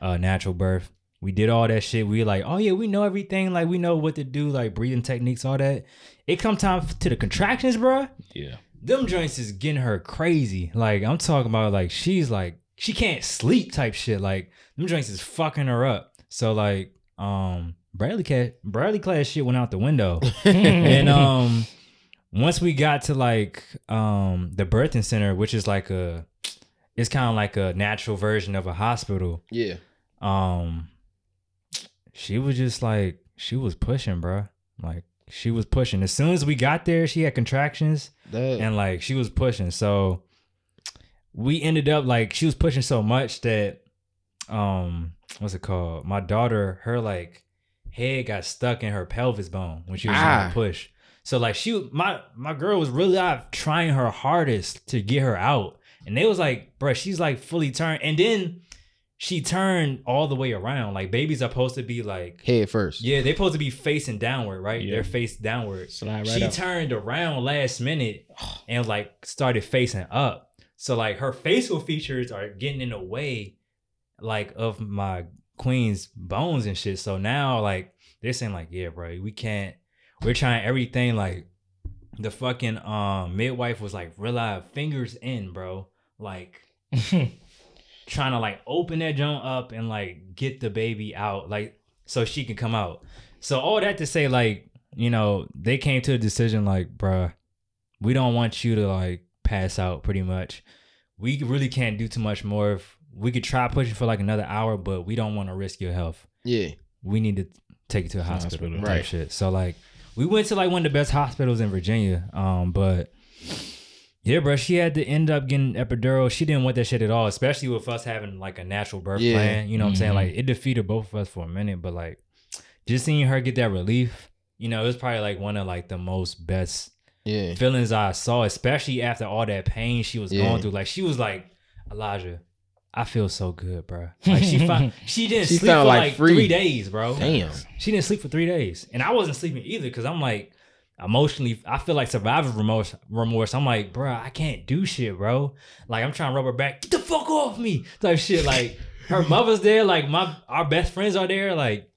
uh 0.00 0.16
natural 0.16 0.54
birth. 0.54 0.90
We 1.22 1.32
did 1.32 1.48
all 1.48 1.66
that 1.66 1.82
shit. 1.82 2.06
We 2.06 2.22
like, 2.24 2.44
oh 2.46 2.58
yeah, 2.58 2.72
we 2.72 2.86
know 2.86 3.02
everything. 3.04 3.52
Like 3.52 3.66
we 3.68 3.78
know 3.78 3.96
what 3.96 4.16
to 4.16 4.24
do, 4.24 4.48
like 4.50 4.74
breathing 4.74 5.02
techniques, 5.02 5.44
all 5.44 5.56
that. 5.56 5.84
It 6.26 6.36
come 6.36 6.56
time 6.56 6.86
to 6.86 7.08
the 7.08 7.16
contractions, 7.16 7.76
bruh. 7.78 8.08
Yeah. 8.34 8.56
them 8.82 9.06
joints 9.06 9.38
is 9.38 9.52
getting 9.52 9.80
her 9.80 9.98
crazy. 9.98 10.70
Like 10.74 11.02
I'm 11.02 11.18
talking 11.18 11.50
about 11.50 11.72
like 11.72 11.90
she's 11.90 12.30
like 12.30 12.58
she 12.76 12.92
can't 12.92 13.24
sleep 13.24 13.72
type 13.72 13.94
shit. 13.94 14.20
Like 14.20 14.50
them 14.76 14.86
drinks 14.86 15.08
is 15.08 15.20
fucking 15.20 15.66
her 15.66 15.84
up. 15.84 16.14
So 16.28 16.52
like 16.52 16.94
um 17.18 17.74
Bradley 17.94 18.22
cat 18.22 18.62
Bradley 18.62 18.98
class 18.98 19.26
shit 19.26 19.44
went 19.44 19.56
out 19.56 19.70
the 19.70 19.78
window. 19.78 20.20
and 20.44 21.08
um 21.08 21.66
once 22.32 22.60
we 22.60 22.74
got 22.74 23.02
to 23.02 23.14
like 23.14 23.64
um 23.88 24.50
the 24.54 24.66
birthing 24.66 25.04
center, 25.04 25.34
which 25.34 25.54
is 25.54 25.66
like 25.66 25.90
a 25.90 26.26
it's 26.94 27.08
kind 27.08 27.28
of 27.28 27.34
like 27.34 27.56
a 27.56 27.74
natural 27.74 28.16
version 28.16 28.54
of 28.54 28.66
a 28.66 28.72
hospital. 28.74 29.42
Yeah. 29.50 29.76
Um 30.20 30.88
she 32.12 32.38
was 32.38 32.56
just 32.56 32.82
like 32.82 33.18
she 33.36 33.56
was 33.56 33.74
pushing, 33.74 34.20
bruh. 34.20 34.48
Like 34.82 35.04
she 35.28 35.50
was 35.50 35.64
pushing. 35.64 36.02
As 36.02 36.12
soon 36.12 36.30
as 36.30 36.44
we 36.44 36.54
got 36.54 36.84
there, 36.84 37.06
she 37.06 37.22
had 37.22 37.34
contractions 37.34 38.10
That, 38.30 38.60
and 38.60 38.76
like 38.76 39.02
she 39.02 39.14
was 39.14 39.28
pushing. 39.28 39.70
So 39.70 40.22
we 41.36 41.60
ended 41.62 41.88
up 41.88 42.04
like 42.04 42.32
she 42.32 42.46
was 42.46 42.54
pushing 42.56 42.82
so 42.82 43.02
much 43.02 43.42
that 43.42 43.82
um 44.48 45.12
what's 45.38 45.54
it 45.54 45.62
called? 45.62 46.04
My 46.04 46.20
daughter, 46.20 46.80
her 46.84 47.00
like 47.00 47.42
head 47.90 48.26
got 48.26 48.44
stuck 48.44 48.82
in 48.82 48.92
her 48.92 49.06
pelvis 49.06 49.48
bone 49.48 49.82
when 49.86 49.98
she 49.98 50.08
was 50.08 50.16
trying 50.16 50.46
Ah. 50.46 50.48
to 50.48 50.54
push. 50.54 50.88
So 51.22 51.38
like 51.38 51.54
she 51.54 51.88
my 51.92 52.20
my 52.36 52.54
girl 52.54 52.78
was 52.80 52.88
really 52.90 53.18
out 53.18 53.52
trying 53.52 53.90
her 53.94 54.10
hardest 54.10 54.86
to 54.88 55.00
get 55.02 55.22
her 55.22 55.36
out. 55.36 55.78
And 56.06 56.16
they 56.16 56.24
was 56.24 56.38
like, 56.38 56.78
bruh, 56.78 56.94
she's 56.94 57.18
like 57.18 57.38
fully 57.40 57.72
turned. 57.72 58.00
And 58.02 58.16
then 58.16 58.60
she 59.18 59.40
turned 59.40 60.02
all 60.06 60.28
the 60.28 60.36
way 60.36 60.52
around. 60.52 60.94
Like 60.94 61.10
babies 61.10 61.42
are 61.42 61.48
supposed 61.48 61.74
to 61.74 61.82
be 61.82 62.02
like 62.02 62.44
head 62.44 62.70
first. 62.70 63.02
yeah, 63.02 63.22
they're 63.22 63.32
supposed 63.34 63.54
to 63.54 63.58
be 63.58 63.70
facing 63.70 64.18
downward, 64.18 64.60
right? 64.60 64.80
Yeah. 64.82 64.94
They're 64.94 65.04
face 65.04 65.36
downward. 65.36 65.90
Slide 65.90 66.18
right 66.18 66.28
she 66.28 66.44
up. 66.44 66.52
turned 66.52 66.92
around 66.92 67.42
last 67.44 67.80
minute 67.80 68.26
and 68.68 68.86
like 68.86 69.26
started 69.26 69.64
facing 69.64 70.06
up. 70.10 70.45
So 70.76 70.96
like 70.96 71.18
her 71.18 71.32
facial 71.32 71.80
features 71.80 72.30
are 72.30 72.48
getting 72.48 72.80
in 72.80 72.90
the 72.90 72.98
way 72.98 73.56
like 74.20 74.52
of 74.56 74.80
my 74.80 75.24
queen's 75.56 76.06
bones 76.06 76.66
and 76.66 76.76
shit. 76.76 76.98
So 76.98 77.18
now 77.18 77.60
like 77.60 77.94
they're 78.22 78.32
saying 78.32 78.52
like, 78.52 78.68
yeah, 78.70 78.88
bro, 78.88 79.18
we 79.20 79.32
can't 79.32 79.74
we're 80.22 80.34
trying 80.34 80.64
everything 80.64 81.14
like 81.16 81.46
the 82.18 82.30
fucking 82.30 82.78
um 82.78 83.36
midwife 83.36 83.80
was 83.80 83.92
like 83.92 84.12
real 84.16 84.34
live 84.34 84.64
fingers 84.70 85.14
in, 85.16 85.52
bro. 85.52 85.88
Like 86.18 86.62
trying 88.06 88.32
to 88.32 88.38
like 88.38 88.60
open 88.66 89.00
that 89.00 89.16
joint 89.16 89.44
up 89.44 89.72
and 89.72 89.88
like 89.88 90.34
get 90.34 90.60
the 90.60 90.70
baby 90.70 91.14
out, 91.14 91.50
like 91.50 91.80
so 92.06 92.24
she 92.24 92.44
can 92.44 92.56
come 92.56 92.74
out. 92.74 93.02
So 93.40 93.60
all 93.60 93.80
that 93.80 93.98
to 93.98 94.06
say, 94.06 94.28
like, 94.28 94.70
you 94.94 95.10
know, 95.10 95.46
they 95.54 95.78
came 95.78 96.00
to 96.02 96.14
a 96.14 96.18
decision 96.18 96.64
like, 96.64 96.96
bruh, 96.96 97.34
we 98.00 98.14
don't 98.14 98.34
want 98.34 98.64
you 98.64 98.74
to 98.76 98.88
like 98.88 99.25
pass 99.46 99.78
out 99.78 100.02
pretty 100.02 100.22
much. 100.22 100.62
We 101.18 101.42
really 101.42 101.68
can't 101.68 101.96
do 101.98 102.08
too 102.08 102.20
much 102.20 102.44
more. 102.44 102.72
If 102.72 102.96
we 103.14 103.32
could 103.32 103.44
try 103.44 103.66
pushing 103.68 103.94
for 103.94 104.04
like 104.04 104.20
another 104.20 104.44
hour, 104.44 104.76
but 104.76 105.02
we 105.02 105.14
don't 105.16 105.34
want 105.34 105.48
to 105.48 105.54
risk 105.54 105.80
your 105.80 105.92
health. 105.92 106.26
Yeah. 106.44 106.68
We 107.02 107.20
need 107.20 107.36
to 107.36 107.46
take 107.88 108.04
you 108.04 108.10
to 108.10 108.20
a 108.20 108.22
hospital, 108.22 108.68
Hospital. 108.68 108.86
Right. 108.86 109.04
Shit. 109.04 109.32
So 109.32 109.48
like, 109.48 109.76
we 110.16 110.26
went 110.26 110.48
to 110.48 110.54
like 110.54 110.70
one 110.70 110.84
of 110.84 110.92
the 110.92 110.98
best 110.98 111.10
hospitals 111.10 111.60
in 111.60 111.70
Virginia. 111.70 112.28
Um, 112.34 112.72
but 112.72 113.12
yeah, 114.22 114.40
bro, 114.40 114.56
she 114.56 114.74
had 114.74 114.94
to 114.94 115.04
end 115.04 115.30
up 115.30 115.46
getting 115.46 115.74
epidural. 115.74 116.30
She 116.30 116.44
didn't 116.44 116.64
want 116.64 116.76
that 116.76 116.84
shit 116.86 117.00
at 117.02 117.10
all, 117.10 117.26
especially 117.26 117.68
with 117.68 117.88
us 117.88 118.04
having 118.04 118.38
like 118.38 118.58
a 118.58 118.64
natural 118.64 119.00
birth 119.00 119.20
Yeah. 119.20 119.34
plan. 119.34 119.68
You 119.68 119.78
know 119.78 119.84
what 119.84 119.90
I'm 119.90 119.96
saying? 119.96 120.12
Mhm. 120.12 120.16
Like 120.16 120.32
it 120.34 120.46
defeated 120.46 120.86
both 120.86 121.12
of 121.12 121.20
us 121.20 121.28
for 121.28 121.44
a 121.44 121.48
minute, 121.48 121.80
but 121.80 121.94
like 121.94 122.18
just 122.88 123.04
seeing 123.04 123.26
her 123.26 123.40
get 123.40 123.54
that 123.54 123.70
relief, 123.70 124.30
you 124.58 124.68
know, 124.68 124.82
it 124.82 124.86
was 124.86 124.96
probably 124.96 125.20
like 125.20 125.38
one 125.38 125.56
of 125.56 125.66
like 125.66 125.88
the 125.88 125.98
most 125.98 126.46
best 126.46 126.90
Yeah. 127.26 127.54
feelings 127.56 127.92
I 127.92 128.12
saw, 128.12 128.44
especially 128.44 129.02
after 129.02 129.24
all 129.26 129.44
that 129.44 129.64
pain 129.66 130.02
she 130.02 130.18
was 130.18 130.32
Yeah. 130.32 130.44
going 130.48 130.62
through. 130.62 130.70
Like 130.70 130.86
she 130.86 131.02
was 131.02 131.18
like, 131.18 131.46
Elijah, 131.90 132.40
I 132.94 133.04
feel 133.04 133.28
so 133.28 133.52
good, 133.52 133.86
bro. 133.86 134.08
Like 134.26 134.42
she 134.44 134.66
found, 134.66 134.92
she 135.06 135.28
didn't 135.28 135.48
She 135.48 135.56
sleep 135.58 135.70
for 135.72 135.84
like, 135.84 135.98
like 135.98 136.14
free. 136.14 136.32
three 136.34 136.48
days, 136.48 136.88
bro. 136.88 137.14
Damn. 137.18 137.50
She 137.78 137.90
didn't 137.90 138.04
sleep 138.04 138.20
for 138.22 138.28
three 138.28 138.46
days, 138.46 138.88
and 138.92 139.02
I 139.02 139.12
wasn't 139.12 139.36
sleeping 139.36 139.62
either 139.64 139.84
because 139.88 140.04
I'm 140.06 140.20
like 140.20 140.52
emotionally. 141.04 141.62
I 141.66 141.76
feel 141.78 141.94
like 141.94 142.08
survivor 142.08 142.50
remorse. 142.56 142.94
Remorse. 143.10 143.52
I'm 143.54 143.66
like, 143.66 143.92
bro, 143.92 144.10
I 144.14 144.30
can't 144.30 144.64
do 144.66 144.86
shit, 144.86 145.18
bro. 145.18 145.54
Like 145.88 146.04
I'm 146.04 146.12
trying 146.12 146.30
to 146.32 146.36
rub 146.36 146.46
her 146.46 146.52
back. 146.52 146.80
Get 146.80 146.90
the 146.92 146.98
fuck 146.98 147.28
off 147.28 147.58
me, 147.58 147.84
type 148.00 148.18
shit. 148.18 148.44
Like 148.46 148.78
her 149.08 149.22
mother's 149.28 149.60
there. 149.60 149.84
Like 149.84 150.08
my 150.08 150.34
our 150.48 150.64
best 150.64 150.92
friends 150.94 151.16
are 151.16 151.26
there. 151.26 151.54
Like 151.54 151.90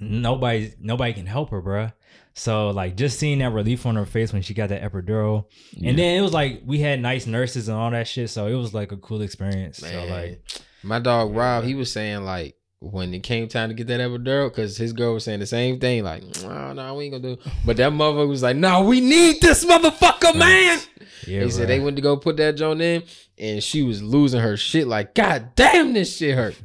nobody 0.00 0.72
nobody 0.80 1.12
can 1.12 1.26
help 1.26 1.50
her, 1.50 1.60
bro. 1.60 1.90
So 2.34 2.70
like 2.70 2.96
just 2.96 3.18
seeing 3.18 3.38
that 3.38 3.52
relief 3.52 3.86
on 3.86 3.94
her 3.96 4.06
face 4.06 4.32
when 4.32 4.42
she 4.42 4.54
got 4.54 4.68
that 4.70 4.82
epidural, 4.82 5.44
and 5.84 5.96
then 5.98 6.18
it 6.18 6.20
was 6.20 6.32
like 6.32 6.62
we 6.66 6.80
had 6.80 7.00
nice 7.00 7.26
nurses 7.26 7.68
and 7.68 7.76
all 7.76 7.90
that 7.92 8.08
shit. 8.08 8.28
So 8.30 8.46
it 8.48 8.54
was 8.54 8.74
like 8.74 8.90
a 8.92 8.96
cool 8.96 9.22
experience. 9.22 9.78
So 9.78 10.04
like 10.06 10.42
My 10.82 10.98
dog 10.98 11.34
Rob, 11.34 11.64
he 11.64 11.74
was 11.74 11.92
saying 11.92 12.24
like 12.24 12.56
when 12.80 13.14
it 13.14 13.22
came 13.22 13.48
time 13.48 13.70
to 13.70 13.74
get 13.74 13.86
that 13.86 14.00
epidural, 14.00 14.48
because 14.50 14.76
his 14.76 14.92
girl 14.92 15.14
was 15.14 15.24
saying 15.24 15.40
the 15.40 15.46
same 15.46 15.80
thing, 15.80 16.04
like, 16.04 16.22
oh, 16.44 16.72
no, 16.74 16.94
we 16.94 17.04
ain't 17.04 17.12
gonna 17.22 17.36
do. 17.36 17.50
But 17.64 17.78
that 17.78 17.92
motherfucker 17.92 18.28
was 18.28 18.42
like, 18.42 18.56
no, 18.56 18.82
we 18.82 19.00
need 19.00 19.40
this 19.40 19.64
motherfucker, 19.64 20.36
man. 20.36 20.80
yeah, 21.26 21.44
he 21.44 21.50
said 21.50 21.68
they 21.68 21.80
went 21.80 21.96
to 21.96 22.02
go 22.02 22.16
put 22.18 22.36
that 22.36 22.56
joint 22.56 22.82
in, 22.82 23.02
and 23.38 23.62
she 23.62 23.82
was 23.82 24.02
losing 24.02 24.40
her 24.40 24.56
shit. 24.58 24.86
Like, 24.86 25.14
god 25.14 25.52
damn, 25.56 25.94
this 25.94 26.14
shit 26.16 26.34
hurt. 26.34 26.56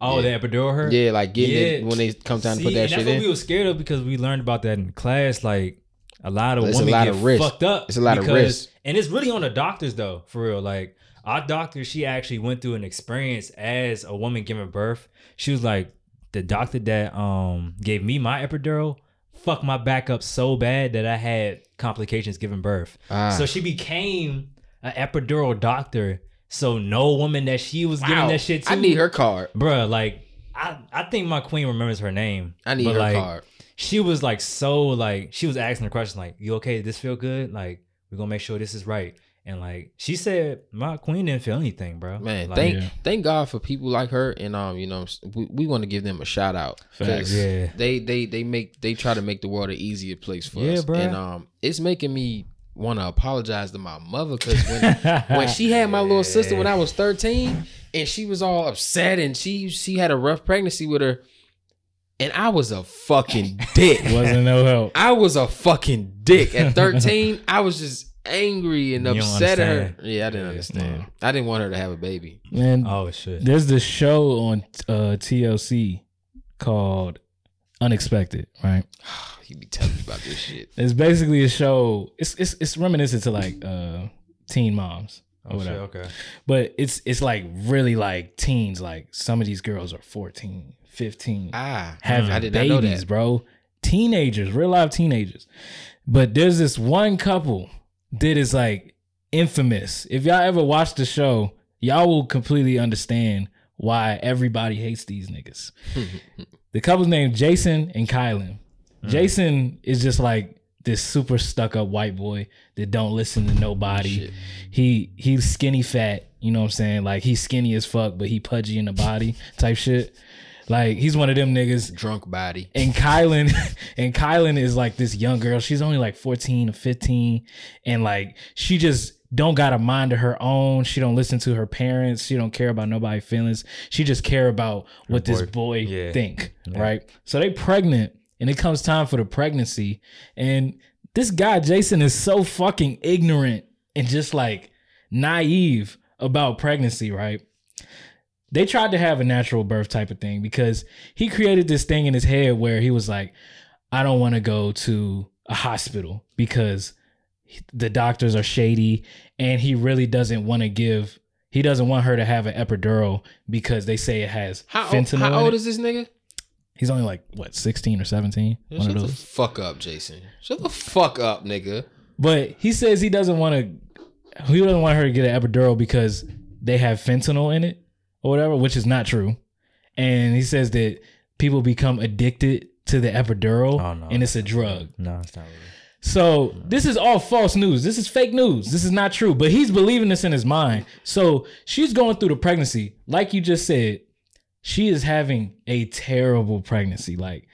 Oh, 0.00 0.20
Yeah. 0.20 0.38
the 0.38 0.48
epidural 0.48 0.74
her. 0.74 0.90
Yeah, 0.92 1.10
like 1.12 1.34
getting 1.34 1.54
Yeah. 1.56 1.62
it 1.78 1.84
when 1.84 1.98
they 1.98 2.12
come 2.12 2.40
time 2.40 2.58
to 2.58 2.64
put 2.64 2.74
that 2.74 2.80
and 2.82 2.90
shit 2.90 2.98
that's 2.98 3.06
what 3.06 3.16
in. 3.16 3.22
we 3.22 3.28
were 3.28 3.36
scared 3.36 3.66
of 3.66 3.78
because 3.78 4.00
we 4.02 4.16
learned 4.16 4.40
about 4.42 4.62
that 4.62 4.78
in 4.78 4.92
class. 4.92 5.42
Like 5.42 5.80
a 6.22 6.30
lot 6.30 6.58
of 6.58 6.64
It's 6.64 6.76
a 6.78 6.80
women 6.80 6.92
lot 6.92 7.04
get 7.06 7.14
of 7.14 7.24
risk. 7.24 7.42
fucked 7.42 7.62
up. 7.64 7.88
It's 7.88 7.96
a 7.98 8.00
lot 8.00 8.18
of 8.18 8.24
because- 8.24 8.42
risk. 8.42 8.68
and 8.84 8.96
it's 8.96 9.08
really 9.08 9.30
on 9.30 9.40
the 9.40 9.50
doctors 9.50 9.94
though, 9.96 10.22
for 10.26 10.42
real. 10.42 10.60
Like 10.60 10.96
our 11.24 11.44
doctor, 11.46 11.84
she 11.84 12.06
actually 12.06 12.38
went 12.38 12.60
through 12.62 12.74
an 12.74 12.84
experience 12.84 13.50
as 13.50 14.04
a 14.04 14.14
woman 14.16 14.44
giving 14.44 14.68
birth. 14.70 15.08
She 15.36 15.50
was 15.52 15.62
like, 15.64 15.92
the 16.32 16.42
doctor 16.42 16.78
that 16.78 17.14
um 17.16 17.74
gave 17.82 18.04
me 18.04 18.18
my 18.18 18.46
epidural 18.46 18.96
fucked 19.34 19.64
my 19.64 19.76
back 19.78 20.10
up 20.10 20.22
so 20.22 20.56
bad 20.56 20.92
that 20.92 21.06
I 21.06 21.16
had 21.16 21.60
complications 21.76 22.38
giving 22.38 22.60
birth. 22.60 22.98
Ah. 23.10 23.30
So 23.30 23.46
she 23.46 23.60
became 23.60 24.50
an 24.82 24.92
epidural 24.92 25.58
doctor. 25.58 26.20
So 26.48 26.78
no 26.78 27.14
woman 27.14 27.44
that 27.46 27.60
she 27.60 27.84
was 27.86 28.00
giving 28.00 28.28
that 28.28 28.40
shit 28.40 28.64
to, 28.64 28.72
I 28.72 28.74
need 28.74 28.96
her 28.96 29.08
card. 29.10 29.50
bruh. 29.54 29.88
Like 29.88 30.20
I, 30.54 30.78
I 30.92 31.02
think 31.04 31.28
my 31.28 31.40
queen 31.40 31.66
remembers 31.66 31.98
her 32.00 32.10
name. 32.12 32.54
I 32.66 32.74
need 32.74 32.84
but, 32.84 32.94
her 32.94 32.98
like, 32.98 33.14
card. 33.16 33.44
She 33.76 34.00
was 34.00 34.22
like 34.22 34.40
so 34.40 34.88
like 34.88 35.32
she 35.32 35.46
was 35.46 35.56
asking 35.56 35.84
the 35.84 35.90
question 35.90 36.18
like, 36.20 36.34
"You 36.38 36.54
okay? 36.56 36.76
Did 36.76 36.84
this 36.86 36.98
feel 36.98 37.16
good? 37.16 37.52
Like 37.52 37.80
we're 38.10 38.18
gonna 38.18 38.28
make 38.28 38.40
sure 38.40 38.58
this 38.58 38.74
is 38.74 38.86
right." 38.86 39.14
And 39.46 39.60
like 39.60 39.92
she 39.96 40.16
said, 40.16 40.60
my 40.72 40.96
queen 40.98 41.24
didn't 41.26 41.42
feel 41.42 41.56
anything, 41.56 41.98
bro. 41.98 42.18
Man, 42.18 42.48
Like, 42.50 42.56
thank 42.56 42.74
Yeah. 42.74 42.88
thank 43.04 43.24
God 43.24 43.48
for 43.48 43.58
people 43.58 43.88
like 43.88 44.10
her, 44.10 44.32
and 44.32 44.54
um, 44.56 44.76
you 44.76 44.86
know, 44.86 45.06
we, 45.34 45.46
we 45.50 45.66
want 45.66 45.82
to 45.84 45.86
give 45.86 46.02
them 46.04 46.20
a 46.20 46.24
shout 46.26 46.54
out. 46.56 46.80
'Cause 46.98 47.06
Facts. 47.06 47.32
Yeah. 47.32 47.70
they 47.76 47.98
they 47.98 48.26
they 48.26 48.42
make 48.44 48.80
they 48.80 48.94
try 48.94 49.14
to 49.14 49.22
make 49.22 49.40
the 49.42 49.48
world 49.48 49.70
an 49.70 49.76
easier 49.76 50.16
place 50.16 50.46
for 50.48 50.60
Yeah, 50.60 50.72
us, 50.72 50.84
bruh. 50.84 50.98
and 50.98 51.14
um, 51.16 51.46
it's 51.62 51.78
making 51.80 52.12
me 52.12 52.46
want 52.78 52.98
to 53.00 53.06
apologize 53.06 53.70
to 53.72 53.78
my 53.78 53.98
mother 53.98 54.36
because 54.36 54.64
when 54.68 54.94
when 55.38 55.48
she 55.48 55.70
had 55.70 55.90
my 55.90 56.00
little 56.00 56.24
sister 56.24 56.56
when 56.56 56.66
I 56.66 56.74
was 56.76 56.92
thirteen, 56.92 57.66
and 57.92 58.06
she 58.08 58.24
was 58.26 58.40
all 58.42 58.68
upset, 58.68 59.18
and 59.18 59.36
she 59.36 59.68
she 59.68 59.98
had 59.98 60.10
a 60.10 60.16
rough 60.16 60.44
pregnancy 60.44 60.86
with 60.86 61.02
her, 61.02 61.22
and 62.20 62.32
I 62.32 62.48
was 62.50 62.70
a 62.72 62.84
fucking 62.84 63.60
dick. 63.74 64.00
Wasn't 64.04 64.44
no 64.44 64.64
help. 64.64 64.92
I 64.94 65.12
was 65.12 65.36
a 65.36 65.48
fucking 65.48 66.20
dick 66.22 66.54
at 66.54 66.74
13. 66.74 67.42
I 67.48 67.60
was 67.60 67.78
just 67.78 68.06
angry 68.26 68.94
and 68.94 69.04
You 69.06 69.12
upset 69.22 69.58
at 69.58 69.66
her. 69.68 69.94
Yeah, 70.02 70.26
I 70.26 70.30
didn't 70.30 70.44
Yeah. 70.44 70.50
understand. 70.50 71.06
I 71.22 71.32
didn't 71.32 71.46
want 71.46 71.62
her 71.64 71.70
to 71.70 71.76
have 71.76 71.90
a 71.92 71.96
baby. 71.96 72.40
Man, 72.52 72.84
Oh 72.86 73.10
shit. 73.10 73.44
there's 73.44 73.66
this 73.66 73.82
show 73.82 74.32
on 74.40 74.64
uh, 74.88 75.16
TLC 75.18 76.02
called 76.58 77.18
Unexpected, 77.80 78.46
right? 78.62 78.84
He 79.48 79.54
be 79.54 79.66
telling 79.66 79.94
me 79.94 80.02
about 80.06 80.20
this 80.20 80.36
shit. 80.38 80.70
It's 80.76 80.92
basically 80.92 81.42
a 81.42 81.48
show. 81.48 82.12
It's 82.18 82.34
it's 82.34 82.54
it's 82.60 82.76
reminiscent 82.76 83.22
to 83.22 83.30
like 83.30 83.64
uh 83.64 84.08
teen 84.48 84.74
moms 84.74 85.22
or 85.44 85.54
Oh 85.56 85.58
shit. 85.58 85.66
whatever. 85.66 85.82
Okay. 85.84 86.08
But 86.46 86.74
it's 86.76 87.00
it's 87.06 87.22
like 87.22 87.44
really 87.54 87.96
like 87.96 88.36
teens. 88.36 88.80
Like 88.80 89.08
some 89.12 89.40
of 89.40 89.46
these 89.46 89.62
girls 89.62 89.94
are 89.94 90.02
14, 90.02 90.74
15, 90.90 91.50
Ah, 91.54 91.96
having 92.02 92.30
I 92.30 92.38
did 92.40 92.52
not 92.52 92.66
know 92.66 92.80
babies, 92.82 93.00
that. 93.00 93.06
bro. 93.08 93.42
Teenagers, 93.80 94.52
real 94.52 94.68
life 94.68 94.90
teenagers. 94.90 95.46
But 96.06 96.34
there's 96.34 96.58
this 96.58 96.78
one 96.78 97.16
couple 97.16 97.70
that 98.12 98.36
is 98.36 98.52
like 98.52 98.94
infamous. 99.32 100.06
If 100.10 100.24
y'all 100.24 100.40
ever 100.42 100.62
watch 100.62 100.94
the 100.94 101.04
show, 101.06 101.52
y'all 101.80 102.06
will 102.06 102.26
completely 102.26 102.78
understand 102.78 103.48
why 103.76 104.18
everybody 104.22 104.74
hates 104.76 105.04
these 105.06 105.28
niggas. 105.30 105.70
the 106.72 106.80
couple's 106.82 107.06
named 107.06 107.34
Jason 107.36 107.92
and 107.94 108.06
Kylan. 108.08 108.58
Mm-hmm. 108.98 109.08
Jason 109.08 109.78
is 109.82 110.02
just 110.02 110.20
like 110.20 110.56
this 110.84 111.02
super 111.02 111.38
stuck 111.38 111.76
up 111.76 111.88
white 111.88 112.16
boy 112.16 112.48
that 112.76 112.90
don't 112.90 113.12
listen 113.12 113.46
to 113.46 113.54
nobody. 113.54 114.20
Shit. 114.20 114.30
He 114.70 115.12
he's 115.16 115.48
skinny 115.48 115.82
fat, 115.82 116.26
you 116.40 116.50
know 116.50 116.60
what 116.60 116.66
I'm 116.66 116.70
saying? 116.70 117.04
Like 117.04 117.22
he's 117.22 117.40
skinny 117.40 117.74
as 117.74 117.84
fuck, 117.84 118.16
but 118.16 118.28
he 118.28 118.40
pudgy 118.40 118.78
in 118.78 118.86
the 118.86 118.92
body 118.92 119.34
type 119.56 119.76
shit. 119.76 120.16
Like 120.68 120.98
he's 120.98 121.16
one 121.16 121.30
of 121.30 121.36
them 121.36 121.54
niggas. 121.54 121.94
Drunk 121.94 122.28
body. 122.30 122.70
And 122.74 122.94
Kylan 122.94 123.52
and 123.96 124.14
Kylan 124.14 124.58
is 124.58 124.76
like 124.76 124.96
this 124.96 125.14
young 125.14 125.40
girl. 125.40 125.60
She's 125.60 125.82
only 125.82 125.98
like 125.98 126.16
14 126.16 126.70
or 126.70 126.72
15. 126.72 127.46
And 127.86 128.04
like 128.04 128.36
she 128.54 128.78
just 128.78 129.14
don't 129.34 129.54
got 129.54 129.72
a 129.72 129.78
mind 129.78 130.12
of 130.12 130.20
her 130.20 130.40
own. 130.42 130.84
She 130.84 131.00
don't 131.00 131.14
listen 131.14 131.38
to 131.40 131.54
her 131.54 131.66
parents. 131.66 132.24
She 132.24 132.36
don't 132.36 132.50
care 132.50 132.70
about 132.70 132.88
nobody's 132.88 133.24
feelings. 133.24 133.64
She 133.90 134.04
just 134.04 134.24
care 134.24 134.48
about 134.48 134.86
what 135.06 135.24
this 135.24 135.42
boy- 135.42 135.46
boy 135.46 135.78
yeah. 135.80 136.12
think. 136.12 136.54
Right. 136.68 137.02
So 137.24 137.38
they 137.38 137.50
pregnant 137.50 138.14
and 138.40 138.48
it 138.48 138.58
comes 138.58 138.82
time 138.82 139.06
for 139.06 139.16
the 139.16 139.24
pregnancy. 139.24 140.00
And 140.36 140.78
this 141.14 141.30
guy, 141.30 141.60
Jason, 141.60 142.02
is 142.02 142.14
so 142.14 142.44
fucking 142.44 142.98
ignorant 143.02 143.64
and 143.96 144.06
just 144.06 144.34
like 144.34 144.70
naive 145.10 145.98
about 146.18 146.58
pregnancy, 146.58 147.10
right? 147.10 147.40
They 148.50 148.64
tried 148.64 148.92
to 148.92 148.98
have 148.98 149.20
a 149.20 149.24
natural 149.24 149.64
birth 149.64 149.88
type 149.88 150.10
of 150.10 150.20
thing 150.20 150.40
because 150.40 150.84
he 151.14 151.28
created 151.28 151.68
this 151.68 151.84
thing 151.84 152.06
in 152.06 152.14
his 152.14 152.24
head 152.24 152.58
where 152.58 152.80
he 152.80 152.90
was 152.90 153.08
like, 153.08 153.32
I 153.92 154.02
don't 154.02 154.20
want 154.20 154.34
to 154.34 154.40
go 154.40 154.72
to 154.72 155.28
a 155.46 155.54
hospital 155.54 156.24
because 156.36 156.94
the 157.72 157.90
doctors 157.90 158.34
are 158.34 158.42
shady 158.42 159.04
and 159.38 159.60
he 159.60 159.74
really 159.74 160.06
doesn't 160.06 160.44
want 160.44 160.62
to 160.62 160.68
give 160.68 161.18
he 161.50 161.62
doesn't 161.62 161.88
want 161.88 162.04
her 162.04 162.14
to 162.14 162.24
have 162.26 162.46
an 162.46 162.54
epidural 162.54 163.22
because 163.48 163.86
they 163.86 163.96
say 163.96 164.20
it 164.20 164.28
has 164.28 164.64
How, 164.66 164.88
fentanyl. 164.90 165.18
how 165.20 165.44
old 165.44 165.54
is 165.54 165.64
this 165.64 165.78
nigga? 165.78 166.06
He's 166.78 166.90
only 166.90 167.02
like 167.02 167.24
what, 167.34 167.54
16 167.54 168.00
or 168.00 168.04
17? 168.04 168.56
Yeah, 168.68 168.78
One 168.78 168.86
shut 168.86 168.96
of 168.96 169.02
the 169.02 169.08
those. 169.08 169.22
fuck 169.24 169.58
up, 169.58 169.78
Jason. 169.78 170.20
Shut 170.40 170.62
the 170.62 170.68
fuck 170.68 171.18
up, 171.18 171.44
nigga. 171.44 171.84
But 172.18 172.54
he 172.58 172.72
says 172.72 173.00
he 173.00 173.08
doesn't 173.08 173.38
want 173.38 173.54
to. 173.54 174.44
He 174.44 174.60
doesn't 174.60 174.80
want 174.80 174.96
her 174.96 175.02
to 175.04 175.10
get 175.10 175.24
an 175.24 175.40
epidural 175.40 175.76
because 175.76 176.24
they 176.62 176.78
have 176.78 176.98
fentanyl 176.98 177.54
in 177.54 177.64
it 177.64 177.82
or 178.22 178.30
whatever, 178.30 178.54
which 178.56 178.76
is 178.76 178.86
not 178.86 179.06
true. 179.06 179.36
And 179.96 180.34
he 180.36 180.42
says 180.42 180.70
that 180.72 181.00
people 181.38 181.60
become 181.62 181.98
addicted 181.98 182.68
to 182.86 183.00
the 183.00 183.10
epidural, 183.10 183.80
Oh, 183.80 183.94
no. 183.94 184.08
and 184.10 184.22
it's 184.22 184.36
a 184.36 184.42
drug. 184.42 184.88
No, 184.96 185.18
it's 185.20 185.34
not 185.34 185.42
really. 185.46 185.54
So 186.00 186.54
this 186.64 186.86
is 186.86 186.96
all 186.96 187.18
false 187.18 187.56
news. 187.56 187.82
This 187.82 187.98
is 187.98 188.06
fake 188.06 188.32
news. 188.32 188.70
This 188.70 188.84
is 188.84 188.92
not 188.92 189.12
true. 189.12 189.34
But 189.34 189.50
he's 189.50 189.70
believing 189.72 190.08
this 190.08 190.22
in 190.22 190.30
his 190.30 190.44
mind. 190.44 190.86
So 191.02 191.46
she's 191.64 191.92
going 191.92 192.16
through 192.16 192.28
the 192.28 192.36
pregnancy, 192.36 192.94
like 193.08 193.34
you 193.34 193.40
just 193.40 193.66
said. 193.66 194.02
She 194.60 194.88
is 194.88 195.02
having 195.02 195.54
a 195.66 195.86
terrible 195.86 196.60
pregnancy. 196.60 197.16
Like 197.16 197.48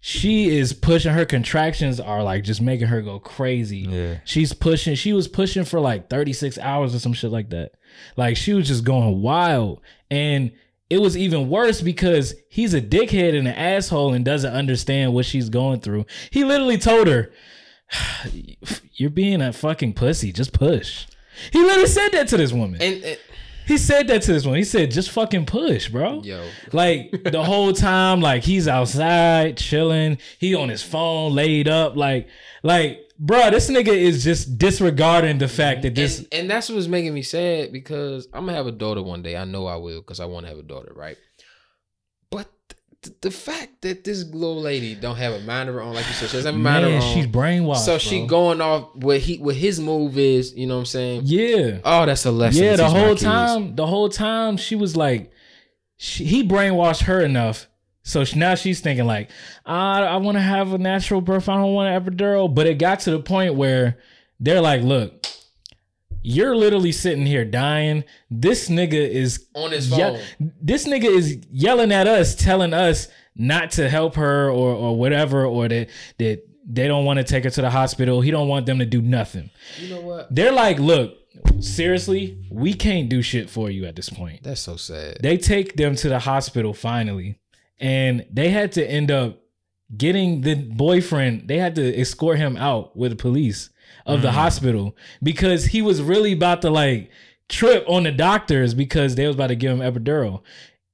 she 0.00 0.56
is 0.56 0.72
pushing. 0.72 1.12
Her 1.12 1.24
contractions 1.24 1.98
are 2.00 2.22
like 2.22 2.44
just 2.44 2.60
making 2.60 2.88
her 2.88 3.02
go 3.02 3.18
crazy. 3.18 3.78
Yeah. 3.78 4.18
She's 4.24 4.52
pushing. 4.52 4.94
She 4.94 5.12
was 5.12 5.28
pushing 5.28 5.64
for 5.64 5.80
like 5.80 6.08
36 6.08 6.58
hours 6.58 6.94
or 6.94 6.98
some 6.98 7.12
shit 7.12 7.30
like 7.30 7.50
that. 7.50 7.72
Like 8.16 8.36
she 8.36 8.54
was 8.54 8.68
just 8.68 8.84
going 8.84 9.22
wild. 9.22 9.80
And 10.10 10.52
it 10.90 10.98
was 10.98 11.16
even 11.16 11.48
worse 11.48 11.80
because 11.80 12.34
he's 12.48 12.74
a 12.74 12.80
dickhead 12.80 13.36
and 13.36 13.46
an 13.46 13.54
asshole 13.54 14.14
and 14.14 14.24
doesn't 14.24 14.52
understand 14.52 15.12
what 15.12 15.26
she's 15.26 15.48
going 15.48 15.80
through. 15.80 16.06
He 16.30 16.44
literally 16.44 16.78
told 16.78 17.08
her, 17.08 17.32
You're 18.92 19.10
being 19.10 19.40
a 19.40 19.52
fucking 19.52 19.94
pussy. 19.94 20.32
Just 20.32 20.52
push. 20.52 21.06
He 21.52 21.60
literally 21.60 21.86
said 21.86 22.10
that 22.10 22.28
to 22.28 22.36
this 22.36 22.52
woman. 22.52 22.80
And, 22.82 23.02
and 23.04 23.18
He 23.68 23.76
said 23.78 24.08
that 24.08 24.22
to 24.22 24.32
this 24.32 24.46
one. 24.46 24.56
He 24.56 24.64
said, 24.64 24.90
just 24.90 25.10
fucking 25.10 25.44
push, 25.46 25.88
bro. 25.88 26.22
yo, 26.22 26.48
Like 26.72 27.10
the 27.22 27.44
whole 27.44 27.72
time, 27.74 28.20
like 28.20 28.42
he's 28.42 28.66
outside 28.66 29.58
chilling. 29.58 30.16
He 30.38 30.54
on 30.54 30.70
his 30.70 30.82
phone, 30.82 31.34
laid 31.34 31.68
up. 31.68 31.94
Like, 31.94 32.28
like, 32.62 33.10
bro, 33.18 33.50
this 33.50 33.70
nigga 33.70 33.88
is 33.88 34.24
just 34.24 34.56
disregarding 34.56 35.36
the 35.36 35.48
fact 35.48 35.82
that 35.82 35.94
this. 35.94 36.18
and, 36.20 36.28
and 36.32 36.50
that's 36.50 36.70
what's 36.70 36.86
making 36.86 37.12
me 37.12 37.22
sad 37.22 37.70
because 37.70 38.26
I'm 38.32 38.46
gonna 38.46 38.56
have 38.56 38.66
a 38.66 38.72
daughter 38.72 39.02
one 39.02 39.22
day. 39.22 39.36
I 39.36 39.44
know 39.44 39.66
I 39.66 39.76
will 39.76 40.00
because 40.00 40.18
I 40.18 40.24
want 40.24 40.46
to 40.46 40.48
have 40.50 40.58
a 40.58 40.62
daughter, 40.62 40.92
right? 40.96 41.18
Th- 43.02 43.16
the 43.20 43.30
fact 43.30 43.82
that 43.82 44.02
this 44.04 44.24
little 44.24 44.60
lady 44.60 44.94
don't 44.94 45.16
have 45.16 45.32
a 45.32 45.40
mind 45.40 45.68
of 45.68 45.74
her 45.76 45.82
own, 45.82 45.94
like 45.94 46.06
you 46.06 46.12
said, 46.14 46.30
she 46.30 46.36
doesn't 46.36 46.52
have 46.52 46.60
a 46.60 46.62
mind 46.62 46.84
of 46.84 46.90
her 46.90 46.98
man, 46.98 47.08
own. 47.08 47.14
she's 47.14 47.26
brainwashed. 47.26 47.84
so 47.84 47.98
she 47.98 48.20
bro. 48.20 48.26
going 48.26 48.60
off 48.60 48.94
what 48.96 49.20
he 49.20 49.38
what 49.38 49.54
his 49.54 49.78
move 49.78 50.18
is. 50.18 50.54
You 50.54 50.66
know 50.66 50.74
what 50.74 50.80
I'm 50.80 50.86
saying? 50.86 51.22
Yeah. 51.24 51.78
Oh, 51.84 52.06
that's 52.06 52.24
a 52.24 52.32
lesson. 52.32 52.62
Yeah, 52.62 52.76
the 52.76 52.88
whole 52.88 53.14
time, 53.14 53.76
the 53.76 53.86
whole 53.86 54.08
time 54.08 54.56
she 54.56 54.74
was 54.74 54.96
like, 54.96 55.30
she, 55.96 56.24
he 56.24 56.46
brainwashed 56.46 57.02
her 57.02 57.20
enough. 57.20 57.68
So 58.02 58.24
she, 58.24 58.38
now 58.38 58.54
she's 58.54 58.80
thinking 58.80 59.06
like, 59.06 59.30
I, 59.66 60.00
I 60.00 60.16
want 60.16 60.36
to 60.36 60.42
have 60.42 60.72
a 60.72 60.78
natural 60.78 61.20
birth. 61.20 61.48
I 61.48 61.56
don't 61.56 61.74
want 61.74 61.94
an 61.94 62.02
epidural. 62.02 62.52
But 62.52 62.66
it 62.66 62.78
got 62.78 63.00
to 63.00 63.10
the 63.10 63.20
point 63.20 63.54
where 63.54 63.98
they're 64.40 64.62
like, 64.62 64.82
look, 64.82 65.26
you're 66.22 66.56
literally 66.56 66.92
sitting 66.92 67.26
here 67.26 67.44
dying. 67.44 68.04
This 68.30 68.68
nigga 68.68 68.94
is 68.94 69.46
On 69.54 69.70
his 69.70 69.90
ye- 69.90 69.96
phone. 69.98 70.20
this 70.60 70.86
nigga 70.86 71.04
is 71.04 71.38
yelling 71.50 71.92
at 71.92 72.06
us, 72.06 72.34
telling 72.34 72.74
us 72.74 73.08
not 73.36 73.70
to 73.72 73.88
help 73.88 74.14
her 74.16 74.50
or 74.50 74.72
or 74.74 74.96
whatever, 74.96 75.44
or 75.44 75.68
that 75.68 75.88
that 76.18 76.42
they 76.70 76.86
don't 76.86 77.04
want 77.04 77.18
to 77.18 77.24
take 77.24 77.44
her 77.44 77.50
to 77.50 77.62
the 77.62 77.70
hospital. 77.70 78.20
He 78.20 78.30
don't 78.30 78.48
want 78.48 78.66
them 78.66 78.78
to 78.80 78.86
do 78.86 79.00
nothing. 79.00 79.50
You 79.80 79.94
know 79.94 80.00
what? 80.02 80.34
They're 80.34 80.52
like, 80.52 80.78
look, 80.78 81.14
seriously, 81.60 82.44
we 82.50 82.74
can't 82.74 83.08
do 83.08 83.22
shit 83.22 83.48
for 83.50 83.70
you 83.70 83.86
at 83.86 83.96
this 83.96 84.10
point. 84.10 84.42
That's 84.42 84.60
so 84.60 84.76
sad. 84.76 85.18
They 85.22 85.36
take 85.36 85.76
them 85.76 85.94
to 85.96 86.08
the 86.08 86.18
hospital 86.18 86.74
finally, 86.74 87.38
and 87.80 88.26
they 88.30 88.50
had 88.50 88.72
to 88.72 88.86
end 88.88 89.10
up 89.10 89.40
getting 89.96 90.42
the 90.42 90.54
boyfriend, 90.54 91.48
they 91.48 91.56
had 91.58 91.74
to 91.76 91.98
escort 91.98 92.36
him 92.38 92.56
out 92.58 92.94
with 92.96 93.10
the 93.10 93.16
police 93.16 93.70
of 94.06 94.22
the 94.22 94.28
mm. 94.28 94.32
hospital 94.32 94.96
because 95.22 95.66
he 95.66 95.82
was 95.82 96.00
really 96.02 96.32
about 96.32 96.62
to 96.62 96.70
like 96.70 97.10
trip 97.48 97.84
on 97.88 98.04
the 98.04 98.12
doctors 98.12 98.74
because 98.74 99.14
they 99.14 99.26
was 99.26 99.36
about 99.36 99.48
to 99.48 99.56
give 99.56 99.72
him 99.72 99.80
epidural. 99.80 100.42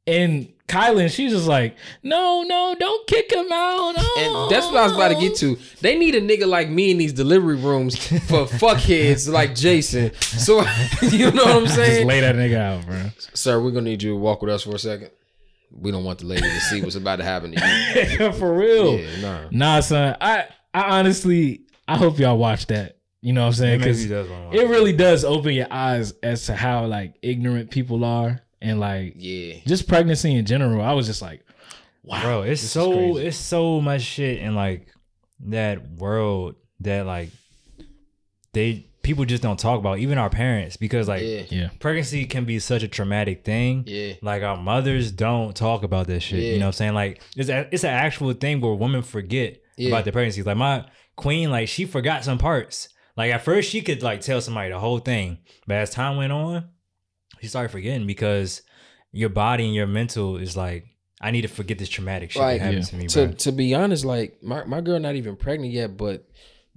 And 0.07 0.53
Kylan, 0.69 1.11
she's 1.11 1.33
just 1.33 1.47
like, 1.47 1.77
no, 2.03 2.43
no, 2.43 2.75
don't 2.79 3.07
kick 3.07 3.33
him 3.33 3.47
out. 3.53 3.93
No. 3.97 4.15
And 4.19 4.51
that's 4.51 4.67
what 4.67 4.77
I 4.77 4.85
was 4.85 4.93
about 4.93 5.09
to 5.09 5.21
get 5.21 5.37
to. 5.37 5.59
They 5.81 5.99
need 5.99 6.15
a 6.15 6.21
nigga 6.21 6.47
like 6.47 6.69
me 6.69 6.91
in 6.91 6.99
these 6.99 7.13
delivery 7.13 7.57
rooms 7.57 7.97
for 7.97 8.47
fuckheads 8.47 9.31
like 9.31 9.55
Jason. 9.55 10.15
So 10.15 10.61
you 11.03 11.31
know 11.31 11.45
what 11.45 11.57
I'm 11.57 11.65
Just 11.65 11.77
saying? 11.77 12.07
lay 12.07 12.21
that 12.21 12.35
nigga 12.35 12.57
out, 12.57 12.87
bro. 12.87 13.11
Sir, 13.35 13.61
we're 13.61 13.71
gonna 13.71 13.83
need 13.83 14.03
you 14.03 14.13
to 14.13 14.17
walk 14.17 14.43
with 14.43 14.51
us 14.51 14.63
for 14.63 14.75
a 14.75 14.79
second. 14.79 15.11
We 15.71 15.91
don't 15.91 16.05
want 16.05 16.21
the 16.21 16.27
lady 16.27 16.43
to 16.43 16.61
see 16.61 16.81
what's 16.81 16.95
about 16.95 17.17
to 17.17 17.25
happen 17.25 17.53
to 17.53 18.17
you. 18.19 18.33
For 18.39 18.55
real. 18.55 18.97
Yeah, 18.97 19.21
nah. 19.21 19.49
Nah, 19.51 19.81
son. 19.81 20.17
I 20.21 20.47
I 20.73 20.99
honestly 21.01 21.63
I 21.87 21.97
hope 21.97 22.19
y'all 22.19 22.39
watch 22.39 22.67
that. 22.67 22.99
You 23.21 23.33
know 23.33 23.43
what 23.43 23.47
I'm 23.49 23.53
saying? 23.55 23.79
Because 23.79 24.03
he 24.03 24.09
does 24.09 24.29
wanna 24.29 24.47
watch 24.47 24.55
it 24.57 24.69
really 24.69 24.93
does 24.93 25.25
open 25.25 25.53
your 25.55 25.67
eyes 25.71 26.13
as 26.23 26.47
to 26.47 26.55
how 26.55 26.87
like 26.87 27.15
ignorant 27.23 27.71
people 27.71 28.05
are 28.05 28.41
and 28.61 28.81
like 28.81 29.15
Yeah. 29.17 29.55
just 29.67 29.89
pregnancy 29.89 30.35
in 30.35 30.45
general. 30.47 30.83
I 30.83 30.93
was 30.93 31.07
just 31.07 31.23
like, 31.23 31.43
wow, 32.03 32.21
bro 32.23 32.43
it's 32.43 32.61
so 32.61 33.17
it's 33.17 33.37
so 33.39 33.81
much 33.81 34.03
shit 34.03 34.39
in 34.39 34.55
like 34.55 34.89
that 35.47 35.91
world 35.93 36.57
that 36.81 37.07
like 37.07 37.31
they 38.53 38.87
people 39.03 39.25
just 39.25 39.43
don't 39.43 39.59
talk 39.59 39.79
about 39.79 39.99
even 39.99 40.17
our 40.17 40.31
parents 40.31 40.77
because 40.77 41.09
like 41.09 41.23
Yeah. 41.23 41.43
yeah, 41.51 41.69
pregnancy 41.79 42.25
can 42.25 42.45
be 42.45 42.59
such 42.59 42.83
a 42.83 42.89
traumatic 42.89 43.45
thing 43.45 43.85
Yeah. 43.87 44.15
like 44.23 44.43
our 44.43 44.57
mothers 44.57 45.11
don't 45.13 45.55
talk 45.55 45.83
about 45.83 46.07
this 46.07 46.23
shit 46.23 46.41
Yeah. 46.43 46.53
you 46.53 46.59
know 46.59 46.67
what 46.67 46.69
i'm 46.69 46.73
saying 46.73 46.95
like 46.95 47.21
it's 47.37 47.49
a, 47.51 47.69
it's 47.71 47.85
an 47.85 47.91
actual 47.91 48.33
thing 48.33 48.61
where 48.61 48.73
women 48.75 49.03
forget 49.03 49.61
Yeah. 49.77 49.89
about 49.89 50.05
their 50.05 50.13
pregnancies 50.13 50.47
like 50.47 50.57
my 50.57 50.85
queen 51.17 51.51
like 51.51 51.69
she 51.69 51.85
forgot 51.85 52.25
some 52.25 52.39
parts 52.39 52.89
like 53.17 53.33
at 53.33 53.43
first 53.43 53.71
she 53.71 53.81
could 53.83 54.03
like 54.03 54.21
tell 54.21 54.41
somebody 54.41 54.71
the 54.71 54.79
whole 54.79 54.99
thing 54.99 55.39
but 55.67 55.77
as 55.77 55.91
time 55.91 56.17
went 56.17 56.33
on 56.33 56.69
she 57.41 57.47
started 57.49 57.69
forgetting 57.71 58.07
because 58.07 58.63
your 59.13 59.29
body 59.29 59.65
and 59.67 59.75
your 59.75 59.87
mental 59.87 60.37
is 60.37 60.57
like 60.57 60.87
i 61.21 61.31
need 61.31 61.43
to 61.43 61.49
forget 61.49 61.79
this 61.79 61.89
traumatic 61.89 62.31
shit 62.33 62.43
Like, 62.43 62.59
that 62.61 62.65
happened 62.65 62.83
yeah. 62.85 62.91
to 62.91 62.97
me 62.97 63.07
To 63.07 63.27
bro. 63.27 63.33
to 63.37 63.53
be 63.53 63.75
honest, 63.75 64.05
like 64.05 64.43
my, 64.43 64.65
my 64.65 64.81
girl 64.81 64.99
not 64.99 65.15
even 65.15 65.37
pregnant 65.37 65.73
yet, 65.73 65.97
but 65.97 66.29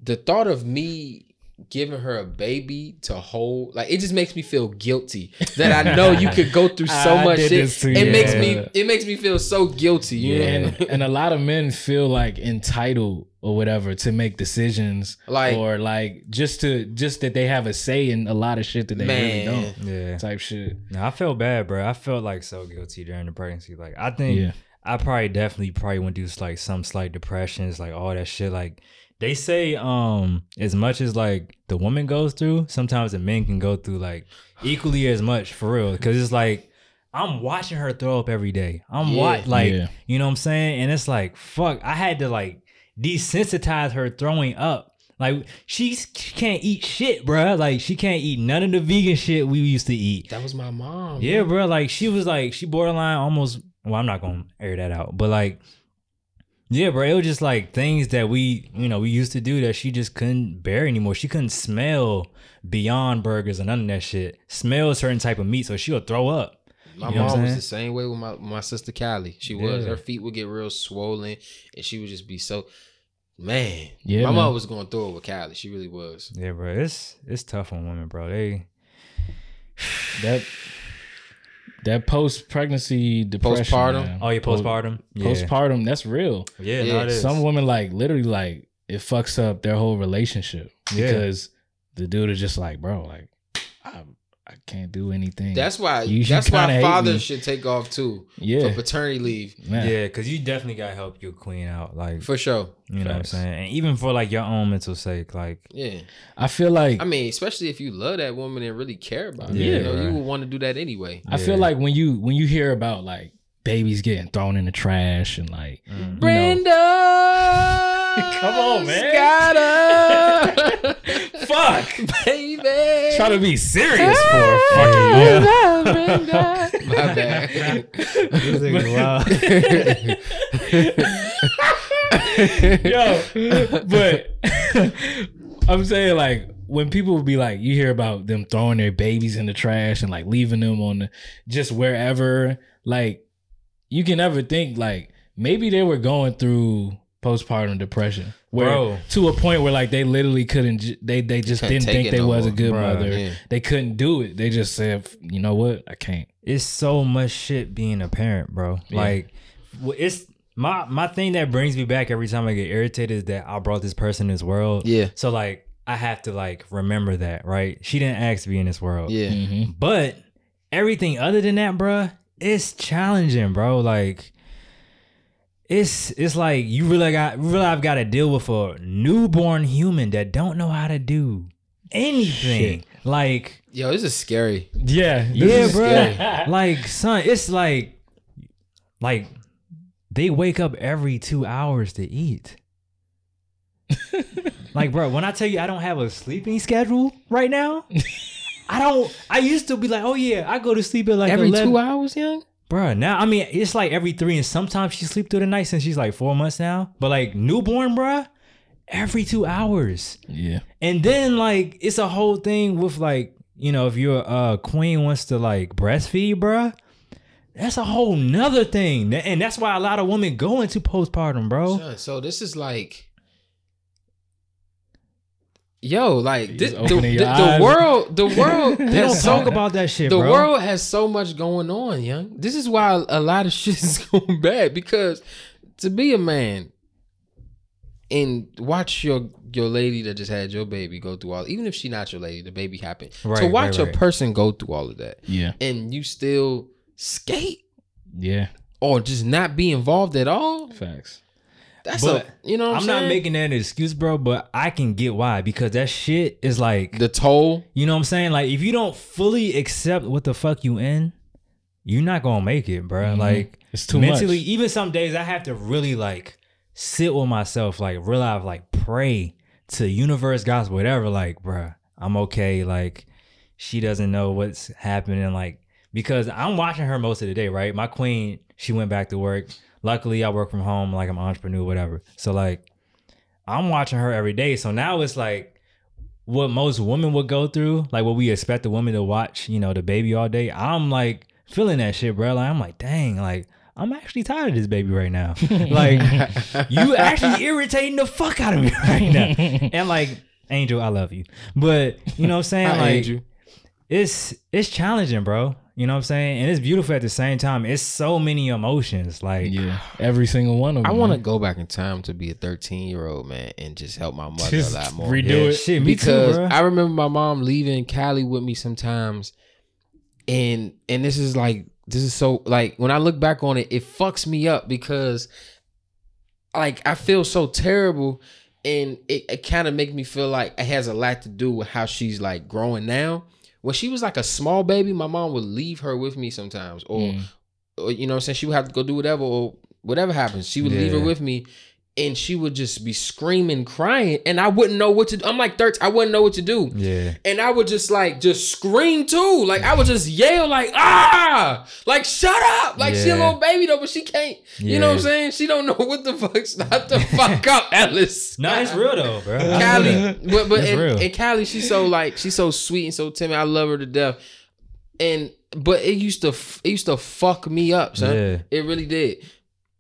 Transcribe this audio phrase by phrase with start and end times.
[0.02, 1.27] the thought of me
[1.72, 5.96] giving her a baby to hold like it just makes me feel guilty that I
[5.96, 7.72] know you could go through so I much shit.
[7.72, 10.46] too, It makes me it makes me feel so guilty, you know?
[10.46, 15.58] and and a lot of men feel like entitled or whatever to make decisions Like-
[15.58, 18.88] or like just to just that they have a say in a lot of shit
[18.90, 20.78] that they really don't yeah type shit.
[20.92, 21.88] No, I felt bad, bro.
[21.88, 23.76] I felt like so guilty during the pregnancy.
[23.76, 24.52] Like I think Yeah.
[24.84, 28.52] I probably definitely probably went through like some slight depressions, like all that shit.
[28.52, 28.82] Like
[29.20, 33.60] they say, um, as much as like the woman goes through, sometimes the men can
[33.60, 34.26] go through like
[34.64, 35.98] equally as much for real.
[35.98, 36.70] Cause it's like
[37.14, 38.84] I'm watching her throw up every day.
[38.90, 39.18] I'm Yeah.
[39.22, 39.88] what like Yeah.
[40.06, 40.82] you know what I'm saying?
[40.82, 42.62] And it's like fuck, I had to like
[43.00, 44.94] desensitize her throwing up.
[45.20, 47.56] Like she's, she can't eat shit, bro.
[47.56, 50.30] Like she can't eat none of the vegan shit we used to eat.
[50.30, 51.22] That was my mom.
[51.22, 51.66] Yeah, bro.
[51.66, 53.60] Like she was like she borderline almost.
[53.84, 55.60] Well, I'm not gonna air that out, but like,
[56.70, 57.04] yeah, bro.
[57.04, 59.92] It was just like things that we, you know, we used to do that she
[59.92, 61.16] just couldn't bear anymore.
[61.16, 62.28] She couldn't smell
[62.68, 64.38] beyond burgers and none of that shit.
[64.48, 66.54] Smell certain type of meat, so she'll throw up.
[66.98, 69.36] My You know mom was the same way with my my sister Callie.
[69.40, 69.84] She was.
[69.84, 69.92] Yeah.
[69.92, 71.38] Her feet would get real swollen,
[71.76, 72.66] and she would just be so.
[73.40, 74.36] Man, Yeah, my man.
[74.36, 75.54] mom was going through it with Callie.
[75.54, 76.32] She really was.
[76.36, 76.72] Yeah, bro.
[76.74, 78.28] It's it's tough on women, bro.
[78.30, 78.66] They
[80.24, 80.44] That
[81.88, 83.66] that post pregnancy depression.
[83.66, 84.06] Postpartum?
[84.06, 84.20] man.
[84.22, 85.00] Oh, yeah, Post- postpartum.
[85.14, 86.46] Yeah, Postpartum, that's real.
[86.60, 87.22] yeah, Yeah, no, it is.
[87.22, 91.08] Some women like literally like it fucks up their whole relationship Yeah.
[91.08, 91.50] because
[91.96, 93.28] the dude is just like, bro, like
[93.84, 94.04] I
[94.50, 95.54] I can't do anything.
[95.54, 96.04] That's why.
[96.04, 99.70] You- you that's kinda why hate fathers should take off too yeah, for paternity leave
[99.70, 99.88] man.
[99.88, 101.98] Yeah, because you definitely got to help your queen out.
[101.98, 102.70] Like, for sure.
[102.90, 103.54] you know what I'm saying?
[103.54, 105.34] And even for like your own mental sake.
[105.34, 106.00] Like, Yeah,
[106.38, 109.50] I feel like I mean, especially if you love that woman and really care about
[109.50, 109.56] her.
[109.56, 111.22] Yeah, you know, you would want to do that anyway.
[111.28, 113.34] I feel like when you when you hear about like
[113.66, 116.20] babies getting thrown in the trash and like mm.
[116.22, 116.72] Brenda,
[118.40, 120.58] Come on, man.
[121.58, 123.16] Scotta, fuck, baby.
[123.16, 125.42] try to be serious for a fucking year.
[126.88, 127.88] My bad.
[127.94, 128.84] This nigga
[132.92, 133.22] Yo,
[133.88, 134.38] but
[135.68, 139.36] I'm saying like when people would be like, you hear about them throwing their babies
[139.36, 141.10] in the trash and like leaving them on the,
[141.48, 143.26] just wherever, like
[143.90, 148.98] you can never think like maybe they were going through postpartum depression, where Bro.
[149.10, 152.18] to a point where like they literally couldn't, they they just Can't didn't think they
[152.20, 153.10] no was a good Bruh, mother.
[153.18, 153.34] yeah.
[153.50, 154.38] They couldn't do it.
[154.38, 156.28] They just said, you know what, I can't.
[156.44, 158.80] it's so much shit being a parent, bro.
[158.90, 158.98] Yeah.
[158.98, 159.34] Like,
[159.98, 160.26] it's
[160.56, 163.60] my my thing that brings me back every time I get irritated is that I
[163.60, 164.88] brought this person in this world.
[164.88, 167.78] Yeah, So like, I have to like remember that, right?
[167.82, 169.10] She didn't ask to be in this world.
[169.12, 169.30] yeah.
[169.30, 169.76] Mhm.
[169.80, 170.16] But
[170.72, 173.80] everything other than that, bruh, it's challenging, bro.
[173.80, 174.32] Like
[175.70, 180.12] it's it's like you really got really I've got to deal with a newborn human
[180.12, 181.48] that don't know how to do
[181.92, 182.84] anything.
[183.04, 184.70] Like Yo, this is scary.
[184.74, 185.88] Yeah, this yeah, is bro.
[185.88, 186.46] scary.
[186.50, 188.00] like son, it's like
[189.02, 189.28] like
[190.12, 192.56] they wake up every two hours to eat.
[194.74, 197.86] like, bro, when I tell you I don't have a sleeping schedule right now,
[198.68, 199.16] I don't.
[199.30, 201.70] I used to be like, oh yeah, I go to sleep at like Every 11.
[201.70, 202.44] two hours, young.
[202.70, 205.64] Bruh, now I mean it's like every three, and sometimes she sleep through the night
[205.64, 206.94] since she's like four months now.
[207.00, 208.28] But like newborn, bruh,
[208.88, 210.18] every two hours.
[210.28, 210.60] Yeah.
[210.82, 215.04] And then like it's a whole thing with like, you know, if your uh queen
[215.04, 216.74] wants to like breastfeed, bruh,
[217.56, 219.14] that's a whole nother thing.
[219.14, 221.78] And that's why a lot of women go into postpartum, bro.
[221.78, 223.07] Son, so this is like,
[225.82, 229.90] yo, like this, the, the, the world, the world They don't so talk about that
[229.90, 230.32] shit, the bro.
[230.32, 232.32] world has so much going on, young.
[232.38, 235.22] This is why a lot of shit is going bad because
[235.78, 236.72] to be a man
[238.10, 241.74] and watch your your lady that just had your baby go through all, even if
[241.74, 243.12] she not your lady, the baby happened.
[243.12, 245.54] to Right, watch right, a person go through all of that Yeah.
[245.62, 247.64] and you still skate
[248.18, 248.48] Yeah.
[248.82, 250.70] or just not be involved at all.
[250.72, 251.22] Facts.
[251.88, 252.72] That's But a you know.
[252.72, 255.72] What I'm, I'm not making that an excuse, bro, but I can get why because
[255.72, 257.64] that shit is like the toll.
[257.74, 258.32] You know what I'm saying?
[258.34, 261.14] Like if you don't fully accept what the fuck you in,
[261.86, 263.16] you're not gonna make it, bro.
[263.16, 263.18] Mhm.
[263.18, 264.48] Like It's too mentally, much.
[264.48, 266.38] even some days I have to really like
[266.74, 269.36] sit with myself, like realize, like pray
[269.70, 271.08] to universe, gods, whatever.
[271.10, 272.66] Like, bro, I'm okay.
[272.66, 273.06] Like
[273.56, 275.32] she doesn't know what's happening.
[275.34, 275.62] Like
[275.94, 277.74] because I'm watching her most of the day, right?
[277.74, 279.48] My queen, she went back to work.
[279.88, 280.94] Luckily, I work from home.
[280.94, 282.04] Like I'm an entrepreneur, whatever.
[282.18, 282.62] So like,
[283.48, 284.58] I'm watching her every day.
[284.58, 285.62] So now it's like
[286.26, 289.62] what most women would go through, like what we expect a woman to watch, you
[289.62, 290.52] know, the baby all day.
[290.52, 292.34] I'm like feeling that shit, bro.
[292.34, 293.48] Like I'm like, dang, like
[293.78, 295.36] I'm actually tired of this baby right now.
[295.50, 296.02] like
[296.70, 299.34] you actually irritating the fuck out of me right now.
[299.72, 300.10] And like,
[300.50, 301.24] Angel, I love you.
[301.56, 302.68] But you know what I'm saying?
[302.68, 303.22] Hi, like Andrew.
[303.88, 305.56] it's it's challenging, bro.
[305.80, 306.42] You know what I'm saying?
[306.42, 307.64] And it's beautiful at the same time.
[307.64, 309.22] It's so many emotions.
[309.22, 309.80] Like Yeah.
[310.00, 310.92] Every single one of them.
[310.92, 313.78] I want to go back in time to be a 13 year old man and
[313.78, 315.08] just help my mother Just a lot more.
[315.08, 315.54] redo yeah, it.
[315.54, 316.42] shit, me because too.
[316.44, 319.34] I remember my mom leaving Callie with me sometimes,
[320.28, 323.68] and and this is like this is so like when I look back on it,
[323.70, 325.28] it fucks me up because
[326.56, 328.20] like I feel so terrible,
[328.66, 331.52] and it, it kind of make me feel like it has a lot to do
[331.52, 333.26] with how she's like growing now.
[333.62, 336.84] When she was like a small baby, my mom would leave her with me sometimes,
[336.86, 337.22] or Mm.
[337.78, 340.62] or you know saying she would have to go do whatever or whatever happens she
[340.62, 341.46] would leave her with me
[341.98, 345.38] and she would just be screaming crying and i wouldn't know what to do i'm
[345.38, 347.16] like 13 i wouldn't know what to do yeah.
[347.26, 351.68] and i would just like just scream too like i would just yell like ah
[351.86, 354.74] like shut up like she a little baby though but she can't Yeah.
[354.74, 357.70] you know what i'm saying she don't know what the fuck not the fuck up
[357.72, 359.40] alice No, it's real though, bro.
[359.40, 361.00] Callie, but but It's and, real.
[361.02, 363.36] and Callie, she's so like she's so sweet and so timid.
[363.38, 364.18] I love her to death.
[365.00, 366.30] And but it used to
[366.64, 368.14] it used to fuck me up, son.
[368.16, 368.38] Yeah.
[368.52, 369.26] It really did.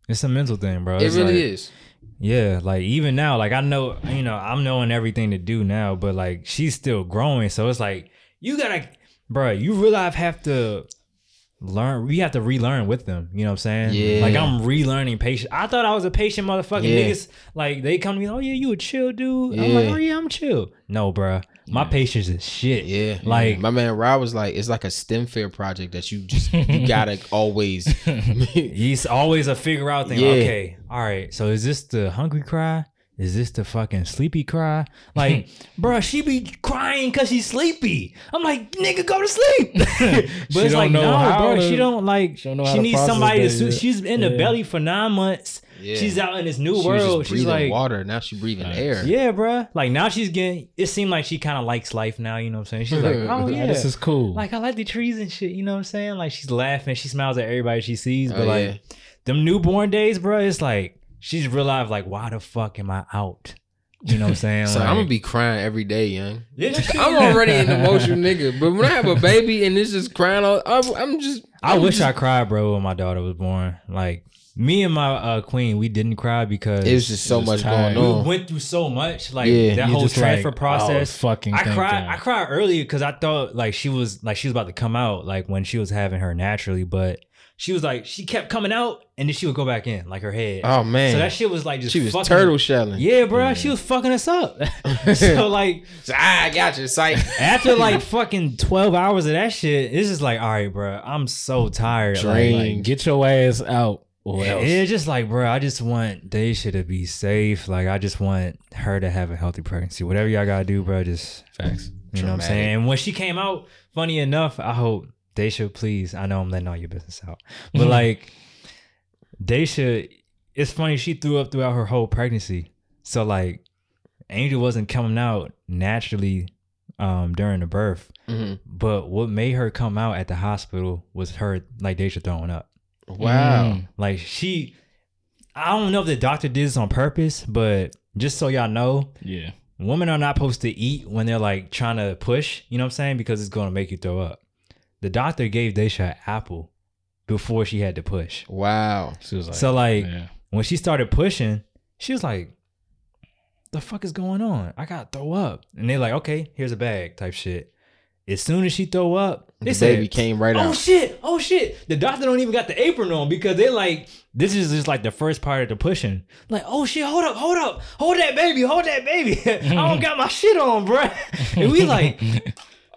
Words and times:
It's 0.09 0.23
a 0.23 0.29
mental 0.29 0.55
thing, 0.57 0.83
bro. 0.83 0.97
It 0.97 1.03
It's 1.03 1.15
really 1.15 1.33
like- 1.35 1.53
is. 1.53 1.71
Yeah, 2.19 2.59
like 2.63 2.81
even 2.81 3.15
now, 3.15 3.37
like 3.37 3.51
I 3.51 3.61
know, 3.61 3.97
you 4.07 4.23
know, 4.23 4.35
I'm 4.35 4.63
knowing 4.63 4.91
everything 4.91 5.31
to 5.31 5.37
do 5.37 5.63
now, 5.63 5.95
but 5.95 6.15
like 6.15 6.45
she's 6.45 6.73
still 6.75 7.03
growing, 7.03 7.49
so 7.49 7.69
it's 7.69 7.79
like 7.79 8.09
you 8.39 8.57
gotta, 8.57 8.89
bro. 9.29 9.51
You 9.51 9.73
realize 9.73 10.15
have 10.15 10.41
to 10.43 10.85
learn. 11.61 12.07
We 12.07 12.19
have 12.19 12.31
to 12.31 12.41
relearn 12.41 12.87
with 12.87 13.05
them. 13.05 13.29
You 13.33 13.43
know 13.43 13.51
what 13.51 13.65
I'm 13.65 13.91
saying? 13.91 13.93
Yeah. 13.93 14.21
Like 14.21 14.35
I'm 14.35 14.61
relearning 14.61 15.19
patient. 15.19 15.53
I 15.53 15.67
thought 15.67 15.85
I 15.85 15.93
was 15.93 16.05
a 16.05 16.11
patient 16.11 16.47
motherfucker. 16.47 16.83
Yeah. 16.83 17.05
Niggas 17.07 17.27
like 17.55 17.83
they 17.83 17.97
come 17.97 18.15
to 18.15 18.19
me. 18.19 18.27
Oh 18.29 18.39
yeah, 18.39 18.53
you 18.53 18.71
a 18.71 18.77
chill 18.77 19.11
dude. 19.11 19.55
yeah. 19.55 19.63
I'm 19.63 19.73
like, 19.73 19.87
oh 19.89 19.95
yeah, 19.97 20.17
I'm 20.17 20.29
chill. 20.29 20.71
No, 20.87 21.13
bruh. 21.13 21.43
My 21.69 21.83
patience 21.83 22.29
is 22.29 22.43
shit. 22.47 22.85
Yeah, 22.85 23.19
Like 23.23 23.59
my 23.59 23.69
man 23.71 23.95
Rob 23.97 24.21
was 24.21 24.33
like, 24.33 24.55
it's 24.55 24.69
like 24.69 24.83
a 24.85 24.91
STEM 24.91 25.25
fair 25.25 25.49
project 25.49 25.91
that 25.93 26.11
you 26.11 26.19
just 26.19 26.53
you 26.53 26.87
gotta 26.87 27.19
always. 27.31 27.85
He's 28.05 29.05
always 29.05 29.47
a 29.47 29.55
figure 29.55 29.89
out 29.89 30.07
thing. 30.07 30.19
Yeah. 30.19 30.27
Okay, 30.29 30.77
all 30.89 30.99
right. 31.01 31.33
So 31.33 31.47
is 31.47 31.63
this 31.63 31.83
the 31.83 32.09
hungry 32.11 32.41
cry? 32.41 32.85
Is 33.17 33.35
this 33.35 33.49
the 33.49 33.65
fucking 33.65 34.05
sleepy 34.05 34.43
cry? 34.43 34.85
Like, 35.15 35.49
bruh, 35.81 36.03
she 36.03 36.21
be 36.21 36.41
crying 36.61 37.09
because 37.11 37.29
she's 37.29 37.47
sleepy. 37.47 38.13
I'm 38.31 38.43
like, 38.43 38.73
nigga, 38.73 39.03
go 39.07 39.19
to 39.19 39.27
sleep. 39.27 39.73
but 39.73 40.27
She 40.51 40.59
it's 40.59 40.75
like, 40.75 40.91
no, 40.91 41.01
bro. 41.39 41.55
to- 41.55 41.67
she 41.67 41.75
don't 41.77 42.05
like. 42.05 42.37
she 42.37 42.43
She, 42.43 42.53
don't 42.55 42.63
how 42.67 42.75
needs 42.79 43.03
somebody 43.05 43.39
to. 43.41 43.49
Su- 43.49 43.71
she's 43.71 44.01
in 44.01 44.21
the 44.21 44.29
belly 44.37 44.61
for 44.61 44.79
nine 44.79 45.13
months. 45.13 45.61
Yeah. 45.79 45.95
She's 45.95 46.17
out 46.17 46.37
in 46.37 46.45
this 46.45 46.57
new 46.57 46.71
She 46.73 46.77
was 46.77 46.85
world. 46.85 47.19
just 47.21 47.29
She's 47.31 47.45
breathing 47.45 47.69
like, 47.69 47.71
water. 47.71 48.03
Now 48.03 48.19
she's 48.19 48.39
breathing 48.39 48.65
air. 48.65 49.03
yeah, 49.05 49.31
bruh. 49.31 49.67
Like 49.73 49.91
now 49.91 50.09
she's 50.09 50.29
getting. 50.29 50.69
It 50.77 50.87
seemed 50.87 51.11
like 51.11 51.25
she 51.25 51.37
kind 51.39 51.57
of 51.57 51.65
likes 51.65 51.93
life 51.93 52.19
now. 52.19 52.37
You 52.37 52.49
know 52.49 52.59
what 52.59 52.73
I'm 52.73 52.85
saying? 52.85 52.85
She's 52.85 53.03
like, 53.03 53.15
oh 53.29 53.45
Like, 53.45 53.55
yeah, 53.55 53.65
this 53.67 53.85
is 53.85 53.95
cool. 53.95 54.33
like 54.33 54.53
I 54.53 54.57
like 54.57 54.75
the 54.75 54.83
trees 54.83 55.19
and 55.19 55.31
shit. 55.31 55.51
You 55.51 55.63
know 55.63 55.73
what 55.73 55.77
I'm 55.79 55.83
saying? 55.85 56.15
Like 56.15 56.31
she's 56.31 56.49
laughing, 56.51 56.95
she 56.95 57.07
smiles 57.07 57.37
at 57.37 57.45
everybody 57.45 57.81
she 57.81 57.95
sees. 57.95 58.31
But 58.31 58.41
Oh, 58.41 58.45
like 58.45 58.65
yeah. 58.65 58.77
them 59.25 59.43
newborn 59.45 59.89
days, 59.89 60.19
bro, 60.19 60.39
it's 60.39 60.61
like 60.61 60.99
she's 61.19 61.47
realized 61.47 61.89
like, 61.89 62.05
why 62.05 62.29
the 62.29 62.39
fuck 62.39 62.79
am 62.79 62.89
I 62.91 63.05
out? 63.13 63.55
You 64.03 64.19
know 64.19 64.25
what 64.25 64.29
I'm 64.29 64.35
saying? 64.35 64.67
So 64.67 64.79
like, 64.79 64.87
I'm 64.89 64.95
gonna 64.97 65.07
be 65.07 65.19
crying 65.19 65.59
every 65.59 65.83
day, 65.83 66.05
young. 66.07 66.43
Yeah. 66.55 66.79
I'm 66.95 67.15
already 67.15 67.51
an 67.53 67.69
emotional 67.69 68.17
nigga, 68.17 68.59
but 68.59 68.71
when 68.71 68.85
I 68.85 68.89
have 68.89 69.07
a 69.07 69.15
baby 69.15 69.65
and 69.65 69.75
it's 69.77 69.91
just 69.91 70.13
crying, 70.13 70.45
all, 70.45 70.61
I'm, 70.65 70.83
I'm 70.95 71.19
just. 71.19 71.43
I 71.63 71.73
I'm 71.75 71.81
wish 71.81 71.97
just- 71.97 72.07
I 72.07 72.11
cried, 72.11 72.47
bro, 72.47 72.73
when 72.73 72.83
my 72.83 72.93
daughter 72.93 73.21
was 73.23 73.33
born. 73.33 73.75
Like 73.89 74.23
me 74.57 74.83
and 74.83 74.93
my 74.93 75.09
uh, 75.15 75.41
queen, 75.41 75.77
we 75.77 75.87
didn't 75.87 76.15
cry 76.15 76.45
because 76.45 76.83
It 76.85 76.93
was 76.93 77.07
just 77.07 77.25
so 77.25 77.39
was 77.39 77.47
much 77.47 77.61
tired. 77.61 77.93
going 77.95 78.05
on. 78.11 78.23
we 78.23 78.27
went 78.29 78.47
through 78.47 78.59
so 78.59 78.89
much. 78.89 79.31
Like 79.33 79.49
Yeah. 79.49 79.75
that 79.75 79.89
whole 79.89 80.07
transfer 80.09 80.49
like, 80.49 80.55
process. 80.57 81.23
oh, 81.23 81.27
fucking 81.29 81.53
I 81.53 81.63
cried. 81.75 82.07
I 82.07 82.17
cried 82.17 82.47
earlier 82.49 82.83
because 82.83 83.01
I 83.03 83.11
thought 83.11 83.55
like 83.55 83.73
she 83.73 83.89
was 83.89 84.23
like 84.23 84.35
she 84.37 84.47
was 84.47 84.51
about 84.51 84.67
to 84.67 84.73
come 84.73 84.95
out 84.95 85.25
like 85.25 85.47
when 85.47 85.63
she 85.63 85.77
was 85.77 85.89
having 85.91 86.19
her 86.19 86.33
naturally, 86.33 86.83
but 86.83 87.19
she 87.59 87.73
was 87.73 87.83
like 87.83 88.05
she 88.05 88.25
kept 88.25 88.49
coming 88.49 88.71
out 88.71 89.03
and 89.17 89.29
then 89.29 89.33
she 89.33 89.45
would 89.47 89.55
go 89.55 89.65
back 89.65 89.85
in 89.87 90.07
like 90.09 90.21
her 90.23 90.31
head. 90.31 90.61
Oh 90.63 90.83
man, 90.83 91.11
So 91.13 91.19
that 91.19 91.31
shit 91.31 91.49
was 91.49 91.65
like 91.65 91.81
just 91.81 91.93
she 91.93 92.01
was 92.01 92.13
fucking- 92.13 92.27
turtle 92.27 92.57
shelling. 92.57 92.99
Yeah, 92.99 93.25
bro, 93.25 93.53
she 93.53 93.69
was 93.69 93.79
fucking 93.81 94.11
us 94.11 94.27
up. 94.27 94.59
so 95.15 95.47
like 95.47 95.85
ah, 96.11 96.43
I 96.45 96.49
got 96.49 96.77
you. 96.79 96.87
Psych. 96.87 97.17
after 97.39 97.75
like 97.77 98.01
fucking 98.01 98.57
twelve 98.57 98.95
hours 98.95 99.25
of 99.27 99.33
that 99.33 99.53
shit, 99.53 99.93
it's 99.93 100.09
just 100.09 100.21
like, 100.21 100.39
all 100.41 100.49
right, 100.49 100.71
bro, 100.73 100.99
I'm 101.03 101.27
so 101.27 101.69
tired. 101.69 102.23
Like, 102.23 102.53
Like, 102.53 102.81
get 102.83 103.05
your 103.05 103.25
ass 103.27 103.61
out. 103.61 104.03
Or 104.29 104.43
else. 104.45 104.63
it's 104.65 104.89
just 104.89 105.07
like, 105.07 105.29
bro, 105.29 105.49
I 105.49 105.59
just 105.59 105.81
want 105.81 106.29
Daisha 106.29 106.71
to 106.73 106.83
be 106.83 107.05
safe. 107.05 107.67
Like, 107.69 107.87
I 107.87 107.97
just 107.97 108.19
want 108.19 108.59
her 108.73 108.99
to 108.99 109.09
have 109.09 109.31
a 109.31 109.35
healthy 109.37 109.61
pregnancy. 109.61 110.03
Whatever 110.03 110.27
y'all 110.27 110.45
gotta 110.45 110.65
do, 110.65 110.83
bro, 110.83 111.03
just 111.03 111.45
Facts. 111.55 111.91
you 112.11 112.23
know 112.23 112.29
what 112.29 112.33
I'm 112.35 112.41
saying. 112.41 112.75
And 112.75 112.87
when 112.87 112.97
she 112.97 113.11
came 113.13 113.37
out, 113.37 113.67
funny 113.93 114.19
enough, 114.19 114.59
I 114.59 114.73
hope 114.73 115.07
Daisha, 115.35 115.73
please. 115.73 116.13
I 116.13 116.25
know 116.25 116.41
I'm 116.41 116.49
letting 116.49 116.67
all 116.67 116.75
your 116.75 116.89
business 116.89 117.21
out, 117.27 117.41
but 117.73 117.87
like, 117.99 118.31
Daisha, 119.43 120.09
it's 120.55 120.71
funny 120.71 120.97
she 120.97 121.13
threw 121.13 121.37
up 121.37 121.51
throughout 121.51 121.73
her 121.73 121.85
whole 121.85 122.07
pregnancy. 122.07 122.71
So 123.03 123.23
like, 123.23 123.63
Angel 124.29 124.59
wasn't 124.61 124.89
coming 124.89 125.17
out 125.17 125.53
naturally 125.67 126.47
um 126.99 127.33
during 127.35 127.59
the 127.61 127.67
birth, 127.67 128.11
Mhm. 128.27 128.59
but 128.65 129.07
what 129.09 129.29
made 129.29 129.51
her 129.53 129.69
come 129.69 129.97
out 129.97 130.17
at 130.17 130.27
the 130.27 130.35
hospital 130.35 131.05
was 131.13 131.35
her 131.35 131.61
like 131.79 131.97
Daisha 131.97 132.21
throwing 132.23 132.49
up. 132.49 132.69
Wow. 133.07 133.73
Mm. 133.73 133.87
Like 133.97 134.19
she, 134.19 134.75
I 135.55 135.71
don't 135.71 135.91
know 135.91 136.01
if 136.01 136.07
the 136.07 136.15
doctor 136.15 136.47
did 136.47 136.65
this 136.65 136.77
on 136.77 136.89
purpose, 136.89 137.43
but 137.45 137.95
just 138.17 138.37
so 138.37 138.47
y'all 138.47 138.67
know, 138.69 139.11
Yeah. 139.21 139.51
women 139.79 140.09
are 140.09 140.17
not 140.17 140.35
supposed 140.35 140.61
to 140.61 140.69
eat 140.69 141.07
when 141.07 141.25
they're 141.25 141.39
like 141.39 141.71
trying 141.71 141.97
to 141.97 142.15
push. 142.19 142.63
You 142.69 142.77
know 142.77 142.83
what 142.83 142.87
I'm 142.87 142.91
saying? 142.91 143.17
Because 143.17 143.39
it's 143.41 143.49
gonna 143.49 143.71
make 143.71 143.91
you 143.91 143.97
throw 143.97 144.19
up. 144.19 144.41
The 145.01 145.09
doctor 145.09 145.47
gave 145.47 145.73
Daisha 145.73 146.11
an 146.11 146.15
apple 146.25 146.71
before 147.27 147.65
she 147.65 147.79
had 147.79 147.95
to 147.95 148.03
push. 148.03 148.47
Wow. 148.47 149.13
She 149.19 149.35
was 149.35 149.47
like, 149.47 149.55
So 149.55 149.73
like 149.73 150.05
yeah. 150.05 150.27
when 150.49 150.63
she 150.63 150.77
started 150.77 151.11
pushing, 151.11 151.63
she 151.99 152.13
was 152.13 152.23
like, 152.23 152.51
"The 153.71 153.81
fuck 153.81 154.03
is 154.05 154.11
going 154.11 154.41
on? 154.41 154.73
I 154.77 154.85
gotta 154.85 155.09
throw 155.11 155.33
up." 155.33 155.65
And 155.75 155.89
they're 155.89 155.99
like, 155.99 156.13
"Okay, 156.13 156.51
here's 156.55 156.71
a 156.71 156.77
bag," 156.77 157.17
type 157.17 157.33
shit. 157.33 157.73
As 158.27 158.41
soon 158.41 158.65
as 158.65 158.73
she 158.73 158.85
throw 158.85 159.15
up, 159.15 159.46
they 159.59 159.71
The 159.71 159.75
said, 159.75 159.95
baby 159.95 160.07
came 160.07 160.41
right 160.41 160.55
off. 160.55 160.65
oh 160.65 160.69
out. 160.69 160.75
shit, 160.75 161.19
oh 161.23 161.39
shit. 161.39 161.77
The 161.87 161.95
doctor 161.95 162.25
don't 162.25 162.39
even 162.39 162.53
got 162.53 162.67
the 162.67 162.79
apron 162.81 163.11
on 163.11 163.27
because 163.29 163.57
they're 163.57 163.71
like, 163.71 164.07
this 164.33 164.53
is 164.55 164.69
just 164.71 164.87
like 164.87 165.01
the 165.03 165.11
first 165.11 165.41
part 165.41 165.63
of 165.63 165.69
the 165.69 165.75
pushing. 165.75 166.23
Like, 166.49 166.63
oh 166.67 166.85
shit, 166.85 167.05
hold 167.05 167.25
up, 167.25 167.35
hold 167.35 167.57
up, 167.57 167.81
hold 167.99 168.17
that 168.17 168.35
baby, 168.35 168.61
hold 168.61 168.85
that 168.85 169.03
baby. 169.03 169.39
I 169.45 169.73
don't 169.73 169.99
got 169.99 170.17
my 170.17 170.27
shit 170.27 170.57
on, 170.57 170.85
bruh. 170.85 171.11
And 171.57 171.71
we 171.71 171.85
like, 171.85 172.21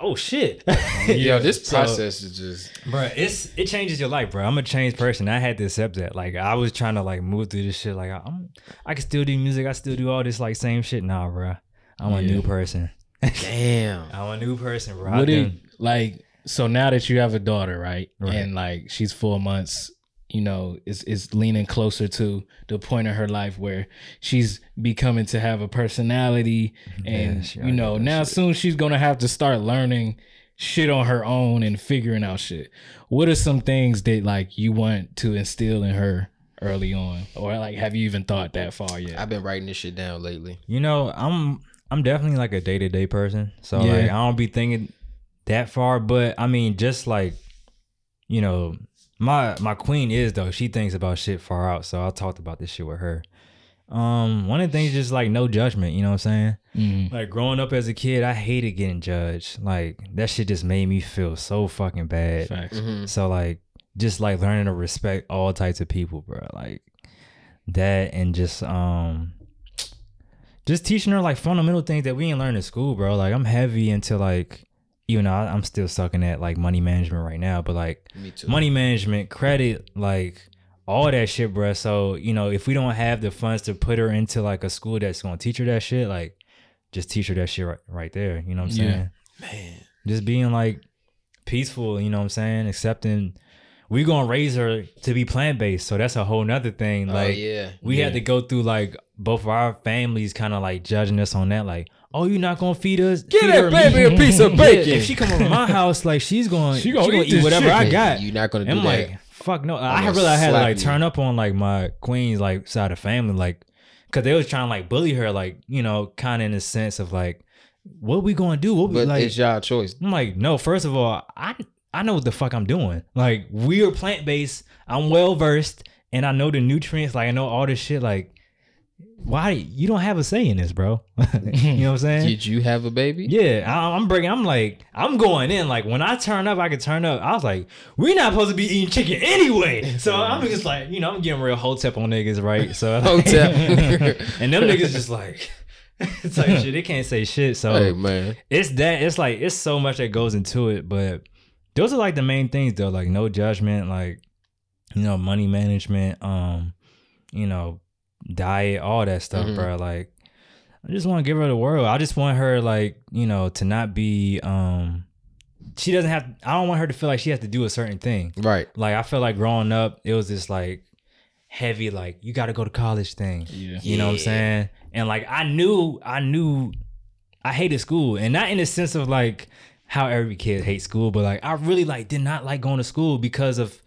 oh 0.00 0.14
shit. 0.14 0.62
Yo, 1.08 1.38
this 1.40 1.64
So- 1.66 1.76
process 1.78 2.22
is 2.22 2.36
just. 2.36 2.74
Bruh, 2.90 3.10
it's 3.16 3.50
it 3.56 3.66
changes 3.66 3.98
your 3.98 4.10
life, 4.10 4.30
bro. 4.30 4.44
I'm 4.44 4.58
a 4.58 4.62
changed 4.62 4.98
person. 4.98 5.28
I 5.28 5.38
had 5.38 5.56
to 5.58 5.64
accept 5.64 5.94
that. 5.96 6.14
Like 6.14 6.36
I 6.36 6.54
was 6.56 6.72
trying 6.72 6.96
to 6.96 7.02
like 7.02 7.22
move 7.22 7.48
through 7.48 7.62
this 7.62 7.78
shit. 7.78 7.94
Like 7.96 8.10
I'm, 8.10 8.50
I 8.84 8.92
can 8.92 9.02
still 9.02 9.24
do 9.24 9.36
music. 9.38 9.66
I 9.66 9.72
still 9.72 9.96
do 9.96 10.10
all 10.10 10.22
this 10.22 10.38
like 10.40 10.56
same 10.56 10.82
shit. 10.82 11.02
Nah, 11.04 11.28
bro. 11.30 11.54
I'm 11.98 12.12
a 12.12 12.20
new 12.22 12.42
person. 12.42 12.90
Damn. 13.22 14.04
I'm 14.12 14.30
a 14.30 14.36
new 14.38 14.56
person, 14.56 14.96
bro. 14.96 15.10
What 15.10 15.16
done- 15.18 15.26
did 15.26 15.60
like 15.78 16.24
so 16.46 16.66
now 16.66 16.90
that 16.90 17.08
you 17.08 17.18
have 17.20 17.34
a 17.34 17.38
daughter, 17.38 17.78
right? 17.78 18.10
Right. 18.18 18.34
And 18.34 18.54
like 18.54 18.90
she's 18.90 19.12
four 19.12 19.38
months, 19.40 19.90
you 20.28 20.40
know, 20.40 20.78
is 20.86 21.02
is 21.04 21.34
leaning 21.34 21.66
closer 21.66 22.06
to 22.08 22.44
the 22.68 22.78
point 22.78 23.08
in 23.08 23.14
her 23.14 23.28
life 23.28 23.58
where 23.58 23.86
she's 24.20 24.60
becoming 24.80 25.26
to 25.26 25.40
have 25.40 25.60
a 25.60 25.68
personality 25.68 26.74
and 27.04 27.54
Yeah, 27.56 27.66
you 27.66 27.72
know, 27.72 27.98
now 27.98 28.24
shit. 28.24 28.34
soon 28.34 28.52
she's 28.54 28.76
gonna 28.76 28.98
have 28.98 29.18
to 29.18 29.28
start 29.28 29.60
learning 29.60 30.16
shit 30.56 30.90
on 30.90 31.06
her 31.06 31.24
own 31.24 31.62
and 31.62 31.80
figuring 31.80 32.22
out 32.24 32.38
shit. 32.40 32.70
What 33.08 33.28
are 33.28 33.34
some 33.34 33.60
things 33.60 34.02
that 34.04 34.24
like 34.24 34.56
you 34.58 34.72
want 34.72 35.16
to 35.16 35.34
instill 35.34 35.82
in 35.82 35.94
her 35.94 36.28
early 36.62 36.92
on? 36.94 37.22
Or 37.34 37.56
like 37.58 37.76
have 37.76 37.94
you 37.96 38.04
even 38.04 38.24
thought 38.24 38.52
that 38.52 38.74
far 38.74 39.00
yet? 39.00 39.18
I've 39.18 39.28
been 39.30 39.42
writing 39.42 39.66
this 39.66 39.78
shit 39.78 39.94
down 39.94 40.22
lately. 40.22 40.58
You 40.66 40.80
know, 40.80 41.10
I'm 41.14 41.60
I'm 41.90 42.02
definitely 42.04 42.36
like 42.38 42.52
a 42.52 42.60
day 42.60 42.78
to 42.78 42.88
day 42.88 43.06
person. 43.06 43.52
So 43.62 43.82
Yeah. 43.84 43.92
like 43.92 44.04
I 44.04 44.14
don't 44.14 44.36
be 44.36 44.46
thinking 44.46 44.92
that 45.46 45.70
far, 45.70 46.00
but 46.00 46.34
I 46.38 46.46
mean 46.46 46.76
just 46.76 47.06
like 47.06 47.34
you 48.28 48.40
know, 48.40 48.74
my 49.18 49.56
my 49.60 49.74
queen 49.74 50.10
is 50.10 50.32
though, 50.34 50.50
she 50.50 50.68
thinks 50.68 50.94
about 50.94 51.18
shit 51.18 51.40
far 51.40 51.68
out. 51.70 51.84
So 51.84 52.04
I 52.06 52.10
talked 52.10 52.38
about 52.38 52.58
this 52.58 52.70
shit 52.70 52.86
with 52.86 53.00
her. 53.00 53.22
Um, 53.88 54.46
one 54.46 54.60
of 54.60 54.70
the 54.70 54.72
things 54.78 54.90
is 54.90 54.94
just 54.94 55.12
like 55.12 55.30
no 55.30 55.48
judgment, 55.48 55.94
you 55.94 56.02
know 56.02 56.10
what 56.10 56.24
I'm 56.26 56.30
saying? 56.30 56.56
Mhm. 56.76 57.12
Like 57.12 57.28
growing 57.28 57.58
up 57.58 57.72
as 57.72 57.88
a 57.88 57.94
kid, 57.94 58.22
I 58.22 58.32
hated 58.34 58.72
getting 58.72 59.00
judged. 59.00 59.60
Like 59.60 59.98
that 60.14 60.30
shit 60.30 60.46
just 60.46 60.62
made 60.62 60.86
me 60.86 61.00
feel 61.00 61.34
so 61.34 61.66
fucking 61.66 62.06
bad. 62.06 62.46
Facts. 62.46 62.78
Mhm. 62.78 63.08
So 63.08 63.28
like 63.28 63.60
just 63.96 64.20
like 64.20 64.40
learning 64.40 64.66
to 64.66 64.72
respect 64.72 65.26
all 65.28 65.52
types 65.52 65.80
of 65.80 65.88
people, 65.88 66.20
bro. 66.20 66.46
Like 66.52 66.82
that 67.66 68.14
and 68.14 68.32
just 68.34 68.62
um 68.62 69.32
just 70.66 70.86
teaching 70.86 71.12
her 71.12 71.20
like 71.20 71.36
fundamental 71.36 71.82
things 71.82 72.04
that 72.04 72.14
we 72.14 72.26
didn't 72.28 72.38
learn 72.38 72.54
in 72.54 72.62
school, 72.62 72.94
bro. 72.94 73.16
Like 73.16 73.34
I'm 73.34 73.44
heavy 73.44 73.90
into 73.90 74.16
like 74.16 74.68
even 75.10 75.24
though 75.24 75.32
I- 75.32 75.52
I'm 75.52 75.62
still 75.62 75.88
sucking 75.88 76.24
at 76.24 76.40
like 76.40 76.56
money 76.56 76.80
management 76.80 77.24
right 77.24 77.40
now, 77.40 77.62
but 77.62 77.74
like 77.74 78.08
money 78.46 78.70
management, 78.70 79.30
credit, 79.30 79.90
like 79.94 80.48
all 80.86 81.10
that 81.10 81.28
shit, 81.28 81.52
bro. 81.54 81.72
So, 81.72 82.14
you 82.14 82.32
know, 82.32 82.50
if 82.50 82.66
we 82.66 82.74
don't 82.74 82.94
have 82.94 83.20
the 83.20 83.30
funds 83.30 83.62
to 83.62 83.74
put 83.74 83.98
her 83.98 84.10
into 84.10 84.42
like 84.42 84.64
a 84.64 84.70
school 84.70 84.98
that's 84.98 85.22
gonna 85.22 85.36
teach 85.36 85.58
her 85.58 85.64
that 85.66 85.82
shit, 85.82 86.08
like 86.08 86.36
just 86.92 87.10
teach 87.10 87.28
her 87.28 87.34
that 87.34 87.48
shit 87.48 87.66
right, 87.66 87.78
right 87.88 88.12
there. 88.12 88.42
You 88.46 88.54
know 88.54 88.62
what 88.62 88.70
I'm 88.70 88.76
saying? 88.76 89.10
Yeah. 89.40 89.46
Man. 89.46 89.76
just 90.06 90.24
being 90.24 90.52
like 90.52 90.82
peaceful, 91.46 92.00
you 92.00 92.10
know 92.10 92.18
what 92.18 92.24
I'm 92.24 92.28
saying? 92.30 92.68
Accepting 92.68 93.36
we 93.90 94.04
gonna 94.04 94.26
raise 94.26 94.54
her 94.54 94.84
to 95.02 95.14
be 95.14 95.24
plant 95.24 95.58
based. 95.58 95.86
So 95.86 95.98
that's 95.98 96.16
a 96.16 96.24
whole 96.24 96.44
nother 96.44 96.70
thing. 96.70 97.10
Oh, 97.10 97.14
like 97.14 97.30
oh 97.30 97.38
yeah. 97.38 97.70
we 97.82 97.98
had 97.98 98.14
to 98.14 98.20
go 98.20 98.40
through 98.40 98.62
like 98.62 98.96
both 99.18 99.40
of 99.40 99.48
our 99.48 99.76
families 99.84 100.32
kind 100.32 100.54
of 100.54 100.62
like 100.62 100.84
judging 100.84 101.20
us 101.20 101.34
on 101.34 101.50
that, 101.50 101.66
like, 101.66 101.88
oh, 102.12 102.24
you're 102.26 102.38
not 102.40 102.58
gonna 102.58 102.74
feed 102.74 103.00
us. 103.00 103.22
Give 103.22 103.40
feed 103.40 103.50
that 103.50 103.70
baby 103.70 104.08
meat." 104.10 104.14
a 104.14 104.16
piece 104.24 104.40
of 104.40 104.52
Yeah, 104.54 104.56
bacon. 104.64 104.92
if 104.94 105.04
she 105.04 105.14
come 105.14 105.32
over 105.32 105.48
my 105.48 105.66
house, 105.70 106.04
like 106.04 106.20
she's 106.20 106.48
going, 106.48 106.76
She 106.76 106.82
she 106.82 106.92
gonna 106.92 107.10
gonna, 107.10 107.22
eat 107.24 107.32
eat, 107.34 107.42
whatever 107.44 107.66
shit. 107.66 107.74
I 107.74 107.88
got. 107.90 108.20
You're 108.20 108.34
not 108.34 108.50
gonna 108.50 108.64
do 108.64 108.70
I'm 108.72 108.76
that. 108.78 108.84
like, 108.84 109.20
fuck 109.30 109.64
no. 109.64 109.76
I 109.76 110.00
gonna 110.02 110.12
really 110.12 110.26
had 110.28 110.46
to 110.48 110.52
like 110.52 110.76
you. 110.76 110.82
turn 110.82 111.02
up 111.02 111.18
on 111.18 111.36
like 111.36 111.54
my 111.54 111.90
queens 112.00 112.40
like 112.40 112.68
side 112.68 112.92
of 112.92 112.98
family, 112.98 113.34
like, 113.34 113.64
cause 114.12 114.24
they 114.24 114.34
was 114.34 114.46
trying 114.48 114.66
to 114.66 114.70
like 114.70 114.88
bully 114.88 115.14
her, 115.14 115.30
like 115.32 115.58
you 115.68 115.82
know, 115.82 116.12
kind 116.16 116.42
of 116.42 116.46
in 116.46 116.52
the 116.52 116.60
sense 116.60 116.98
of 116.98 117.12
like, 117.12 117.40
what 118.00 118.22
we 118.22 118.34
gonna 118.34 118.56
do? 118.56 118.74
What 118.74 118.88
we 118.90 118.94
but 118.96 119.08
like? 119.08 119.24
it's 119.24 119.36
y'all 119.36 119.60
choice. 119.60 119.94
I'm 120.02 120.10
like, 120.10 120.36
no. 120.36 120.58
First 120.58 120.84
of 120.84 120.94
all, 120.96 121.22
I 121.36 121.54
I 121.92 122.02
know 122.02 122.14
what 122.14 122.24
the 122.24 122.32
fuck 122.32 122.52
I'm 122.54 122.66
doing. 122.66 123.02
Like 123.14 123.46
we 123.50 123.82
are 123.84 123.90
plant 123.90 124.24
based. 124.24 124.64
I'm 124.86 125.08
well 125.10 125.34
versed, 125.36 125.88
and 126.12 126.26
I 126.26 126.32
know 126.32 126.50
the 126.50 126.60
nutrients. 126.60 127.14
Like 127.14 127.28
I 127.28 127.30
know 127.30 127.46
all 127.46 127.66
this 127.66 127.78
shit. 127.78 128.02
Like 128.02 128.34
why 129.24 129.50
you 129.50 129.86
don't 129.86 130.00
have 130.00 130.18
a 130.18 130.24
say 130.24 130.46
in 130.48 130.56
this, 130.56 130.72
bro? 130.72 131.02
you 131.44 131.74
know 131.78 131.92
what 131.92 131.92
I'm 131.92 131.98
saying? 131.98 132.26
Did 132.26 132.46
you 132.46 132.60
have 132.62 132.84
a 132.84 132.90
baby? 132.90 133.26
Yeah, 133.28 133.64
I, 133.66 133.94
I'm 133.96 134.08
bringing. 134.08 134.30
I'm 134.30 134.44
like, 134.44 134.80
I'm 134.94 135.16
going 135.18 135.50
in. 135.50 135.68
Like 135.68 135.84
when 135.84 136.02
I 136.02 136.16
turn 136.16 136.48
up, 136.48 136.58
I 136.58 136.68
can 136.68 136.78
turn 136.78 137.04
up. 137.04 137.20
I 137.22 137.32
was 137.32 137.44
like, 137.44 137.68
we're 137.96 138.14
not 138.14 138.32
supposed 138.32 138.50
to 138.50 138.56
be 138.56 138.64
eating 138.64 138.90
chicken 138.90 139.22
anyway. 139.22 139.94
So 140.00 140.14
I'm 140.14 140.40
just 140.46 140.64
like, 140.64 140.88
you 140.90 140.98
know, 141.00 141.10
I'm 141.10 141.20
getting 141.20 141.40
real 141.42 141.56
hotep 141.56 141.96
on 141.98 142.10
niggas, 142.10 142.42
right? 142.42 142.74
So 142.74 143.00
Hotep. 143.02 143.54
and 144.40 144.52
them 144.52 144.62
niggas 144.64 144.92
just 144.92 145.10
like, 145.10 145.50
it's 145.98 146.38
like 146.38 146.46
shit. 146.46 146.72
They 146.72 146.82
can't 146.82 147.04
say 147.06 147.24
shit. 147.24 147.56
So 147.58 147.74
Hey 147.74 147.92
man. 147.92 148.36
it's 148.48 148.70
that. 148.70 149.02
It's 149.02 149.18
like 149.18 149.40
it's 149.40 149.54
so 149.54 149.78
much 149.78 149.98
that 149.98 150.08
goes 150.08 150.34
into 150.34 150.68
it, 150.70 150.88
but 150.88 151.22
those 151.74 151.92
are 151.92 151.98
like 151.98 152.14
the 152.14 152.22
main 152.22 152.48
things 152.48 152.74
though. 152.74 152.88
Like 152.88 153.08
no 153.08 153.28
judgment, 153.28 153.88
like 153.88 154.20
you 154.94 155.02
know, 155.02 155.18
money 155.18 155.46
management, 155.46 156.22
um, 156.22 156.72
you 157.32 157.46
know, 157.46 157.80
diet, 158.34 158.80
all 158.80 159.04
that 159.06 159.22
stuff, 159.22 159.46
Mhm. 159.46 159.54
bro. 159.54 159.76
Like 159.76 160.12
I 160.88 160.92
just 160.92 161.06
want 161.06 161.24
to 161.24 161.28
give 161.28 161.36
her 161.36 161.46
the 161.46 161.56
world. 161.56 161.86
I 161.86 161.98
just 161.98 162.16
want 162.16 162.38
her 162.38 162.60
like 162.60 162.96
you 163.10 163.26
know 163.26 163.48
to 163.50 163.64
not 163.64 163.94
be 163.94 164.40
um. 164.42 165.04
She 165.76 165.92
doesn't 165.92 166.10
have. 166.10 166.26
I 166.44 166.54
don't 166.54 166.68
want 166.68 166.80
her 166.80 166.86
to 166.86 166.92
feel 166.92 167.08
like 167.08 167.20
she 167.20 167.30
has 167.30 167.38
to 167.40 167.48
do 167.48 167.64
a 167.64 167.70
certain 167.70 167.98
thing. 167.98 168.32
Right. 168.38 168.66
Like 168.76 168.94
I 168.94 169.02
feel 169.02 169.20
like 169.20 169.36
growing 169.36 169.72
up, 169.72 170.00
it 170.04 170.14
was 170.14 170.28
this 170.28 170.50
like 170.50 170.84
heavy, 171.46 171.90
like 171.90 172.18
you 172.22 172.32
got 172.32 172.46
to 172.46 172.52
go 172.52 172.64
to 172.64 172.70
college 172.70 173.14
thing. 173.14 173.46
Yeah. 173.50 173.78
You 173.82 173.96
know 173.98 174.06
what 174.06 174.12
I'm 174.12 174.18
saying? 174.18 174.68
And 174.92 175.08
like 175.08 175.26
I 175.28 175.44
knew, 175.44 176.00
I 176.02 176.20
knew, 176.20 176.72
I 177.44 177.52
hated 177.52 177.78
school, 177.80 178.16
and 178.16 178.32
not 178.32 178.50
in 178.50 178.58
the 178.58 178.66
sense 178.66 178.94
of 178.94 179.08
like 179.08 179.48
how 179.86 180.06
every 180.06 180.36
kid 180.36 180.64
hates 180.64 180.84
school, 180.84 181.10
but 181.10 181.22
like 181.24 181.40
I 181.44 181.52
really 181.54 181.84
like 181.84 182.08
did 182.08 182.20
not 182.20 182.44
like 182.44 182.60
going 182.60 182.78
to 182.78 182.84
school 182.84 183.18
because 183.18 183.58
of 183.58 183.80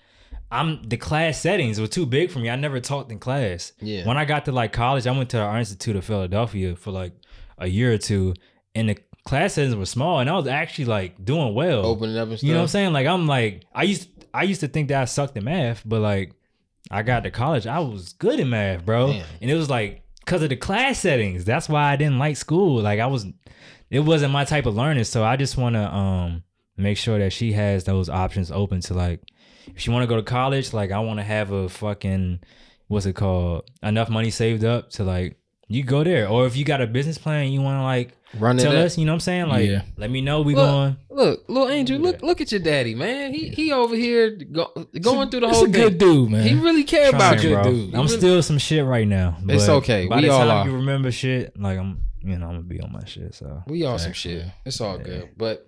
I'm 0.53 0.83
the 0.83 0.97
class 0.97 1.41
settings 1.41 1.81
were 1.81 1.87
too 1.87 2.05
big 2.05 2.29
for 2.29 2.37
me. 2.37 2.49
I 2.49 2.55
never 2.55 2.79
talked 2.79 3.11
in 3.11 3.17
class. 3.17 3.73
Yeah. 3.79 4.07
When 4.07 4.17
I 4.17 4.25
got 4.25 4.45
to 4.45 4.51
like 4.51 4.71
college, 4.71 5.07
I 5.07 5.11
went 5.11 5.31
to 5.31 5.39
Art 5.39 5.59
Institute 5.59 5.95
of 5.95 6.05
Philadelphia 6.05 6.75
for 6.75 6.91
like 6.91 7.13
a 7.57 7.67
year 7.67 7.91
or 7.91 7.97
two, 7.97 8.35
and 8.75 8.89
the 8.89 8.97
class 9.25 9.53
settings 9.53 9.75
were 9.75 9.87
small, 9.87 10.19
and 10.19 10.29
I 10.29 10.33
was 10.33 10.45
actually 10.45 10.85
like 10.85 11.25
doing 11.25 11.55
well. 11.55 11.83
Opening 11.85 12.17
up 12.17 12.29
and 12.29 12.37
stuff. 12.37 12.47
You 12.47 12.53
know 12.53 12.59
what 12.59 12.63
I'm 12.63 12.67
saying? 12.69 12.93
Like 12.93 13.07
I'm 13.07 13.25
like 13.25 13.63
I 13.73 13.83
used 13.83 14.09
I 14.31 14.43
used 14.43 14.61
to 14.61 14.67
think 14.67 14.89
that 14.89 15.01
I 15.01 15.05
sucked 15.05 15.35
in 15.35 15.43
math, 15.45 15.81
but 15.83 16.01
like 16.01 16.33
I 16.91 17.01
got 17.01 17.23
to 17.23 17.31
college, 17.31 17.65
I 17.65 17.79
was 17.79 18.13
good 18.13 18.39
in 18.39 18.51
math, 18.51 18.85
bro. 18.85 19.07
Damn. 19.07 19.25
And 19.41 19.49
it 19.49 19.55
was 19.55 19.71
like 19.71 20.03
because 20.19 20.43
of 20.43 20.49
the 20.49 20.55
class 20.55 20.99
settings. 20.99 21.45
That's 21.45 21.67
why 21.67 21.91
I 21.91 21.95
didn't 21.95 22.19
like 22.19 22.37
school. 22.37 22.79
Like 22.79 22.99
I 22.99 23.07
was 23.07 23.25
it 23.89 24.01
wasn't 24.01 24.33
my 24.33 24.45
type 24.45 24.67
of 24.67 24.75
learning. 24.75 25.05
So 25.05 25.23
I 25.23 25.35
just 25.35 25.57
wanna 25.57 25.85
um 25.85 26.43
make 26.77 26.97
sure 26.97 27.17
that 27.17 27.33
she 27.33 27.53
has 27.53 27.85
those 27.85 28.07
options 28.07 28.51
open 28.51 28.81
to 28.81 28.93
like 28.93 29.21
if 29.67 29.79
she 29.81 29.89
wanna 29.91 30.07
go 30.07 30.15
to 30.15 30.23
college, 30.23 30.73
like 30.73 30.91
I 30.91 30.99
wanna 30.99 31.23
have 31.23 31.51
a 31.51 31.69
fucking 31.69 32.39
what's 32.87 33.05
it 33.05 33.13
called? 33.13 33.69
Enough 33.81 34.09
money 34.09 34.29
saved 34.29 34.63
up 34.63 34.89
to 34.91 35.03
like 35.03 35.37
you 35.67 35.83
go 35.83 36.03
there. 36.03 36.27
Or 36.27 36.45
if 36.45 36.55
you 36.55 36.65
got 36.65 36.81
a 36.81 36.87
business 36.87 37.17
plan 37.17 37.51
you 37.51 37.61
wanna 37.61 37.83
like 37.83 38.13
Run 38.39 38.57
it 38.57 38.63
tell 38.63 38.71
up. 38.75 38.85
us, 38.85 38.97
you 38.97 39.05
know 39.05 39.11
what 39.11 39.17
I'm 39.17 39.19
saying? 39.21 39.47
Like 39.47 39.69
Yeah. 39.69 39.83
let 39.95 40.09
me 40.09 40.19
know 40.21 40.41
we 40.41 40.55
Look, 40.55 40.65
going. 40.65 40.97
Look, 41.11 41.45
little 41.47 41.69
Angel, 41.69 41.99
look, 41.99 42.21
look 42.23 42.41
at 42.41 42.51
your 42.51 42.59
daddy, 42.61 42.95
man. 42.95 43.31
He 43.33 43.49
he 43.49 43.71
over 43.71 43.95
here 43.95 44.31
go, 44.31 44.71
going 44.99 45.29
through 45.29 45.41
the 45.41 45.45
That's 45.47 45.57
whole 45.59 45.65
a 45.67 45.69
good 45.69 45.97
dude, 45.99 46.31
man. 46.31 46.41
He 46.47 46.55
really 46.55 46.83
care 46.83 47.09
about 47.09 47.43
you, 47.43 47.51
bro. 47.51 47.63
dude. 47.63 47.93
I'm 47.93 48.05
really- 48.05 48.17
still 48.17 48.41
some 48.43 48.57
shit 48.57 48.83
right 48.85 49.07
now. 49.07 49.37
It's 49.47 49.69
okay. 49.69 50.07
By 50.07 50.15
We 50.17 50.21
the 50.23 50.29
all 50.29 50.39
time 50.47 50.49
are. 50.49 50.65
you 50.69 50.75
remember 50.77 51.11
shit, 51.11 51.57
like 51.59 51.77
I'm, 51.77 52.05
you 52.21 52.37
know, 52.37 52.47
I'm 52.47 52.53
gonna 52.53 52.61
be 52.63 52.81
on 52.81 52.91
my 52.91 53.05
shit. 53.05 53.35
So 53.35 53.61
We 53.67 53.85
all 53.85 53.99
some 53.99 54.13
shit. 54.13 54.45
It's 54.65 54.81
all 54.81 54.97
good. 54.97 55.29
But 55.37 55.67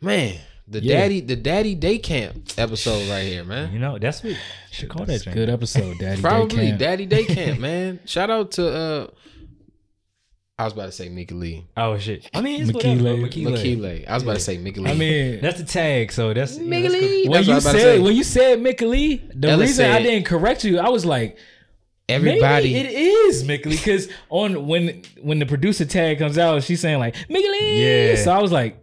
man, 0.00 0.38
the 0.70 0.80
Yeah. 0.82 1.00
daddy, 1.00 1.20
the 1.20 1.36
daddy 1.36 1.74
day 1.74 1.98
camp 1.98 2.50
episode 2.58 3.08
right 3.10 3.24
here, 3.24 3.44
man. 3.44 3.72
you 3.72 3.78
know, 3.78 3.98
that's 3.98 4.22
what 4.22 4.36
should 4.70 4.88
call 4.88 5.06
that. 5.06 5.12
That's 5.12 5.26
a 5.26 5.30
good 5.30 5.48
episode, 5.48 5.98
Daddy. 5.98 6.16
Day 6.16 6.22
Probably 6.28 6.66
Camp. 6.68 6.78
daddy 6.78 7.06
day 7.06 7.24
camp, 7.24 7.58
man. 7.68 8.00
Shout 8.04 8.30
out 8.30 8.50
to 8.52 8.68
uh 8.68 9.06
I 10.60 10.64
was 10.64 10.72
about 10.72 10.86
to 10.86 10.92
say 10.92 11.08
Mika 11.08 11.34
Lee. 11.34 11.66
Oh 11.76 11.96
shit. 11.98 12.28
I 12.34 12.40
mean, 12.40 12.60
it's 12.62 12.72
Mekilé. 12.72 13.00
whatever. 13.00 13.18
bro. 13.18 13.28
Mekilé. 13.28 13.78
Mekilé. 13.78 14.08
I 14.08 14.14
was 14.14 14.22
about 14.24 14.34
to 14.34 14.40
say 14.40 14.58
Mika 14.58 14.80
Lee. 14.80 14.90
I 14.90 14.94
mean, 14.94 15.40
That's 15.42 15.58
the 15.60 15.64
tag. 15.64 16.10
So 16.10 16.34
that's 16.34 16.56
you 16.56 16.64
know, 16.64 16.70
Mika 16.70 16.88
Lee. 16.88 17.22
cool. 17.24 17.30
when 17.32 17.44
That's 17.44 17.46
what 17.46 17.48
I 17.48 17.50
you 17.50 17.54
was 17.54 17.64
about 17.64 17.72
to 17.74 17.78
said 17.80 17.96
say. 17.96 17.98
when 18.00 18.16
you 18.16 18.24
said 18.24 18.58
Mick 18.58 18.80
Lee, 18.80 19.22
the 19.34 19.48
Ella 19.50 19.62
reason 19.62 19.88
I 19.90 20.02
didn't 20.02 20.24
correct 20.26 20.64
you, 20.64 20.78
I 20.80 20.88
was 20.88 21.06
like, 21.06 21.36
Everybody 22.08 22.72
maybe 22.72 22.88
it 22.88 22.92
is 22.92 23.44
Mick 23.44 23.66
Lee 23.66 23.76
because 23.76 24.08
on 24.30 24.66
when 24.66 25.02
when 25.20 25.38
the 25.38 25.46
producer 25.46 25.84
tag 25.84 26.18
comes 26.18 26.38
out, 26.38 26.62
she's 26.64 26.80
saying 26.80 26.98
like 26.98 27.14
Mick 27.14 27.42
Lee. 27.42 28.08
Yeah. 28.10 28.16
So 28.16 28.32
I 28.32 28.40
was 28.42 28.50
like, 28.50 28.82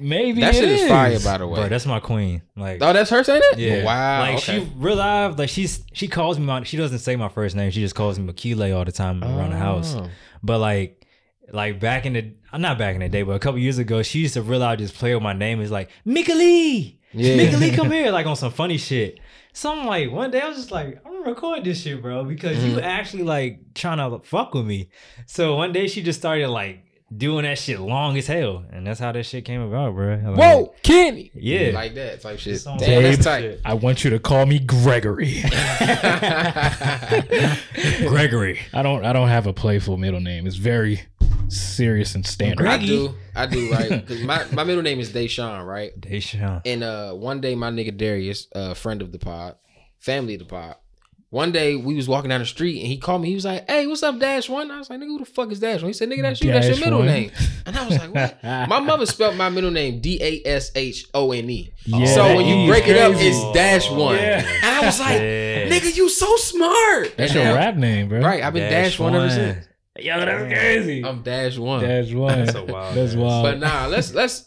maybe 0.00 0.40
That 0.40 0.54
it 0.54 0.58
shit 0.58 0.68
is 0.68 0.88
fire, 0.88 1.18
by 1.20 1.38
the 1.38 1.46
way. 1.46 1.56
Bro, 1.60 1.68
that's 1.68 1.86
my 1.86 2.00
queen. 2.00 2.42
Like, 2.56 2.78
oh, 2.82 2.92
that's 2.92 3.10
her 3.10 3.22
saying 3.24 3.42
it? 3.52 3.58
yeah. 3.58 3.84
Wow. 3.84 4.20
Like 4.20 4.36
okay. 4.36 4.60
she 4.60 4.72
real 4.76 4.96
live. 4.96 5.38
Like 5.38 5.48
she's 5.48 5.82
she 5.92 6.08
calls 6.08 6.38
me. 6.38 6.44
My, 6.46 6.62
she 6.64 6.76
doesn't 6.76 6.98
say 7.00 7.16
my 7.16 7.28
first 7.28 7.56
name. 7.56 7.70
She 7.70 7.80
just 7.80 7.94
calls 7.94 8.18
me 8.18 8.32
Mekilé 8.32 8.76
all 8.76 8.84
the 8.84 8.92
time 8.92 9.22
around 9.22 9.50
the 9.50 9.56
house. 9.58 9.94
Oh. 9.96 10.08
But 10.42 10.58
like, 10.58 11.06
like 11.52 11.80
back 11.80 12.06
in 12.06 12.12
the, 12.14 12.32
I'm 12.52 12.60
not 12.60 12.78
back 12.78 12.94
in 12.94 13.00
the 13.00 13.08
day, 13.08 13.22
but 13.22 13.32
a 13.32 13.38
couple 13.38 13.58
years 13.60 13.78
ago, 13.78 14.02
she 14.02 14.20
used 14.20 14.34
to 14.34 14.42
realize 14.42 14.78
just 14.78 14.94
play 14.94 15.14
with 15.14 15.22
my 15.22 15.32
name. 15.32 15.60
is 15.60 15.70
like 15.70 15.90
Mika 16.04 16.34
Lee, 16.34 16.98
Yeah. 17.12 17.36
Mika 17.36 17.76
come 17.76 17.90
here, 17.92 18.10
like 18.10 18.26
on 18.26 18.36
some 18.36 18.52
funny 18.52 18.78
shit. 18.78 19.20
So 19.56 19.70
I'm 19.72 19.86
like, 19.86 20.10
one 20.10 20.32
day 20.32 20.40
I 20.40 20.48
was 20.48 20.56
just 20.56 20.72
like, 20.72 21.00
I'm 21.06 21.12
gonna 21.12 21.30
record 21.30 21.62
this 21.64 21.80
shit, 21.82 22.02
bro, 22.02 22.24
because 22.24 22.62
you 22.64 22.72
Mm-hmm. 22.72 22.84
actually 22.84 23.22
like 23.22 23.72
trying 23.74 23.98
to 23.98 24.18
fuck 24.26 24.52
with 24.52 24.66
me. 24.66 24.88
So 25.26 25.54
one 25.54 25.72
day 25.72 25.86
she 25.86 26.02
just 26.02 26.18
started 26.18 26.48
like 26.48 26.83
doing 27.16 27.44
that 27.44 27.58
shit 27.58 27.80
long 27.80 28.16
as 28.16 28.26
hell, 28.26 28.64
and 28.70 28.86
that's 28.86 29.00
how 29.00 29.12
that 29.12 29.24
shit 29.24 29.44
came 29.44 29.60
about, 29.60 29.94
bro. 29.94 30.20
Like, 30.24 30.36
Whoa, 30.36 30.74
Kenny. 30.82 31.30
Yeah. 31.34 31.70
Like 31.72 31.94
that 31.94 32.20
type 32.20 32.38
shit. 32.38 32.62
Damn, 32.64 32.78
Dave. 32.78 33.02
that's 33.02 33.24
tight. 33.24 33.40
shit. 33.42 33.60
I 33.64 33.74
want 33.74 34.04
you 34.04 34.10
to 34.10 34.18
call 34.18 34.46
me 34.46 34.58
Gregory. 34.58 35.42
Gregory. 38.08 38.60
I 38.72 38.82
don't 38.82 39.04
I 39.04 39.12
don't 39.12 39.28
have 39.28 39.46
a 39.46 39.52
playful 39.52 39.96
middle 39.96 40.20
name. 40.20 40.46
It's 40.46 40.56
very 40.56 41.02
serious 41.48 42.14
and 42.14 42.26
standard. 42.26 42.66
I 42.66 42.78
do. 42.78 43.14
I 43.34 43.46
do, 43.46 43.70
right? 43.72 43.90
Because 43.90 44.22
my, 44.22 44.44
my 44.52 44.64
middle 44.64 44.82
name 44.82 45.00
is 45.00 45.12
Deshaun, 45.12 45.66
right? 45.66 45.98
Deshaun. 46.00 46.62
And 46.64 46.82
uh, 46.82 47.12
one 47.12 47.40
day, 47.40 47.54
my 47.54 47.70
nigga 47.70 47.96
Darius, 47.96 48.48
a 48.52 48.74
friend 48.74 49.02
of 49.02 49.12
the 49.12 49.18
pod, 49.18 49.56
family 49.98 50.34
of 50.34 50.40
the 50.40 50.46
pod, 50.46 50.76
one 51.34 51.50
day 51.50 51.74
we 51.74 51.94
was 51.96 52.08
walking 52.08 52.28
down 52.28 52.38
the 52.38 52.46
street 52.46 52.78
and 52.78 52.86
he 52.86 52.96
called 52.96 53.20
me. 53.20 53.28
He 53.28 53.34
was 53.34 53.44
like, 53.44 53.68
"Hey, 53.68 53.88
what's 53.88 54.04
up, 54.04 54.20
Dash 54.20 54.48
One?" 54.48 54.70
I 54.70 54.78
was 54.78 54.88
like, 54.88 55.00
"Nigga, 55.00 55.06
who 55.08 55.18
the 55.18 55.24
fuck 55.24 55.50
is 55.50 55.58
Dash 55.58 55.80
One?" 55.82 55.88
He 55.88 55.92
said, 55.92 56.08
"Nigga, 56.08 56.22
that's 56.22 56.40
you. 56.40 56.52
that's 56.52 56.68
your 56.68 56.78
middle 56.78 57.00
One. 57.00 57.08
name." 57.08 57.32
And 57.66 57.76
I 57.76 57.84
was 57.88 57.98
like, 57.98 58.14
"What?" 58.14 58.38
my 58.68 58.78
mother 58.78 59.04
spelled 59.04 59.36
my 59.36 59.48
middle 59.48 59.72
name 59.72 59.98
D 60.00 60.20
A 60.22 60.48
S 60.48 60.70
H 60.76 61.06
O 61.12 61.32
N 61.32 61.50
E. 61.50 61.72
So 62.06 62.36
when 62.36 62.46
you 62.46 62.56
is 62.64 62.68
break 62.70 62.86
it 62.86 62.96
up, 62.96 63.14
it's 63.16 63.52
Dash 63.52 63.90
One. 63.90 64.14
Yeah. 64.14 64.46
And 64.62 64.64
I 64.76 64.86
was 64.86 65.00
like, 65.00 65.20
Yeah. 65.20 65.68
"Nigga, 65.70 65.96
you 65.96 66.08
so 66.08 66.36
smart." 66.36 67.16
That's 67.16 67.34
your 67.34 67.42
now- 67.44 67.54
rap 67.56 67.74
name, 67.74 68.08
bro. 68.10 68.20
Right, 68.20 68.40
I've 68.44 68.52
been 68.52 68.70
Dash, 68.70 68.96
One 69.00 69.16
ever 69.16 69.28
since. 69.28 69.66
Yo, 69.98 70.18
that's 70.24 70.52
crazy. 70.52 71.04
I'm 71.04 71.22
Dash 71.22 71.58
One. 71.58 71.82
Dash 71.82 72.12
one. 72.12 72.44
That's 72.44 72.54
a 72.56 72.64
wild 72.64 72.96
That's 72.96 73.12
ass. 73.12 73.16
wild. 73.16 73.44
But 73.44 73.58
nah, 73.58 73.86
let's 73.86 74.14
let's. 74.14 74.44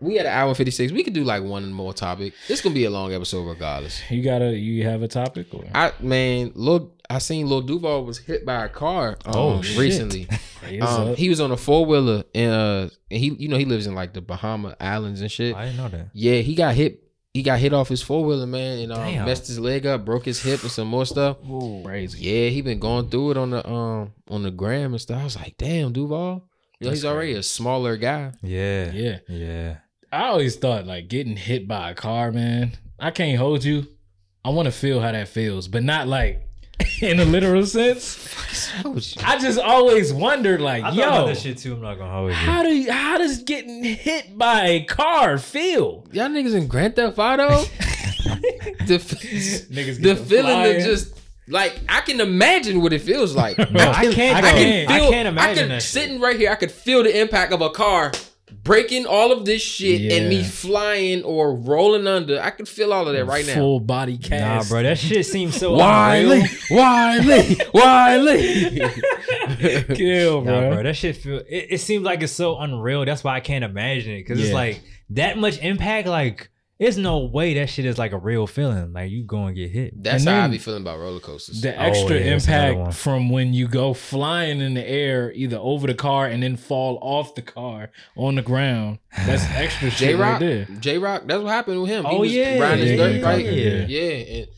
We 0.00 0.16
had 0.16 0.26
an 0.26 0.32
hour 0.32 0.48
and 0.48 0.56
fifty 0.56 0.70
six. 0.70 0.92
We 0.92 1.02
could 1.04 1.12
do 1.12 1.24
like 1.24 1.42
one 1.42 1.70
more 1.72 1.92
topic. 1.92 2.32
This 2.48 2.60
gonna 2.60 2.74
be 2.74 2.84
a 2.84 2.90
long 2.90 3.12
episode 3.12 3.44
regardless. 3.44 4.00
you 4.10 4.22
gotta 4.22 4.56
you 4.56 4.84
have 4.86 5.02
a 5.02 5.08
topic 5.08 5.52
or 5.52 5.64
I 5.74 5.92
man, 6.00 6.52
look 6.54 6.96
I 7.10 7.18
seen 7.18 7.48
Lil 7.48 7.62
Duval 7.62 8.04
was 8.04 8.18
hit 8.18 8.46
by 8.46 8.64
a 8.64 8.68
car. 8.68 9.18
Um, 9.26 9.34
Oh, 9.34 9.62
shit. 9.62 9.78
recently. 9.78 10.28
Um, 10.82 11.16
he 11.16 11.28
was 11.30 11.40
on 11.40 11.50
a 11.52 11.56
four 11.56 11.86
wheeler 11.86 12.22
and 12.34 12.52
uh, 12.52 12.88
and 13.10 13.18
he 13.18 13.30
you 13.30 13.48
know 13.48 13.56
he 13.56 13.64
lives 13.64 13.86
in 13.86 13.94
like 13.94 14.12
the 14.12 14.20
Bahama 14.20 14.76
Islands 14.78 15.20
and 15.22 15.32
shit. 15.32 15.56
I 15.56 15.64
didn't 15.64 15.78
know 15.78 15.88
that. 15.88 16.10
Yeah, 16.12 16.40
he 16.40 16.54
got 16.54 16.74
hit. 16.74 17.02
He 17.32 17.42
got 17.42 17.58
hit 17.58 17.72
off 17.72 17.88
his 17.88 18.02
four 18.02 18.24
wheeler, 18.24 18.46
man, 18.46 18.78
and 18.78 18.92
um, 18.92 19.24
messed 19.24 19.46
his 19.46 19.58
leg 19.58 19.86
up, 19.86 20.04
broke 20.04 20.26
his 20.26 20.42
hip, 20.42 20.62
and 20.62 20.70
some 20.70 20.86
more 20.88 21.06
stuff. 21.06 21.38
Crazy. 21.84 22.18
Yeah, 22.20 22.48
he 22.50 22.60
been 22.60 22.78
going 22.78 23.08
through 23.08 23.32
it 23.32 23.36
on 23.38 23.50
the 23.50 23.66
um 23.68 24.12
on 24.28 24.42
the 24.42 24.50
gram 24.50 24.92
and 24.92 25.00
stuff. 25.00 25.18
I 25.20 25.24
was 25.24 25.36
like, 25.36 25.54
damn, 25.56 25.92
Duval. 25.92 26.46
You 26.78 26.86
know, 26.86 26.90
he's 26.92 27.04
already 27.06 27.32
a 27.34 27.42
smaller 27.42 27.96
guy. 27.96 28.32
Yeah. 28.42 28.92
Yeah. 28.92 29.18
Yeah. 29.28 29.76
I 30.12 30.26
always 30.28 30.56
thought 30.56 30.86
like 30.86 31.08
getting 31.08 31.36
hit 31.36 31.68
by 31.68 31.90
a 31.90 31.94
car, 31.94 32.32
man. 32.32 32.72
I 32.98 33.10
can't 33.10 33.38
hold 33.38 33.64
you. 33.64 33.86
I 34.44 34.50
want 34.50 34.66
to 34.66 34.72
feel 34.72 35.00
how 35.00 35.12
that 35.12 35.28
feels, 35.28 35.68
but 35.68 35.82
not 35.82 36.08
like 36.08 36.42
in 37.02 37.20
a 37.20 37.24
literal 37.24 37.64
sense. 37.66 38.32
How 38.72 38.90
would 38.90 39.06
you- 39.16 39.22
I 39.24 39.38
just 39.38 39.58
always 39.58 40.12
wondered, 40.12 40.60
like, 40.60 40.82
I 40.82 40.88
thought 40.90 40.98
about 40.98 41.20
yo, 41.20 41.26
that 41.28 41.38
shit 41.38 41.58
too. 41.58 41.74
I'm 41.74 41.82
not 41.82 41.98
gonna 41.98 42.10
hold 42.10 42.30
you. 42.30 42.34
how 42.34 42.62
do 42.62 42.70
you, 42.74 42.90
how 42.90 43.18
does 43.18 43.42
getting 43.42 43.84
hit 43.84 44.36
by 44.36 44.66
a 44.66 44.84
car 44.84 45.38
feel? 45.38 46.06
Y'all 46.12 46.28
niggas 46.28 46.54
in 46.54 46.66
Grand 46.66 46.96
Theft 46.96 47.18
Auto? 47.18 47.48
the 48.86 48.98
Niggas 49.70 50.02
the 50.02 50.16
feeling 50.16 50.44
flying. 50.52 50.76
of 50.78 50.82
just 50.82 51.14
like 51.48 51.78
I 51.88 52.00
can 52.00 52.20
imagine 52.20 52.80
what 52.82 52.92
it 52.92 53.02
feels 53.02 53.34
like. 53.36 53.58
No, 53.58 53.90
I 53.90 54.12
can't. 54.12 54.36
I. 54.36 54.48
I 54.48 54.52
can't. 54.52 54.88
can 54.88 54.98
feel. 54.98 55.06
I 55.08 55.10
can't 55.10 55.28
imagine 55.28 55.50
I 55.50 55.54
can 55.54 55.68
that. 55.70 55.82
shit. 55.82 55.90
sitting 55.92 56.20
right 56.20 56.36
here. 56.36 56.50
I 56.50 56.54
could 56.56 56.70
feel 56.72 57.02
the 57.02 57.18
impact 57.20 57.52
of 57.52 57.60
a 57.60 57.70
car 57.70 58.12
breaking 58.52 59.06
all 59.06 59.32
of 59.32 59.44
this 59.44 59.62
shit 59.62 60.12
and 60.12 60.28
me 60.28 60.42
flying 60.42 61.22
or 61.24 61.54
rolling 61.54 62.06
under. 62.06 62.40
I 62.40 62.50
can 62.50 62.66
feel 62.66 62.92
all 62.92 63.08
of 63.08 63.14
that 63.14 63.24
right 63.24 63.46
now. 63.46 63.54
Full 63.54 63.80
body 63.80 64.18
cast. 64.18 64.30
Nah, 64.30 64.58
cast. 64.58 64.70
bro, 64.70 64.82
that 64.82 64.98
shit 64.98 65.26
seems 65.26 65.56
so 65.56 65.74
Wiley, 65.74 66.40
unreal. 66.40 66.50
Wiley, 66.70 67.56
Wiley. 67.74 68.80
kill, 69.94 70.40
bro. 70.42 70.60
Nah, 70.60 70.74
bro, 70.74 70.82
that 70.82 70.96
shit 70.96 71.16
feel. 71.16 71.38
It, 71.38 71.66
it 71.70 71.80
seems 71.80 72.04
like 72.04 72.22
it's 72.22 72.32
so 72.32 72.58
unreal. 72.58 73.04
That's 73.04 73.24
why 73.24 73.36
I 73.36 73.40
can't 73.40 73.64
imagine 73.64 74.14
it 74.14 74.20
because 74.20 74.40
it's 74.40 74.52
like 74.52 74.82
that 75.10 75.38
much 75.38 75.58
impact. 75.58 76.08
Like 76.08 76.50
It's 76.80 76.96
no 76.96 77.18
way 77.18 77.52
that 77.54 77.68
shit 77.68 77.84
is 77.84 77.98
like 77.98 78.12
a 78.12 78.18
real 78.18 78.46
feeling. 78.46 78.94
Like 78.94 79.10
you 79.10 79.22
go 79.22 79.44
and 79.44 79.54
get 79.54 79.70
hit. 79.70 80.02
That's 80.02 80.24
And 80.24 80.34
how 80.34 80.44
I 80.46 80.48
be 80.48 80.56
feeling 80.56 80.80
about 80.80 80.98
roller 80.98 81.20
coasters. 81.20 81.60
The 81.60 81.76
Oh, 81.76 81.82
extra 81.82 82.16
yeah, 82.18 82.30
that's 82.30 82.46
another 82.48 82.72
one. 82.72 82.80
impact 82.86 82.96
from 82.98 83.28
when 83.28 83.52
you 83.52 83.68
go 83.68 83.92
flying 83.92 84.60
in 84.62 84.72
the 84.72 84.88
air, 84.88 85.30
either 85.34 85.58
over 85.58 85.86
the 85.86 85.94
car 85.94 86.26
and 86.26 86.42
then 86.42 86.56
fall 86.56 86.98
off 87.02 87.34
the 87.34 87.42
car 87.42 87.90
on 88.16 88.36
the 88.36 88.42
ground. 88.42 88.98
That's 89.26 89.44
extra 89.50 89.90
J 89.90 89.96
shit 89.96 90.18
right 90.18 90.30
Rock, 90.30 90.40
there. 90.40 90.64
J 90.80 90.96
Rock, 90.96 91.22
that's 91.26 91.42
what 91.42 91.50
happened 91.52 91.82
with 91.82 91.90
him. 91.90 92.06
Oh, 92.06 92.14
he 92.14 92.18
was 92.20 92.32
yeah, 92.34 92.58
riding 92.58 92.86
his 92.86 92.90
yeah, 92.92 92.96
dirt 92.96 93.14
yeah, 93.16 93.22
bike, 93.22 93.44
yeah. 93.44 93.86
yeah, 93.86 94.36
and 94.40 94.48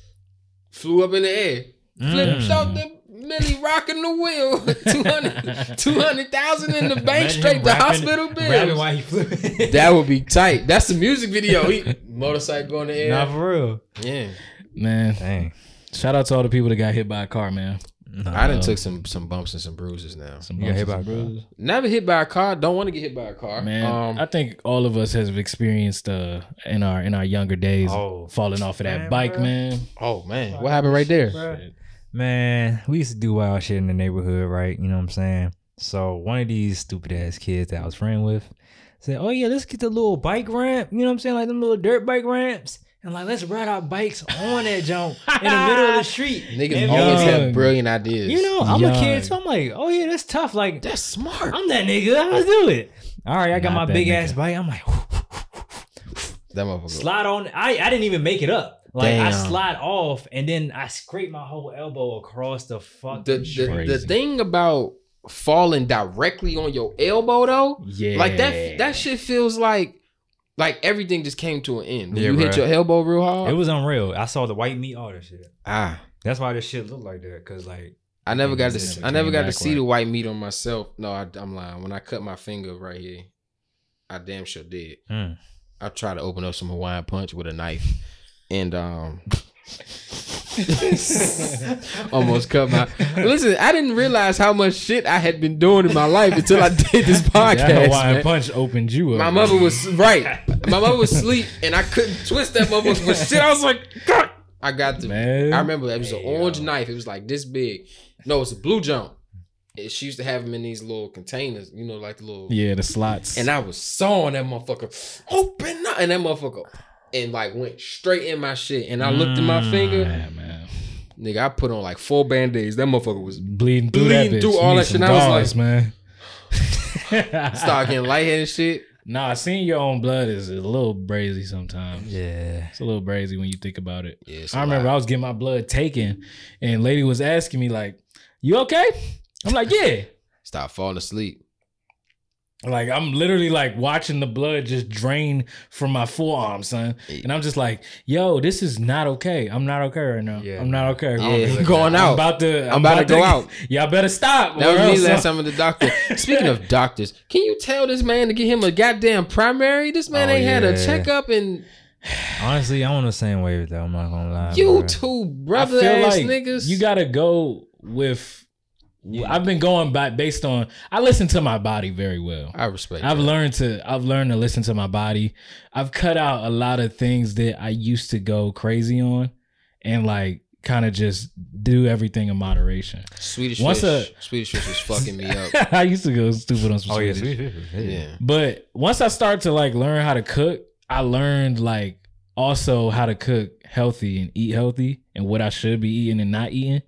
flew 0.71 1.05
up 1.05 1.13
in 1.15 1.23
the 1.23 1.29
air, 1.31 1.65
flipped 1.99 2.43
Mm. 2.43 2.51
off 2.51 2.75
the 2.75 2.92
Millie 3.23 3.59
rocking 3.63 4.03
the 4.03 4.11
wheel, 4.11 4.61
200 4.93 5.79
200,000 5.79 6.75
in 6.75 6.89
the 6.89 6.95
bank, 6.97 7.07
Imagine 7.07 7.41
straight 7.41 7.59
to 7.61 7.65
rapping- 7.67 7.83
hospital 7.87 8.29
rapping 8.29 8.49
bills. 8.67 8.79
while 8.79 8.95
he 8.97 9.03
flew. 9.03 9.25
That 9.71 9.93
would 9.95 10.07
be 10.09 10.21
tight. 10.21 10.67
That's 10.67 10.89
the 10.89 10.95
music 10.95 11.31
video. 11.31 11.65
He 11.71 11.95
motorcycle 12.09 12.71
going 12.71 12.91
in 12.91 12.95
the 12.97 13.01
air. 13.03 13.11
Not 13.11 13.29
for 13.29 13.51
real. 13.51 13.81
yeah, 14.01 14.29
Man, 14.75 15.15
Dang. 15.15 15.53
shout 15.93 16.15
out 16.15 16.27
to 16.27 16.35
all 16.37 16.43
the 16.43 16.49
people 16.49 16.69
that 16.69 16.77
got 16.77 16.95
hit 16.95 17.09
by 17.09 17.23
a 17.23 17.27
car, 17.27 17.51
man. 17.51 17.79
I 18.27 18.47
done 18.47 18.61
took 18.61 18.77
some 18.77 19.07
some 19.07 19.27
bumps 19.27 19.55
and 19.55 19.63
some 19.63 19.75
bruises 19.75 20.17
now. 20.19 20.41
Some 20.41 20.61
You 20.61 20.67
got 20.67 20.75
hit 20.77 20.87
bumps 20.87 21.07
by 21.07 21.13
a 21.13 21.17
and 21.17 21.29
bruises. 21.29 21.45
Never 21.57 21.89
hit 21.89 22.05
by 22.05 22.21
a 22.21 22.27
car. 22.27 22.55
Don't 22.55 22.77
want 22.77 22.89
to 22.89 22.91
get 22.91 23.01
hit 23.01 23.15
by 23.15 23.23
a 23.23 23.35
car. 23.35 23.63
Man, 23.63 23.87
um, 23.87 24.19
I 24.19 24.27
think 24.27 24.61
all 24.65 24.85
of 24.85 24.99
us 24.99 25.15
have 25.15 25.39
experienced 25.39 26.11
uh 26.11 26.43
in 26.67 26.83
our 26.83 27.01
in 27.01 27.15
our 27.15 27.25
younger 27.25 27.57
days 27.57 27.89
Oh. 27.91 28.27
falling 28.31 28.61
off 28.61 28.81
of 28.81 28.85
that 28.85 29.01
Man, 29.03 29.11
bike, 29.11 29.35
bruh. 29.37 29.41
man. 29.41 29.81
oh 29.99 30.25
man, 30.25 30.61
what 30.63 30.73
happened 30.73 30.93
right 30.93 31.09
there? 31.09 31.31
Bruh. 31.31 31.73
Man, 32.13 32.83
we 32.87 32.99
used 32.99 33.13
to 33.13 33.19
do 33.19 33.33
wild 33.35 33.63
shit 33.63 33.79
in 33.79 33.87
the 33.87 33.95
neighborhood, 33.95 34.49
right? 34.49 34.79
You 34.79 34.89
know 34.89 34.97
what 34.97 35.03
I'm 35.03 35.09
saying? 35.09 35.55
So 35.79 36.17
one 36.17 36.41
of 36.41 36.49
these 36.49 36.79
stupid 36.79 37.13
ass 37.13 37.39
kids 37.39 37.71
that 37.71 37.83
I 37.83 37.87
was 37.87 37.95
friend 37.95 38.25
with 38.25 38.45
said, 39.01 39.17
Oh 39.19 39.31
yeah, 39.31 39.49
let's 39.49 39.65
get 39.65 39.81
the 39.81 39.89
little 39.89 40.17
bike 40.19 40.49
ramp. 40.49 40.91
You 40.93 40.99
know 40.99 41.07
what 41.07 41.13
I'm 41.13 41.19
saying? 41.21 41.35
Like 41.37 41.49
them 41.49 41.61
little 41.61 41.77
dirt 41.79 42.05
bike 42.05 42.25
ramps. 42.25 42.81
And 43.05 43.13
like 43.13 43.27
let's 43.27 43.43
ride 43.43 43.67
our 43.67 43.83
bikes 43.83 44.23
on 44.23 44.63
that 44.65 44.85
jump 44.85 45.17
in 45.41 45.45
the 45.51 45.67
middle 45.67 45.87
of 45.87 45.95
the 45.97 46.05
street. 46.05 46.45
Niggas 46.53 46.77
And, 46.77 46.91
always 46.91 47.21
uh, 47.21 47.25
have 47.25 47.53
brilliant 47.55 47.89
ideas. 47.89 48.31
You 48.31 48.43
know, 48.43 48.61
I'm 48.61 48.85
a 48.85 48.93
kid, 48.93 49.25
so 49.25 49.39
I'm 49.39 49.45
like, 49.45 49.73
oh 49.75 49.89
yeah, 49.89 50.07
that's 50.07 50.23
tough. 50.25 50.55
Like 50.55 50.83
that's 50.83 51.03
smart. 51.03 51.53
I'm 51.55 51.67
that 51.69 51.85
nigga. 51.87 52.17
I'm 52.21 52.31
gonna 52.31 52.45
do 52.45 52.69
it. 52.69 52.93
All 53.27 53.35
right, 53.37 53.53
I 53.53 53.59
got 53.59 53.73
Not 53.73 53.89
my 53.89 53.93
big 53.95 54.07
nigga. 54.07 54.23
ass 54.23 54.33
bike. 54.33 54.57
I'm 54.57 54.69
like, 54.69 54.85
That 56.55 56.67
motherfucker. 56.67 56.91
slide 56.91 57.27
on. 57.27 57.49
I 57.49 57.79
I 57.79 57.91
didn't 57.91 58.05
even 58.05 58.23
make 58.23 58.43
it 58.43 58.51
up. 58.51 58.82
Like 58.95 59.15
I 59.15 59.31
slide 59.31 59.77
off, 59.81 60.27
and 60.33 60.49
then 60.49 60.71
I 60.73 60.89
scrape 60.89 61.31
my 61.31 61.47
whole 61.47 61.73
elbow 61.75 62.19
across 62.19 62.67
the 62.67 62.79
fucking 62.81 63.25
the, 63.25 63.39
the, 63.39 63.85
the 63.87 63.99
thing 63.99 64.39
about 64.41 64.93
falling 65.29 65.87
directly 65.87 66.57
on 66.57 66.73
your 66.75 66.95
elbow 66.99 67.47
though, 67.47 67.85
Yeah. 67.87 68.19
like 68.19 68.37
that 68.37 68.79
that 68.79 68.97
shit 68.97 69.19
feels 69.19 69.57
like 69.57 69.95
like 70.59 70.79
everything 70.83 71.25
just 71.25 71.39
came 71.39 71.63
to 71.63 71.81
an 71.81 71.87
end. 71.87 72.13
When 72.15 72.23
Yeah, 72.23 72.31
you 72.33 72.39
hit 72.39 72.57
your 72.57 72.67
elbow 72.67 73.01
real 73.01 73.23
hard. 73.23 73.51
It 73.51 73.55
was 73.55 73.69
unreal. 73.69 74.13
I 74.13 74.27
saw 74.27 74.47
the 74.47 74.55
white 74.55 74.77
meat, 74.79 74.95
all 74.97 75.11
that 75.13 75.25
shit. 75.25 75.47
ah. 75.65 76.01
That's 76.25 76.39
why 76.39 76.53
this 76.53 76.65
shit 76.67 76.89
looked 76.89 77.03
like 77.03 77.23
that. 77.23 77.45
Cause 77.45 77.67
like, 77.67 77.97
I 78.25 78.35
never 78.35 78.55
got 78.55 78.71
to. 78.73 79.01
I 79.03 79.11
never 79.11 79.33
got 79.33 79.47
to 79.47 79.53
see 79.53 79.71
right. 79.71 79.75
the 79.77 79.83
white 79.85 80.07
meat 80.07 80.25
on 80.27 80.37
myself. 80.37 80.89
No, 80.97 81.11
I, 81.11 81.27
I'm 81.35 81.55
lying. 81.57 81.83
When 81.83 81.91
I 81.91 81.99
cut 81.99 82.23
my 82.23 82.37
finger 82.37 82.77
right 82.77 83.01
here, 83.01 83.23
I 84.09 84.19
damn 84.19 84.45
sure 84.45 84.63
did. 84.63 84.99
mm, 85.11 85.37
I 85.81 85.89
tried 85.89 86.15
to 86.15 86.21
open 86.21 86.45
up 86.45 86.55
some 86.55 86.69
Hawaiian 86.69 87.05
punch 87.05 87.35
with 87.35 87.49
a 87.49 87.53
knife, 87.53 87.85
and 88.53 88.75
um, 88.75 89.21
almost 92.13 92.51
cut 92.51 92.71
my. 92.71 92.87
Listen, 93.17 93.57
I 93.59 93.73
didn't 93.73 93.97
realize 93.97 94.37
how 94.37 94.53
much 94.53 94.75
shit 94.75 95.07
I 95.07 95.17
had 95.19 95.41
been 95.41 95.59
doing 95.59 95.89
in 95.89 95.95
my 95.95 96.05
life 96.05 96.35
until 96.35 96.63
I 96.63 96.69
did 96.69 97.07
this 97.07 97.21
that 97.33 97.33
podcast. 97.33 97.89
why 97.89 98.13
man. 98.13 98.23
punch 98.23 98.51
opened 98.51 98.93
you 98.93 99.15
up. 99.15 99.19
My 99.19 99.31
mother 99.31 99.57
was 99.57 99.89
right. 99.95 100.47
My 100.69 100.79
mother 100.79 100.99
was 100.99 101.13
asleep, 101.13 101.47
and 101.63 101.75
I 101.75 101.83
couldn't 101.83 102.27
twist 102.27 102.53
that 102.55 102.69
motherfucker 102.69 103.05
for 103.07 103.15
shit. 103.15 103.41
I 103.41 103.49
was 103.49 103.65
like, 103.65 103.81
"God." 104.07 104.29
I 104.65 104.71
got 104.73 105.01
the. 105.01 105.09
Man. 105.09 105.53
I 105.53 105.59
remember 105.59 105.91
it 105.91 105.99
was 105.99 106.13
an 106.13 106.21
orange 106.23 106.61
knife. 106.61 106.89
It 106.89 106.95
was 106.95 107.07
like 107.07 107.27
this 107.27 107.45
big. 107.45 107.89
No, 108.27 108.43
it's 108.43 108.53
a 108.53 108.57
blue 108.57 108.81
jump. 108.81 109.15
And 109.77 109.91
she 109.91 110.07
used 110.07 110.19
to 110.19 110.25
have 110.25 110.45
them 110.45 110.53
in 110.53 110.63
these 110.63 110.83
little 110.83 111.09
containers, 111.09 111.73
you 111.75 111.85
know, 111.87 111.95
like 111.95 112.19
the 112.19 112.25
little. 112.25 112.49
Yeah, 112.51 112.75
the 112.75 112.83
slots. 112.83 113.39
And 113.39 113.49
I 113.49 113.59
was 113.59 113.79
sawing 113.79 114.35
that 114.35 114.45
motherfucker 114.45 115.23
open 115.31 115.87
up, 115.87 115.99
and 115.99 116.11
that 116.11 116.21
motherfucker 116.21 116.65
and 117.15 117.33
like 117.33 117.55
went 117.55 117.81
straight 117.81 118.25
in 118.25 118.41
my 118.41 118.55
shit. 118.55 118.89
And 118.89 119.03
I 119.03 119.11
looked 119.11 119.39
at 119.39 119.45
my 119.45 119.61
Mm. 119.61 119.71
finger, 119.71 119.99
yeah, 120.03 120.29
man. 120.31 120.67
nigga. 121.19 121.39
I 121.45 121.49
put 121.49 121.71
on 121.71 121.83
like 121.83 121.99
four 121.99 122.25
band 122.27 122.57
aids. 122.57 122.77
That 122.77 122.87
motherfucker 122.87 123.23
was 123.23 123.39
Bleeding 123.41 123.91
through 123.91 124.05
Bleeding 124.05 124.41
through 124.41 124.59
all 124.59 124.77
that 124.77 124.87
shit. 124.87 124.97
And 124.97 125.05
I 125.05 125.29
was 125.39 125.55
like, 125.55 125.57
man. 125.65 125.93
start 127.55 127.89
getting 127.89 128.05
lightheaded 128.05 128.41
and 128.41 128.49
shit. 128.49 128.85
Nah, 129.05 129.35
seeing 129.35 129.67
your 129.67 129.79
own 129.81 130.01
blood 130.01 130.29
is 130.29 130.49
a 130.49 130.55
little 130.55 130.95
brazy 130.95 131.45
sometimes. 131.45 132.07
yeah. 132.13 132.69
It's 132.71 132.79
a 132.81 132.85
little 132.85 133.03
brazy 133.03 133.37
when 133.39 133.49
you 133.49 133.59
think 133.61 133.77
about 133.79 134.05
it. 134.07 134.19
Yeah, 134.27 134.47
I 134.55 134.61
remember 134.61 134.87
lot. 134.87 134.93
I 134.93 134.95
was 134.95 135.07
getting 135.07 135.23
my 135.23 135.33
blood 135.33 135.67
taken, 135.69 136.23
and 136.61 136.85
lady 136.85 137.03
was 137.03 137.21
asking 137.21 137.59
me 137.59 137.69
like, 137.69 137.99
"You 138.41 138.59
okay?" 138.59 138.85
I'm 139.45 139.53
like, 139.55 139.71
"Yeah." 139.73 140.03
Stop 140.45 140.71
falling 140.71 140.97
asleep. 140.97 141.42
Like 142.65 142.91
I'm 142.91 143.13
literally 143.13 143.51
like 143.51 143.77
watching 143.77 144.21
the 144.21 144.27
blood 144.27 144.67
just 144.67 144.89
drain 144.89 145.47
from 145.71 145.91
my 145.91 146.07
forearm, 146.07 146.63
son, 146.63 146.95
and 147.09 147.33
I'm 147.33 147.43
just 147.43 147.57
like, 147.57 147.83
"Yo, 148.07 148.39
this 148.39 148.63
is 148.63 148.79
not 148.79 149.09
okay. 149.09 149.49
I'm 149.49 149.67
not 149.67 149.83
okay 149.83 150.01
right 150.01 150.23
now. 150.25 150.41
Yeah, 150.43 150.61
I'm 150.61 150.71
not 150.71 150.93
okay. 150.93 151.17
Yeah, 151.19 151.55
like 151.57 151.67
going 151.67 151.97
I'm 151.97 152.01
out. 152.01 152.15
about 152.15 152.39
to. 152.41 152.69
I'm 152.73 152.81
about 152.81 152.99
to 152.99 153.05
go 153.05 153.23
out. 153.23 153.49
Y'all 153.69 153.91
better 153.91 154.09
stop. 154.09 154.59
That 154.61 154.71
was 154.73 154.79
else 154.81 154.99
me 155.01 155.09
last 155.09 155.27
I'm- 155.27 155.37
time 155.39 155.47
at 155.47 155.51
the 155.51 155.57
doctor. 155.57 155.91
Speaking 156.17 156.47
of 156.47 156.69
doctors, 156.69 157.15
can 157.29 157.43
you 157.43 157.59
tell 157.59 157.89
this 157.89 158.05
man 158.05 158.29
to 158.29 158.35
get 158.35 158.47
him 158.47 158.63
a 158.63 158.71
goddamn 158.71 159.27
primary? 159.27 159.91
This 159.91 160.09
man 160.09 160.29
Oh, 160.29 160.33
ain't 160.33 160.45
had 160.45 160.63
a 160.63 160.77
checkup 160.87 161.31
in 161.31 161.65
Honestly, 162.43 162.85
I'm 162.85 162.93
on 162.93 163.05
the 163.07 163.13
same 163.13 163.43
wave 163.43 163.69
though. 163.71 163.85
I'm 163.85 163.93
not 163.93 164.09
gonna 164.11 164.33
lie. 164.33 164.53
you 164.55 164.67
bro. 164.79 164.87
two 164.87 165.23
I 165.25 165.45
brother 165.45 165.81
feel 165.81 165.91
ass 166.07 166.17
like 166.17 166.27
niggas. 166.27 166.69
you 166.69 166.79
gotta 166.79 167.05
go 167.07 167.67
with. 167.83 168.42
I've 169.27 169.45
been 169.45 169.59
going 169.59 169.93
back 169.93 170.17
based 170.17 170.45
on. 170.45 170.69
I 170.91 171.01
listen 171.01 171.27
to 171.29 171.41
my 171.41 171.59
body 171.59 171.91
very 171.91 172.21
well. 172.21 172.53
I 172.55 172.67
respect. 172.67 173.05
I've 173.05 173.17
that. 173.19 173.23
learned 173.25 173.53
to 173.55 173.83
I've 173.91 174.05
learned 174.05 174.31
to 174.31 174.37
listen 174.37 174.63
to 174.65 174.75
my 174.75 174.87
body. 174.87 175.35
I've 175.73 175.91
cut 175.91 176.17
out 176.17 176.45
a 176.45 176.51
lot 176.51 176.79
of 176.81 176.97
things 176.97 177.35
that 177.35 177.61
I 177.61 177.71
used 177.71 178.11
to 178.11 178.19
go 178.21 178.53
crazy 178.53 179.01
on 179.01 179.31
and 179.83 180.07
like 180.07 180.43
kind 180.63 180.85
of 180.85 180.93
just 180.95 181.31
do 181.65 181.87
everything 181.87 182.29
in 182.29 182.37
moderation. 182.37 183.03
Swedish 183.19 183.59
Once 183.61 183.81
fish. 183.81 184.11
a- 184.17 184.23
Swedish 184.23 184.53
fish 184.53 184.69
was 184.69 184.79
fucking 184.79 185.17
me 185.17 185.25
up. 185.29 185.51
I 185.73 185.83
used 185.83 186.05
to 186.05 186.13
go 186.13 186.31
stupid 186.31 186.71
on 186.71 186.79
some 186.79 186.93
Oh 186.97 186.99
yeah, 187.01 187.13
Swedish. 187.15 187.53
sweet. 187.53 187.83
Yeah. 187.85 187.99
Yeah. 187.99 188.17
But 188.21 188.69
once 188.73 189.01
I 189.01 189.09
started 189.09 189.41
to 189.41 189.51
like 189.53 189.75
learn 189.75 190.05
how 190.05 190.15
to 190.15 190.23
cook, 190.23 190.61
I 190.89 191.01
learned 191.01 191.59
like 191.59 191.99
also 192.37 192.91
how 192.91 193.07
to 193.07 193.17
cook 193.17 193.51
healthy 193.65 194.21
and 194.23 194.31
eat 194.37 194.55
healthy 194.55 195.01
and 195.17 195.27
what 195.27 195.43
I 195.43 195.49
should 195.49 195.81
be 195.81 195.89
eating 195.91 196.21
and 196.21 196.31
not 196.31 196.53
eating. 196.53 196.83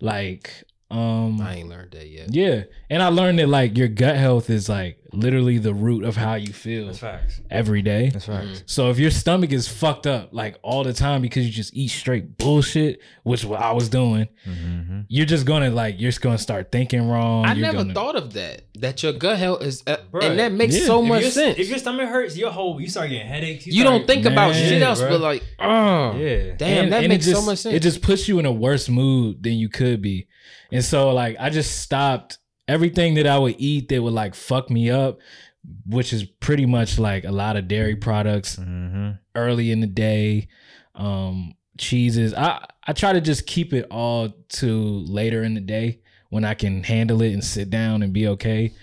Like 0.00 0.64
um 0.90 1.40
I 1.42 1.56
ain't 1.56 1.68
learned 1.68 1.90
that 1.92 2.08
yet. 2.08 2.34
yeah, 2.34 2.62
and 2.88 3.02
I 3.02 3.08
learned 3.08 3.38
that 3.40 3.48
like 3.48 3.76
your 3.76 3.88
gut 3.88 4.16
health 4.16 4.48
is 4.48 4.68
like 4.70 4.96
literally 5.12 5.56
the 5.58 5.72
root 5.74 6.04
of 6.04 6.16
how 6.16 6.34
you 6.34 6.52
feel 6.52 6.86
That's 6.86 6.98
facts. 6.98 7.40
every 7.50 7.80
day. 7.82 8.08
That's 8.10 8.24
facts. 8.26 8.62
So 8.66 8.90
if 8.90 8.98
your 8.98 9.10
stomach 9.10 9.52
is 9.52 9.66
fucked 9.68 10.06
up 10.06 10.30
like 10.32 10.56
all 10.62 10.84
the 10.84 10.92
time 10.94 11.20
because 11.22 11.44
you 11.46 11.52
just 11.52 11.74
eat 11.74 11.88
straight 11.88 12.36
bullshit, 12.38 13.00
which 13.22 13.44
what 13.44 13.60
I 13.60 13.72
was 13.72 13.88
doing, 13.90 14.28
Mm-hmm. 14.46 15.00
you're 15.08 15.26
just 15.26 15.44
gonna 15.44 15.68
like 15.70 15.96
you're 16.00 16.08
just 16.10 16.22
gonna 16.22 16.38
start 16.38 16.72
thinking 16.72 17.06
wrong. 17.06 17.44
I 17.44 17.52
You're 17.52 17.66
never 17.66 17.78
gonna- 17.78 17.94
thought 17.94 18.16
of 18.16 18.32
that. 18.34 18.62
That 18.78 19.02
your 19.02 19.12
gut 19.12 19.38
health 19.38 19.62
is, 19.62 19.82
uh, 19.86 19.96
Bruh. 20.10 20.22
and 20.24 20.38
that 20.38 20.52
makes 20.52 20.78
Yeah. 20.78 20.86
so 20.86 21.02
If 21.02 21.08
much 21.08 21.24
sense. 21.30 21.58
If 21.58 21.68
your 21.68 21.78
stomach 21.78 22.08
hurts, 22.08 22.36
your 22.36 22.50
whole 22.50 22.80
you 22.80 22.88
start 22.88 23.10
getting 23.10 23.26
headaches. 23.26 23.66
you 23.66 23.72
start- 23.82 23.86
don't 23.86 24.06
think 24.06 24.24
about 24.24 24.54
shit 24.54 24.80
else, 24.80 25.02
bruh. 25.02 25.10
but 25.10 25.20
like, 25.20 25.42
oh, 25.58 26.16
Yeah. 26.16 26.54
damn, 26.56 26.84
And- 26.84 26.92
that 26.92 27.00
and 27.04 27.08
makes 27.10 27.26
just, 27.26 27.36
so 27.40 27.44
much 27.44 27.58
sense. 27.58 27.74
It 27.74 27.80
just 27.82 28.00
puts 28.00 28.26
you 28.28 28.38
in 28.38 28.46
a 28.46 28.52
worse 28.52 28.88
mood 28.88 29.42
than 29.42 29.54
you 29.54 29.68
could 29.68 30.00
be. 30.00 30.26
And 30.72 30.84
so 30.84 31.12
like 31.12 31.36
I 31.40 31.50
just 31.50 31.80
stopped 31.80 32.38
everything 32.66 33.14
that 33.14 33.26
I 33.26 33.38
would 33.38 33.56
eat 33.58 33.88
that 33.88 34.02
would 34.02 34.12
like 34.12 34.34
fuck 34.34 34.70
me 34.70 34.90
up, 34.90 35.18
which 35.86 36.12
is 36.12 36.24
pretty 36.24 36.66
much 36.66 36.98
like 36.98 37.24
a 37.24 37.32
lot 37.32 37.56
of 37.56 37.68
dairy 37.68 37.96
products 37.96 38.56
Mm-hmm. 38.56 39.10
early 39.34 39.70
in 39.70 39.80
the 39.80 39.86
day, 39.86 40.48
um, 40.94 41.54
cheeses. 41.78 42.34
I 42.34 42.64
I 42.86 42.92
try 42.92 43.12
to 43.12 43.20
just 43.20 43.46
keep 43.46 43.72
it 43.72 43.86
all 43.90 44.30
to 44.60 44.72
later 45.06 45.42
in 45.44 45.54
the 45.54 45.60
day 45.60 46.00
when 46.30 46.44
I 46.44 46.54
can 46.54 46.82
handle 46.84 47.22
it 47.22 47.32
and 47.32 47.42
sit 47.44 47.70
down 47.70 48.02
and 48.02 48.12
be 48.12 48.26
okay. 48.28 48.74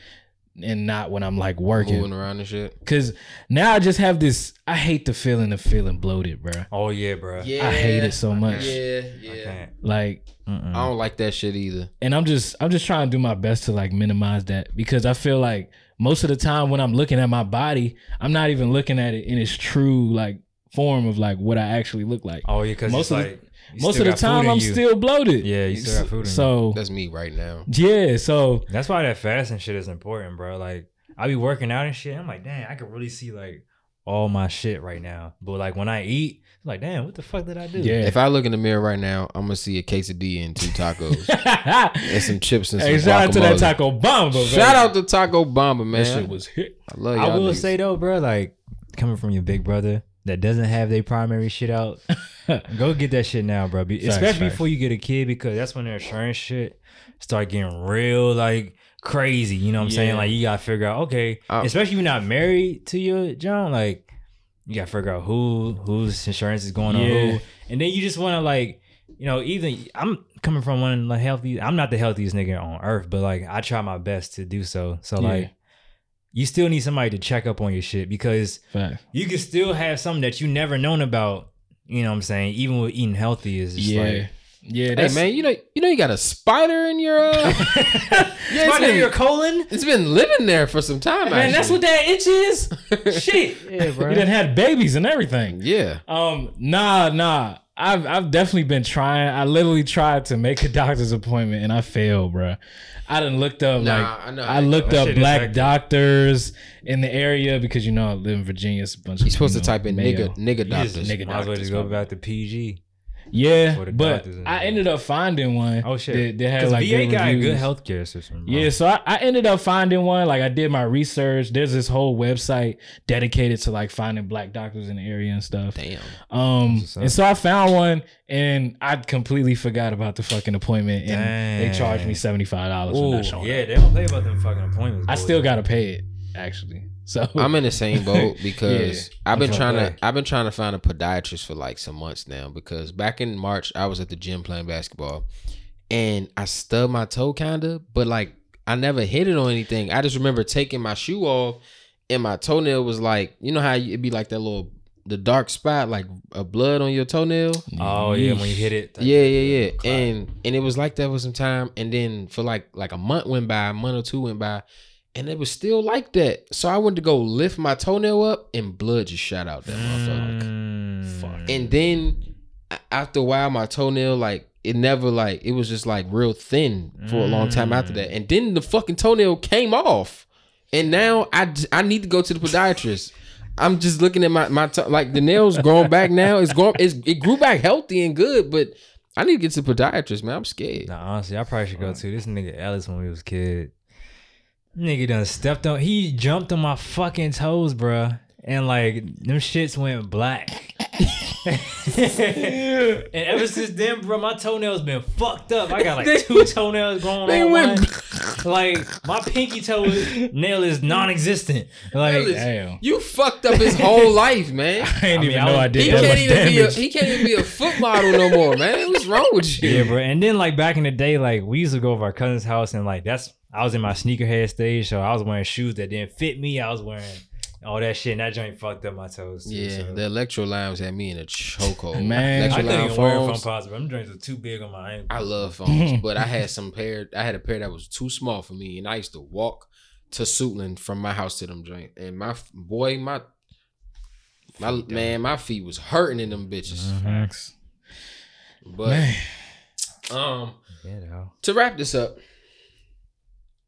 And 0.63 0.85
not 0.85 1.11
when 1.11 1.21
I'm 1.21 1.37
like 1.37 1.59
working. 1.59 1.95
moving 1.97 2.13
around 2.13 2.39
and 2.39 2.47
shit. 2.47 2.77
Cause 2.85 3.11
now 3.49 3.73
I 3.73 3.79
just 3.79 3.99
have 3.99 4.19
this 4.21 4.53
I 4.65 4.75
hate 4.75 5.03
the 5.05 5.13
feeling 5.13 5.51
of 5.51 5.59
feeling 5.59 5.97
bloated, 5.97 6.41
bro. 6.41 6.53
Oh 6.71 6.89
yeah, 6.89 7.15
bro. 7.15 7.41
Yeah, 7.43 7.67
I 7.67 7.71
hate 7.73 8.03
it 8.03 8.13
so 8.13 8.33
much. 8.33 8.63
Yeah, 8.63 9.01
yeah. 9.19 9.43
can't. 9.43 9.71
Like 9.81 10.25
Mm-mm. 10.47 10.69
I 10.73 10.87
don't 10.87 10.97
like 10.97 11.17
that 11.17 11.33
shit 11.33 11.55
either. 11.55 11.89
and 12.01 12.15
I'm 12.15 12.23
just 12.23 12.55
I'm 12.61 12.69
just 12.69 12.85
trying 12.85 13.09
to 13.09 13.17
do 13.17 13.19
my 13.19 13.33
best 13.35 13.65
to 13.65 13.73
like 13.73 13.91
minimize 13.91 14.45
that 14.45 14.73
because 14.75 15.05
I 15.05 15.13
feel 15.13 15.39
like 15.39 15.71
most 15.99 16.23
of 16.23 16.29
the 16.29 16.35
time 16.37 16.69
when 16.69 16.79
I'm 16.79 16.93
looking 16.93 17.19
at 17.19 17.27
my 17.29 17.43
body, 17.43 17.95
I'm 18.21 18.31
not 18.31 18.49
even 18.49 18.71
looking 18.71 18.97
at 18.99 19.13
it 19.13 19.25
in 19.25 19.37
its 19.37 19.55
true 19.57 20.13
like 20.13 20.39
form 20.73 21.05
of 21.07 21.17
like 21.17 21.37
what 21.37 21.57
I 21.57 21.63
actually 21.79 22.03
look 22.05 22.23
like. 22.23 22.43
Oh 22.47 22.61
yeah, 22.63 22.73
because 22.73 22.91
Most 22.93 23.11
most 23.11 23.11
of 23.11 23.17
the- 23.25 23.31
like 23.31 23.41
you 23.73 23.81
most 23.81 23.99
of 23.99 24.05
the 24.05 24.13
time 24.13 24.47
I'm 24.49 24.57
you. 24.57 24.71
still 24.71 24.95
bloated. 24.95 25.45
Yeah, 25.45 25.65
you 25.65 25.77
still 25.77 26.01
got 26.01 26.09
food 26.09 26.19
in 26.19 26.25
you. 26.25 26.31
So 26.31 26.73
That's 26.75 26.89
me 26.89 27.07
right 27.07 27.33
now. 27.33 27.63
yeah, 27.67 28.17
so 28.17 28.63
That's 28.69 28.89
why 28.89 29.03
that 29.03 29.17
fasting 29.17 29.57
shit 29.59 29.75
is 29.75 29.87
important, 29.87 30.37
bro. 30.37 30.57
Like 30.57 30.89
I 31.17 31.27
be 31.27 31.35
working 31.35 31.71
out 31.71 31.85
and 31.85 31.95
shit. 31.95 32.17
I'm 32.17 32.27
like, 32.27 32.43
dang, 32.43 32.65
I 32.69 32.75
could 32.75 32.91
really 32.91 33.09
see 33.09 33.31
like 33.31 33.65
all 34.05 34.29
my 34.29 34.47
shit 34.47 34.81
right 34.81 35.01
now. 35.01 35.33
But 35.41 35.53
like 35.53 35.75
when 35.75 35.89
I 35.89 36.03
eat, 36.03 36.41
it's 36.57 36.65
like 36.65 36.81
damn, 36.81 37.05
what 37.05 37.15
the 37.15 37.21
fuck 37.21 37.45
did 37.45 37.57
I 37.57 37.67
do? 37.67 37.79
Yeah. 37.79 38.05
If 38.05 38.17
I 38.17 38.27
look 38.27 38.45
in 38.45 38.51
the 38.51 38.57
mirror 38.57 38.81
right 38.81 38.99
now, 38.99 39.27
I'm 39.33 39.43
gonna 39.43 39.55
see 39.55 39.77
a 39.77 39.83
quesadilla 39.83 40.45
and 40.45 40.55
two 40.55 40.67
tacos 40.67 41.29
and 41.95 42.23
some 42.23 42.39
chips 42.39 42.73
and 42.73 42.81
some 42.81 42.91
hey, 42.91 42.99
shout 42.99 43.27
out 43.29 43.33
to 43.33 43.39
that. 43.39 43.57
Taco 43.57 43.91
Bomba. 43.91 44.33
baby. 44.37 44.47
Shout 44.49 44.75
out 44.75 44.93
to 44.93 45.03
Taco 45.03 45.45
Bomba, 45.45 45.85
man. 45.85 46.03
That 46.03 46.13
shit 46.21 46.29
was 46.29 46.47
hit. 46.47 46.79
I 46.89 46.99
love 46.99 47.17
I 47.17 47.27
y'all. 47.27 47.39
will 47.41 47.51
niggas. 47.51 47.61
say 47.61 47.77
though, 47.77 47.97
bro, 47.97 48.19
like 48.19 48.55
coming 48.97 49.17
from 49.17 49.31
your 49.31 49.41
big 49.43 49.63
brother 49.63 50.03
that 50.25 50.41
doesn't 50.41 50.65
have 50.65 50.89
their 50.89 51.03
primary 51.03 51.49
shit 51.49 51.69
out, 51.69 51.99
go 52.77 52.93
get 52.93 53.11
that 53.11 53.25
shit 53.25 53.45
now, 53.45 53.67
bro. 53.67 53.85
Be- 53.85 53.99
Facts, 53.99 54.15
Especially 54.15 54.39
facts. 54.47 54.53
before 54.53 54.67
you 54.67 54.77
get 54.77 54.91
a 54.91 54.97
kid, 54.97 55.27
because 55.27 55.55
that's 55.55 55.73
when 55.75 55.85
their 55.85 55.95
insurance 55.95 56.37
shit 56.37 56.79
start 57.19 57.49
getting 57.49 57.83
real 57.83 58.33
like 58.33 58.75
crazy. 59.01 59.55
You 59.55 59.71
know 59.71 59.79
what 59.79 59.85
I'm 59.85 59.91
saying? 59.91 60.15
Like 60.17 60.31
you 60.31 60.41
gotta 60.41 60.57
figure 60.61 60.87
out, 60.87 61.01
okay, 61.03 61.39
Uh, 61.49 61.61
especially 61.65 61.93
if 61.93 61.97
you're 61.97 62.03
not 62.03 62.23
married 62.23 62.85
to 62.87 62.99
your 62.99 63.33
John, 63.35 63.71
like 63.71 64.11
you 64.65 64.75
gotta 64.75 64.91
figure 64.91 65.11
out 65.13 65.23
who 65.23 65.73
whose 65.85 66.25
insurance 66.27 66.65
is 66.65 66.71
going 66.71 66.95
on 66.95 67.03
who, 67.03 67.39
and 67.69 67.79
then 67.81 67.89
you 67.91 68.01
just 68.01 68.17
want 68.17 68.33
to 68.35 68.41
like. 68.41 68.81
You 69.17 69.27
know, 69.27 69.41
even 69.43 69.85
I'm 69.95 70.25
coming 70.41 70.61
from 70.61 70.81
one 70.81 70.99
of 71.03 71.07
the 71.07 71.17
healthy. 71.17 71.61
I'm 71.61 71.77
not 71.77 71.89
the 71.89 71.97
healthiest 71.97 72.35
nigga 72.35 72.61
on 72.61 72.81
earth, 72.81 73.09
but 73.09 73.21
like 73.21 73.45
I 73.47 73.61
try 73.61 73.79
my 73.79 73.97
best 73.97 74.33
to 74.35 74.45
do 74.45 74.63
so. 74.63 74.97
So 75.03 75.21
Yeah. 75.21 75.27
like, 75.27 75.51
you 76.37 76.45
still 76.45 76.67
need 76.69 76.81
somebody 76.81 77.09
to 77.11 77.17
check 77.17 77.47
up 77.47 77.61
on 77.61 77.71
your 77.71 77.81
shit 77.81 78.09
because 78.09 78.59
Fact. 78.73 79.01
you 79.13 79.25
can 79.25 79.37
still 79.37 79.71
have 79.73 79.99
something 80.01 80.21
that 80.21 80.41
you 80.41 80.47
never 80.47 80.77
known 80.77 80.99
about. 81.01 81.49
You 81.87 82.03
know 82.03 82.09
what 82.09 82.15
I'm 82.15 82.21
saying? 82.23 82.55
Even 82.55 82.81
with 82.81 82.91
eating 82.93 83.15
healthy 83.15 83.59
is 83.59 83.75
just 83.75 83.87
Yeah. 83.87 84.01
like 84.03 84.29
yeah. 84.67 84.95
Hey 84.97 85.13
man, 85.13 85.33
you 85.33 85.43
know 85.43 85.55
you 85.75 85.81
know 85.81 85.87
you 85.87 85.95
got 85.95 86.09
a 86.09 86.17
spider 86.17 86.87
in 86.87 86.99
your 86.99 87.17
uh 87.19 87.33
yeah, 87.75 88.33
it's 88.51 88.75
Spider 88.75 88.91
in 88.91 88.97
your 88.97 89.11
colon. 89.11 89.65
it's 89.69 89.85
been 89.85 90.13
living 90.13 90.45
there 90.47 90.65
for 90.67 90.81
some 90.81 90.99
time. 90.99 91.29
Man, 91.29 91.51
that's 91.51 91.69
what 91.69 91.81
that 91.81 92.07
itch 92.07 92.25
is. 92.27 92.69
Shit. 93.23 93.57
Yeah, 93.69 93.91
bro. 93.91 94.09
You 94.09 94.15
done 94.15 94.27
had 94.27 94.55
babies 94.55 94.95
and 94.95 95.05
everything. 95.05 95.59
Yeah. 95.61 95.99
Um, 96.07 96.51
nah, 96.57 97.09
nah. 97.09 97.59
I've 97.77 98.05
I've 98.05 98.31
definitely 98.31 98.63
been 98.63 98.83
trying. 98.83 99.27
I 99.27 99.43
literally 99.43 99.83
tried 99.83 100.25
to 100.25 100.37
make 100.37 100.63
a 100.63 100.69
doctor's 100.69 101.11
appointment 101.11 101.61
and 101.63 101.73
I 101.73 101.81
failed, 101.81 102.31
bro. 102.31 102.55
I 103.09 103.19
done 103.19 103.37
looked 103.39 103.63
up 103.63 103.81
Nah, 103.83 103.97
like 104.17 104.27
I 104.27 104.31
know. 104.31 104.43
I 104.43 104.59
looked 104.61 104.93
up 104.93 105.13
black 105.13 105.51
doctors 105.51 106.53
in 106.83 107.01
the 107.01 107.13
area 107.13 107.59
because 107.59 107.85
you 107.85 107.91
know 107.91 108.07
I 108.09 108.13
live 108.13 108.39
in 108.39 108.45
Virginia. 108.45 108.83
It's 108.83 108.95
a 108.95 108.99
bunch 109.01 109.19
of 109.21 109.27
You're 109.27 109.31
supposed 109.31 109.55
you 109.55 109.59
to 109.61 109.65
type 109.65 109.85
in 109.85 109.95
Mayo. 109.97 110.29
nigga 110.29 110.37
nigga 110.37 110.57
You 110.59 110.63
just 110.83 110.95
doctors. 110.95 111.25
might 111.27 111.35
as 111.41 111.47
well 111.47 111.55
just 111.57 111.71
go 111.71 111.83
back 111.83 112.09
to 112.09 112.15
PG. 112.15 112.81
Yeah, 113.31 113.85
but 113.91 114.27
I 114.45 114.59
shit. 114.59 114.67
ended 114.67 114.87
up 114.87 115.01
finding 115.01 115.55
one. 115.55 115.83
Oh 115.85 115.97
shit! 115.97 116.37
That, 116.37 116.43
that 116.43 116.49
had 116.49 116.71
like 116.71 116.85
VA 116.87 117.05
good 117.05 117.11
got 117.11 117.27
a 117.27 117.39
good 117.39 117.57
healthcare 117.57 118.07
system. 118.07 118.45
Bro. 118.45 118.53
Yeah, 118.53 118.69
so 118.69 118.87
I, 118.87 118.99
I 119.05 119.17
ended 119.17 119.45
up 119.45 119.59
finding 119.59 120.03
one. 120.03 120.27
Like 120.27 120.41
I 120.41 120.49
did 120.49 120.71
my 120.71 120.83
research. 120.83 121.51
There's 121.51 121.73
this 121.73 121.87
whole 121.87 122.17
website 122.17 122.77
dedicated 123.07 123.61
to 123.61 123.71
like 123.71 123.91
finding 123.91 124.27
black 124.27 124.53
doctors 124.53 124.89
in 124.89 124.97
the 124.97 125.07
area 125.07 125.33
and 125.33 125.43
stuff. 125.43 125.75
Damn. 125.75 125.99
Um, 126.29 126.79
That's 126.79 126.81
what's 126.81 126.97
up. 126.97 127.01
and 127.03 127.11
so 127.11 127.25
I 127.25 127.33
found 127.33 127.73
one, 127.73 128.03
and 128.29 128.77
I 128.81 128.95
completely 128.97 129.55
forgot 129.55 129.93
about 129.93 130.15
the 130.15 130.23
fucking 130.23 130.55
appointment, 130.55 131.09
and 131.09 131.63
they 131.63 131.77
charged 131.77 132.05
me 132.05 132.13
seventy 132.13 132.45
five 132.45 132.69
dollars 132.69 132.97
for 132.97 133.15
not 133.15 133.25
showing 133.25 133.47
yeah, 133.47 133.61
up. 133.61 133.67
they 133.67 133.75
don't 133.75 133.91
play 133.91 134.05
about 134.05 134.23
them 134.23 134.39
fucking 134.39 134.63
appointments. 134.63 135.07
I 135.09 135.15
still 135.15 135.41
gotta 135.41 135.63
pay 135.63 135.93
it 135.93 136.05
actually. 136.35 136.83
So 137.05 137.29
I'm 137.35 137.55
in 137.55 137.63
the 137.63 137.71
same 137.71 138.03
boat 138.03 138.37
because 138.43 139.09
I've 139.25 139.39
been 139.39 139.51
trying 139.51 139.77
okay. 139.77 139.95
to 139.95 140.05
I've 140.05 140.13
been 140.13 140.25
trying 140.25 140.45
to 140.45 140.51
find 140.51 140.75
a 140.75 140.79
podiatrist 140.79 141.45
for 141.45 141.55
like 141.55 141.77
some 141.77 141.95
months 141.95 142.27
now 142.27 142.49
because 142.49 142.91
back 142.91 143.21
in 143.21 143.37
March 143.37 143.71
I 143.75 143.85
was 143.85 143.99
at 143.99 144.09
the 144.09 144.15
gym 144.15 144.43
playing 144.43 144.65
basketball 144.65 145.25
and 145.89 146.29
I 146.35 146.45
stubbed 146.45 146.91
my 146.91 147.05
toe 147.05 147.33
kinda, 147.33 147.79
but 147.93 148.07
like 148.07 148.33
I 148.67 148.75
never 148.75 149.05
hit 149.05 149.27
it 149.27 149.37
on 149.37 149.51
anything. 149.51 149.91
I 149.91 150.01
just 150.01 150.17
remember 150.17 150.43
taking 150.43 150.81
my 150.81 150.95
shoe 150.95 151.23
off 151.23 151.61
and 152.09 152.21
my 152.23 152.37
toenail 152.37 152.83
was 152.83 152.99
like, 152.99 153.35
you 153.39 153.51
know 153.51 153.61
how 153.61 153.75
it'd 153.75 154.01
be 154.01 154.11
like 154.11 154.29
that 154.29 154.39
little 154.39 154.71
the 155.07 155.17
dark 155.17 155.51
spot 155.51 155.87
like 155.87 156.07
a 156.31 156.43
blood 156.43 156.81
on 156.81 156.91
your 156.91 157.05
toenail. 157.05 157.53
Oh 157.79 158.13
yeah, 158.13 158.33
when 158.33 158.49
you 158.49 158.55
hit 158.55 158.73
it. 158.73 158.97
Yeah, 158.99 159.21
yeah, 159.21 159.59
yeah. 159.59 159.69
Clap. 159.71 159.85
And 159.85 160.31
and 160.43 160.55
it 160.55 160.59
was 160.59 160.77
like 160.77 160.95
that 160.95 161.09
for 161.09 161.19
some 161.19 161.33
time, 161.33 161.69
and 161.77 161.93
then 161.93 162.27
for 162.27 162.41
like 162.41 162.69
like 162.73 162.91
a 162.91 162.97
month 162.97 163.27
went 163.27 163.47
by, 163.47 163.67
a 163.67 163.73
month 163.73 163.97
or 163.97 164.09
two 164.09 164.21
went 164.21 164.39
by, 164.39 164.63
and 165.15 165.29
it 165.29 165.39
was 165.39 165.49
still 165.49 165.81
like 165.81 166.11
that. 166.13 166.53
So 166.53 166.67
I 166.69 166.77
went 166.77 166.97
to 166.97 167.01
go 167.01 167.17
lift 167.17 167.57
my 167.57 167.73
toenail 167.73 168.21
up, 168.23 168.49
and 168.53 168.77
blood 168.77 169.07
just 169.07 169.23
shot 169.23 169.47
out 169.47 169.63
that 169.63 169.77
motherfucker. 169.77 170.41
Mm. 170.41 171.05
Fuck. 171.21 171.49
And 171.49 171.71
then 171.71 172.35
after 172.91 173.21
a 173.21 173.23
while, 173.23 173.49
my 173.49 173.65
toenail 173.65 174.17
like 174.17 174.49
it 174.63 174.75
never 174.75 175.09
like 175.09 175.43
it 175.43 175.51
was 175.51 175.69
just 175.69 175.85
like 175.85 176.05
real 176.09 176.33
thin 176.33 176.91
for 177.07 177.17
a 177.17 177.27
long 177.27 177.49
time 177.49 177.71
after 177.71 177.93
that. 177.93 178.11
And 178.11 178.27
then 178.27 178.53
the 178.53 178.61
fucking 178.61 178.97
toenail 178.97 179.37
came 179.37 179.73
off, 179.73 180.27
and 180.73 180.91
now 180.91 181.27
I, 181.31 181.53
I 181.71 181.81
need 181.81 182.03
to 182.03 182.09
go 182.09 182.21
to 182.21 182.33
the 182.33 182.39
podiatrist. 182.39 183.13
I'm 183.57 183.79
just 183.79 184.01
looking 184.01 184.23
at 184.25 184.31
my 184.31 184.49
my 184.49 184.67
toe, 184.67 184.89
like 184.89 185.13
the 185.13 185.21
nails 185.21 185.57
growing 185.59 185.89
back 185.89 186.11
now. 186.11 186.39
It's 186.39 186.51
going 186.51 186.75
it's 186.77 186.95
it 187.05 187.21
grew 187.21 187.37
back 187.37 187.61
healthy 187.61 188.05
and 188.05 188.15
good, 188.15 188.51
but 188.51 188.73
I 189.15 189.23
need 189.23 189.33
to 189.33 189.41
get 189.41 189.51
to 189.51 189.61
the 189.61 189.73
podiatrist, 189.73 190.23
man. 190.23 190.35
I'm 190.35 190.45
scared. 190.45 190.89
Nah, 190.89 191.13
honestly, 191.13 191.37
I 191.37 191.45
probably 191.45 191.67
should 191.67 191.79
go 191.79 191.93
too. 191.93 192.11
This 192.11 192.25
nigga 192.25 192.59
Ellis 192.59 192.89
when 192.89 192.97
we 192.97 193.09
was 193.09 193.23
kid. 193.23 193.71
Nigga 194.77 195.07
done 195.07 195.25
stepped 195.25 195.65
on. 195.65 195.79
He 195.79 196.11
jumped 196.11 196.51
on 196.51 196.59
my 196.59 196.75
fucking 196.75 197.31
toes, 197.31 197.73
bruh. 197.73 198.19
And 198.43 198.67
like 198.67 199.05
them 199.23 199.37
shits 199.37 199.77
went 199.77 200.09
black. 200.09 200.74
And 201.97 203.03
ever 203.13 203.47
since 203.47 203.71
then, 203.71 204.01
bro, 204.01 204.17
my 204.17 204.33
toenails 204.35 204.81
been 204.81 205.01
fucked 205.01 205.51
up. 205.51 205.71
I 205.71 205.83
got 205.83 206.05
like 206.05 206.25
two 206.25 206.43
toenails 206.45 207.03
going 207.03 207.27
they 207.27 207.41
on. 207.43 207.51
went- 207.51 208.45
Like 208.45 208.77
my 209.07 209.19
pinky 209.21 209.61
toe 209.61 209.85
nail 210.33 210.63
is 210.63 210.81
non-existent. 210.83 211.67
Like 211.93 212.15
Ellis, 212.15 212.33
damn. 212.35 212.79
You 212.81 212.99
fucked 212.99 213.45
up 213.45 213.55
his 213.55 213.79
whole 213.79 214.11
life, 214.11 214.51
man. 214.51 214.81
I 214.87 214.99
didn't 215.01 215.03
I 215.03 215.17
mean, 215.21 215.29
even 215.31 215.41
I 215.41 215.45
know 215.45 215.51
was- 215.53 215.59
I 215.61 215.67
did 215.67 215.83
He 215.83 215.89
that 215.91 216.01
can't 216.01 216.07
much 216.13 216.19
even 216.19 216.47
be 216.47 216.57
a, 216.57 216.61
damage. 216.61 216.75
he 216.75 216.89
can't 216.89 217.07
even 217.07 217.25
be 217.25 217.33
a 217.33 217.43
foot 217.43 217.79
model 217.79 218.11
no 218.11 218.29
more, 218.29 218.57
man. 218.57 218.87
What's 218.91 219.05
wrong 219.05 219.29
with 219.33 219.61
you? 219.63 219.69
Yeah, 219.69 219.83
bro. 219.83 219.97
And 219.97 220.21
then 220.21 220.37
like 220.37 220.55
back 220.55 220.77
in 220.77 220.83
the 220.83 220.91
day, 220.91 221.17
like 221.17 221.43
we 221.43 221.59
used 221.59 221.73
to 221.73 221.79
go 221.79 221.91
over 221.91 222.03
our 222.03 222.13
cousin's 222.13 222.43
house 222.43 222.73
and 222.73 222.85
like 222.85 223.03
that's 223.03 223.33
I 223.53 223.63
was 223.63 223.73
in 223.73 223.81
my 223.81 223.93
sneakerhead 223.93 224.49
stage, 224.49 224.89
so 224.89 224.99
I 225.01 225.13
was 225.13 225.23
wearing 225.23 225.45
shoes 225.45 225.75
that 225.75 225.89
didn't 225.89 226.11
fit 226.11 226.39
me. 226.39 226.59
I 226.59 226.69
was 226.71 226.81
wearing 226.81 227.03
all 227.65 227.79
that 227.79 227.97
shit, 227.97 228.13
and 228.13 228.21
that 228.21 228.33
joint 228.33 228.57
fucked 228.59 228.85
up 228.85 228.93
my 228.93 229.07
toes. 229.07 229.45
Too, 229.45 229.55
Yeah, 229.55 229.77
so. 229.77 229.93
the 229.95 230.03
electro 230.05 230.43
limes 230.45 230.79
had 230.79 230.93
me 230.93 231.11
in 231.11 231.17
a 231.19 231.25
chokehold. 231.25 232.05
Man. 232.07 232.43
I 232.43 232.45
electro 232.45 232.63
couldn't 232.63 232.79
lime 232.79 232.91
even 232.91 233.01
wear 233.03 233.15
foam 233.15 233.27
foams. 233.29 233.43
pods, 233.43 233.67
but 233.67 233.73
them 233.73 233.89
joints 233.89 234.11
are 234.11 234.17
too 234.17 234.37
big 234.37 234.61
on 234.61 234.71
my 234.71 234.91
ankle. 234.93 235.07
I 235.09 235.19
love 235.19 235.55
phones, 235.55 236.01
but 236.03 236.17
I 236.17 236.23
had 236.23 236.49
some 236.49 236.71
pair. 236.71 237.09
I 237.15 237.23
had 237.23 237.35
a 237.35 237.39
pair 237.39 237.59
that 237.59 237.71
was 237.71 237.87
too 237.87 238.09
small 238.09 238.41
for 238.41 238.53
me, 238.53 238.77
and 238.77 238.87
I 238.87 238.95
used 238.95 239.13
to 239.13 239.19
walk 239.21 239.67
to 240.11 240.23
Suitland 240.23 240.79
from 240.79 240.99
my 240.99 241.11
house 241.13 241.39
to 241.39 241.47
them 241.47 241.63
joint. 241.63 241.91
And 241.97 242.17
my 242.17 242.35
boy, 242.53 242.97
my 242.99 243.21
my 244.59 244.71
man, 244.71 245.21
my 245.21 245.35
feet 245.37 245.65
was 245.65 245.77
hurting 245.77 246.19
in 246.19 246.29
them 246.29 246.49
bitches. 246.49 246.89
Facts. 247.01 247.53
But 248.65 248.89
Man. 248.89 249.15
um, 250.11 250.53
Yeah, 250.83 250.99
though. 251.01 251.31
to 251.41 251.53
wrap 251.53 251.77
this 251.77 251.93
up, 251.93 252.17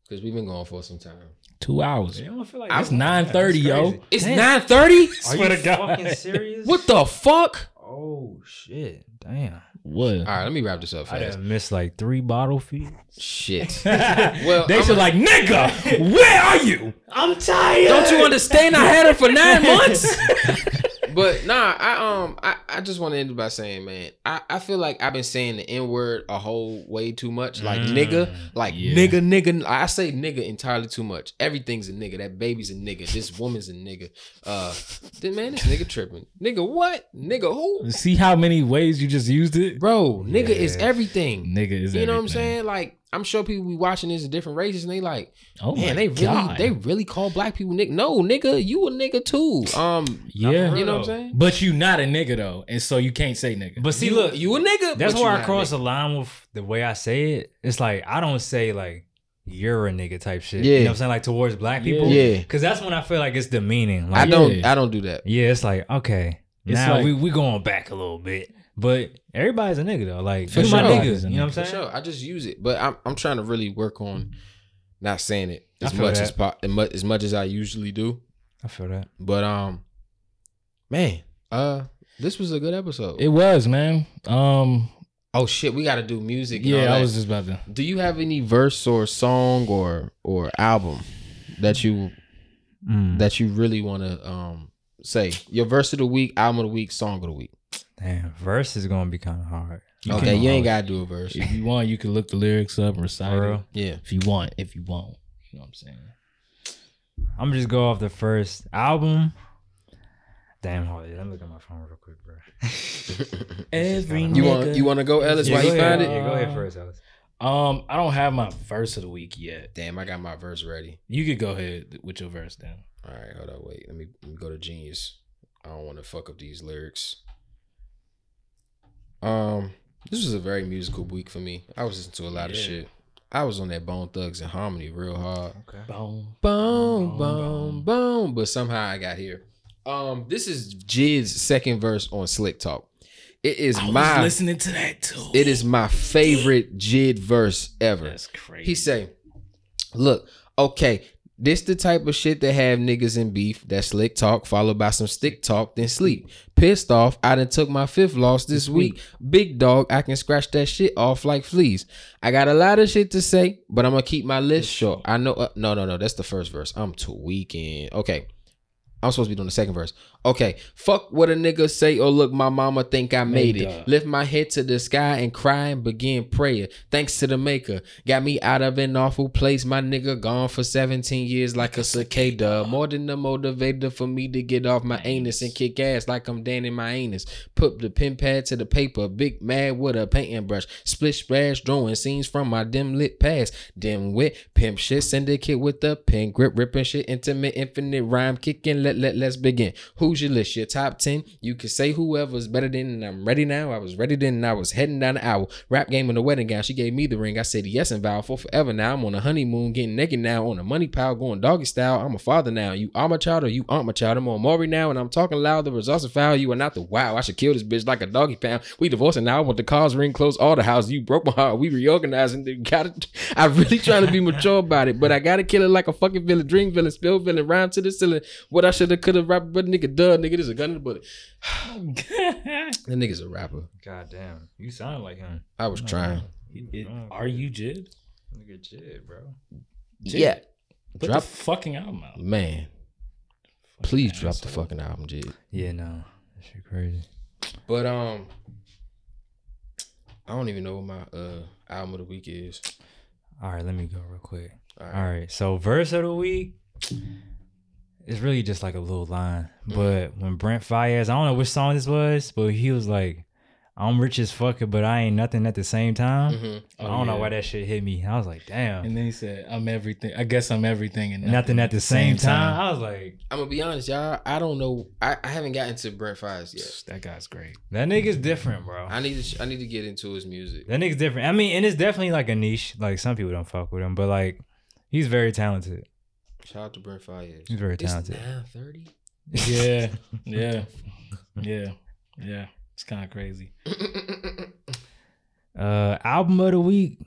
because 0.03 0.23
we've 0.23 0.33
been 0.33 0.45
going 0.45 0.65
for 0.65 0.81
some 0.83 0.97
time. 0.99 1.17
Two 1.59 1.81
hours. 1.81 2.19
You 2.19 2.27
don't 2.27 2.45
feel 2.45 2.59
like 2.61 2.71
It's 2.71 2.89
9:30, 2.89 3.63
yo. 3.63 3.99
It's 4.11 4.25
nine 4.25 4.61
thirty. 4.61 5.07
Are 5.09 5.13
Swear 5.13 5.49
you 5.51 5.57
to 5.57 5.63
God. 5.63 5.77
fucking 5.97 6.13
serious? 6.13 6.67
What 6.67 6.85
the 6.87 7.05
fuck? 7.05 7.67
Oh 7.81 8.41
shit! 8.45 9.05
Damn. 9.19 9.61
What? 9.83 10.17
All 10.17 10.23
right, 10.25 10.43
let 10.43 10.51
me 10.51 10.61
wrap 10.61 10.81
this 10.81 10.93
up 10.93 11.11
I 11.11 11.19
fast. 11.19 11.37
done 11.37 11.47
missed 11.47 11.71
like 11.71 11.95
three 11.97 12.19
bottle 12.19 12.59
feet. 12.59 12.89
Shit. 13.17 13.81
well, 13.85 14.67
they 14.67 14.77
I'm 14.79 14.83
should 14.83 14.97
like, 14.97 15.13
nigga, 15.13 16.11
where 16.11 16.41
are 16.43 16.57
you? 16.57 16.93
I'm 17.09 17.35
tired. 17.37 17.87
Don't 17.87 18.11
you 18.11 18.17
understand? 18.25 18.75
I 18.75 18.83
had 18.85 19.05
her 19.07 19.13
for 19.13 19.31
nine 19.31 19.63
months. 19.63 20.05
but 21.17 21.45
nah, 21.47 21.75
I 21.77 22.23
um, 22.23 22.37
I, 22.43 22.55
I 22.69 22.81
just 22.81 22.99
want 22.99 23.13
to 23.13 23.17
end 23.17 23.35
by 23.35 23.47
saying, 23.49 23.83
man, 23.85 24.11
I, 24.25 24.41
I 24.49 24.59
feel 24.59 24.77
like 24.77 25.01
I've 25.01 25.13
been 25.13 25.23
saying 25.23 25.57
the 25.57 25.67
n 25.67 25.87
word 25.87 26.23
a 26.29 26.37
whole 26.37 26.85
way 26.87 27.11
too 27.11 27.31
much, 27.31 27.63
like 27.63 27.81
Mm. 27.81 27.93
nigga, 27.93 28.35
like 28.53 28.75
Yeah. 28.77 28.93
nigga, 28.95 29.19
nigga. 29.21 29.65
I 29.65 29.87
say 29.87 30.11
nigga 30.11 30.47
entirely 30.47 30.87
too 30.87 31.03
much. 31.03 31.33
Everything's 31.39 31.89
a 31.89 31.93
nigga. 31.93 32.19
That 32.19 32.37
baby's 32.37 32.69
a 32.69 32.75
nigga. 32.75 33.11
This 33.11 33.37
woman's 33.39 33.67
a 33.67 33.73
nigga. 33.73 34.11
Uh, 34.45 34.73
then 35.21 35.35
man, 35.35 35.53
this 35.53 35.63
nigga 35.65 35.87
tripping. 35.87 36.25
Nigga, 36.41 36.67
what? 36.67 37.09
Nigga, 37.15 37.51
who? 37.53 37.89
See 37.91 38.15
how 38.15 38.35
many 38.35 38.61
ways 38.63 39.01
you 39.01 39.07
just 39.07 39.27
used 39.27 39.55
it? 39.55 39.79
Bro, 39.79 40.25
nigga 40.27 40.49
is 40.49 40.77
everything. 40.77 41.47
Nigga 41.47 41.71
is 41.71 41.95
You 41.95 42.05
know 42.05 42.13
what 42.13 42.19
I'm 42.19 42.27
saying? 42.27 42.65
Like, 42.65 42.99
I'm 43.13 43.23
sure 43.23 43.43
people 43.43 43.65
be 43.65 43.75
watching 43.75 44.09
this 44.09 44.25
in 44.25 44.29
different 44.31 44.57
races 44.57 44.83
and 44.83 44.91
they 44.91 44.99
like, 44.99 45.33
Oh 45.61 45.75
man, 45.75 45.95
they 45.95 46.09
really 46.09 46.21
God. 46.25 46.57
they 46.57 46.71
really 46.71 47.05
call 47.05 47.29
black 47.29 47.55
people 47.55 47.73
nigga. 47.73 47.89
No, 47.89 48.19
nigga, 48.21 48.63
you 48.63 48.85
a 48.87 48.91
nigga 48.91 49.23
too. 49.23 49.63
Um, 49.79 50.25
yeah. 50.33 50.75
you 50.75 50.83
know 50.85 50.93
what 50.93 50.99
I'm 50.99 51.05
saying? 51.05 51.31
But 51.35 51.61
you 51.61 51.71
not 51.73 51.99
a 51.99 52.03
nigga 52.03 52.35
though, 52.35 52.65
and 52.67 52.81
so 52.81 52.97
you 52.97 53.11
can't 53.13 53.37
say 53.37 53.55
nigga. 53.55 53.81
But 53.81 53.93
see, 53.93 54.07
you, 54.07 54.15
look, 54.15 54.35
you 54.35 54.55
a 54.55 54.59
nigga. 54.59 54.97
That's 54.97 55.13
but 55.13 55.19
you 55.19 55.23
where 55.23 55.31
I 55.33 55.35
not 55.37 55.43
a 55.43 55.45
cross 55.45 55.69
the 55.69 55.79
line 55.79 56.17
with 56.17 56.47
the 56.53 56.63
way 56.63 56.83
I 56.83 56.93
say 56.93 57.33
it. 57.35 57.53
It's 57.63 57.79
like 57.79 58.03
I 58.05 58.19
don't 58.19 58.39
say 58.39 58.73
like 58.73 59.05
you're 59.45 59.87
a 59.87 59.91
nigga 59.91 60.19
type 60.19 60.41
shit. 60.41 60.65
Yeah. 60.65 60.73
You 60.73 60.79
know 60.79 60.83
what 60.85 60.89
I'm 60.91 60.95
saying? 60.97 61.09
Like 61.09 61.23
towards 61.23 61.55
black 61.55 61.83
people. 61.83 62.09
Yeah. 62.09 62.43
Cause 62.43 62.59
that's 62.59 62.81
when 62.81 62.93
I 62.93 63.01
feel 63.01 63.19
like 63.19 63.35
it's 63.35 63.47
demeaning. 63.47 64.13
I 64.13 64.25
don't. 64.25 64.53
Yeah. 64.57 64.69
I 64.71 64.75
don't 64.75 64.91
do 64.91 65.01
that. 65.01 65.25
yeah, 65.25 65.49
it's 65.49 65.63
like, 65.63 65.89
okay. 65.89 66.41
It's 66.65 66.73
now 66.75 66.95
like- 66.95 67.05
we 67.05 67.13
we 67.13 67.29
going 67.29 67.63
back 67.63 67.91
a 67.91 67.95
little 67.95 68.19
bit. 68.19 68.53
But 68.77 69.11
everybody's 69.33 69.79
a 69.79 69.83
nigga 69.83 70.05
though. 70.05 70.21
Like 70.21 70.49
For 70.49 70.61
you 70.61 70.71
my 70.71 70.81
sure. 70.81 70.89
nigga. 70.91 71.23
You 71.23 71.29
know 71.37 71.45
what 71.47 71.57
I'm 71.57 71.65
saying? 71.65 71.67
sure. 71.67 71.95
I 71.95 71.99
just 72.01 72.21
use 72.21 72.45
it, 72.45 72.61
but 72.61 72.79
I'm 72.79 72.95
I'm 73.05 73.15
trying 73.15 73.37
to 73.37 73.43
really 73.43 73.69
work 73.69 73.99
on 74.01 74.31
not 75.01 75.19
saying 75.19 75.49
it 75.49 75.67
I 75.81 75.85
as 75.85 75.91
feel 75.93 76.01
much 76.01 76.15
that. 76.15 76.23
as 76.23 76.31
po- 76.31 76.53
as 76.61 76.69
much 76.69 76.91
as 76.93 77.03
much 77.03 77.23
as 77.23 77.33
I 77.33 77.45
usually 77.45 77.91
do. 77.91 78.21
I 78.63 78.67
feel 78.67 78.87
that. 78.89 79.07
But 79.19 79.43
um, 79.43 79.83
Man, 80.89 81.19
uh, 81.51 81.83
this 82.19 82.39
was 82.39 82.51
a 82.51 82.59
good 82.59 82.73
episode. 82.73 83.19
It 83.19 83.27
was, 83.27 83.67
man. 83.67 84.05
Um, 84.25 84.89
oh 85.33 85.45
shit, 85.45 85.73
we 85.73 85.83
got 85.83 85.95
to 85.95 86.03
do 86.03 86.19
music. 86.21 86.63
and 86.63 86.73
all 86.73 86.79
yeah, 86.81 86.85
I 86.93 86.95
that. 86.95 87.01
was 87.01 87.13
just 87.15 87.25
about 87.27 87.45
to. 87.47 87.59
Do 87.71 87.83
you 87.83 87.97
have 87.99 88.19
any 88.19 88.39
verse 88.39 88.85
or 88.87 89.05
song 89.05 89.67
or 89.67 90.11
or 90.23 90.51
album 90.57 90.99
that 91.59 91.83
you 91.83 92.11
Mm. 92.87 93.17
that 93.17 93.39
you 93.39 93.47
really 93.49 93.81
want 93.81 94.03
to 94.03 94.29
um 94.29 94.71
say 95.03 95.33
your 95.49 95.65
verse 95.65 95.91
of 95.93 95.99
the 95.99 96.05
week, 96.05 96.31
album 96.37 96.59
of 96.59 96.65
the 96.65 96.73
week, 96.73 96.91
song 96.91 97.15
of 97.15 97.21
the 97.23 97.31
week? 97.31 97.51
Damn, 97.99 98.31
verse 98.33 98.75
is 98.75 98.87
gonna 98.87 99.09
be 99.09 99.17
kind 99.17 99.41
of 99.41 99.47
hard. 99.47 99.81
okay, 100.09 100.35
you 100.35 100.49
ain't 100.49 100.63
gotta 100.63 100.85
do 100.85 101.01
a 101.01 101.05
verse. 101.05 101.35
If 101.35 101.51
you 101.51 101.63
want, 101.63 101.87
you 101.87 101.97
can 101.97 102.13
look 102.13 102.27
the 102.27 102.37
lyrics 102.37 102.77
up 102.77 102.93
and 102.93 103.03
recite 103.03 103.31
For 103.31 103.53
it. 103.53 103.61
Yeah. 103.73 103.95
If 104.03 104.13
you 104.13 104.19
want, 104.25 104.53
if 104.57 104.75
you 104.75 104.83
want, 104.83 105.17
you 105.51 105.59
know 105.59 105.63
what 105.63 105.67
I'm 105.67 105.73
saying. 105.73 105.97
I'm 107.39 107.49
gonna 107.49 107.57
just 107.57 107.69
go 107.69 107.89
off 107.89 107.99
the 107.99 108.09
first 108.09 108.67
album. 108.71 109.33
Damn, 110.61 110.85
hold 110.85 111.03
on. 111.03 111.17
Let 111.17 111.25
me 111.25 111.31
look 111.33 111.41
at 111.41 111.49
my 111.49 111.59
phone 111.59 111.85
real 111.87 111.97
quick, 111.97 112.17
bro. 112.25 112.35
Every 113.71 114.23
You 114.23 114.43
want 114.43 114.75
you 114.75 114.85
want 114.85 114.97
to 114.99 115.03
go, 115.03 115.21
Ellis? 115.21 115.47
Yeah, 115.47 115.55
While 115.55 115.63
go 115.63 115.73
you 115.73 115.79
find 115.79 116.01
it? 116.01 116.09
Yeah, 116.09 116.23
go 116.23 116.33
ahead 116.33 116.53
first, 116.53 116.77
Ellis. 116.77 116.99
Um, 117.39 117.83
I 117.87 117.97
don't 117.97 118.13
have 118.13 118.33
my 118.33 118.49
verse 118.65 118.97
of 118.97 119.03
the 119.03 119.09
week 119.09 119.35
yet. 119.37 119.75
Damn, 119.75 119.99
I 119.99 120.05
got 120.05 120.19
my 120.19 120.35
verse 120.35 120.63
ready. 120.63 120.99
You 121.07 121.25
could 121.25 121.37
go 121.37 121.51
ahead 121.51 121.99
with 122.01 122.19
your 122.19 122.29
verse 122.29 122.55
then. 122.55 122.83
All 123.07 123.13
right, 123.13 123.35
hold 123.37 123.49
on, 123.49 123.59
wait. 123.63 123.85
Let 123.87 123.95
me 123.95 124.07
let 124.23 124.31
me 124.31 124.37
go 124.37 124.49
to 124.49 124.57
Genius. 124.57 125.19
I 125.63 125.69
don't 125.69 125.85
want 125.85 125.97
to 125.97 126.03
fuck 126.03 126.29
up 126.29 126.39
these 126.39 126.63
lyrics. 126.63 127.17
Um, 129.27 129.71
this 130.09 130.23
was 130.23 130.33
a 130.33 130.39
very 130.39 130.63
musical 130.63 131.03
week 131.03 131.29
for 131.29 131.39
me. 131.39 131.63
I 131.75 131.83
was 131.83 131.97
listening 131.97 132.29
to 132.29 132.33
a 132.33 132.35
lot 132.39 132.49
of 132.49 132.55
shit. 132.55 132.87
I 133.31 133.43
was 133.43 133.59
on 133.59 133.67
that 133.69 133.85
Bone 133.85 134.07
Thugs 134.07 134.39
and 134.39 134.49
Harmony 134.49 134.89
real 134.89 135.17
hard. 135.17 135.53
Okay. 135.67 135.83
Boom. 135.87 136.27
Boom, 136.41 137.17
boom, 137.17 137.81
boom. 137.81 138.33
But 138.33 138.47
somehow 138.47 138.87
I 138.87 138.97
got 138.97 139.17
here. 139.17 139.43
Um, 139.85 140.25
this 140.29 140.47
is 140.47 140.73
Jid's 140.73 141.39
second 141.41 141.79
verse 141.79 142.07
on 142.11 142.27
Slick 142.27 142.59
Talk. 142.59 142.87
It 143.43 143.57
is 143.57 143.77
I 143.77 143.83
was 143.83 143.93
my 143.93 144.21
listening 144.21 144.57
to 144.57 144.71
that 144.71 145.01
too. 145.01 145.31
it 145.33 145.47
is 145.47 145.63
my 145.63 145.87
favorite 145.87 146.77
Jid 146.77 147.19
verse 147.19 147.75
ever. 147.79 148.05
That's 148.09 148.27
crazy. 148.27 148.65
He 148.65 148.75
say, 148.75 149.09
"Look, 149.93 150.27
okay, 150.57 151.05
this 151.39 151.61
the 151.61 151.75
type 151.75 152.07
of 152.07 152.15
shit 152.15 152.41
that 152.41 152.53
have 152.53 152.79
niggas 152.79 153.17
in 153.17 153.31
beef. 153.31 153.67
That 153.67 153.85
slick 153.85 154.15
talk 154.15 154.45
followed 154.45 154.77
by 154.77 154.89
some 154.89 155.07
stick 155.07 155.41
talk, 155.41 155.75
then 155.75 155.87
sleep. 155.87 156.29
Pissed 156.55 156.91
off, 156.91 157.19
I 157.23 157.35
done 157.35 157.49
took 157.49 157.69
my 157.69 157.85
fifth 157.85 158.15
loss 158.15 158.45
this 158.45 158.67
week. 158.67 158.99
Big 159.29 159.59
dog, 159.59 159.85
I 159.91 160.01
can 160.01 160.15
scratch 160.15 160.49
that 160.51 160.65
shit 160.65 160.93
off 160.97 161.25
like 161.25 161.45
fleas. 161.45 161.85
I 162.23 162.31
got 162.31 162.47
a 162.47 162.53
lot 162.53 162.79
of 162.79 162.89
shit 162.89 163.11
to 163.11 163.21
say, 163.21 163.59
but 163.69 163.85
I'm 163.85 163.91
gonna 163.91 164.03
keep 164.03 164.25
my 164.25 164.39
list 164.39 164.69
short. 164.69 165.01
I 165.05 165.17
know. 165.17 165.33
Uh, 165.33 165.49
no, 165.55 165.73
no, 165.73 165.85
no. 165.85 165.97
That's 165.97 166.15
the 166.15 166.23
first 166.23 166.51
verse. 166.51 166.73
I'm 166.75 166.93
tweaking. 166.93 167.89
Okay." 167.91 168.27
I'm 169.03 169.11
supposed 169.11 169.27
to 169.27 169.31
be 169.31 169.35
doing 169.35 169.45
the 169.47 169.51
second 169.51 169.73
verse. 169.75 169.93
Okay, 170.25 170.57
fuck 170.73 171.11
what 171.11 171.29
a 171.29 171.33
nigga 171.35 171.69
say 171.69 171.99
or 171.99 172.09
look, 172.09 172.33
my 172.33 172.49
mama 172.49 172.83
think 172.83 173.13
I 173.13 173.23
made 173.23 173.55
Made 173.55 173.61
it. 173.61 173.67
up. 173.81 173.87
Lift 173.87 174.05
my 174.07 174.23
head 174.25 174.49
to 174.51 174.63
the 174.63 174.79
sky 174.79 175.17
and 175.19 175.31
cry 175.33 175.67
and 175.67 175.83
begin 175.83 176.25
prayer. 176.25 176.67
Thanks 176.89 177.19
to 177.19 177.27
the 177.27 177.37
maker. 177.37 177.81
Got 178.07 178.23
me 178.23 178.41
out 178.41 178.61
of 178.63 178.77
an 178.79 178.95
awful 178.95 179.29
place. 179.29 179.63
My 179.65 179.81
nigga 179.81 180.19
gone 180.19 180.49
for 180.49 180.63
17 180.63 181.27
years 181.27 181.55
like 181.55 181.77
a 181.77 181.83
cicada. 181.83 182.65
More 182.67 182.87
than 182.87 183.09
a 183.09 183.15
motivator 183.15 183.93
for 183.93 184.07
me 184.07 184.27
to 184.29 184.41
get 184.41 184.65
off 184.65 184.83
my 184.83 184.99
anus 185.05 185.41
and 185.43 185.53
kick 185.53 185.79
ass 185.79 186.07
like 186.07 186.27
I'm 186.27 186.43
Dan 186.43 186.65
in 186.65 186.73
my 186.73 186.91
anus. 186.91 187.25
Put 187.55 187.79
the 187.79 187.89
pen 187.91 188.15
pad 188.17 188.47
to 188.47 188.55
the 188.55 188.65
paper. 188.65 189.07
Big 189.07 189.41
mad 189.41 189.77
with 189.77 189.95
a 189.95 190.07
painting 190.07 190.47
brush. 190.47 190.65
Split 190.83 191.15
splash 191.15 191.61
drawing 191.61 191.95
scenes 191.95 192.27
from 192.27 192.49
my 192.49 192.63
dim 192.63 192.95
lit 192.95 193.19
past. 193.19 193.53
Dim 193.77 194.11
wit, 194.13 194.35
pimp 194.55 194.79
shit, 194.79 195.03
syndicate 195.03 195.59
with 195.59 195.81
the 195.81 195.95
pen 195.95 196.31
grip, 196.31 196.53
ripping 196.57 196.83
shit, 196.83 197.07
intimate, 197.07 197.53
infinite 197.55 198.03
rhyme 198.03 198.35
kicking. 198.37 198.83
Let, 198.87 198.95
let, 198.95 199.15
let's 199.17 199.35
begin. 199.35 199.73
Who's 199.97 200.21
your 200.21 200.31
list? 200.31 200.55
Your 200.55 200.65
top 200.65 200.97
10? 200.97 201.25
You 201.41 201.55
can 201.55 201.67
say 201.67 201.91
whoever's 201.91 202.47
better 202.47 202.69
than, 202.69 202.87
and 202.87 203.03
I'm 203.03 203.25
ready 203.25 203.43
now. 203.43 203.73
I 203.73 203.79
was 203.79 203.97
ready 203.97 204.15
then, 204.15 204.35
and 204.35 204.45
I 204.45 204.53
was 204.53 204.71
heading 204.71 204.99
down 204.99 205.15
the 205.15 205.25
aisle. 205.25 205.51
Rap 205.69 205.89
game 205.89 206.07
in 206.07 206.15
the 206.15 206.21
wedding 206.21 206.47
gown. 206.47 206.63
She 206.63 206.73
gave 206.73 206.93
me 206.93 207.05
the 207.05 207.17
ring. 207.17 207.37
I 207.37 207.41
said 207.41 207.65
yes 207.65 207.91
and 207.91 208.01
vow 208.01 208.21
for 208.21 208.37
forever 208.37 208.71
now. 208.71 208.93
I'm 208.93 209.03
on 209.03 209.13
a 209.13 209.19
honeymoon, 209.19 209.73
getting 209.73 209.97
naked 209.97 210.21
now, 210.21 210.47
on 210.47 210.57
a 210.57 210.63
money 210.63 210.87
pile, 210.87 211.15
going 211.15 211.41
doggy 211.41 211.65
style. 211.65 211.99
I'm 211.99 212.15
a 212.15 212.19
father 212.19 212.49
now. 212.49 212.71
You 212.71 212.91
are 212.95 213.09
my 213.09 213.17
child 213.17 213.43
or 213.43 213.49
you 213.49 213.65
aren't 213.67 213.87
my 213.87 213.91
child. 213.91 214.17
I'm 214.17 214.27
on 214.29 214.41
Maury 214.41 214.67
now, 214.67 214.89
and 214.89 214.97
I'm 214.97 215.09
talking 215.09 215.37
loud. 215.37 215.65
The 215.65 215.73
results 215.73 216.05
are 216.05 216.09
foul. 216.09 216.37
You 216.37 216.53
are 216.53 216.55
not 216.55 216.73
the 216.73 216.81
wow. 216.81 217.17
I 217.17 217.21
should 217.21 217.35
kill 217.35 217.51
this 217.51 217.63
bitch 217.63 217.85
like 217.85 217.99
a 218.01 218.05
doggy 218.05 218.37
pound. 218.37 218.63
We 218.79 218.87
divorcing 218.87 219.25
now. 219.25 219.39
I 219.39 219.41
want 219.41 219.57
the 219.57 219.63
cars 219.63 219.97
ring, 219.97 220.13
close 220.13 220.37
all 220.37 220.55
the 220.55 220.63
houses. 220.63 220.93
You 220.93 221.01
broke 221.01 221.25
my 221.25 221.33
heart. 221.33 221.59
We 221.59 221.67
reorganizing. 221.67 222.63
Got 222.63 222.85
it. 222.85 223.07
I 223.35 223.47
really 223.47 223.79
trying 223.79 224.05
to 224.05 224.11
be 224.11 224.21
mature 224.21 224.59
about 224.59 224.87
it, 224.87 224.97
but 224.97 225.11
I 225.11 225.19
gotta 225.19 225.43
kill 225.43 225.63
it 225.63 225.69
like 225.69 225.89
a 225.89 225.93
fucking 225.93 226.25
villain, 226.25 226.47
dream 226.47 226.71
villain, 226.71 226.91
spill 226.91 227.19
villain, 227.19 227.45
rhyme 227.47 227.69
to 227.71 227.81
the 227.81 227.91
ceiling. 227.91 228.21
What 228.49 228.63
I 228.63 228.71
should 228.77 228.91
have, 228.91 229.01
could 229.01 229.15
have 229.15 229.27
rapped, 229.29 229.51
but 229.53 229.65
nigga, 229.65 229.93
duh, 229.93 230.17
nigga, 230.17 230.31
this 230.31 230.41
is 230.41 230.49
a 230.49 230.53
gun 230.53 230.69
in 230.71 230.73
the 230.75 230.79
bullet. 230.79 231.05
That 231.77 232.97
nigga's 232.97 233.19
a 233.21 233.27
rapper. 233.29 233.63
God 233.83 234.09
damn, 234.09 234.49
you 234.57 234.71
sound 234.71 235.03
like 235.03 235.17
him. 235.17 235.41
I 235.59 235.67
was 235.67 235.81
trying. 235.81 236.21
It- 236.53 236.87
are 237.11 237.27
you 237.27 237.49
Jid? 237.49 237.87
Look 238.33 238.49
at 238.49 238.63
Jid, 238.63 239.05
bro. 239.05 239.17
Jid, 240.03 240.19
Yeah, 240.19 240.39
Put 240.99 241.07
Drop- 241.09 241.21
the 241.21 241.27
fucking 241.27 241.75
album 241.75 242.03
out. 242.03 242.19
man. 242.19 242.67
Please 243.83 244.11
Fucking 244.11 244.21
drop 244.21 244.35
the 244.37 244.47
fucking 244.47 244.79
album, 244.79 245.05
Jid. 245.07 245.31
Yeah, 245.51 245.71
no, 245.73 246.03
that 246.35 246.45
shit 246.45 246.63
crazy. 246.65 247.01
But 247.67 247.85
um, 247.85 248.25
I 250.27 250.31
don't 250.33 250.49
even 250.49 250.63
know 250.63 250.77
what 250.77 250.85
my 250.85 251.01
uh 251.17 251.41
album 251.69 251.93
of 251.93 251.99
the 251.99 252.03
week 252.05 252.27
is. 252.27 252.61
All 253.41 253.51
right, 253.51 253.63
let 253.65 253.75
me 253.75 253.85
go 253.85 253.99
real 254.09 254.19
quick. 254.19 254.51
All 254.79 254.87
All 254.87 254.93
right. 254.93 255.19
right, 255.19 255.31
so 255.31 255.57
verse 255.57 255.93
of 255.93 256.03
the 256.03 256.13
week 256.13 256.55
is 258.07 258.19
really 258.21 258.41
just 258.41 258.63
like 258.63 258.73
a 258.75 258.79
little 258.79 259.05
line. 259.05 259.49
But 259.67 260.17
when 260.17 260.35
Brent 260.37 260.63
Faiyaz, 260.63 261.03
I 261.09 261.13
don't 261.13 261.25
know 261.27 261.33
which 261.35 261.49
song 261.49 261.75
this 261.75 261.85
was, 261.87 262.31
but 262.31 262.47
he 262.53 262.71
was 262.71 262.87
like, 262.87 263.25
"I'm 263.75 263.99
rich 264.01 264.17
as 264.17 264.31
fuck, 264.31 264.57
but 264.65 264.83
I 264.85 265.01
ain't 265.01 265.15
nothing 265.17 265.45
at 265.45 265.55
the 265.55 265.63
same 265.65 265.93
time." 265.93 266.31
Mhm. 266.31 266.61
I 266.79 266.83
don't 266.85 267.05
know 267.05 267.17
why 267.17 267.29
that 267.29 267.43
shit 267.43 267.67
hit 267.67 267.83
me. 267.83 268.03
I 268.05 268.17
was 268.17 268.25
like, 268.25 268.45
"Damn, 268.45 268.85
And 268.85 268.95
then 268.95 269.03
he 269.05 269.11
said, 269.11 269.45
"I'm 269.49 269.67
everything. 269.67 270.13
I 270.17 270.23
guess 270.23 270.49
I'm 270.51 270.63
everything 270.63 271.13
and 271.13 271.23
nothing, 271.27 271.59
at 271.59 271.69
the 271.71 271.81
same, 271.81 272.15
time. 272.15 272.53
I 272.59 272.71
was 272.71 272.79
like, 272.79 273.17
I'm 273.29 273.39
gonna 273.39 273.49
be 273.49 273.61
honest, 273.61 273.89
y'all. 273.89 274.19
I 274.25 274.39
don't 274.39 274.57
know. 274.57 274.87
I, 275.01 275.17
I 275.23 275.27
haven't 275.27 275.51
gotten 275.51 275.75
to 275.75 275.91
Brent 275.91 276.17
Faiyaz 276.17 276.55
yet. 276.55 276.83
That 276.87 277.01
guy's 277.01 277.27
great. 277.27 277.57
"That 277.71 277.89
nigga's 277.89 278.15
different, 278.17 278.65
bro." 278.65 278.85
I 278.89 279.01
need 279.01 279.15
to. 279.15 279.21
sh- 279.23 279.39
I 279.41 279.45
need 279.45 279.59
to 279.59 279.67
get 279.67 279.83
into 279.83 280.13
his 280.13 280.25
music. 280.25 280.67
That 280.69 280.79
nigga's 280.79 280.95
different. 280.95 281.27
I 281.27 281.33
mean, 281.33 281.57
and 281.57 281.65
it's 281.65 281.75
definitely 281.75 282.11
like 282.11 282.29
a 282.29 282.35
niche. 282.35 282.75
Like 282.79 282.99
some 282.99 283.17
people 283.17 283.33
don't 283.33 283.47
fuck 283.47 283.71
with 283.73 283.83
him, 283.83 283.95
but 283.95 284.07
like 284.07 284.39
he's 284.89 285.07
very 285.07 285.33
talented. 285.33 285.85
Shout 286.47 286.63
out 286.63 286.73
to 286.75 286.79
Brent 286.79 287.01
Faiyaz. 287.05 287.47
He's 287.47 287.59
very 287.59 287.73
It's 287.73 287.83
talented. 287.83 288.17
nine 288.19 288.43
thirty. 288.53 288.85
Yeah, 289.31 289.87
yeah, 290.25 290.63
yeah, 291.41 291.71
yeah. 292.17 292.45
It's 292.73 292.83
kind 292.85 293.03
of 293.03 293.09
crazy. 293.11 293.51
Uh, 295.57 295.97
album 296.03 296.39
of 296.39 296.51
the 296.51 296.59
week. 296.59 296.99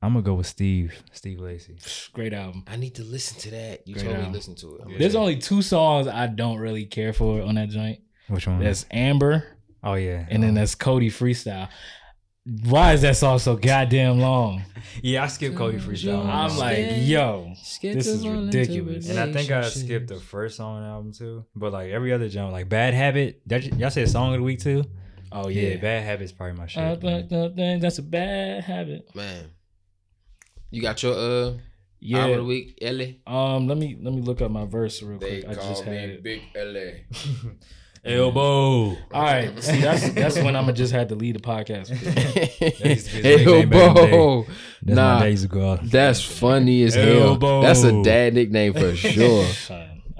I'm 0.00 0.14
gonna 0.14 0.22
go 0.22 0.34
with 0.34 0.46
Steve. 0.46 0.94
Steve 1.12 1.38
Lacy. 1.38 1.76
Great 2.14 2.32
album. 2.32 2.64
I 2.66 2.76
need 2.76 2.94
to 2.94 3.02
listen 3.04 3.38
to 3.40 3.50
that. 3.50 3.86
You 3.86 3.94
Great 3.94 4.04
told 4.04 4.14
me 4.16 4.20
album. 4.20 4.32
to 4.32 4.38
listen 4.38 4.54
to 4.54 4.76
it. 4.76 4.80
I'm 4.86 4.98
There's 4.98 5.12
gonna- 5.12 5.24
only 5.26 5.36
two 5.38 5.60
songs 5.60 6.06
I 6.08 6.28
don't 6.28 6.58
really 6.58 6.86
care 6.86 7.12
for 7.12 7.42
on 7.42 7.56
that 7.56 7.68
joint. 7.68 8.00
Which 8.28 8.46
one? 8.46 8.58
That's 8.60 8.86
Amber, 8.90 9.44
oh 9.82 9.94
yeah. 9.94 10.24
and 10.30 10.42
then 10.42 10.54
that's 10.54 10.74
Cody 10.74 11.10
Freestyle. 11.10 11.68
Why 12.64 12.94
is 12.94 13.02
that 13.02 13.16
song 13.16 13.38
so 13.38 13.56
goddamn 13.56 14.20
long? 14.20 14.62
yeah, 15.02 15.24
I 15.24 15.26
skipped 15.26 15.56
Cody 15.56 15.78
Freestyle. 15.78 16.24
I'm 16.24 16.56
like, 16.56 16.78
yo, 17.06 17.52
this 17.82 18.06
is 18.06 18.26
ridiculous. 18.26 19.08
and 19.10 19.18
I 19.18 19.30
think 19.32 19.50
I 19.50 19.68
skipped 19.68 20.08
the 20.08 20.16
first 20.18 20.56
song 20.56 20.76
on 20.76 20.82
the 20.82 20.88
album 20.88 21.12
too. 21.12 21.44
But 21.54 21.72
like 21.72 21.90
every 21.90 22.12
other 22.12 22.28
jump, 22.28 22.52
like 22.52 22.68
Bad 22.68 22.94
Habit. 22.94 23.42
That 23.46 23.64
y'all 23.78 23.90
said 23.90 24.08
song 24.08 24.32
of 24.34 24.38
the 24.40 24.44
week 24.44 24.60
too. 24.60 24.84
oh 25.30 25.48
Yeah, 25.48 25.70
yeah, 25.70 25.76
Bad 25.76 26.04
Habit's 26.04 26.32
probably 26.32 26.56
my 26.56 26.66
shit. 26.66 26.82
Man. 27.02 27.28
but- 27.28 27.54
but 27.54 27.80
that's 27.80 27.98
a 27.98 28.02
bad 28.02 28.64
habit. 28.64 29.14
man. 29.14 29.50
You 30.70 30.80
got 30.82 31.02
your 31.02 31.14
uh 31.14 31.18
album 31.18 31.52
of 31.52 31.58
the 32.00 32.06
Yeah. 32.06 32.40
week, 32.40 32.78
Ellie. 32.80 33.20
Um, 33.26 33.66
let 33.68 33.76
me 33.76 33.98
let 34.00 34.14
me 34.14 34.22
look 34.22 34.40
up 34.40 34.50
my 34.50 34.64
verse 34.64 35.02
real 35.02 35.18
They 35.18 35.42
quick. 35.42 35.50
I 35.50 35.60
call 35.60 35.68
just 35.70 35.84
had 35.84 36.08
me 36.08 36.14
it. 36.14 36.22
Big 36.22 36.40
Ellie. 36.54 37.04
Elbow. 38.04 38.40
All 38.40 38.96
right, 39.12 39.62
see 39.62 39.80
that's 39.80 40.08
that's 40.10 40.36
when 40.36 40.56
I'm 40.56 40.62
gonna 40.64 40.72
just 40.72 40.92
had 40.92 41.08
to 41.10 41.14
lead 41.14 41.36
the 41.36 41.40
podcast. 41.40 41.90
used 42.88 43.06
to 43.08 43.16
be 43.16 43.22
his 43.22 43.22
hey, 43.22 43.36
nickname 43.44 43.68
back 43.70 43.88
in 43.88 43.94
the 43.94 44.00
day. 44.02 44.10
bo. 44.10 44.42
That's 44.82 44.96
Nah, 44.96 45.20
days 45.20 45.44
ago. 45.44 45.78
That's 45.82 46.22
funny 46.22 46.82
as 46.84 46.94
hell. 46.94 47.22
Elbow. 47.28 47.62
That's 47.62 47.82
a 47.82 48.02
dad 48.02 48.34
nickname 48.34 48.72
for 48.74 48.94
sure. 48.96 49.46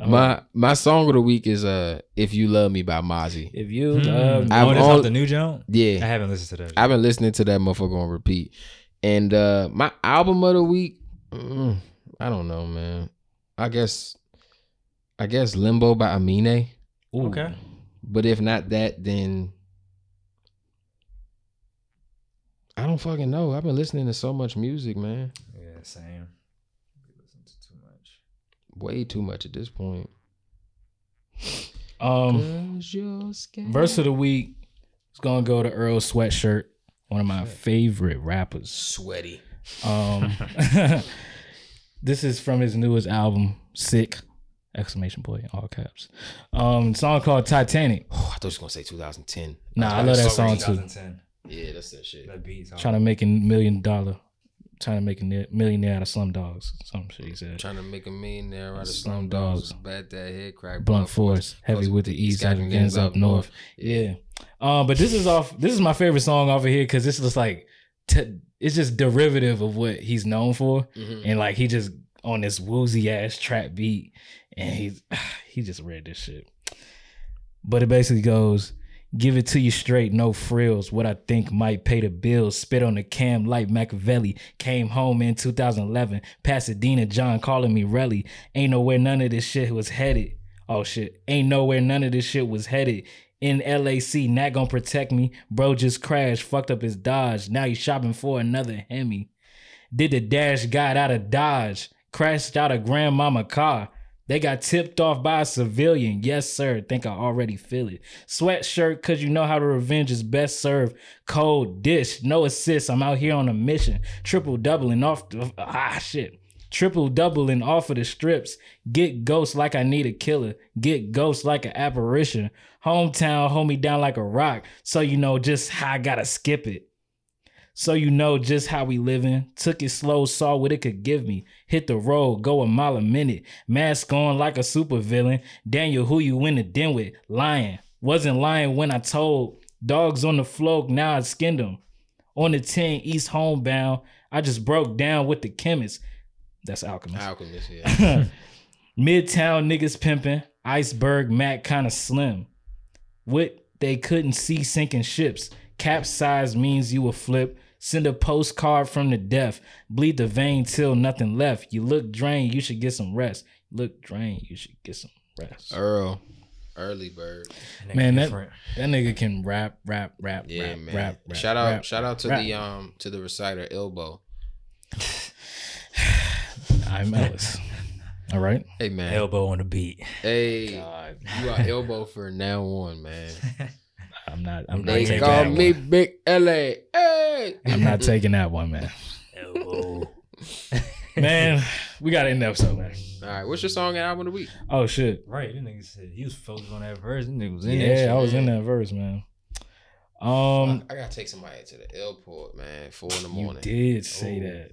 My 0.06 0.42
my 0.54 0.74
song 0.74 1.08
of 1.08 1.14
the 1.14 1.20
week 1.20 1.46
is 1.46 1.64
uh 1.64 2.00
"If 2.14 2.32
You 2.32 2.48
Love 2.48 2.70
Me" 2.72 2.82
by 2.82 3.00
Mozzy. 3.00 3.50
if 3.52 3.68
you 3.70 3.94
Hmm. 3.98 4.06
love, 4.06 4.48
I've 4.52 4.76
oh, 4.76 4.90
on- 4.96 5.02
the 5.02 5.10
new 5.10 5.26
jump. 5.26 5.64
Yeah, 5.68 5.98
I 6.02 6.06
haven't 6.06 6.30
listened 6.30 6.58
to 6.58 6.64
that. 6.64 6.72
I've 6.76 6.90
been 6.90 7.02
listening 7.02 7.32
to 7.32 7.44
that 7.44 7.60
motherfucker 7.60 8.00
on 8.00 8.08
repeat. 8.08 8.54
And 9.02 9.32
uh 9.34 9.68
my 9.72 9.90
album 10.04 10.42
of 10.44 10.54
the 10.54 10.62
week, 10.62 11.00
mm, 11.32 11.76
I 12.20 12.28
don't 12.28 12.46
know, 12.48 12.66
man. 12.66 13.10
I 13.56 13.68
guess, 13.68 14.16
I 15.18 15.26
guess 15.26 15.56
Limbo 15.56 15.96
by 15.96 16.08
Aminé. 16.16 16.68
Ooh. 17.16 17.26
okay. 17.26 17.54
But 18.10 18.24
if 18.24 18.40
not 18.40 18.70
that, 18.70 19.04
then 19.04 19.52
I 22.76 22.86
don't 22.86 22.98
fucking 22.98 23.30
know. 23.30 23.52
I've 23.52 23.64
been 23.64 23.76
listening 23.76 24.06
to 24.06 24.14
so 24.14 24.32
much 24.32 24.56
music, 24.56 24.96
man. 24.96 25.32
Yeah, 25.54 25.82
same. 25.82 26.28
We 27.06 27.14
listen 27.20 27.40
to 27.44 27.68
too 27.68 27.74
much. 27.84 28.20
Way 28.76 29.04
too 29.04 29.20
much 29.22 29.44
at 29.44 29.52
this 29.52 29.68
point. 29.68 30.08
Um, 32.00 32.80
'Cause 32.80 33.48
verse 33.58 33.98
of 33.98 34.04
the 34.04 34.12
week 34.12 34.54
is 35.12 35.20
gonna 35.20 35.42
go 35.42 35.62
to 35.62 35.70
Earl 35.70 35.98
Sweatshirt, 36.00 36.64
one 37.08 37.20
of 37.20 37.26
my 37.26 37.44
favorite 37.44 38.18
rappers. 38.18 38.70
sweaty. 38.70 39.40
Um, 39.84 40.32
this 42.02 42.24
is 42.24 42.40
from 42.40 42.60
his 42.60 42.74
newest 42.76 43.06
album, 43.08 43.56
Sick! 43.74 44.16
Exclamation 44.76 45.22
point, 45.22 45.46
all 45.52 45.66
caps. 45.68 46.08
Um, 46.52 46.94
song 46.94 47.20
called 47.22 47.46
Titanic. 47.46 48.06
Oh, 48.10 48.16
I 48.34 48.34
thought 48.34 48.44
you 48.44 48.48
was 48.48 48.58
gonna 48.58 48.70
say 48.70 48.82
2010. 48.82 49.56
Nah, 49.76 49.94
I 49.94 50.02
love 50.02 50.16
that 50.16 50.30
song 50.30 50.56
too. 50.56 50.76
2010. 50.76 51.20
Yeah, 51.48 51.72
that's 51.72 51.90
that 51.92 52.04
shit. 52.04 52.26
That 52.26 52.44
beats. 52.44 52.70
Trying 52.76 52.94
to 52.94 53.00
make 53.00 53.22
a 53.22 53.26
million 53.26 53.80
dollar, 53.80 54.16
trying 54.80 54.98
to 54.98 55.00
make 55.00 55.22
a 55.22 55.46
millionaire 55.50 55.96
out 55.96 56.02
of 56.02 56.08
slum 56.08 56.30
dogs. 56.32 56.74
Some 56.84 57.08
shit 57.08 57.26
he 57.26 57.34
said. 57.34 57.58
Trying 57.58 57.76
to 57.76 57.82
make 57.82 58.06
a 58.06 58.10
millionaire 58.10 58.74
out 58.74 58.82
of 58.82 58.88
Slum 58.88 59.14
slum 59.14 59.28
dogs. 59.30 59.70
dogs. 59.70 59.82
Bad 59.82 60.10
that 60.10 60.32
head 60.34 60.54
crack. 60.54 60.82
Blunt 60.84 61.08
force, 61.08 61.56
heavy 61.62 61.88
with 61.88 62.04
the 62.04 62.14
east, 62.22 62.44
Africans 62.44 62.96
up 62.98 63.16
north. 63.16 63.50
Yeah. 63.78 64.14
Um, 64.60 64.86
but 64.86 64.98
this 64.98 65.12
is 65.14 65.26
off. 65.26 65.58
This 65.58 65.72
is 65.72 65.80
my 65.80 65.94
favorite 65.94 66.20
song 66.20 66.50
off 66.50 66.60
of 66.62 66.68
here 66.68 66.82
because 66.84 67.04
this 67.04 67.18
is 67.18 67.36
like, 67.36 67.66
t- 68.06 68.38
it's 68.60 68.74
just 68.74 68.96
derivative 68.98 69.62
of 69.62 69.74
what 69.76 69.96
he's 70.00 70.26
known 70.26 70.52
for, 70.52 70.86
Mhm. 70.94 71.22
and 71.24 71.38
like 71.38 71.56
he 71.56 71.66
just 71.66 71.90
on 72.24 72.42
this 72.42 72.60
woozy 72.60 73.08
ass 73.10 73.38
trap 73.38 73.74
beat, 73.74 74.12
and 74.58 74.74
he's 74.74 75.02
he 75.48 75.62
just 75.62 75.80
read 75.80 76.04
this 76.04 76.18
shit. 76.18 76.48
But 77.64 77.82
it 77.82 77.88
basically 77.88 78.22
goes, 78.22 78.72
give 79.16 79.36
it 79.36 79.46
to 79.48 79.60
you 79.60 79.70
straight, 79.70 80.12
no 80.12 80.32
frills. 80.32 80.92
What 80.92 81.06
I 81.06 81.14
think 81.14 81.52
might 81.52 81.84
pay 81.84 82.00
the 82.00 82.08
bills. 82.08 82.58
Spit 82.58 82.82
on 82.82 82.94
the 82.94 83.02
cam 83.02 83.44
like 83.44 83.70
Machiavelli. 83.70 84.36
Came 84.58 84.88
home 84.88 85.22
in 85.22 85.34
2011. 85.34 86.22
Pasadena, 86.42 87.06
John 87.06 87.40
calling 87.40 87.74
me 87.74 87.84
Relly. 87.84 88.26
Ain't 88.54 88.70
nowhere 88.70 88.98
none 88.98 89.20
of 89.20 89.30
this 89.30 89.44
shit 89.44 89.72
was 89.74 89.90
headed. 89.90 90.36
Oh 90.68 90.84
shit. 90.84 91.22
Ain't 91.28 91.48
nowhere 91.48 91.80
none 91.80 92.02
of 92.02 92.12
this 92.12 92.24
shit 92.24 92.48
was 92.48 92.66
headed. 92.66 93.04
In 93.40 93.58
LAC, 93.58 94.28
not 94.28 94.52
gonna 94.52 94.66
protect 94.66 95.12
me. 95.12 95.32
Bro 95.50 95.76
just 95.76 96.02
crashed, 96.02 96.42
fucked 96.42 96.72
up 96.72 96.82
his 96.82 96.96
Dodge. 96.96 97.48
Now 97.48 97.66
he's 97.66 97.78
shopping 97.78 98.12
for 98.12 98.40
another 98.40 98.84
Hemi. 98.90 99.30
Did 99.94 100.10
the 100.10 100.20
dash 100.20 100.66
got 100.66 100.96
out 100.96 101.12
of 101.12 101.30
Dodge. 101.30 101.90
Crashed 102.12 102.56
out 102.56 102.72
of 102.72 102.84
grandmama 102.84 103.44
car. 103.44 103.90
They 104.28 104.38
got 104.38 104.60
tipped 104.60 105.00
off 105.00 105.22
by 105.22 105.40
a 105.40 105.44
civilian. 105.44 106.22
Yes, 106.22 106.52
sir. 106.52 106.82
Think 106.82 107.06
I 107.06 107.10
already 107.10 107.56
feel 107.56 107.88
it. 107.88 108.02
Sweatshirt, 108.26 109.02
cause 109.02 109.22
you 109.22 109.30
know 109.30 109.46
how 109.46 109.58
to 109.58 109.64
revenge 109.64 110.10
is 110.10 110.22
best 110.22 110.60
served. 110.60 110.94
Cold 111.26 111.82
dish, 111.82 112.22
no 112.22 112.44
assist. 112.44 112.90
I'm 112.90 113.02
out 113.02 113.18
here 113.18 113.34
on 113.34 113.48
a 113.48 113.54
mission. 113.54 114.00
Triple 114.22 114.58
doubling 114.58 115.02
off 115.02 115.30
the 115.30 115.52
ah 115.58 115.98
shit. 115.98 116.40
Triple 116.70 117.08
doubling 117.08 117.62
off 117.62 117.88
of 117.88 117.96
the 117.96 118.04
strips. 118.04 118.58
Get 118.92 119.24
ghost 119.24 119.54
like 119.54 119.74
I 119.74 119.82
need 119.82 120.04
a 120.04 120.12
killer. 120.12 120.54
Get 120.78 121.12
ghost 121.12 121.46
like 121.46 121.64
an 121.64 121.72
apparition. 121.74 122.50
Hometown 122.84 123.48
hold 123.48 123.66
me 123.68 123.76
down 123.76 124.00
like 124.00 124.18
a 124.18 124.22
rock. 124.22 124.66
So 124.82 125.00
you 125.00 125.16
know 125.16 125.38
just 125.38 125.70
how 125.70 125.92
I 125.92 125.98
gotta 125.98 126.26
skip 126.26 126.66
it. 126.66 126.87
So 127.80 127.92
you 127.92 128.10
know 128.10 128.38
just 128.38 128.66
how 128.66 128.84
we 128.84 128.98
living. 128.98 129.52
Took 129.54 129.84
it 129.84 129.90
slow, 129.90 130.24
saw 130.24 130.56
what 130.56 130.72
it 130.72 130.80
could 130.80 131.04
give 131.04 131.24
me. 131.24 131.44
Hit 131.68 131.86
the 131.86 131.96
road, 131.96 132.42
go 132.42 132.60
a 132.60 132.66
mile 132.66 132.96
a 132.96 133.00
minute. 133.00 133.44
Mask 133.68 134.12
on 134.12 134.36
like 134.36 134.58
a 134.58 134.62
supervillain. 134.62 135.42
Daniel, 135.70 136.04
who 136.04 136.18
you 136.18 136.44
in 136.46 136.56
the 136.56 136.64
den 136.64 136.92
with? 136.92 137.12
Lying. 137.28 137.78
Wasn't 138.00 138.36
lying 138.36 138.74
when 138.74 138.90
I 138.90 138.98
told. 138.98 139.62
Dogs 139.86 140.24
on 140.24 140.38
the 140.38 140.44
floor, 140.44 140.88
now 140.88 141.12
I 141.12 141.20
skinned 141.20 141.60
them. 141.60 141.78
On 142.34 142.50
the 142.50 142.58
10 142.58 143.02
East 143.02 143.28
homebound, 143.28 144.00
I 144.32 144.40
just 144.40 144.64
broke 144.64 144.96
down 144.96 145.28
with 145.28 145.42
the 145.42 145.48
chemist. 145.48 146.00
That's 146.64 146.82
Alchemist. 146.82 147.22
Alchemist, 147.24 147.70
yeah. 147.70 148.24
Midtown 148.98 149.72
niggas 149.72 150.00
pimping. 150.00 150.42
Iceberg 150.64 151.30
Mac 151.30 151.62
kind 151.62 151.86
of 151.86 151.92
slim. 151.92 152.48
What 153.24 153.68
they 153.78 153.96
couldn't 153.96 154.32
see 154.32 154.64
sinking 154.64 155.02
ships. 155.02 155.50
Capsize 155.78 156.56
means 156.56 156.92
you 156.92 157.02
will 157.02 157.12
flip. 157.12 157.56
Send 157.78 158.06
a 158.06 158.12
postcard 158.12 158.88
from 158.88 159.10
the 159.10 159.16
death. 159.16 159.60
Bleed 159.88 160.16
the 160.16 160.26
vein 160.26 160.64
till 160.64 160.94
nothing 160.94 161.36
left. 161.38 161.72
You 161.72 161.82
look 161.82 162.10
drained, 162.10 162.54
you 162.54 162.60
should 162.60 162.80
get 162.80 162.92
some 162.92 163.14
rest. 163.14 163.44
Look 163.70 164.00
drained, 164.02 164.42
you 164.48 164.56
should 164.56 164.76
get 164.82 164.96
some 164.96 165.10
rest. 165.38 165.72
Earl, 165.76 166.20
early 166.76 167.08
bird. 167.10 167.46
Man, 167.94 168.16
that, 168.16 168.30
that 168.30 168.88
nigga 168.88 169.16
can 169.16 169.42
rap, 169.44 169.78
rap, 169.86 170.14
rap, 170.20 170.46
Yeah, 170.48 170.70
rap, 170.70 170.78
man. 170.78 170.94
rap, 170.96 171.20
rap. 171.28 171.36
shout 171.36 171.56
out, 171.56 171.70
rap, 171.70 171.84
shout 171.84 172.04
out 172.04 172.18
to 172.20 172.28
rap. 172.28 172.40
the 172.40 172.54
um 172.54 172.94
to 172.98 173.10
the 173.10 173.20
reciter 173.20 173.68
Elbow. 173.70 174.20
I'm 176.90 177.12
Ellis. 177.14 177.58
All 178.32 178.40
right. 178.40 178.64
Hey 178.78 178.88
man, 178.90 179.12
elbow 179.14 179.48
on 179.48 179.58
the 179.58 179.64
beat. 179.64 180.02
hey, 180.22 180.76
God, 180.76 181.16
you 181.42 181.48
are 181.50 181.60
Elbow 181.60 182.04
for 182.04 182.30
now 182.30 182.62
on, 182.62 183.02
man. 183.02 183.30
I'm 184.38 184.44
not. 184.44 184.64
I'm 184.68 184.84
not 184.84 184.92
They 184.92 185.04
taking 185.04 185.20
call 185.20 185.44
that 185.44 185.50
me 185.52 185.72
one. 185.72 185.90
Big 185.90 186.10
LA. 186.26 186.72
Hey, 186.94 187.54
I'm 187.66 187.82
not 187.82 188.00
taking 188.00 188.32
that 188.32 188.50
one, 188.50 188.70
man. 188.70 188.90
Elbow. 189.36 190.02
Man, 191.16 191.60
we 192.00 192.12
got 192.12 192.22
to 192.24 192.30
end 192.30 192.40
the 192.42 192.46
episode, 192.46 192.78
man. 192.78 192.92
All 193.22 193.28
right, 193.28 193.44
what's 193.44 193.60
your 193.62 193.68
song 193.70 193.96
and 193.96 193.98
album 194.04 194.28
of 194.28 194.32
the 194.32 194.38
week? 194.38 194.48
Oh 194.70 194.86
shit. 194.86 195.24
right, 195.26 195.52
this 195.52 195.60
nigga 195.62 195.84
said 195.84 196.10
he 196.14 196.22
was 196.22 196.34
focused 196.34 196.70
on 196.70 196.82
that 196.82 196.98
verse. 196.98 197.26
This 197.26 197.34
nigga 197.34 197.56
was 197.56 197.64
in 197.64 197.78
that 197.78 197.84
Yeah, 197.84 197.94
shit. 197.96 198.08
I 198.10 198.14
was 198.14 198.34
in 198.34 198.46
that 198.46 198.62
verse, 198.62 198.92
man. 198.92 199.24
Um, 200.20 200.84
I 200.88 200.94
gotta 200.94 201.10
take 201.14 201.26
somebody 201.28 201.64
to 201.66 201.76
the 201.78 201.94
airport, 201.96 202.56
man. 202.56 202.90
Four 202.92 203.10
in 203.16 203.22
the 203.24 203.28
you 203.28 203.34
morning, 203.34 203.62
did 203.62 204.04
say 204.06 204.38
Oh. 204.38 204.42
that. 204.44 204.70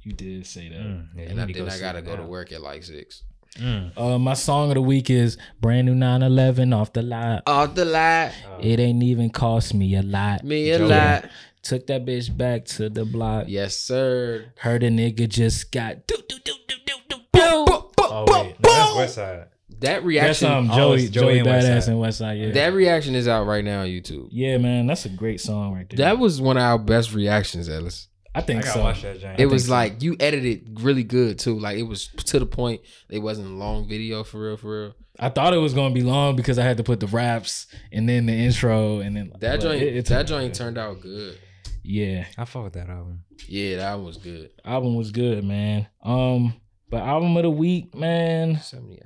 You 0.00 0.12
did 0.12 0.46
say 0.46 0.68
that. 0.68 0.76
Mm, 0.78 1.08
yeah, 1.16 1.22
and 1.24 1.40
I, 1.40 1.44
need 1.46 1.52
to 1.54 1.64
then 1.64 1.72
I 1.72 1.78
gotta 1.78 2.02
go 2.02 2.16
to 2.16 2.22
work 2.24 2.50
at 2.52 2.60
like 2.62 2.82
six. 2.82 3.22
Mm. 3.58 3.92
Uh, 3.96 4.18
my 4.18 4.34
song 4.34 4.68
of 4.70 4.74
the 4.74 4.82
week 4.82 5.10
is 5.10 5.36
brand 5.60 5.86
new 5.86 5.94
911 5.94 6.72
off 6.72 6.92
the 6.92 7.02
lot. 7.02 7.42
Off 7.46 7.74
the 7.74 7.84
lot, 7.84 8.32
It 8.60 8.80
ain't 8.80 9.02
even 9.02 9.30
cost 9.30 9.74
me 9.74 9.94
a 9.96 10.02
lot. 10.02 10.44
me 10.44 10.70
a 10.70 10.78
Joe. 10.78 10.86
lot. 10.86 11.30
Took 11.62 11.86
that 11.88 12.04
bitch 12.06 12.34
back 12.36 12.64
to 12.76 12.88
the 12.88 13.04
block. 13.04 13.46
Yes, 13.48 13.76
sir. 13.76 14.52
Heard 14.58 14.82
a 14.84 14.88
nigga 14.88 15.28
just 15.28 15.72
got 15.72 16.06
do 16.06 16.14
do 16.28 16.36
do 16.44 16.52
do 16.68 16.74
do 16.86 16.94
do 17.08 17.16
do. 17.32 17.64
Oh 18.08 18.24
wait, 18.28 18.56
no, 18.62 18.68
that's 18.70 18.96
West 18.96 19.14
Side. 19.16 19.38
That 19.38 19.80
That's 19.80 20.04
reaction, 20.04 20.50
um 20.52 20.70
Oh, 20.70 20.76
Joey 20.76 21.08
Joey 21.08 21.08
Joey 21.08 21.38
and 21.40 21.46
West 21.48 21.66
Badass 21.66 21.82
Side. 21.82 21.88
and 21.90 22.00
West 22.00 22.18
Side. 22.18 22.38
Yeah, 22.38 22.50
that 22.52 22.72
reaction 22.72 23.14
is 23.14 23.26
out 23.28 23.46
right 23.46 23.64
now 23.64 23.80
on 23.82 23.88
YouTube. 23.88 24.28
yeah, 24.30 24.56
man, 24.58 24.86
that's 24.86 25.04
a 25.04 25.08
great 25.10 25.40
song 25.40 25.74
right 25.74 25.86
there. 25.90 25.96
That 25.98 26.18
was 26.18 26.40
one 26.40 26.56
of 26.56 26.62
our 26.62 26.78
best 26.78 27.12
reactions, 27.12 27.68
Ellis. 27.68 28.08
I 28.36 28.40
I 28.40 28.42
think 28.42 28.62
gotta 28.64 28.74
so. 28.78 28.82
watch 28.84 29.02
that 29.02 29.18
giant. 29.20 29.40
It 29.40 29.46
was 29.46 29.66
so. 29.66 29.72
like 29.72 30.02
you 30.02 30.16
edited 30.20 30.80
really 30.82 31.04
good 31.04 31.38
too. 31.38 31.58
Like 31.58 31.78
it 31.78 31.84
was 31.84 32.08
to 32.08 32.38
the 32.38 32.46
point. 32.46 32.82
It 33.08 33.20
wasn't 33.20 33.48
a 33.48 33.54
long 33.54 33.88
video 33.88 34.24
for 34.24 34.40
real, 34.48 34.56
for 34.56 34.82
real. 34.82 34.94
I 35.18 35.30
thought 35.30 35.54
it 35.54 35.58
was 35.58 35.72
gonna 35.72 35.94
be 35.94 36.02
long 36.02 36.36
because 36.36 36.58
I 36.58 36.62
had 36.64 36.76
to 36.76 36.82
put 36.84 37.00
the 37.00 37.06
raps 37.06 37.66
and 37.90 38.06
then 38.08 38.26
the 38.26 38.34
intro 38.34 38.98
and 39.00 39.16
then 39.16 39.32
That 39.40 39.60
joint, 39.62 39.82
it- 39.82 39.96
it 39.96 40.06
that 40.06 40.18
took- 40.18 40.26
joint 40.28 40.54
turned 40.54 40.76
out 40.76 41.00
good. 41.00 41.38
Yeah, 41.82 42.26
I 42.36 42.44
fuck 42.44 42.64
with 42.64 42.72
that 42.74 42.88
album. 42.90 43.24
Yeah, 43.48 43.76
that 43.76 43.94
was 43.94 44.16
good. 44.18 44.50
album 44.64 44.96
was 44.96 45.12
good, 45.12 45.42
man. 45.44 45.86
Um, 46.02 46.54
but 46.90 47.02
album 47.02 47.36
of 47.36 47.44
the 47.44 47.50
week, 47.50 47.94
man. 47.94 48.60
Seventy. 48.60 49.00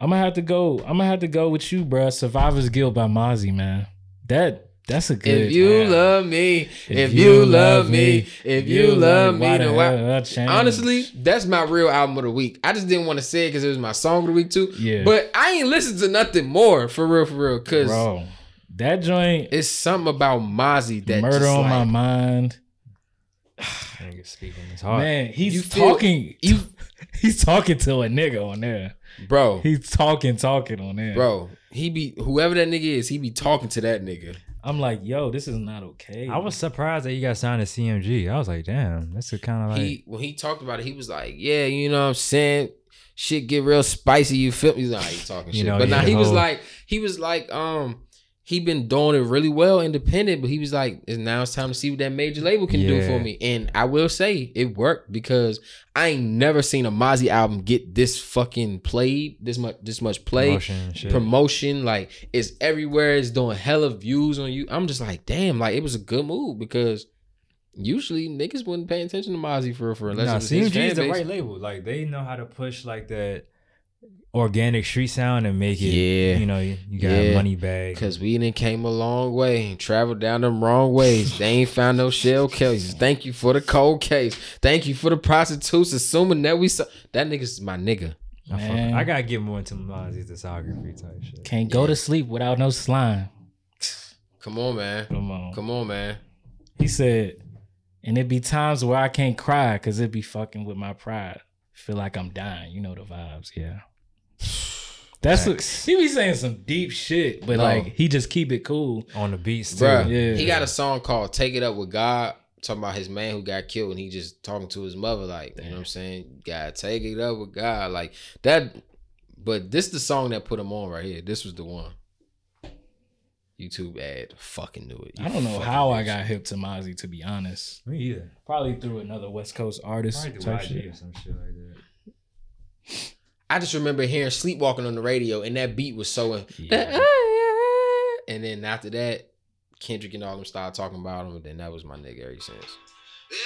I'm 0.00 0.10
gonna 0.10 0.22
have 0.22 0.34
to 0.34 0.42
go. 0.42 0.78
I'm 0.80 0.98
gonna 0.98 1.06
have 1.06 1.20
to 1.20 1.28
go 1.28 1.48
with 1.48 1.72
you, 1.72 1.84
bruh. 1.84 2.12
Survivor's 2.12 2.68
Guilt 2.68 2.94
by 2.94 3.06
Mozzy, 3.06 3.54
man. 3.54 3.86
That 4.28 4.67
that's 4.88 5.10
a 5.10 5.16
good. 5.16 5.42
If 5.42 5.52
you 5.52 5.84
love 5.84 6.26
me, 6.26 6.68
if, 6.88 7.12
you 7.12 7.44
love 7.46 7.88
me, 7.90 8.26
if 8.42 8.66
you 8.66 8.94
love 8.94 9.34
me, 9.34 9.58
then 9.58 9.74
why? 9.76 10.46
Honestly, 10.46 11.02
that's 11.14 11.44
my 11.44 11.62
real 11.62 11.88
album 11.90 12.16
of 12.18 12.24
the 12.24 12.30
week. 12.30 12.58
I 12.64 12.72
just 12.72 12.88
didn't 12.88 13.06
want 13.06 13.18
to 13.18 13.24
say 13.24 13.46
it 13.46 13.50
because 13.50 13.62
it 13.64 13.68
was 13.68 13.78
my 13.78 13.92
song 13.92 14.22
of 14.22 14.26
the 14.28 14.32
week 14.32 14.50
too. 14.50 14.72
Yeah. 14.78 15.04
But 15.04 15.30
I 15.34 15.52
ain't 15.52 15.68
listened 15.68 15.98
to 16.00 16.08
nothing 16.08 16.46
more 16.46 16.88
for 16.88 17.06
real, 17.06 17.26
for 17.26 17.34
real. 17.34 17.60
Cause 17.60 17.86
bro, 17.88 18.24
that 18.76 18.96
joint, 19.02 19.48
it's 19.52 19.68
something 19.68 20.08
about 20.14 20.40
Mozzy 20.40 21.04
that 21.06 21.20
murder 21.20 21.46
on 21.46 21.60
like, 21.62 21.70
my 21.70 21.84
mind. 21.84 22.58
Nigga 23.58 24.26
speaking 24.26 24.64
his 24.70 24.80
heart. 24.80 25.02
Man, 25.02 25.32
he's 25.32 25.54
You 25.54 25.62
feel- 25.62 25.90
talking. 25.90 26.34
you- 26.40 26.60
he's 27.20 27.44
talking 27.44 27.76
to 27.78 28.02
a 28.02 28.08
nigga 28.08 28.42
on 28.44 28.60
there. 28.60 28.94
bro, 29.28 29.60
He's 29.60 29.90
talking, 29.90 30.36
talking 30.36 30.80
on 30.80 30.96
there, 30.96 31.14
bro. 31.14 31.50
He 31.70 31.90
be 31.90 32.14
whoever 32.16 32.54
that 32.54 32.68
nigga 32.68 32.84
is. 32.84 33.08
He 33.08 33.18
be 33.18 33.30
talking 33.30 33.68
to 33.70 33.80
that 33.82 34.02
nigga. 34.04 34.36
I'm 34.68 34.78
like, 34.80 35.00
yo, 35.02 35.30
this 35.30 35.48
is 35.48 35.56
not 35.56 35.82
okay. 35.82 36.28
I 36.28 36.36
was 36.38 36.54
surprised 36.54 37.06
that 37.06 37.12
you 37.14 37.22
got 37.22 37.36
signed 37.38 37.60
to 37.60 37.66
CMG. 37.66 38.30
I 38.30 38.36
was 38.38 38.48
like, 38.48 38.64
damn, 38.64 39.14
that's 39.14 39.32
a 39.32 39.38
kind 39.38 39.64
of 39.64 39.70
like. 39.70 39.80
he 39.80 40.02
when 40.06 40.22
he 40.22 40.34
talked 40.34 40.60
about 40.62 40.80
it, 40.80 40.84
he 40.86 40.92
was 40.92 41.08
like, 41.08 41.34
"Yeah, 41.38 41.64
you 41.64 41.88
know 41.88 42.02
what 42.02 42.08
I'm 42.08 42.14
saying." 42.14 42.70
Shit 43.14 43.48
get 43.48 43.64
real 43.64 43.82
spicy. 43.82 44.36
You 44.36 44.52
feel 44.52 44.74
me? 44.74 44.82
He's 44.82 44.90
like, 44.90 45.04
he 45.06 45.26
talking 45.26 45.52
You 45.52 45.58
shit, 45.60 45.66
know, 45.66 45.78
but 45.78 45.88
yeah, 45.88 45.96
now 45.96 46.02
he 46.06 46.12
the 46.12 46.18
was 46.18 46.28
whole- 46.28 46.36
like, 46.36 46.60
he 46.86 47.00
was 47.00 47.18
like, 47.18 47.52
um, 47.52 48.02
he 48.48 48.60
been 48.60 48.88
doing 48.88 49.14
it 49.14 49.26
really 49.26 49.50
well, 49.50 49.82
independent. 49.82 50.40
But 50.40 50.48
he 50.48 50.58
was 50.58 50.72
like, 50.72 51.02
"It's 51.06 51.18
now 51.18 51.42
it's 51.42 51.54
time 51.54 51.68
to 51.68 51.74
see 51.74 51.90
what 51.90 51.98
that 51.98 52.12
major 52.12 52.40
label 52.40 52.66
can 52.66 52.80
do 52.80 53.06
for 53.06 53.20
me." 53.20 53.36
And 53.42 53.70
I 53.74 53.84
will 53.84 54.08
say 54.08 54.50
it 54.54 54.74
worked 54.74 55.12
because 55.12 55.60
I 55.94 56.08
ain't 56.08 56.24
never 56.24 56.62
seen 56.62 56.86
a 56.86 56.90
Mozzy 56.90 57.28
album 57.28 57.60
get 57.60 57.94
this 57.94 58.18
fucking 58.18 58.80
played, 58.80 59.36
this 59.42 59.58
much, 59.58 59.76
this 59.82 60.00
much 60.00 60.24
play, 60.24 60.52
promotion 60.52 61.10
promotion. 61.10 61.84
Like 61.84 62.30
it's 62.32 62.52
everywhere. 62.58 63.16
It's 63.16 63.28
doing 63.28 63.58
hella 63.58 63.90
views 63.90 64.38
on 64.38 64.50
you. 64.50 64.66
I'm 64.70 64.86
just 64.86 65.02
like, 65.02 65.26
damn, 65.26 65.58
like 65.58 65.74
it 65.74 65.82
was 65.82 65.94
a 65.94 65.98
good 65.98 66.24
move 66.24 66.58
because 66.58 67.06
usually 67.74 68.30
niggas 68.30 68.66
wouldn't 68.66 68.88
pay 68.88 69.02
attention 69.02 69.34
to 69.34 69.38
Mozzy 69.38 69.76
for 69.76 69.94
for 69.94 70.08
unless 70.08 70.26
Nah, 70.26 70.32
it 70.32 70.36
was 70.36 70.48
his 70.48 70.70
CMG 70.70 70.88
is 70.88 70.96
the 70.96 71.10
right 71.10 71.26
label. 71.26 71.58
Like 71.58 71.84
they 71.84 72.06
know 72.06 72.24
how 72.24 72.36
to 72.36 72.46
push 72.46 72.86
like 72.86 73.08
that 73.08 73.44
organic 74.34 74.84
street 74.84 75.06
sound 75.08 75.46
and 75.46 75.58
make 75.58 75.80
it. 75.80 75.86
Yeah. 75.86 76.36
you 76.36 76.46
know, 76.46 76.60
you, 76.60 76.76
you 76.88 77.00
got 77.00 77.08
Yeah. 77.08 77.34
money 77.34 77.56
bag. 77.56 77.96
Cause 77.96 78.18
we 78.18 78.36
done 78.38 78.52
came 78.52 78.84
a 78.84 78.90
long 78.90 79.32
way 79.34 79.70
and 79.70 79.80
traveled 79.80 80.18
down 80.20 80.42
them 80.42 80.62
wrong 80.62 80.92
ways. 80.92 81.38
They 81.38 81.46
ain't 81.46 81.70
found 81.70 81.96
no 81.98 82.10
shell 82.10 82.48
cases. 82.48 82.94
Thank 82.94 83.24
you 83.24 83.32
for 83.32 83.52
the 83.52 83.60
cold 83.60 84.00
case. 84.00 84.34
Thank 84.60 84.86
you 84.86 84.94
for 84.94 85.10
the 85.10 85.16
prostitutes 85.16 85.92
assuming 85.92 86.42
that 86.42 86.58
we 86.58 86.68
saw 86.68 86.84
that 87.12 87.26
nigga's 87.26 87.60
my 87.60 87.76
nigga. 87.76 88.14
I, 88.50 88.56
Man. 88.56 88.94
I 88.94 89.04
gotta 89.04 89.22
get 89.22 89.42
more 89.42 89.58
into 89.58 89.74
Mozzy's 89.74 90.30
discography 90.30 91.00
type 91.00 91.22
shit. 91.22 91.44
Can't 91.44 91.70
go 91.70 91.86
to 91.86 91.94
sleep 91.94 92.26
without 92.26 92.58
no 92.58 92.70
slime. 92.70 93.28
Come 94.40 94.58
on, 94.58 94.76
man. 94.76 95.06
Come 95.06 95.30
on. 95.30 95.52
Come 95.52 95.70
on, 95.70 95.86
man. 95.88 96.16
He 96.78 96.88
said, 96.88 97.36
and 98.04 98.16
it 98.16 98.28
be 98.28 98.40
times 98.40 98.84
where 98.84 98.96
I 98.98 99.08
can't 99.08 99.36
cry 99.36 99.74
because 99.74 100.00
it 100.00 100.10
be 100.12 100.22
fucking 100.22 100.64
with 100.64 100.76
my 100.76 100.92
pride. 100.94 101.40
Feel 101.72 101.96
like 101.96 102.16
I'm 102.16 102.30
dying. 102.30 102.72
You 102.72 102.80
know 102.80 102.94
the 102.94 103.02
vibes, 103.02 103.54
yeah. 103.54 103.80
That's 105.20 105.46
what 105.46 105.60
he 105.60 105.96
be 105.96 106.06
saying 106.08 106.34
some 106.36 106.62
deep 106.62 106.92
shit, 106.92 107.44
but 107.44 107.56
No. 107.56 107.64
like 107.64 107.94
he 107.96 108.06
just 108.08 108.30
keep 108.30 108.52
it 108.52 108.60
cool. 108.60 109.04
On 109.16 109.32
the 109.32 109.36
beats 109.36 109.74
too. 109.74 109.84
Bruh, 109.84 110.08
Yeah. 110.08 110.34
he 110.38 110.46
got 110.46 110.62
a 110.62 110.66
song 110.66 111.00
called 111.00 111.32
Take 111.32 111.54
It 111.54 111.62
Up 111.64 111.74
With 111.74 111.90
God, 111.90 112.34
talking 112.62 112.82
about 112.82 112.94
his 112.94 113.08
man 113.08 113.34
who 113.34 113.42
got 113.42 113.66
killed 113.66 113.90
and 113.90 113.98
he 113.98 114.10
just 114.10 114.44
talking 114.44 114.68
to 114.68 114.82
his 114.82 114.94
mother, 114.94 115.24
like, 115.24 115.56
you 115.56 115.64
know 115.64 115.70
what 115.70 115.78
I'm 115.78 115.84
saying? 115.86 116.42
God, 116.46 116.76
take 116.76 117.02
it 117.02 117.18
up 117.18 117.36
with 117.38 117.52
God. 117.52 117.90
Like 117.90 118.14
that 118.42 118.76
but 119.36 119.70
this 119.70 119.88
the 119.88 120.00
song 120.00 120.30
that 120.30 120.44
put 120.44 120.60
him 120.60 120.72
on 120.72 120.88
right 120.90 121.04
here. 121.04 121.20
This 121.20 121.44
was 121.44 121.54
the 121.54 121.64
one. 121.64 121.92
YouTube 123.58 123.98
ad. 124.00 124.34
Fucking 124.38 124.86
knew 124.86 124.96
it. 125.04 125.18
You 125.18 125.24
I 125.24 125.28
don't 125.30 125.42
know 125.42 125.50
fucking 125.54 125.66
how 125.66 125.90
I 125.90 126.02
bitch. 126.02 126.06
got 126.06 126.26
hip 126.26 126.44
to 126.46 126.54
Mozzy, 126.54 126.96
to 126.98 127.08
be 127.08 127.24
honest. 127.24 127.84
Me 127.88 127.98
either. 127.98 128.30
Probably 128.46 128.76
through 128.76 129.00
another 129.00 129.28
West 129.28 129.56
Coast 129.56 129.80
artist. 129.82 130.22
Probably 130.22 130.40
type 130.44 130.60
do 130.60 130.66
shit. 130.74 130.86
Or 130.86 130.94
some 130.94 131.12
shit 131.12 131.32
like 131.34 131.54
that. 132.86 133.14
I 133.50 133.58
just 133.58 133.74
remember 133.74 134.02
hearing 134.04 134.30
Sleepwalking 134.30 134.86
on 134.86 134.94
the 134.94 135.00
radio 135.00 135.42
and 135.42 135.56
that 135.56 135.74
beat 135.76 135.96
was 135.96 136.10
so 136.10 136.44
Yeah. 136.58 137.00
Uh, 137.00 138.22
and 138.28 138.44
then 138.44 138.64
after 138.64 138.90
that, 138.90 139.30
Kendrick 139.80 140.12
and 140.14 140.22
all 140.24 140.36
them 140.36 140.44
started 140.44 140.74
talking 140.76 140.98
about 141.00 141.24
him, 141.26 141.36
and 141.36 141.44
then 141.44 141.56
that 141.58 141.72
was 141.72 141.84
my 141.84 141.96
nigga 141.96 142.24
ever 142.24 142.34
since. 142.40 142.48
Yeah. 143.30 143.38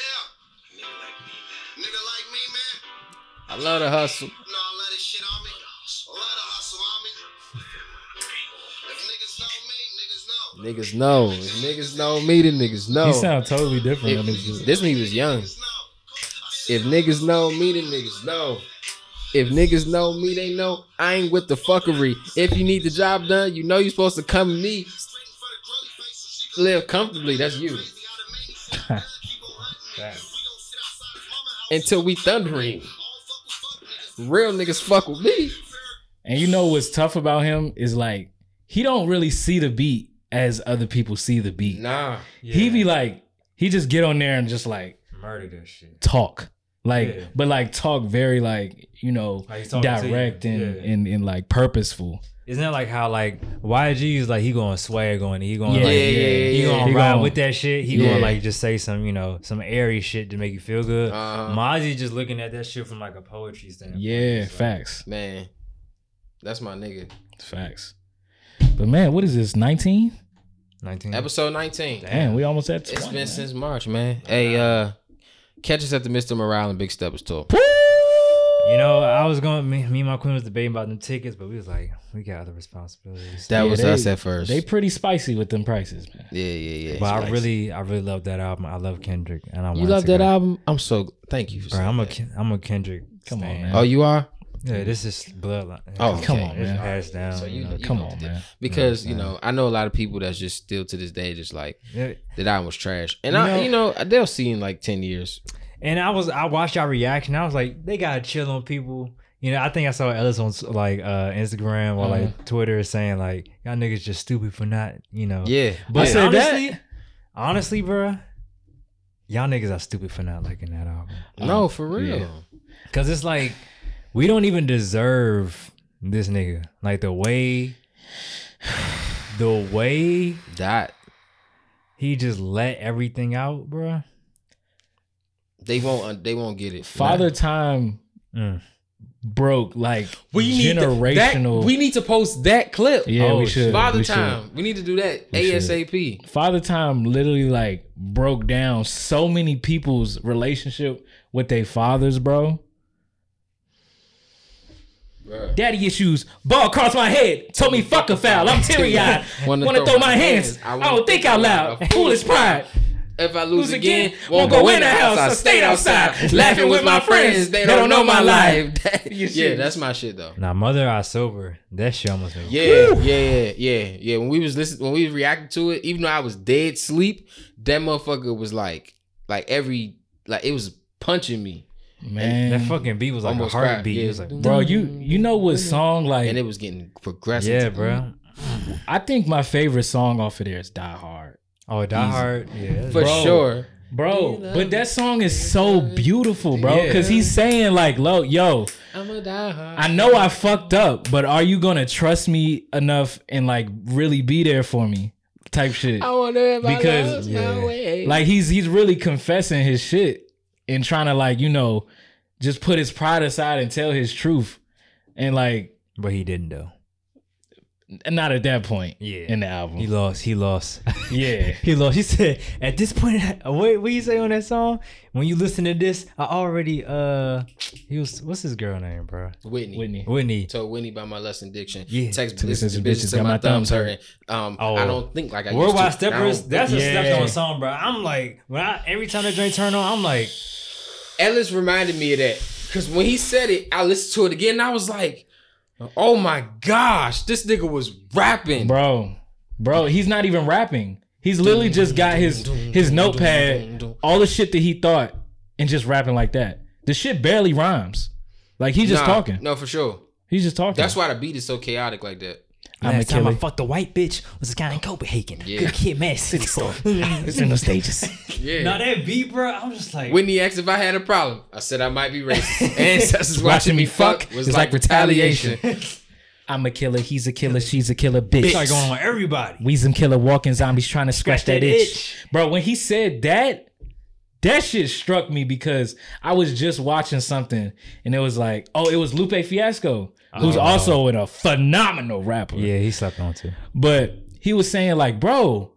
Nigga 0.73 0.83
like 0.83 1.17
me, 1.23 1.33
man. 1.77 1.85
Nigga 1.85 2.01
like 2.09 2.27
me, 2.33 2.43
man. 2.53 3.61
I 3.61 3.63
love 3.63 3.81
the 3.81 3.91
hustle. 3.91 4.29
No, 4.29 4.33
I 4.35 4.77
love 4.79 4.87
this 4.91 5.03
shit 5.03 5.21
on 5.23 5.45
me. 5.45 5.51
I 5.51 6.11
love 6.11 6.25
the 6.35 6.47
hustle 6.49 6.81
on 6.81 7.05
me. 7.05 7.11
If 8.91 8.99
niggas 10.65 10.95
know 10.97 10.97
me, 10.97 10.97
niggas 10.97 10.97
know. 10.97 11.33
Niggas 11.37 11.39
know. 11.39 11.43
If 11.45 11.53
niggas 11.79 11.99
know 11.99 12.21
me, 12.23 12.43
then 12.43 12.55
niggas 12.55 12.89
know. 12.91 13.07
He 13.07 13.13
sound 13.13 13.47
totally 13.47 13.81
different 13.81 14.19
If- 14.21 14.27
this. 14.27 14.41
shit. 14.59 14.67
this 14.67 14.81
when 14.83 14.95
he 14.97 15.01
was 15.01 15.15
young. 15.15 15.43
If 16.69 16.83
niggas 16.85 17.23
know 17.23 17.51
me, 17.51 17.73
then 17.73 17.85
niggas 17.85 18.25
know. 18.25 18.59
If 19.35 19.49
niggas 19.49 19.87
know 19.87 20.13
me, 20.15 20.35
they 20.35 20.55
know 20.55 20.85
I 20.99 21.15
ain't 21.15 21.33
with 21.33 21.49
the 21.49 21.55
fuckery. 21.55 22.15
If 22.37 22.57
you 22.57 22.65
need 22.65 22.83
the 22.83 22.91
job 22.91 23.27
done, 23.29 23.55
you 23.55 23.63
know 23.65 23.79
you're 23.79 23.91
supposed 23.91 24.17
to 24.17 24.23
come 24.23 24.49
to 24.49 24.55
me. 24.55 24.87
Live 26.59 26.87
comfortably. 26.87 27.37
That's 27.37 27.57
you. 27.59 27.79
Until 31.71 32.03
we 32.05 32.15
thundering. 32.15 32.83
Real 34.19 34.53
niggas 34.53 34.83
fuck 34.83 35.09
with 35.09 35.21
me. 35.21 35.51
And 36.25 36.39
you 36.39 36.47
know 36.47 36.67
what's 36.67 36.91
tough 36.91 37.17
about 37.17 37.41
him 37.45 37.73
is 37.77 37.97
like 37.97 38.31
he 38.67 38.83
don't 38.83 39.09
really 39.09 39.31
see 39.31 39.59
the 39.59 39.71
beat 39.71 40.11
as 40.31 40.61
other 40.67 40.87
people 40.87 41.17
see 41.17 41.41
the 41.41 41.51
beat. 41.53 41.81
Nah. 41.81 42.19
He 42.43 42.69
be 42.71 42.85
like, 42.85 43.25
he 43.57 43.69
just 43.71 43.89
get 43.89 44.05
on 44.05 44.19
there 44.19 44.39
and 44.39 44.49
just 44.49 44.67
like 44.67 44.99
murder 45.21 45.47
that 45.49 45.67
shit. 45.67 46.01
talk. 46.01 46.51
Like, 46.85 47.15
Yeah. 47.15 47.25
but 47.35 47.49
like 47.49 47.73
talk 47.73 48.05
very 48.05 48.41
like, 48.41 48.89
you 49.03 49.13
know, 49.13 49.45
Like 49.49 49.65
he's 49.65 49.73
you. 49.73 49.83
direct 49.83 50.45
and, 50.45 50.61
Yeah. 50.61 50.83
and 50.93 51.07
and 51.09 51.25
like 51.25 51.49
purposeful. 51.49 52.21
Isn't 52.47 52.61
that 52.63 52.73
like 52.73 52.89
how 52.89 53.09
like 53.09 53.41
YG 53.63 54.17
is 54.17 54.29
like 54.29 54.43
he 54.43 54.53
going 54.53 54.77
swag 54.77 55.23
on 55.23 55.43
it. 55.43 55.47
He 55.47 55.57
going 55.57 55.75
Yeah, 55.75 55.85
like 55.85 55.93
yeah, 55.95 55.99
yeah, 56.01 56.27
he 56.51 56.63
yeah. 56.63 56.67
gonna 56.69 56.87
He 56.89 56.95
ride 56.95 57.13
gon- 57.13 57.23
with 57.23 57.35
that 57.37 57.55
shit. 57.55 57.85
He 57.85 57.97
Yeah. 57.97 58.09
gonna 58.09 58.21
like 58.21 58.43
just 58.43 58.59
say 58.61 58.79
some 58.79 59.05
you 59.07 59.13
know 59.13 59.39
some 59.43 59.61
airy 59.61 60.01
shit 60.01 60.31
to 60.31 60.37
make 60.37 60.53
you 60.53 60.59
feel 60.61 60.83
good. 60.83 61.13
Uh-huh. 61.13 61.55
Mozzie 61.57 61.97
just 61.97 62.13
looking 62.13 62.41
at 62.41 62.51
that 62.53 62.67
shit 62.67 62.87
from 62.87 62.99
like 62.99 63.15
a 63.15 63.23
poetry 63.23 63.71
standpoint. 63.71 64.03
Yeah, 64.03 64.17
It's 64.43 64.51
like, 64.53 64.59
facts. 64.59 65.07
Man. 65.07 65.49
That's 66.43 66.61
my 66.61 66.75
nigga. 66.75 67.09
Facts. 67.41 67.95
But 68.77 68.89
man, 68.89 69.13
what 69.13 69.23
is 69.23 69.37
this? 69.37 69.55
19? 69.55 70.13
Nineteen. 70.83 71.15
Episode 71.15 71.53
19. 71.53 72.03
Damn, 72.03 72.35
we 72.35 72.43
almost 72.43 72.69
at 72.69 72.85
20. 72.85 72.97
It's 72.97 73.07
been 73.07 73.15
man. 73.15 73.27
since 73.29 73.53
March, 73.55 73.87
man. 73.87 74.21
Hey, 74.27 74.57
uh, 74.59 74.91
catch 75.63 75.85
us 75.85 75.93
at 75.93 76.03
the 76.03 76.09
Mr. 76.11 76.37
Morale 76.37 76.71
and 76.71 76.79
Big 76.81 76.91
Steppers 76.91 77.23
tour. 77.23 77.47
You 78.73 78.79
know, 78.79 79.01
I 79.01 79.27
was 79.27 79.39
going. 79.41 79.69
Me, 79.69 79.85
me 79.87 80.01
and 80.01 80.09
my 80.09 80.17
queen 80.17 80.33
was 80.35 80.45
debating 80.45 80.71
about 80.71 80.89
them 80.89 80.97
tickets, 80.99 81.37
but 81.37 81.49
we 81.49 81.57
was 81.57 81.69
like, 81.69 81.93
we 82.15 82.23
got 82.23 82.41
other 82.41 82.53
responsibilities. 82.53 83.47
That 83.49 83.65
Yeah, 83.65 83.71
was 83.71 83.81
they- 83.83 83.93
us 83.93 84.07
at 84.07 84.19
first. 84.19 84.49
They 84.49 84.63
pretty 84.63 84.89
spicy 84.89 85.35
with 85.35 85.51
them 85.51 85.63
prices, 85.65 86.07
man. 86.15 86.27
yeah, 86.33 86.45
yeah, 86.47 86.93
yeah. 86.93 86.99
but 86.99 87.13
I 87.13 87.29
really, 87.29 87.71
I 87.71 87.81
really 87.81 88.01
love 88.01 88.25
that 88.25 88.41
album. 88.41 88.65
I 88.65 88.77
love 88.77 89.03
Kendrick, 89.03 89.43
and 89.53 89.67
I 89.67 89.73
you 89.75 89.81
want 89.81 89.91
love 89.91 90.05
to 90.05 90.13
that 90.13 90.19
go. 90.19 90.25
album? 90.25 90.59
I'm 90.67 90.79
so 90.79 91.13
thank 91.29 91.53
you 91.53 91.61
for 91.61 91.69
Bro, 91.69 91.77
saying 91.79 91.89
I'm 91.91 92.01
a, 92.01 92.05
that. 92.07 92.15
Ken- 92.15 92.33
I'm 92.37 92.53
a 92.53 92.59
Kendrick. 92.59 93.03
Come 93.27 93.41
on, 93.43 93.45
stan. 93.51 93.63
man. 93.63 93.77
Oh, 93.77 93.83
you 93.83 94.03
are? 94.03 94.27
Yeah, 94.65 94.85
this 94.85 95.05
is 95.05 95.23
bloodline. 95.39 95.81
Oh, 96.01 96.19
Come 96.25 96.37
okay. 96.39 96.45
on, 96.51 96.57
It's 96.57 96.69
man. 96.71 96.79
passed 96.79 97.13
down. 97.13 97.37
So 97.37 97.45
you, 97.47 97.63
you 97.63 97.69
know. 97.69 97.79
Come 97.83 97.99
know 97.99 98.05
on, 98.05 98.11
what 98.11 98.23
man. 98.23 98.43
Because 98.61 99.05
Yeah, 99.05 99.11
you 99.11 99.17
man. 99.17 99.27
know, 99.27 99.39
I 99.43 99.51
know 99.51 99.67
a 99.67 99.71
lot 99.71 99.87
of 99.87 99.93
people 99.93 100.21
that's 100.21 100.39
just 100.39 100.57
still 100.57 100.85
to 100.87 100.97
this 100.97 101.11
day 101.11 101.35
just 101.35 101.53
like 101.53 101.79
Yeah. 101.93 102.13
that 102.37 102.47
album 102.47 102.67
was 102.67 102.77
trash, 102.77 103.19
and 103.23 103.35
You 103.35 103.41
I, 103.41 103.47
know- 103.49 103.63
you 103.63 103.71
know, 103.71 103.93
they'll 104.07 104.27
see 104.27 104.49
in 104.51 104.61
like 104.61 104.81
ten 104.81 105.03
years. 105.03 105.43
And 105.83 105.99
I 105.99 106.11
was 106.11 106.29
I 106.29 106.45
watched 106.45 106.77
y'all 106.77 106.87
reaction. 106.87 107.35
I 107.35 107.45
was 107.45 107.55
like, 107.55 107.85
they 107.85 107.99
gotta 107.99 108.21
chill 108.21 108.51
on 108.51 108.63
people. 108.63 109.11
You 109.41 109.51
know, 109.51 109.61
I 109.61 109.69
think 109.71 109.89
I 109.89 109.91
saw 109.91 110.11
Ellis 110.11 110.39
on 110.39 110.53
like 110.73 111.01
uh 111.01 111.33
Instagram 111.33 111.97
or 111.97 112.07
like 112.07 112.45
Twitter 112.45 112.83
saying 112.85 113.19
like 113.19 113.51
y'all 113.65 113.75
niggas 113.75 114.01
just 114.03 114.21
stupid 114.21 114.55
for 114.55 114.65
not, 114.65 114.95
you 115.11 115.27
know. 115.27 115.43
Yeah, 115.47 115.73
But 115.91 116.07
said 116.07 116.31
that? 116.33 116.53
honestly, 116.55 116.79
honestly, 117.35 117.83
bro, 117.83 118.17
y'all 119.27 119.49
niggas 119.49 119.75
are 119.75 119.81
stupid 119.81 120.13
for 120.13 120.23
not 120.23 120.45
liking 120.45 120.71
that 120.71 120.87
album. 120.87 121.17
no, 121.39 121.67
for 121.69 121.89
real. 121.89 122.19
yeah. 122.21 122.29
Cause 122.93 123.09
it's 123.09 123.25
like 123.25 123.53
we 124.13 124.29
don't 124.29 124.45
even 124.45 124.67
deserve 124.67 125.73
this 126.01 126.29
nigga. 126.29 126.67
Like 126.81 127.01
the 127.01 127.13
way, 127.13 127.75
the 129.39 129.69
way 129.73 130.37
That 130.57 130.95
he 131.97 132.15
just 132.17 132.39
let 132.39 132.79
everything 132.79 133.35
out, 133.35 133.69
bro. 133.69 134.03
They 135.65 135.81
won't, 135.81 136.23
they 136.25 136.35
won't 136.35 136.59
get 136.59 136.75
it. 136.75 136.85
Father 136.87 137.31
Time 137.31 137.99
Mm. 138.35 138.61
broke 139.23 139.77
like 139.77 140.09
we 140.33 140.49
need 140.49 140.75
to- 140.75 140.81
generational. 140.81 141.61
that- 141.61 141.67
we 141.67 141.77
need 141.77 141.93
to 141.93 142.03
post 142.03 142.43
that 142.45 142.73
clip. 142.73 143.05
yeah, 143.07 143.25
Oh, 143.27 143.39
we 143.41 143.47
should. 143.47 143.71
Father 143.73 143.99
we 143.99 144.05
should. 144.05 144.15
time. 144.15 144.51
We 144.55 144.63
need 144.63 144.77
to 144.77 144.83
do 144.83 144.97
that 144.97 145.27
We 145.33 145.51
should. 145.51 145.63
ASAP. 145.63 146.27
Father 146.27 146.59
Time 146.61 147.05
literally 147.05 147.49
like 147.51 147.91
broke 147.97 148.47
down 148.47 148.85
so 148.85 149.29
many 149.29 149.57
people's 149.57 150.23
relationship 150.25 151.07
with 151.33 151.49
their 151.49 151.65
fathers, 151.65 152.19
bro. 152.19 152.59
Bruh. 155.27 155.55
Daddy 155.55 155.87
issues, 155.87 156.27
ball 156.45 156.67
across 156.67 156.95
my 156.95 157.09
head, 157.09 157.55
told 157.55 157.73
me 157.73 157.81
fuck 157.81 158.11
a 158.11 158.17
foul. 158.17 158.49
I'm 158.49 158.61
teary 158.63 158.99
eyed, 158.99 159.25
Wanna 159.47 159.67
wanna, 159.67 159.85
throw, 159.87 159.99
my 159.99 160.17
hands. 160.17 160.59
I 160.65 160.79
don't 160.79 161.07
think 161.07 161.25
out 161.25 161.41
loud. 161.41 161.87
Foolish 161.93 162.25
pride. 162.25 162.65
If 163.25 163.37
I 163.37 163.45
lose, 163.45 163.53
Lose 163.67 163.73
again, 163.73 164.07
again, 164.11 164.19
won't 164.31 164.51
go 164.51 164.69
in 164.69 164.81
the 164.81 164.89
house. 164.89 165.19
I 165.19 165.29
stayed 165.31 165.63
outside, 165.63 166.33
laughing 166.33 166.69
with 166.69 166.85
my 166.85 167.01
friends. 167.01 167.51
They 167.51 167.67
don't 167.67 167.89
know 167.89 168.05
my 168.05 168.21
life. 168.21 168.75
Yeah, 169.11 169.55
that's 169.57 169.77
my 169.77 169.93
shit 169.93 170.17
though. 170.17 170.33
Now, 170.37 170.53
mother 170.53 170.89
I 170.89 171.03
sober. 171.03 171.59
That 171.73 171.95
shit 171.95 172.11
almost 172.11 172.37
made 172.37 172.51
Yeah, 172.51 172.93
yeah, 173.01 173.53
yeah, 173.57 173.97
yeah. 174.01 174.17
When 174.19 174.29
we 174.29 174.41
was 174.41 174.57
listening, 174.57 174.85
when 174.85 174.93
we 174.93 175.05
was 175.07 175.15
reacting 175.15 175.49
to 175.51 175.71
it, 175.71 175.85
even 175.85 176.03
though 176.03 176.09
I 176.09 176.21
was 176.21 176.37
dead 176.37 176.79
sleep, 176.79 177.29
that 177.63 177.81
motherfucker 177.81 178.37
was 178.37 178.53
like, 178.53 178.95
like 179.29 179.49
every, 179.51 179.97
like 180.27 180.45
it 180.45 180.53
was 180.53 180.75
punching 181.01 181.43
me, 181.43 181.67
Man, 182.05 182.51
That 182.51 182.63
fucking 182.63 182.99
beat 182.99 183.13
was 183.13 183.23
like 183.25 183.33
Almost 183.37 183.55
a 183.55 183.59
cried, 183.59 183.69
heartbeat. 183.75 183.97
yeah. 183.97 184.05
It 184.05 184.09
was 184.09 184.19
like, 184.19 184.31
bro, 184.31 184.59
you 184.59 184.81
you 185.01 185.19
know 185.19 185.37
what 185.37 185.59
song 185.59 186.05
like? 186.05 186.29
and 186.29 186.37
it 186.37 186.43
was 186.43 186.59
getting 186.59 186.91
progressive. 187.01 187.53
yeah, 187.63 187.69
bro. 187.69 188.13
I 188.89 188.99
think 188.99 189.29
my 189.29 189.43
favorite 189.43 189.85
song 189.85 190.19
off 190.21 190.41
of 190.41 190.47
there 190.47 190.59
is 190.59 190.69
Die 190.71 190.83
Hard. 190.97 191.22
Oh, 191.69 191.87
Die 191.87 192.11
Hard. 192.11 192.51
Yeah. 192.55 192.87
for 192.91 193.03
Bro. 193.03 193.23
sure. 193.23 193.67
Bro, 193.95 194.39
but 194.55 194.71
that 194.71 194.89
song 194.89 195.21
is 195.21 195.39
so 195.53 195.83
beautiful, 195.83 196.57
bro. 196.57 196.77
Yeah. 196.85 196.93
Cause 196.95 197.09
he's 197.09 197.31
saying 197.31 197.75
like, 197.75 197.99
"Lo, 197.99 198.23
yo, 198.23 198.65
I'm 198.95 199.11
a 199.11 199.21
die 199.21 199.51
hard. 199.51 199.79
I 199.79 199.89
know 199.89 200.15
I 200.17 200.29
fucked 200.31 200.73
up, 200.73 201.11
but 201.11 201.27
are 201.27 201.43
you 201.43 201.61
gonna 201.61 201.85
trust 201.85 202.27
me 202.27 202.65
enough 202.73 203.19
and 203.29 203.47
like 203.47 203.69
really 203.85 204.23
be 204.23 204.45
there 204.45 204.63
for 204.63 204.89
me?" 204.89 205.13
Type 205.51 205.73
shit. 205.75 206.03
I 206.03 206.11
want 206.11 206.37
to 206.37 206.61
Because- 206.67 207.29
Yeah. 207.29 207.63
way. 207.63 208.07
Like 208.07 208.25
he's 208.27 208.49
he's 208.49 208.67
really 208.67 208.97
confessing 208.97 209.63
his 209.63 209.83
shit 209.83 210.23
and 210.67 210.83
trying 210.83 211.05
to 211.05 211.13
like 211.15 211.39
you 211.39 211.51
know 211.51 211.87
just 212.41 212.63
put 212.63 212.79
his 212.79 212.91
pride 212.91 213.23
aside 213.23 213.59
and 213.59 213.71
tell 213.71 213.91
his 213.91 214.11
truth, 214.15 214.59
and 215.17 215.35
like 215.35 215.77
But 215.99 216.13
he 216.13 216.25
didn't 216.25 216.49
though. 216.49 216.73
Not 218.11 218.33
at 218.33 218.43
that 218.45 218.63
point 218.65 218.97
Yeah. 218.99 219.27
in 219.29 219.41
the 219.41 219.47
album. 219.47 219.77
He 219.79 219.87
lost. 219.87 220.23
He 220.23 220.35
lost. 220.35 220.81
yeah, 221.11 221.53
he 221.63 221.75
lost. 221.75 221.97
He 221.97 222.03
said, 222.03 222.41
"At 222.61 222.77
this 222.77 222.93
point, 222.93 223.23
what 223.45 223.81
what 223.83 223.93
you 223.93 224.01
say 224.03 224.19
on 224.19 224.31
that 224.31 224.45
song? 224.45 224.81
When 225.13 225.27
you 225.27 225.37
listen 225.37 225.65
to 225.67 225.75
this, 225.75 226.07
I 226.19 226.25
already 226.25 226.85
uh, 226.87 227.43
He 227.89 227.99
was 227.99 228.23
what's 228.23 228.43
his 228.43 228.55
girl 228.57 228.81
name, 228.81 229.05
bro? 229.05 229.31
Whitney. 229.45 229.77
Whitney. 229.77 230.05
Whitney. 230.07 230.47
Told 230.47 230.71
Whitney 230.71 230.89
about 230.89 231.09
my 231.09 231.19
lust 231.19 231.43
addiction. 231.43 231.85
Yeah. 231.89 232.11
Text 232.11 232.39
To 232.39 232.47
listen 232.47 232.67
listen 232.67 232.83
to 232.83 232.91
to 232.91 233.07
bitches 233.07 233.11
till 233.11 233.23
my 233.25 233.37
thumbs 233.39 233.69
hurting. 233.71 233.99
Um, 234.29 234.57
Oh. 234.59 234.77
I 234.77 234.87
don't 234.87 235.13
think 235.15 235.33
like 235.33 235.47
I 235.47 235.51
used 235.51 235.59
Worldwide 235.59 235.93
to. 235.93 235.99
Steppers, 235.99 236.39
I 236.39 236.41
don't- 236.43 236.51
that's 236.51 236.73
a 236.73 236.77
Yeah. 236.79 236.91
stepped 237.03 237.21
on 237.21 237.29
song, 237.29 237.61
bro. 237.61 237.69
I'm 237.69 238.03
like, 238.03 238.41
when 238.49 238.63
I 238.63 238.81
every 238.87 239.07
time 239.07 239.25
that 239.25 239.35
joint 239.35 239.53
turn 239.55 239.75
on, 239.75 239.93
I'm 239.93 240.03
like, 240.03 240.29
Ellis 241.19 241.53
reminded 241.53 241.97
me 241.97 242.15
of 242.15 242.19
that 242.21 242.43
because 242.67 242.89
when 242.89 243.05
he 243.07 243.17
said 243.19 243.51
it, 243.51 243.69
I 243.71 243.85
listened 243.85 244.15
to 244.15 244.27
it 244.27 244.33
again. 244.33 244.53
and 244.55 244.63
I 244.63 244.71
was 244.71 244.89
like, 244.89 245.27
"Oh 245.97 246.17
my 246.17 246.45
gosh, 246.61 247.23
this 247.23 247.47
nigga 247.47 247.69
was 247.69 247.91
rapping." 248.15 248.67
bro, 248.67 249.15
bro, 249.59 249.87
he's 249.87 250.07
not 250.09 250.25
even 250.25 250.47
rapping. 250.47 250.99
He's 251.21 251.41
literally 251.41 251.71
just 251.71 251.95
got 251.95 252.17
his 252.19 252.47
his 252.47 252.91
notepad, 252.91 253.97
all 254.03 254.19
the 254.19 254.27
shit 254.27 254.53
that 254.53 254.59
he 254.59 254.75
thought, 254.75 255.15
and 255.59 255.69
just 255.69 255.85
rapping 255.87 256.15
like 256.15 256.33
that. 256.33 256.61
The 256.85 256.95
shit 256.95 257.23
barely 257.23 257.53
rhymes. 257.53 258.11
Like 258.59 258.75
he's 258.75 258.89
just 258.89 259.03
Nah, 259.07 259.15
talking. 259.15 259.39
No, 259.41 259.55
for 259.57 259.67
sure. 259.67 260.01
He's 260.29 260.43
just 260.43 260.57
talking. 260.57 260.81
That's 260.81 260.97
why 260.97 261.13
the 261.13 261.19
beat 261.19 261.37
is 261.37 261.45
so 261.45 261.59
chaotic 261.59 262.03
like 262.03 262.19
that. 262.21 262.45
I'm 262.89 262.95
a 262.95 262.99
last 262.99 263.11
time 263.11 263.21
I 263.27 263.31
killer. 263.31 263.37
fucked 263.37 263.61
a 263.61 263.65
white 263.65 263.95
bitch 263.95 264.23
was 264.41 264.53
a 264.53 264.55
guy 264.55 264.73
in 264.73 264.81
Copenhagen. 264.81 265.43
Yeah. 265.47 265.61
Good 265.61 265.73
kid, 265.75 265.99
man, 266.01 266.17
city 266.17 266.47
store. 266.47 266.73
It's 266.85 267.39
in 267.39 267.49
the 267.49 267.59
stages. 267.59 268.09
Yeah. 268.43 268.65
Now 268.65 268.79
that 268.79 269.07
beat, 269.07 269.33
bro, 269.33 269.53
I'm 269.53 269.71
just 269.73 269.95
like, 269.95 270.13
Whitney 270.13 270.41
asked 270.41 270.59
if 270.59 270.67
I 270.69 270.77
had 270.77 270.97
a 270.97 271.01
problem. 271.01 271.43
I 271.53 271.61
said 271.61 271.81
I 271.81 271.89
might 271.91 272.11
be 272.13 272.23
racist. 272.23 272.77
Ancestors 272.81 273.41
watching 273.41 273.77
me 273.77 273.87
fuck 273.87 274.27
was 274.35 274.49
It's 274.49 274.57
like, 274.57 274.73
like 274.73 274.83
retaliation. 274.83 275.61
I'm 276.49 276.67
a 276.67 276.71
killer. 276.73 276.99
He's 276.99 277.29
a 277.29 277.33
killer. 277.33 277.61
She's 277.61 277.89
a 277.89 277.95
killer. 277.95 278.21
Bitch. 278.21 278.47
it's 278.47 278.55
like 278.55 278.69
going 278.69 278.85
on 278.85 278.91
with 278.91 279.01
everybody. 279.01 279.63
Weezem 279.65 279.95
killer 279.95 280.19
walking 280.19 280.55
zombies 280.55 280.89
trying 280.89 281.07
to 281.07 281.13
scratch, 281.13 281.43
Scratch 281.43 281.61
that, 281.61 281.67
that 281.67 281.77
itch. 281.77 281.89
itch. 281.93 282.27
Bro, 282.33 282.49
when 282.49 282.63
he 282.63 282.75
said 282.75 283.23
that, 283.23 283.69
that 284.41 284.65
shit 284.65 284.91
struck 284.91 285.31
me 285.31 285.45
because 285.45 285.95
I 286.21 286.33
was 286.33 286.59
just 286.59 286.81
watching 286.81 287.21
something 287.21 287.73
and 288.05 288.15
it 288.15 288.19
was 288.19 288.37
like, 288.37 288.69
oh, 288.75 288.89
it 288.91 288.97
was 288.97 289.15
Lupe 289.15 289.45
Fiasco, 289.45 290.15
who's 290.39 290.57
Oh. 290.57 290.61
also 290.61 291.09
in 291.09 291.17
a 291.17 291.27
phenomenal 291.27 292.23
rapper. 292.23 292.57
Yeah, 292.57 292.79
he 292.79 292.91
slept 292.91 293.21
on 293.21 293.35
too. 293.35 293.51
But 293.75 294.19
he 294.41 294.53
was 294.53 294.71
saying, 294.71 294.97
like, 294.97 295.21
bro, 295.21 295.73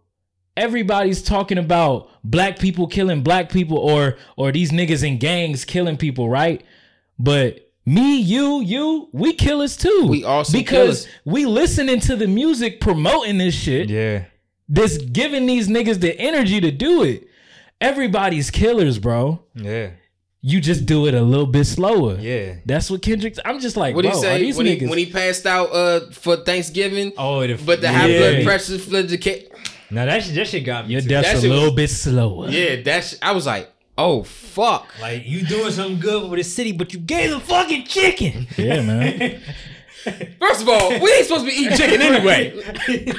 everybody's 0.56 1.22
talking 1.22 1.58
about 1.58 2.08
black 2.24 2.58
people 2.58 2.86
killing 2.86 3.22
black 3.22 3.50
people 3.50 3.78
or 3.78 4.16
or 4.36 4.52
these 4.52 4.70
niggas 4.72 5.06
in 5.06 5.18
gangs 5.18 5.64
killing 5.64 5.96
people, 5.96 6.28
right? 6.28 6.64
But 7.18 7.62
me, 7.84 8.18
you, 8.18 8.60
you, 8.62 9.08
we 9.12 9.32
killers 9.34 9.76
too. 9.76 10.06
We 10.08 10.24
also 10.24 10.52
because 10.56 11.04
killers. 11.04 11.08
we 11.24 11.46
listening 11.46 12.00
to 12.00 12.16
the 12.16 12.26
music 12.26 12.80
promoting 12.80 13.38
this 13.38 13.54
shit 13.54 13.88
Yeah. 13.88 14.24
that's 14.68 14.98
giving 14.98 15.46
these 15.46 15.68
niggas 15.68 16.00
the 16.00 16.18
energy 16.18 16.60
to 16.60 16.72
do 16.72 17.04
it. 17.04 17.28
Everybody's 17.80 18.50
killers, 18.50 18.98
bro. 18.98 19.40
Yeah. 19.54 19.90
You 20.48 20.60
just 20.60 20.86
do 20.86 21.06
it 21.08 21.14
a 21.14 21.22
little 21.22 21.46
bit 21.46 21.64
slower. 21.64 22.14
Yeah. 22.20 22.54
That's 22.64 22.88
what 22.88 23.02
Kendrick. 23.02 23.34
I'm 23.44 23.58
just 23.58 23.76
like, 23.76 23.96
What 23.96 24.02
bro, 24.04 24.12
he 24.12 24.16
are 24.16 24.20
say 24.20 24.38
these 24.38 24.56
when 24.56 24.66
niggas? 24.66 24.80
he, 24.82 24.86
when 24.86 24.98
he 24.98 25.06
passed 25.10 25.44
out 25.44 25.72
uh, 25.72 26.10
for 26.12 26.36
Thanksgiving? 26.36 27.12
Oh, 27.18 27.44
the, 27.44 27.54
But 27.56 27.80
the 27.80 27.90
high 27.90 28.06
Yeah. 28.06 28.18
blood 28.32 28.44
pressure 28.44 28.78
fled 28.78 29.08
the 29.08 29.18
ca- 29.18 29.48
now 29.90 30.04
that 30.06 30.22
shit, 30.22 30.36
that 30.36 30.46
shit 30.46 30.64
got 30.64 30.86
me. 30.86 30.92
Your 30.92 31.00
too. 31.02 31.08
death's 31.08 31.42
that 31.42 31.46
a 31.46 31.50
little 31.50 31.64
was- 31.64 31.74
bit 31.74 31.90
slower. 31.90 32.48
Yeah, 32.48 32.80
that's. 32.82 33.16
I 33.20 33.32
was 33.32 33.46
like, 33.46 33.72
oh 33.98 34.22
fuck. 34.22 34.86
Like 35.00 35.26
you 35.26 35.44
doing 35.44 35.72
something 35.72 35.98
good 35.98 36.28
for 36.30 36.36
the 36.36 36.44
city, 36.44 36.70
but 36.70 36.92
you 36.92 37.00
gave 37.00 37.30
them 37.30 37.40
fucking 37.40 37.84
chicken. 37.86 38.46
Yeah, 38.56 38.82
man. 38.82 39.40
First 40.38 40.62
of 40.62 40.68
all, 40.68 40.90
we 40.90 41.12
ain't 41.12 41.26
supposed 41.26 41.44
to 41.44 41.50
be 41.50 41.56
eating 41.56 41.76
chicken 41.76 42.00
anyway, 42.00 42.52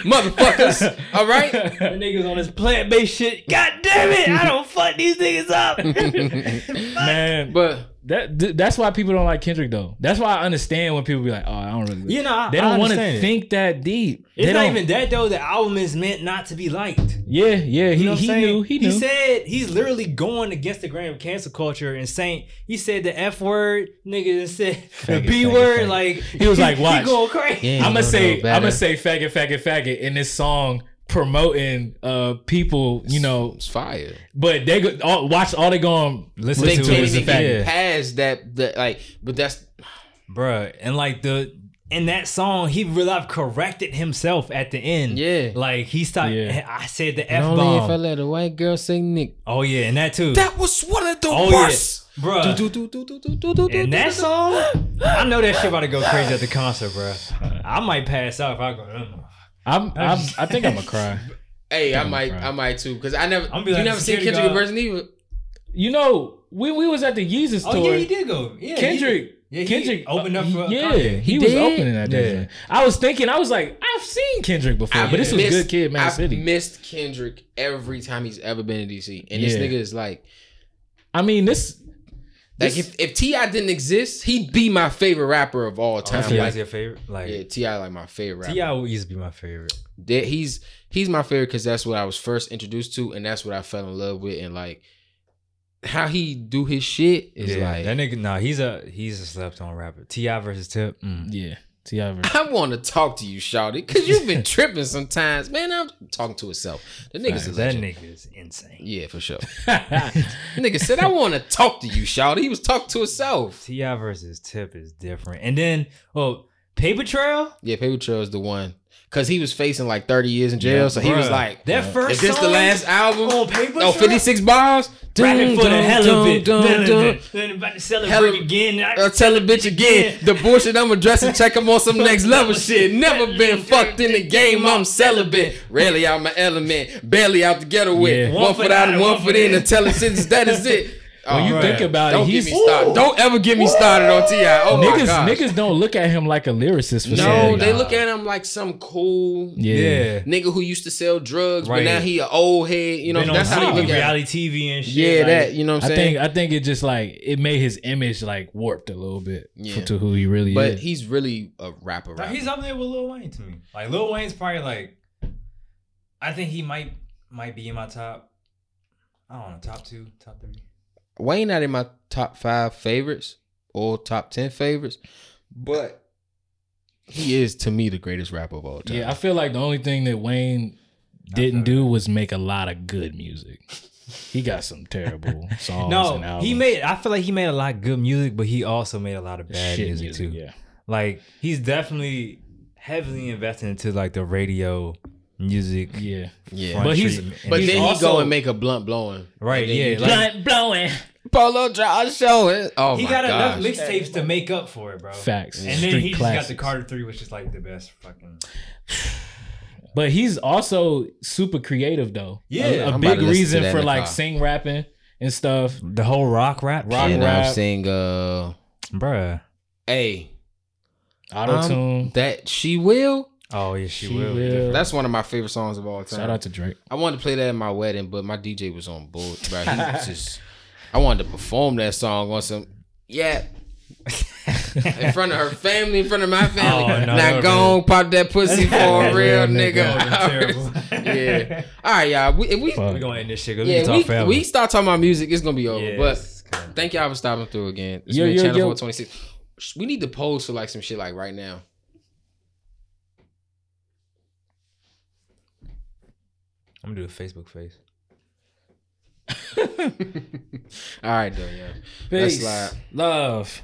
motherfuckers. 0.03 0.97
All 1.13 1.27
right. 1.27 1.51
the 1.51 1.59
niggas 1.59 2.29
on 2.29 2.37
this 2.37 2.49
plant 2.49 2.89
based 2.89 3.15
shit. 3.15 3.47
God 3.49 3.73
damn 3.81 4.11
it! 4.11 4.29
I 4.29 4.45
don't 4.45 4.65
fuck 4.65 4.95
these 4.95 5.17
niggas 5.17 5.49
up. 5.49 5.77
man. 6.95 7.51
But 7.51 7.96
That 8.07 8.39
th- 8.39 8.55
that's 8.55 8.77
why 8.77 8.89
people 8.91 9.13
don't 9.13 9.25
like 9.25 9.41
Kendrick 9.41 9.69
though. 9.71 9.95
That's 9.99 10.19
why 10.19 10.35
I 10.37 10.43
understand 10.45 10.95
when 10.95 11.03
people 11.03 11.23
be 11.23 11.31
like, 11.31 11.43
"Oh, 11.45 11.53
I 11.53 11.69
don't 11.71 11.85
really." 11.85 12.13
You 12.15 12.23
know, 12.23 12.33
I- 12.33 12.49
they 12.49 12.59
I 12.59 12.69
don't 12.69 12.79
want 12.79 12.93
to 12.93 13.19
think 13.21 13.49
that 13.51 13.81
deep. 13.83 14.25
It's 14.35 14.45
they 14.47 14.53
not 14.53 14.63
don't- 14.63 14.75
even 14.77 14.87
that 14.87 15.09
though. 15.09 15.27
The 15.29 15.41
album 15.41 15.77
is 15.77 15.95
meant 15.95 16.23
not 16.23 16.45
to 16.47 16.55
be 16.55 16.69
liked. 16.69 17.17
Yeah, 17.27 17.47
yeah. 17.55 17.91
He 17.91 17.95
You 17.99 18.05
know 18.05 18.11
what 18.11 18.17
I'm 18.17 18.17
he 18.21 18.27
saying? 18.27 18.41
knew. 18.45 18.61
He 18.63 18.91
said 18.91 19.41
he's 19.47 19.69
literally 19.69 20.05
going 20.05 20.51
against 20.51 20.81
the 20.81 20.87
grain 20.87 21.11
of 21.11 21.19
cancel 21.19 21.51
culture 21.51 21.95
and 21.95 22.07
saying 22.07 22.45
he 22.65 22.77
said 22.77 23.03
the 23.03 23.19
f 23.19 23.41
word, 23.41 23.89
nigga, 24.05 24.39
and 24.41 24.49
said 24.49 24.81
the 25.05 25.19
b 25.19 25.43
faggot, 25.43 25.53
word. 25.53 25.79
faggot. 25.81 25.87
Like 25.89 26.15
He 26.17 26.47
was 26.47 26.59
like, 26.67 26.79
watch. 26.79 26.99
he 26.99 27.05
going 27.05 27.29
crazy. 27.29 27.67
Yeah. 27.67 27.85
I'm 27.85 27.91
gonna 27.93 28.03
say. 28.03 28.39
no, 28.41 28.49
I'm 28.51 28.61
gonna 28.61 28.71
say 28.71 28.95
faggot, 28.95 29.31
faggot, 29.31 29.61
faggot 29.61 29.99
in 29.99 30.13
this 30.13 30.31
song 30.33 30.83
promoting 31.07 31.95
uh 32.03 32.35
people. 32.45 33.03
You 33.07 33.19
know, 33.19 33.53
it's 33.55 33.67
fire. 33.67 34.13
but 34.35 34.65
they 34.65 34.81
go 34.81 34.97
all, 35.03 35.27
watch 35.29 35.53
all 35.53 35.69
they 35.69 35.79
going 35.79 36.31
Listen 36.37 36.65
They 36.65 36.75
to 36.75 36.83
can't 36.83 36.97
it 36.97 37.03
as 37.03 37.15
a 37.15 37.19
even 37.21 37.25
get 37.41 37.65
past 37.65 38.15
that. 38.17 38.55
The, 38.55 38.73
like, 38.75 38.99
but 39.23 39.35
that's 39.35 39.65
bruh. 40.29 40.75
And 40.81 40.95
like 40.95 41.21
the 41.21 41.55
in 41.89 42.07
that 42.07 42.27
song, 42.27 42.67
he 42.67 42.83
really 42.83 43.09
have 43.09 43.29
corrected 43.29 43.95
himself 43.95 44.51
at 44.51 44.71
the 44.71 44.77
end. 44.77 45.17
Yeah. 45.17 45.51
like 45.55 45.85
he 45.85 46.03
stopped. 46.03 46.31
Yeah. 46.33 46.65
I 46.69 46.85
said 46.85 47.15
the 47.15 47.31
f 47.31 47.43
only 47.43 47.77
if 47.77 47.83
I 47.83 47.87
bomb. 47.87 48.01
let 48.01 48.19
a 48.19 48.27
white 48.27 48.55
girl 48.57 48.75
say 48.75 49.01
Nick. 49.01 49.37
Oh 49.47 49.61
yeah, 49.61 49.85
and 49.87 49.95
that 49.97 50.13
too. 50.13 50.33
That 50.33 50.57
was 50.57 50.81
one 50.81 51.07
of 51.07 51.21
the 51.21 51.29
oh 51.29 51.49
worst. 51.51 52.07
yeah, 52.17 52.23
bruh. 52.23 52.57
Do, 52.57 52.69
do, 52.69 52.87
do, 53.55 53.69
And 53.69 53.93
that 53.93 54.11
song, 54.11 54.61
I 55.01 55.23
know 55.25 55.39
that 55.41 55.55
shit 55.55 55.65
about 55.65 55.79
to 55.81 55.87
go 55.87 56.01
crazy 56.01 56.33
at 56.33 56.41
the 56.41 56.47
concert, 56.47 56.91
bruh. 56.91 57.61
I 57.63 57.79
might 57.79 58.05
pass 58.05 58.39
out 58.41 58.55
if 58.55 58.59
I 58.59 58.73
go. 58.73 59.23
I'm, 59.67 59.91
I'm. 59.95 60.19
I 60.37 60.45
think 60.47 60.65
I'm 60.65 60.75
gonna 60.75 60.85
cry. 60.87 61.19
Hey, 61.69 61.93
I 61.93 62.01
I'm 62.01 62.09
might, 62.09 62.29
crying. 62.29 62.43
I 62.43 62.51
might 62.51 62.77
too, 62.79 62.95
because 62.95 63.13
I 63.13 63.27
never. 63.27 63.47
I'm 63.53 63.63
be 63.63 63.71
you 63.71 63.83
never 63.83 63.99
seen 63.99 64.15
Kendrick 64.17 64.35
in 64.37 64.41
guard. 64.53 64.53
person 64.57 64.77
either. 64.77 65.03
You 65.73 65.91
know, 65.91 66.39
we 66.49 66.71
we 66.71 66.87
was 66.87 67.03
at 67.03 67.13
the 67.15 67.29
Yeezus 67.29 67.63
Oh 67.67 67.73
tour. 67.73 67.91
yeah, 67.91 67.97
he 67.97 68.05
did 68.07 68.27
go. 68.27 68.53
Yeah, 68.59 68.75
he- 68.75 68.81
Kendrick. 68.81 69.33
Yeah, 69.49 69.61
he 69.61 69.67
Kendrick 69.67 70.03
opened 70.07 70.35
up 70.35 70.45
for 70.47 70.65
yeah, 70.67 70.91
Kanye. 70.91 71.19
he, 71.21 71.31
He 71.33 71.39
was 71.39 71.51
did? 71.51 71.61
opening 71.73 71.93
that 71.93 72.09
day. 72.09 72.33
Yeah. 72.41 72.47
I 72.69 72.83
was 72.85 72.97
thinking, 72.97 73.29
I 73.29 73.39
was 73.39 73.49
like, 73.49 73.81
I've 73.81 74.03
seen 74.03 74.43
Kendrick 74.43 74.77
before, 74.77 74.99
I've 75.01 75.09
but 75.09 75.17
this 75.17 75.31
was 75.31 75.41
Good 75.41 75.69
Kid, 75.69 75.93
Man 75.93 76.05
I've 76.05 76.11
City. 76.11 76.35
missed 76.35 76.83
Kendrick 76.83 77.45
every 77.55 78.01
time 78.01 78.25
he's 78.25 78.39
ever 78.39 78.61
been 78.61 78.81
in 78.81 78.89
DC, 78.89 79.25
and 79.31 79.41
this 79.41 79.53
nigga 79.55 79.71
is 79.71 79.93
like, 79.93 80.25
I 81.13 81.21
mean, 81.21 81.45
this, 81.45 81.81
like 82.59 82.73
this 82.73 82.89
if 82.89 82.95
if 82.99 83.13
T.I. 83.13 83.49
didn't 83.49 83.69
exist, 83.69 84.23
he'd 84.23 84.51
be 84.51 84.69
my 84.69 84.89
favorite 84.89 85.27
rapper 85.27 85.65
of 85.65 85.79
all 85.79 86.01
time. 86.01 86.23
T.I. 86.23 86.39
like, 86.39 86.49
is 86.49 86.55
your 86.57 86.65
favorite. 86.65 86.99
Like 87.07 87.29
yeah, 87.29 87.43
T.I. 87.43 87.77
like 87.77 87.91
my 87.91 88.05
favorite 88.05 88.41
rapper. 88.47 88.53
T.I. 88.53 88.73
used 88.83 89.07
to 89.09 89.13
be 89.13 89.19
my 89.19 89.31
favorite. 89.31 89.73
That- 90.05 90.25
he's 90.25 90.61
he's 90.89 91.09
my 91.09 91.23
favorite 91.23 91.47
because 91.47 91.63
that's 91.63 91.85
what 91.85 91.97
I 91.97 92.05
was 92.05 92.17
first 92.17 92.51
introduced 92.51 92.95
to, 92.95 93.13
and 93.13 93.25
that's 93.25 93.45
what 93.45 93.53
I 93.53 93.61
fell 93.61 93.87
in 93.87 93.97
love 93.97 94.21
with, 94.21 94.39
and 94.43 94.53
like 94.53 94.81
how 95.83 96.07
he 96.07 96.33
do 96.35 96.65
his 96.65 96.83
shit 96.83 97.31
is 97.35 97.55
yeah, 97.55 97.71
like. 97.71 97.85
that 97.85 97.97
nigga. 97.97 98.17
Nah, 98.17 98.37
he's 98.39 98.59
a 98.59 98.81
he's 98.89 99.21
a 99.21 99.25
slept 99.25 99.61
on 99.61 99.75
rapper. 99.75 100.05
T.I. 100.05 100.39
versus 100.39 100.67
Tip. 100.67 100.99
Mm. 101.01 101.27
yeah, 101.29 101.55
T.I. 101.87 102.11
verse. 102.11 102.35
I 102.35 102.51
want 102.51 102.73
to 102.73 102.77
talk 102.77 103.15
to 103.17 103.25
you, 103.25 103.39
Shawty, 103.39 103.75
because 103.75 104.09
you've 104.09 104.27
been 104.27 104.43
tripping 104.43 104.83
sometimes. 104.83 105.49
Man, 105.49 105.71
I'm 105.71 105.89
talking 106.11 106.35
to 106.35 106.47
himself. 106.47 106.83
The 107.13 107.19
nigga's 107.19 107.47
a 107.47 107.51
that 107.51 107.75
nigga 107.75 108.03
is 108.03 108.27
insane. 108.33 108.75
Yeah, 108.81 109.07
for 109.07 109.21
sure. 109.21 109.37
Nigga 110.57 110.79
said, 110.81 110.99
I 110.99 111.07
want 111.07 111.33
to 111.33 111.39
talk 111.39 111.79
to 111.81 111.87
you, 111.87 112.03
Shawty. 112.03 112.39
He 112.39 112.49
was 112.49 112.59
talking 112.59 112.89
to 112.89 112.99
himself. 112.99 113.63
T.I. 113.63 113.95
versus 113.95 114.41
Tip 114.41 114.75
is 114.75 114.91
different. 114.91 115.41
And 115.43 115.57
then, 115.57 115.87
oh, 116.13 116.47
Paper 116.75 117.05
Trail. 117.05 117.55
Yeah, 117.63 117.77
Paper 117.77 117.97
Trail 117.97 118.21
is 118.21 118.31
the 118.31 118.39
one. 118.39 118.75
Because 119.09 119.27
he 119.29 119.39
was 119.39 119.53
facing 119.53 119.87
like 119.87 120.05
30 120.07 120.29
years 120.29 120.51
in 120.51 120.59
jail. 120.59 120.83
Yeah, 120.83 120.87
so 120.89 120.99
he 120.99 121.11
was 121.13 121.29
like, 121.29 121.63
that 121.65 121.93
first 121.93 122.11
is 122.15 122.21
this 122.21 122.37
the 122.39 122.49
last 122.49 122.85
album? 122.85 123.29
on 123.29 123.47
Paper 123.47 123.79
Oh, 123.81 123.91
56 123.93 124.41
bars? 124.41 124.89
Rapping 125.17 125.55
for 125.55 125.63
the 125.63 125.69
Dun, 125.69 125.83
hell 125.83 126.03
dun, 126.03 126.19
of 126.19 126.27
it. 126.27 126.45
dun, 126.45 126.61
Dun, 126.61 126.71
dun, 126.71 126.85
dun, 126.89 127.05
dun. 127.15 127.19
Then 127.31 127.51
about 127.51 127.73
to 127.73 127.79
celebrate 127.79 128.09
Hella- 128.11 128.39
again. 128.39 128.79
Uh, 128.79 128.83
I- 128.97 129.01
I'll 129.05 129.09
tell 129.09 129.35
a 129.35 129.41
bitch 129.41 129.65
again. 129.65 130.19
The 130.21 130.35
bullshit 130.35 130.75
I'm 130.77 130.91
addressing, 130.91 131.33
check 131.33 131.55
him 131.55 131.67
on 131.69 131.79
some 131.79 131.97
next 131.97 132.25
level 132.35 132.53
shit. 132.53 132.93
Never 132.93 133.25
been 133.35 133.63
fucked 133.63 133.99
in 133.99 134.11
the 134.11 134.21
game, 134.27 134.63
I'm 134.67 134.85
celibate. 134.85 135.55
Rarely 135.71 136.05
out 136.05 136.21
my 136.21 136.33
element, 136.37 137.09
barely 137.09 137.43
out 137.43 137.61
the 137.61 137.65
ghetto 137.65 137.95
with. 137.95 138.31
Yeah. 138.31 138.39
One 138.39 138.53
foot 138.53 138.69
out 138.71 138.89
and 138.89 138.99
one 139.01 139.19
foot 139.21 139.35
in, 139.35 139.55
and 139.55 139.65
telling 139.65 139.93
shits 139.93 140.27
that 140.29 140.47
is 140.49 140.65
it. 140.67 141.01
When 141.29 141.45
you 141.45 141.57
Oh, 141.57 141.61
think 141.61 141.81
about 141.81 142.11
don't 142.11 142.27
it, 142.29 142.31
he's. 142.31 142.49
Don't 142.49 143.19
ever 143.19 143.37
get 143.39 143.57
me 143.57 143.67
started 143.67 144.09
on 144.09 144.27
Ti. 144.29 144.45
Oh 144.45 144.77
my 144.77 144.85
niggas. 144.85 145.27
Niggas 145.27 145.55
don't 145.55 145.73
look 145.73 145.95
at 145.95 146.09
him 146.09 146.25
like 146.25 146.47
a 146.47 146.51
lyricist 146.51 147.03
for 147.09 147.15
no, 147.15 147.23
saying 147.23 147.59
they 147.59 147.71
that. 147.73 147.77
look 147.77 147.91
at 147.91 148.07
him 148.07 148.23
like 148.23 148.45
some 148.45 148.79
cool 148.79 149.51
Yeah. 149.57 149.75
Yeah. 149.75 150.19
nigga 150.21 150.53
who 150.53 150.61
used 150.61 150.83
to 150.85 150.91
sell 150.91 151.19
drugs, 151.19 151.67
Right. 151.67 151.79
but 151.79 151.91
now 151.91 151.99
he 151.99 152.19
an 152.19 152.27
old 152.31 152.69
head. 152.69 152.99
You 153.01 153.11
know, 153.13 153.23
Been 153.25 153.33
that's 153.33 153.51
on 153.51 153.57
how 153.57 153.59
they 153.59 153.65
TV, 153.71 153.75
look 153.75 153.83
at 153.83 153.89
him. 153.89 153.95
reality 153.95 154.49
TV 154.49 154.69
and 154.77 154.85
shit. 154.85 154.93
Yeah, 154.95 155.17
like- 155.17 155.25
that. 155.27 155.53
You 155.53 155.65
know 155.65 155.73
what 155.75 155.83
I'm 155.83 155.91
I 155.91 155.95
saying? 155.95 156.13
think 156.15 156.29
I 156.31 156.33
think 156.33 156.51
it 156.53 156.59
just 156.61 156.83
like 156.83 157.19
it 157.21 157.39
made 157.39 157.59
his 157.59 157.79
image 157.83 158.23
like 158.23 158.49
warped 158.53 158.89
a 158.89 158.95
little 158.95 159.19
bit 159.21 159.49
Yeah. 159.55 159.83
to 159.85 159.97
who 159.97 160.13
he 160.13 160.25
really 160.27 160.53
but 160.53 160.65
is. 160.65 160.75
But 160.75 160.79
he's 160.79 161.05
really 161.07 161.51
a 161.59 161.71
rapper. 161.81 162.15
Nah, 162.15 162.23
rapper. 162.23 162.35
he's 162.35 162.47
up 162.47 162.61
there 162.61 162.75
with 162.75 162.87
Lil 162.87 163.09
Wayne 163.09 163.31
to 163.31 163.41
me. 163.41 163.55
Like 163.73 163.89
Lil 163.89 164.11
Wayne's 164.11 164.33
probably 164.33 164.61
like, 164.61 164.97
I 166.21 166.31
think 166.31 166.51
he 166.51 166.61
might 166.61 166.93
might 167.29 167.55
be 167.55 167.67
in 167.67 167.75
my 167.75 167.87
top. 167.87 168.31
I 169.29 169.41
don't 169.41 169.51
know, 169.51 169.57
top 169.61 169.83
two, 169.85 170.07
top 170.23 170.39
three. 170.39 170.53
Wayne 171.19 171.47
not 171.49 171.63
in 171.63 171.71
my 171.71 171.87
top 172.09 172.37
five 172.37 172.73
favorites 172.73 173.37
or 173.73 173.97
top 173.97 174.31
ten 174.31 174.49
favorites, 174.49 174.97
but 175.55 176.03
he 177.05 177.35
is 177.41 177.55
to 177.55 177.71
me 177.71 177.89
the 177.89 177.97
greatest 177.97 178.31
rapper 178.31 178.55
of 178.57 178.65
all 178.65 178.81
time. 178.81 178.97
yeah, 178.97 179.09
I 179.09 179.13
feel 179.13 179.33
like 179.33 179.53
the 179.53 179.59
only 179.59 179.77
thing 179.77 180.03
that 180.05 180.17
Wayne 180.17 180.77
didn't 181.33 181.63
do 181.63 181.85
was 181.85 182.07
make 182.09 182.31
a 182.31 182.37
lot 182.37 182.69
of 182.69 182.87
good 182.87 183.15
music. 183.15 183.59
he 184.07 184.41
got 184.41 184.63
some 184.63 184.85
terrible 184.85 185.47
songs. 185.59 185.81
and 185.83 185.89
No, 185.89 186.21
albums. 186.23 186.43
he 186.45 186.53
made. 186.53 186.81
I 186.81 186.95
feel 186.95 187.11
like 187.11 187.23
he 187.23 187.31
made 187.31 187.45
a 187.45 187.53
lot 187.53 187.75
of 187.75 187.81
good 187.81 187.99
music, 187.99 188.35
but 188.35 188.45
he 188.45 188.63
also 188.63 188.99
made 188.99 189.15
a 189.15 189.21
lot 189.21 189.39
of 189.39 189.49
bad 189.49 189.75
Shit 189.77 189.87
music, 189.87 190.13
too. 190.13 190.29
Yeah, 190.29 190.51
Like 190.87 191.21
he's 191.41 191.59
definitely 191.59 192.39
heavily 192.75 193.29
invested 193.29 193.67
into 193.69 193.91
like 193.91 194.13
the 194.13 194.23
radio 194.23 194.93
music. 195.39 195.89
yeah. 195.99 196.29
Yeah. 196.51 196.83
But 196.83 196.95
he's- 196.97 197.15
treatment. 197.15 197.39
But 197.49 197.59
He's 197.59 197.67
then 197.69 197.77
he 197.77 197.83
also- 197.83 198.13
go 198.13 198.19
and 198.19 198.29
make 198.29 198.45
a 198.47 198.53
blunt 198.53 198.85
blowing. 198.85 199.27
Right, 199.39 199.67
yeah, 199.67 199.73
you 199.85 199.97
like- 199.97 200.09
just- 200.09 200.31
Blunt 200.33 200.45
blowing. 200.45 200.91
Polo 201.31 201.67
draw 201.73 202.05
showing. 202.09 202.69
Oh 202.77 202.95
he 202.95 203.03
my 203.03 203.09
got 203.09 203.25
enough 203.25 203.61
gosh. 203.61 203.65
mixtapes 203.65 204.13
to 204.13 204.23
make 204.23 204.49
up 204.49 204.69
for 204.69 204.93
it, 204.93 205.01
bro. 205.01 205.11
Facts. 205.11 205.59
And 205.59 205.67
then 205.67 205.77
Street 205.89 205.99
he 206.01 206.09
just 206.11 206.21
got 206.21 206.47
the 206.47 206.55
Carter 206.55 206.83
Three, 206.83 207.03
which 207.03 207.21
is 207.21 207.31
like 207.33 207.51
the 207.51 207.59
best 207.59 207.91
fucking. 207.99 208.37
But 209.95 210.11
he's 210.11 210.37
also 210.37 211.07
super 211.23 211.57
creative 211.59 212.13
though. 212.13 212.43
Yeah. 212.49 212.65
a, 212.67 212.79
a 212.79 212.85
I'm 212.87 212.93
about 212.95 213.01
big 213.01 213.19
to 213.19 213.25
listen 213.25 213.61
to 213.61 213.67
reason 213.67 213.71
for 213.71 213.81
like 213.83 213.99
car. 214.03 214.07
sing 214.07 214.39
rapping 214.39 214.85
and 215.19 215.33
stuff. 215.33 215.73
The 215.81 216.03
whole 216.03 216.27
rock 216.27 216.61
rap, 216.61 216.85
Rock 216.87 217.09
and 217.09 217.23
rap. 217.23 217.47
I'm 217.47 217.53
saying, 217.53 217.87
uh, 217.87 218.53
bruh. 218.91 219.41
hey, 219.87 220.29
Auto 221.33 221.55
um, 221.57 221.67
tune. 221.67 222.11
that 222.13 222.47
she 222.47 222.77
will. 222.77 223.29
Oh 223.53 223.75
yeah, 223.75 223.87
she, 223.87 224.07
She 224.07 224.15
will. 224.15 224.35
will. 224.35 224.71
That's 224.73 224.91
one 224.91 225.05
of 225.05 225.11
my 225.11 225.23
favorite 225.23 225.49
songs 225.49 225.77
of 225.77 225.87
all 225.87 226.03
time. 226.03 226.19
Shout 226.19 226.29
out 226.29 226.41
to 226.41 226.49
Drake. 226.49 226.75
I 226.91 226.95
wanted 226.95 227.17
to 227.17 227.21
play 227.23 227.35
that 227.35 227.47
at 227.49 227.55
my 227.55 227.71
wedding, 227.71 228.07
but 228.07 228.25
my 228.25 228.37
DJ 228.37 228.73
was 228.73 228.87
on 228.87 229.07
board. 229.07 229.39
Bro, 229.49 229.63
he 229.63 229.69
was 229.79 230.05
just. 230.07 230.41
I 230.93 230.97
wanted 230.99 231.23
to 231.25 231.29
perform 231.29 231.75
that 231.77 231.93
song 231.95 232.31
on 232.31 232.41
some. 232.41 232.67
Yeah. 233.07 233.43
in 234.75 235.11
front 235.13 235.31
of 235.33 235.37
her 235.37 235.49
family, 235.49 235.99
in 235.99 236.07
front 236.07 236.23
of 236.23 236.29
my 236.29 236.45
oh, 236.45 236.49
family. 236.49 236.93
Oh, 236.93 236.99
no, 236.99 237.05
now 237.05 237.15
that 237.15 237.43
go 237.43 237.75
on, 237.77 237.83
pop 237.83 238.09
that 238.11 238.29
pussy 238.31 238.65
for 238.65 238.75
a 238.75 239.13
real 239.13 239.47
That 239.47 239.49
nigga. 239.49 239.93
would've 239.93 240.89
been 240.89 241.03
terrible. 241.03 241.05
yeah. 241.15 241.63
All 241.83 241.91
right, 241.91 242.09
y'all. 242.09 242.33
We, 242.37 242.47
if 242.47 242.59
we, 242.61 242.71
Fuck. 242.71 242.93
We're 242.93 242.99
gonna 242.99 243.19
end 243.19 243.29
this 243.29 243.43
shit. 243.43 243.57
'cause 243.57 243.65
we 243.67 243.73
yeah, 243.73 243.79
can 243.79 243.87
talk 243.87 243.97
we, 243.97 244.03
forever. 244.03 244.29
we 244.29 244.43
start 244.43 244.69
talking 244.69 244.87
about 244.87 244.99
music, 244.99 245.29
it's 245.31 245.41
gonna 245.41 245.55
be 245.55 245.67
over. 245.67 245.83
Yes. 245.83 246.43
But 246.49 246.75
thank 246.75 246.93
y'all 246.93 247.09
for 247.09 247.15
stopping 247.15 247.47
through 247.47 247.67
again. 247.67 248.01
It's 248.05 248.15
Yo, 248.15 248.25
been 248.25 248.35
yo, 248.35 248.41
Channel 248.43 248.57
yo. 248.57 248.63
426. 248.65 249.75
We 249.77 249.85
need 249.85 250.01
to 250.01 250.07
pose 250.07 250.45
for 250.45 250.53
like 250.53 250.69
some 250.69 250.81
shit 250.81 250.97
like 250.97 251.13
right 251.15 251.33
now. 251.33 251.61
I'm 256.87 256.95
gonna 256.95 257.05
do 257.05 257.13
a 257.13 257.27
Facebook 257.27 257.49
face. 257.49 257.77
All 261.03 261.11
right, 261.11 261.35
though, 261.35 261.49
yeah. 261.49 261.73
Peace. 262.09 262.39
slide. 262.39 262.69
Love. 262.93 263.61